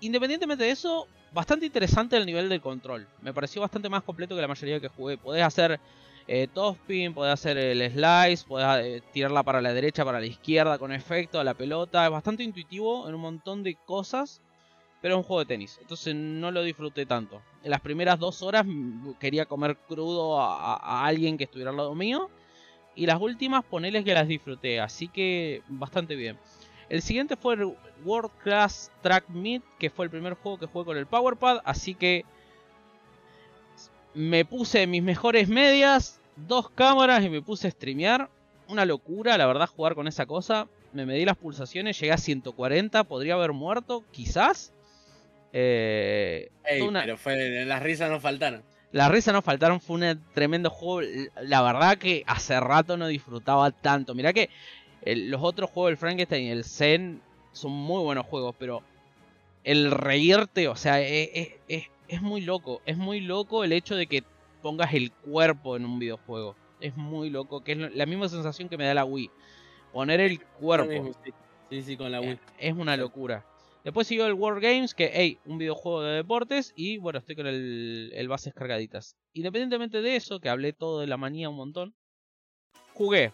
independientemente 0.00 0.64
de 0.64 0.70
eso, 0.70 1.06
bastante 1.34 1.66
interesante 1.66 2.16
el 2.16 2.24
nivel 2.24 2.48
del 2.48 2.62
control. 2.62 3.06
Me 3.20 3.34
pareció 3.34 3.60
bastante 3.60 3.90
más 3.90 4.02
completo 4.02 4.34
que 4.34 4.40
la 4.40 4.48
mayoría 4.48 4.80
que 4.80 4.88
jugué. 4.88 5.18
Podés 5.18 5.42
hacer 5.44 5.78
eh, 6.26 6.48
spin, 6.54 7.12
podés 7.12 7.34
hacer 7.34 7.58
el 7.58 7.90
slice, 7.90 8.46
podés 8.48 8.86
eh, 8.86 9.02
tirarla 9.12 9.42
para 9.42 9.60
la 9.60 9.74
derecha, 9.74 10.02
para 10.02 10.18
la 10.18 10.26
izquierda 10.26 10.78
con 10.78 10.92
efecto 10.92 11.38
a 11.38 11.44
la 11.44 11.52
pelota. 11.52 12.06
Es 12.06 12.10
bastante 12.10 12.42
intuitivo 12.42 13.06
en 13.06 13.16
un 13.16 13.20
montón 13.20 13.62
de 13.62 13.74
cosas 13.74 14.40
pero 15.00 15.14
es 15.14 15.18
un 15.18 15.24
juego 15.24 15.40
de 15.40 15.46
tenis, 15.46 15.78
entonces 15.80 16.14
no 16.14 16.50
lo 16.50 16.62
disfruté 16.62 17.06
tanto. 17.06 17.40
En 17.62 17.70
las 17.70 17.80
primeras 17.80 18.18
dos 18.18 18.42
horas 18.42 18.66
quería 19.18 19.46
comer 19.46 19.76
crudo 19.76 20.40
a, 20.40 21.06
alguien 21.06 21.38
que 21.38 21.44
estuviera 21.44 21.70
al 21.70 21.76
lado 21.76 21.94
mío, 21.94 22.30
y 22.94 23.06
las 23.06 23.20
últimas 23.20 23.64
poneles 23.64 24.04
que 24.04 24.14
las 24.14 24.28
disfruté, 24.28 24.80
así 24.80 25.08
que 25.08 25.62
bastante 25.68 26.16
bien. 26.16 26.38
El 26.88 27.02
siguiente 27.02 27.36
fue 27.36 27.54
el 27.54 27.72
World 28.04 28.32
Class 28.42 28.90
Track 29.00 29.28
Meet, 29.28 29.62
que 29.78 29.90
fue 29.90 30.04
el 30.04 30.10
primer 30.10 30.34
juego 30.34 30.58
que 30.58 30.66
jugué 30.66 30.84
con 30.84 30.96
el 30.96 31.06
Powerpad, 31.06 31.60
así 31.64 31.94
que 31.94 32.24
me 34.12 34.44
puse 34.44 34.86
mis 34.86 35.02
mejores 35.02 35.48
medias, 35.48 36.20
dos 36.36 36.68
cámaras 36.70 37.24
y 37.24 37.30
me 37.30 37.42
puse 37.42 37.68
a 37.68 37.70
streamear. 37.70 38.28
Una 38.68 38.84
locura, 38.84 39.36
la 39.38 39.46
verdad, 39.46 39.68
jugar 39.68 39.94
con 39.94 40.08
esa 40.08 40.26
cosa. 40.26 40.68
Me 40.92 41.06
medí 41.06 41.24
las 41.24 41.36
pulsaciones, 41.36 41.98
llegué 41.98 42.12
a 42.12 42.18
140, 42.18 43.04
podría 43.04 43.34
haber 43.34 43.52
muerto, 43.52 44.04
quizás. 44.10 44.72
Eh, 45.52 46.50
Pero 47.02 47.16
fue, 47.16 47.64
las 47.64 47.82
risas 47.82 48.10
no 48.10 48.20
faltaron. 48.20 48.62
Las 48.92 49.10
risas 49.10 49.34
no 49.34 49.42
faltaron, 49.42 49.80
fue 49.80 49.96
un 49.96 50.24
tremendo 50.34 50.70
juego. 50.70 51.08
La 51.42 51.62
verdad 51.62 51.96
que 51.98 52.24
hace 52.26 52.58
rato 52.58 52.96
no 52.96 53.06
disfrutaba 53.06 53.70
tanto. 53.70 54.14
Mirá 54.14 54.32
que 54.32 54.50
los 55.04 55.40
otros 55.42 55.70
juegos 55.70 55.90
del 55.90 55.96
Frankenstein 55.96 56.46
y 56.46 56.50
el 56.50 56.64
Zen 56.64 57.20
son 57.52 57.72
muy 57.72 58.02
buenos 58.02 58.26
juegos, 58.26 58.54
pero 58.58 58.82
el 59.64 59.90
reírte, 59.90 60.68
o 60.68 60.76
sea, 60.76 61.00
es, 61.00 61.30
es- 61.34 61.48
es- 61.68 61.90
es 62.08 62.22
muy 62.22 62.40
loco. 62.40 62.80
Es 62.86 62.96
muy 62.96 63.20
loco 63.20 63.62
el 63.62 63.72
hecho 63.72 63.94
de 63.94 64.06
que 64.06 64.24
pongas 64.62 64.92
el 64.94 65.12
cuerpo 65.12 65.76
en 65.76 65.84
un 65.84 65.98
videojuego. 66.00 66.56
Es 66.80 66.96
muy 66.96 67.30
loco, 67.30 67.62
que 67.62 67.72
es 67.72 67.78
la 67.94 68.06
misma 68.06 68.28
sensación 68.28 68.68
que 68.68 68.76
me 68.76 68.84
da 68.86 68.94
la 68.94 69.04
Wii. 69.04 69.30
Poner 69.92 70.20
el 70.20 70.40
cuerpo. 70.42 71.12
sí. 71.70 71.82
Sí, 71.82 71.96
con 71.96 72.10
la 72.10 72.20
Wii. 72.20 72.38
Es 72.58 72.72
una 72.74 72.96
locura. 72.96 73.44
Después 73.84 74.06
siguió 74.06 74.26
el 74.26 74.34
World 74.34 74.62
Games, 74.62 74.94
que, 74.94 75.10
hey, 75.14 75.38
un 75.46 75.56
videojuego 75.58 76.02
de 76.02 76.16
deportes. 76.16 76.72
Y 76.76 76.98
bueno, 76.98 77.18
estoy 77.18 77.34
con 77.36 77.46
el, 77.46 78.10
el 78.14 78.28
bases 78.28 78.52
cargaditas. 78.52 79.16
Independientemente 79.32 80.02
de 80.02 80.16
eso, 80.16 80.38
que 80.40 80.48
hablé 80.50 80.72
todo 80.72 81.00
de 81.00 81.06
la 81.06 81.16
manía 81.16 81.48
un 81.48 81.56
montón. 81.56 81.94
Jugué 82.94 83.32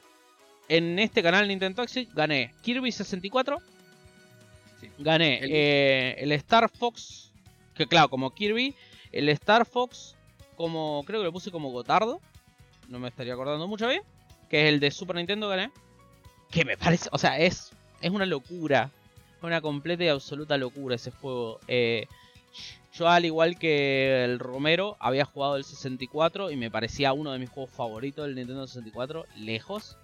en 0.68 0.98
este 0.98 1.22
canal 1.22 1.48
Nintendo 1.48 1.82
Toxic. 1.82 2.12
Gané 2.14 2.54
Kirby 2.62 2.92
64. 2.92 3.58
Sí. 4.80 4.90
Gané 4.98 5.38
El- 5.40 5.50
eh, 5.52 6.14
el 6.18 6.32
Star 6.32 6.68
Fox. 6.70 7.32
Que 7.74 7.86
claro, 7.86 8.08
como 8.08 8.30
Kirby. 8.32 8.74
El 9.12 9.28
Star 9.30 9.66
Fox, 9.66 10.14
como 10.56 11.02
creo 11.06 11.20
que 11.20 11.24
lo 11.24 11.32
puse 11.32 11.50
como 11.50 11.70
Gotardo. 11.70 12.20
No 12.88 13.00
me 13.00 13.08
estaría 13.08 13.32
acordando 13.32 13.66
mucho 13.66 13.88
bien. 13.88 14.02
Que 14.48 14.62
es 14.68 14.72
el 14.74 14.78
de 14.80 14.92
Super 14.92 15.16
Nintendo, 15.16 15.48
gané. 15.48 15.72
Que 16.52 16.64
me 16.64 16.76
parece, 16.76 17.08
o 17.10 17.18
sea, 17.18 17.36
es, 17.40 17.72
es 18.00 18.10
una 18.12 18.26
locura. 18.26 18.92
Una 19.42 19.60
completa 19.60 20.04
y 20.04 20.08
absoluta 20.08 20.56
locura 20.56 20.96
ese 20.96 21.10
juego. 21.10 21.60
Eh, 21.68 22.06
yo, 22.94 23.08
al 23.08 23.24
igual 23.26 23.58
que 23.58 24.24
el 24.24 24.38
Romero, 24.38 24.96
había 24.98 25.24
jugado 25.26 25.56
el 25.56 25.64
64 25.64 26.50
y 26.50 26.56
me 26.56 26.70
parecía 26.70 27.12
uno 27.12 27.32
de 27.32 27.38
mis 27.38 27.50
juegos 27.50 27.70
favoritos 27.70 28.26
del 28.26 28.34
Nintendo 28.34 28.66
64, 28.66 29.26
lejos. 29.36 29.96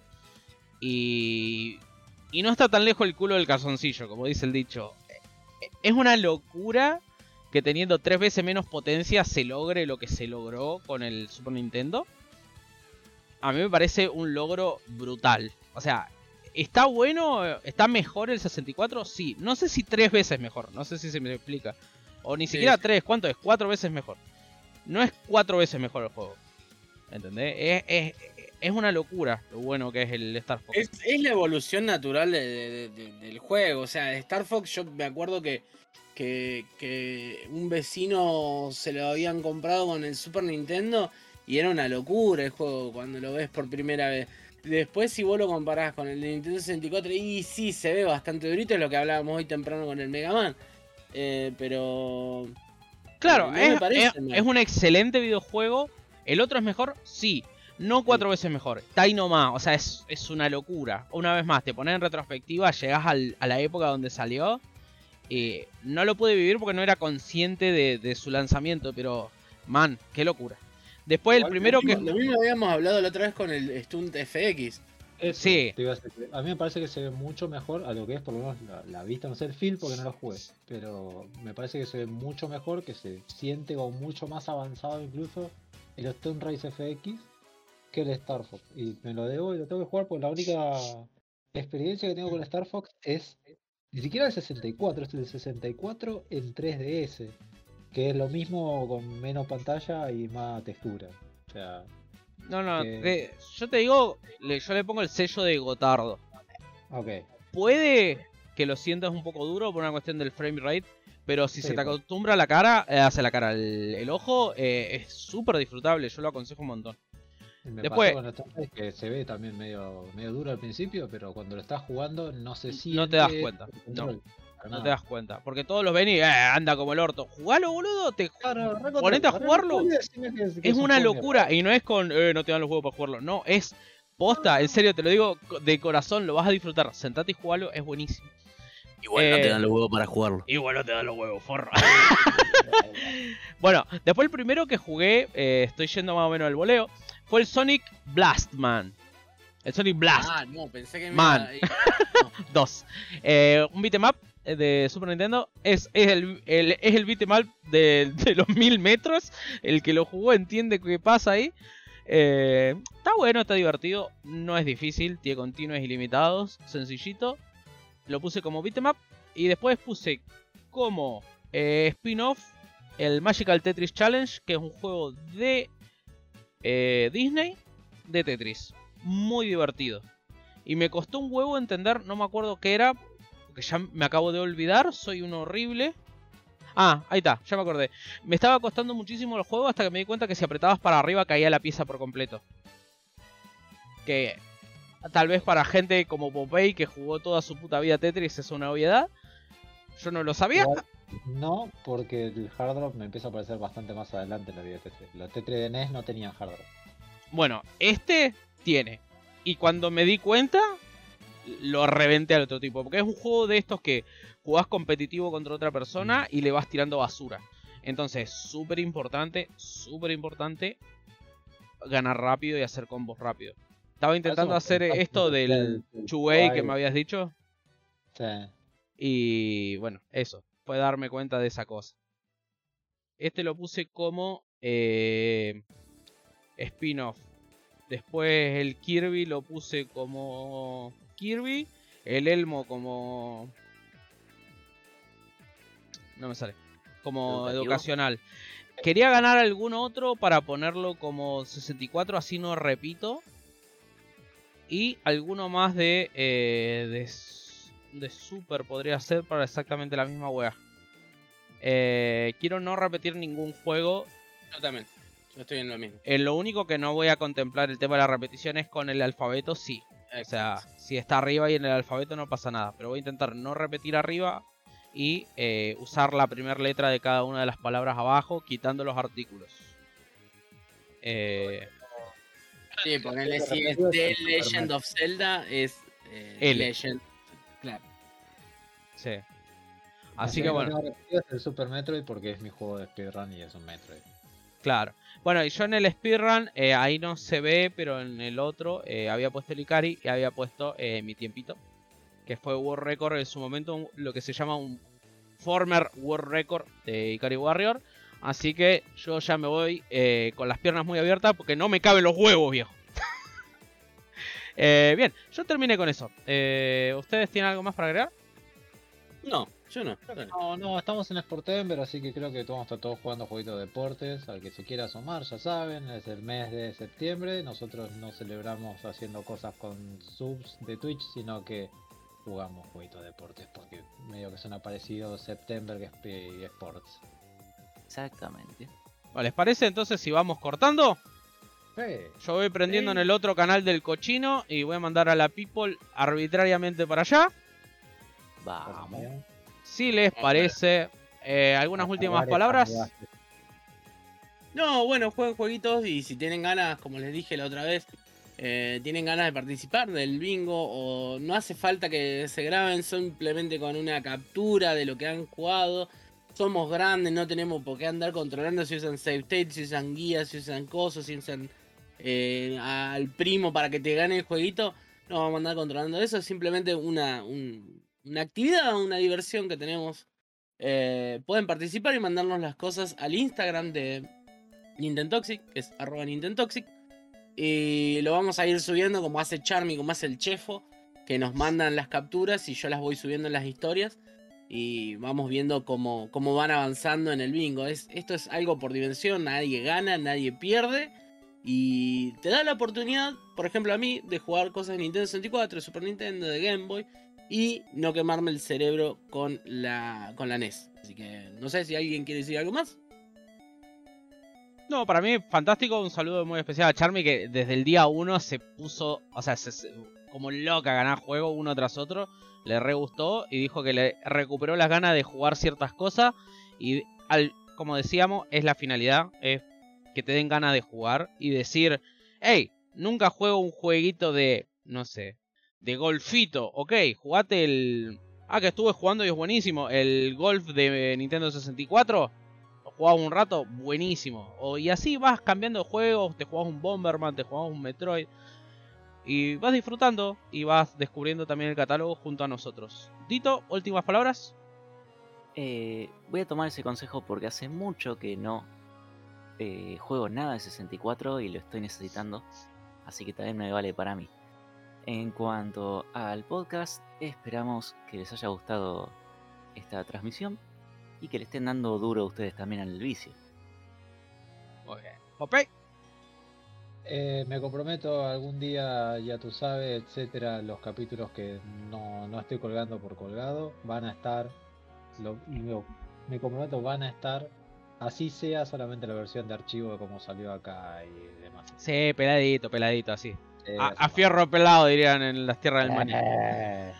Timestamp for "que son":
334.31-334.57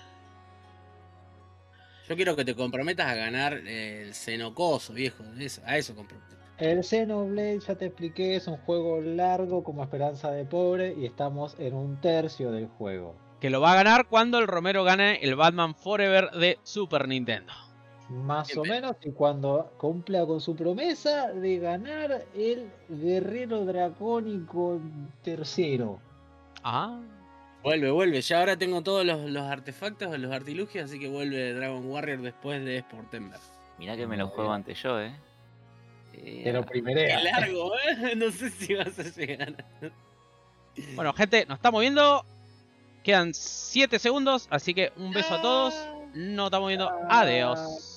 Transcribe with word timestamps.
Yo 2.08 2.16
quiero 2.16 2.36
que 2.36 2.46
te 2.46 2.56
comprometas 2.56 3.08
a 3.08 3.16
ganar 3.16 3.54
el 3.54 4.14
Cenocoso, 4.14 4.94
viejo. 4.94 5.24
Eso, 5.40 5.62
a 5.66 5.78
eso 5.78 5.96
comprometo. 5.96 6.34
El 6.58 6.84
Xenoblade, 6.84 7.60
ya 7.60 7.76
te 7.76 7.88
expliqué, 7.88 8.36
es 8.36 8.48
un 8.48 8.58
juego 8.58 9.02
largo 9.02 9.64
como 9.64 9.84
Esperanza 9.84 10.32
de 10.32 10.46
Pobre 10.46 10.94
y 10.98 11.06
estamos 11.06 11.56
en 11.60 11.74
un 11.74 12.00
tercio 12.00 12.52
del 12.52 12.68
juego. 12.68 13.16
Que 13.42 13.50
lo 13.50 13.60
va 13.60 13.74
a 13.74 13.76
ganar 13.76 14.08
cuando 14.08 14.38
el 14.40 14.48
Romero 14.48 14.84
gane 14.84 15.20
el 15.24 15.36
Batman 15.36 15.76
Forever 15.76 16.30
de 16.32 16.60
Super 16.64 17.08
Nintendo. 17.08 17.52
Más 18.10 18.56
o 18.56 18.64
menos, 18.64 18.96
y 19.04 19.12
cuando 19.12 19.72
cumpla 19.78 20.26
con 20.26 20.40
su 20.40 20.56
promesa 20.56 21.32
de 21.32 21.58
ganar 21.58 22.26
el 22.36 22.70
Guerrero 22.88 23.66
Dracónico 23.66 24.80
tercero. 25.24 26.00
Ah. 26.64 27.00
Vuelve, 27.62 27.92
vuelve. 27.92 28.22
Ya 28.22 28.40
ahora 28.40 28.58
tengo 28.58 28.82
todos 28.82 29.06
los, 29.06 29.30
los 29.30 29.44
artefactos, 29.44 30.18
los 30.20 30.32
artilugios, 30.32 30.86
así 30.90 31.00
que 31.00 31.08
vuelve 31.08 31.54
Dragon 31.54 31.86
Warrior 31.90 32.22
después 32.22 32.64
de 32.66 32.80
Sportember. 32.82 33.40
Mirá 33.78 33.96
que 33.96 34.06
me 34.06 34.18
lo 34.18 34.28
juego 34.28 34.52
antes 34.52 34.82
yo, 34.84 35.00
eh. 35.00 35.16
Eh, 36.14 36.42
Te 36.44 36.54
lo 36.54 36.62
Qué 36.64 36.68
primerea. 36.70 37.24
largo, 37.24 37.74
¿eh? 37.76 38.16
No 38.18 38.30
sé 38.32 38.50
si 38.50 38.76
vas 38.76 39.00
a 39.00 39.04
llegar. 39.04 39.66
Bueno, 40.96 41.14
gente, 41.14 41.46
nos 41.48 41.58
estamos 41.58 41.82
viendo. 41.82 42.26
Quedan 43.04 43.34
7 43.34 43.98
segundos, 44.00 44.48
así 44.50 44.74
que 44.74 44.92
un 44.98 45.12
beso 45.12 45.36
a 45.36 45.42
todos. 45.42 45.74
Nos 46.14 46.46
estamos 46.48 46.68
viendo. 46.68 46.90
Adiós. 47.10 47.93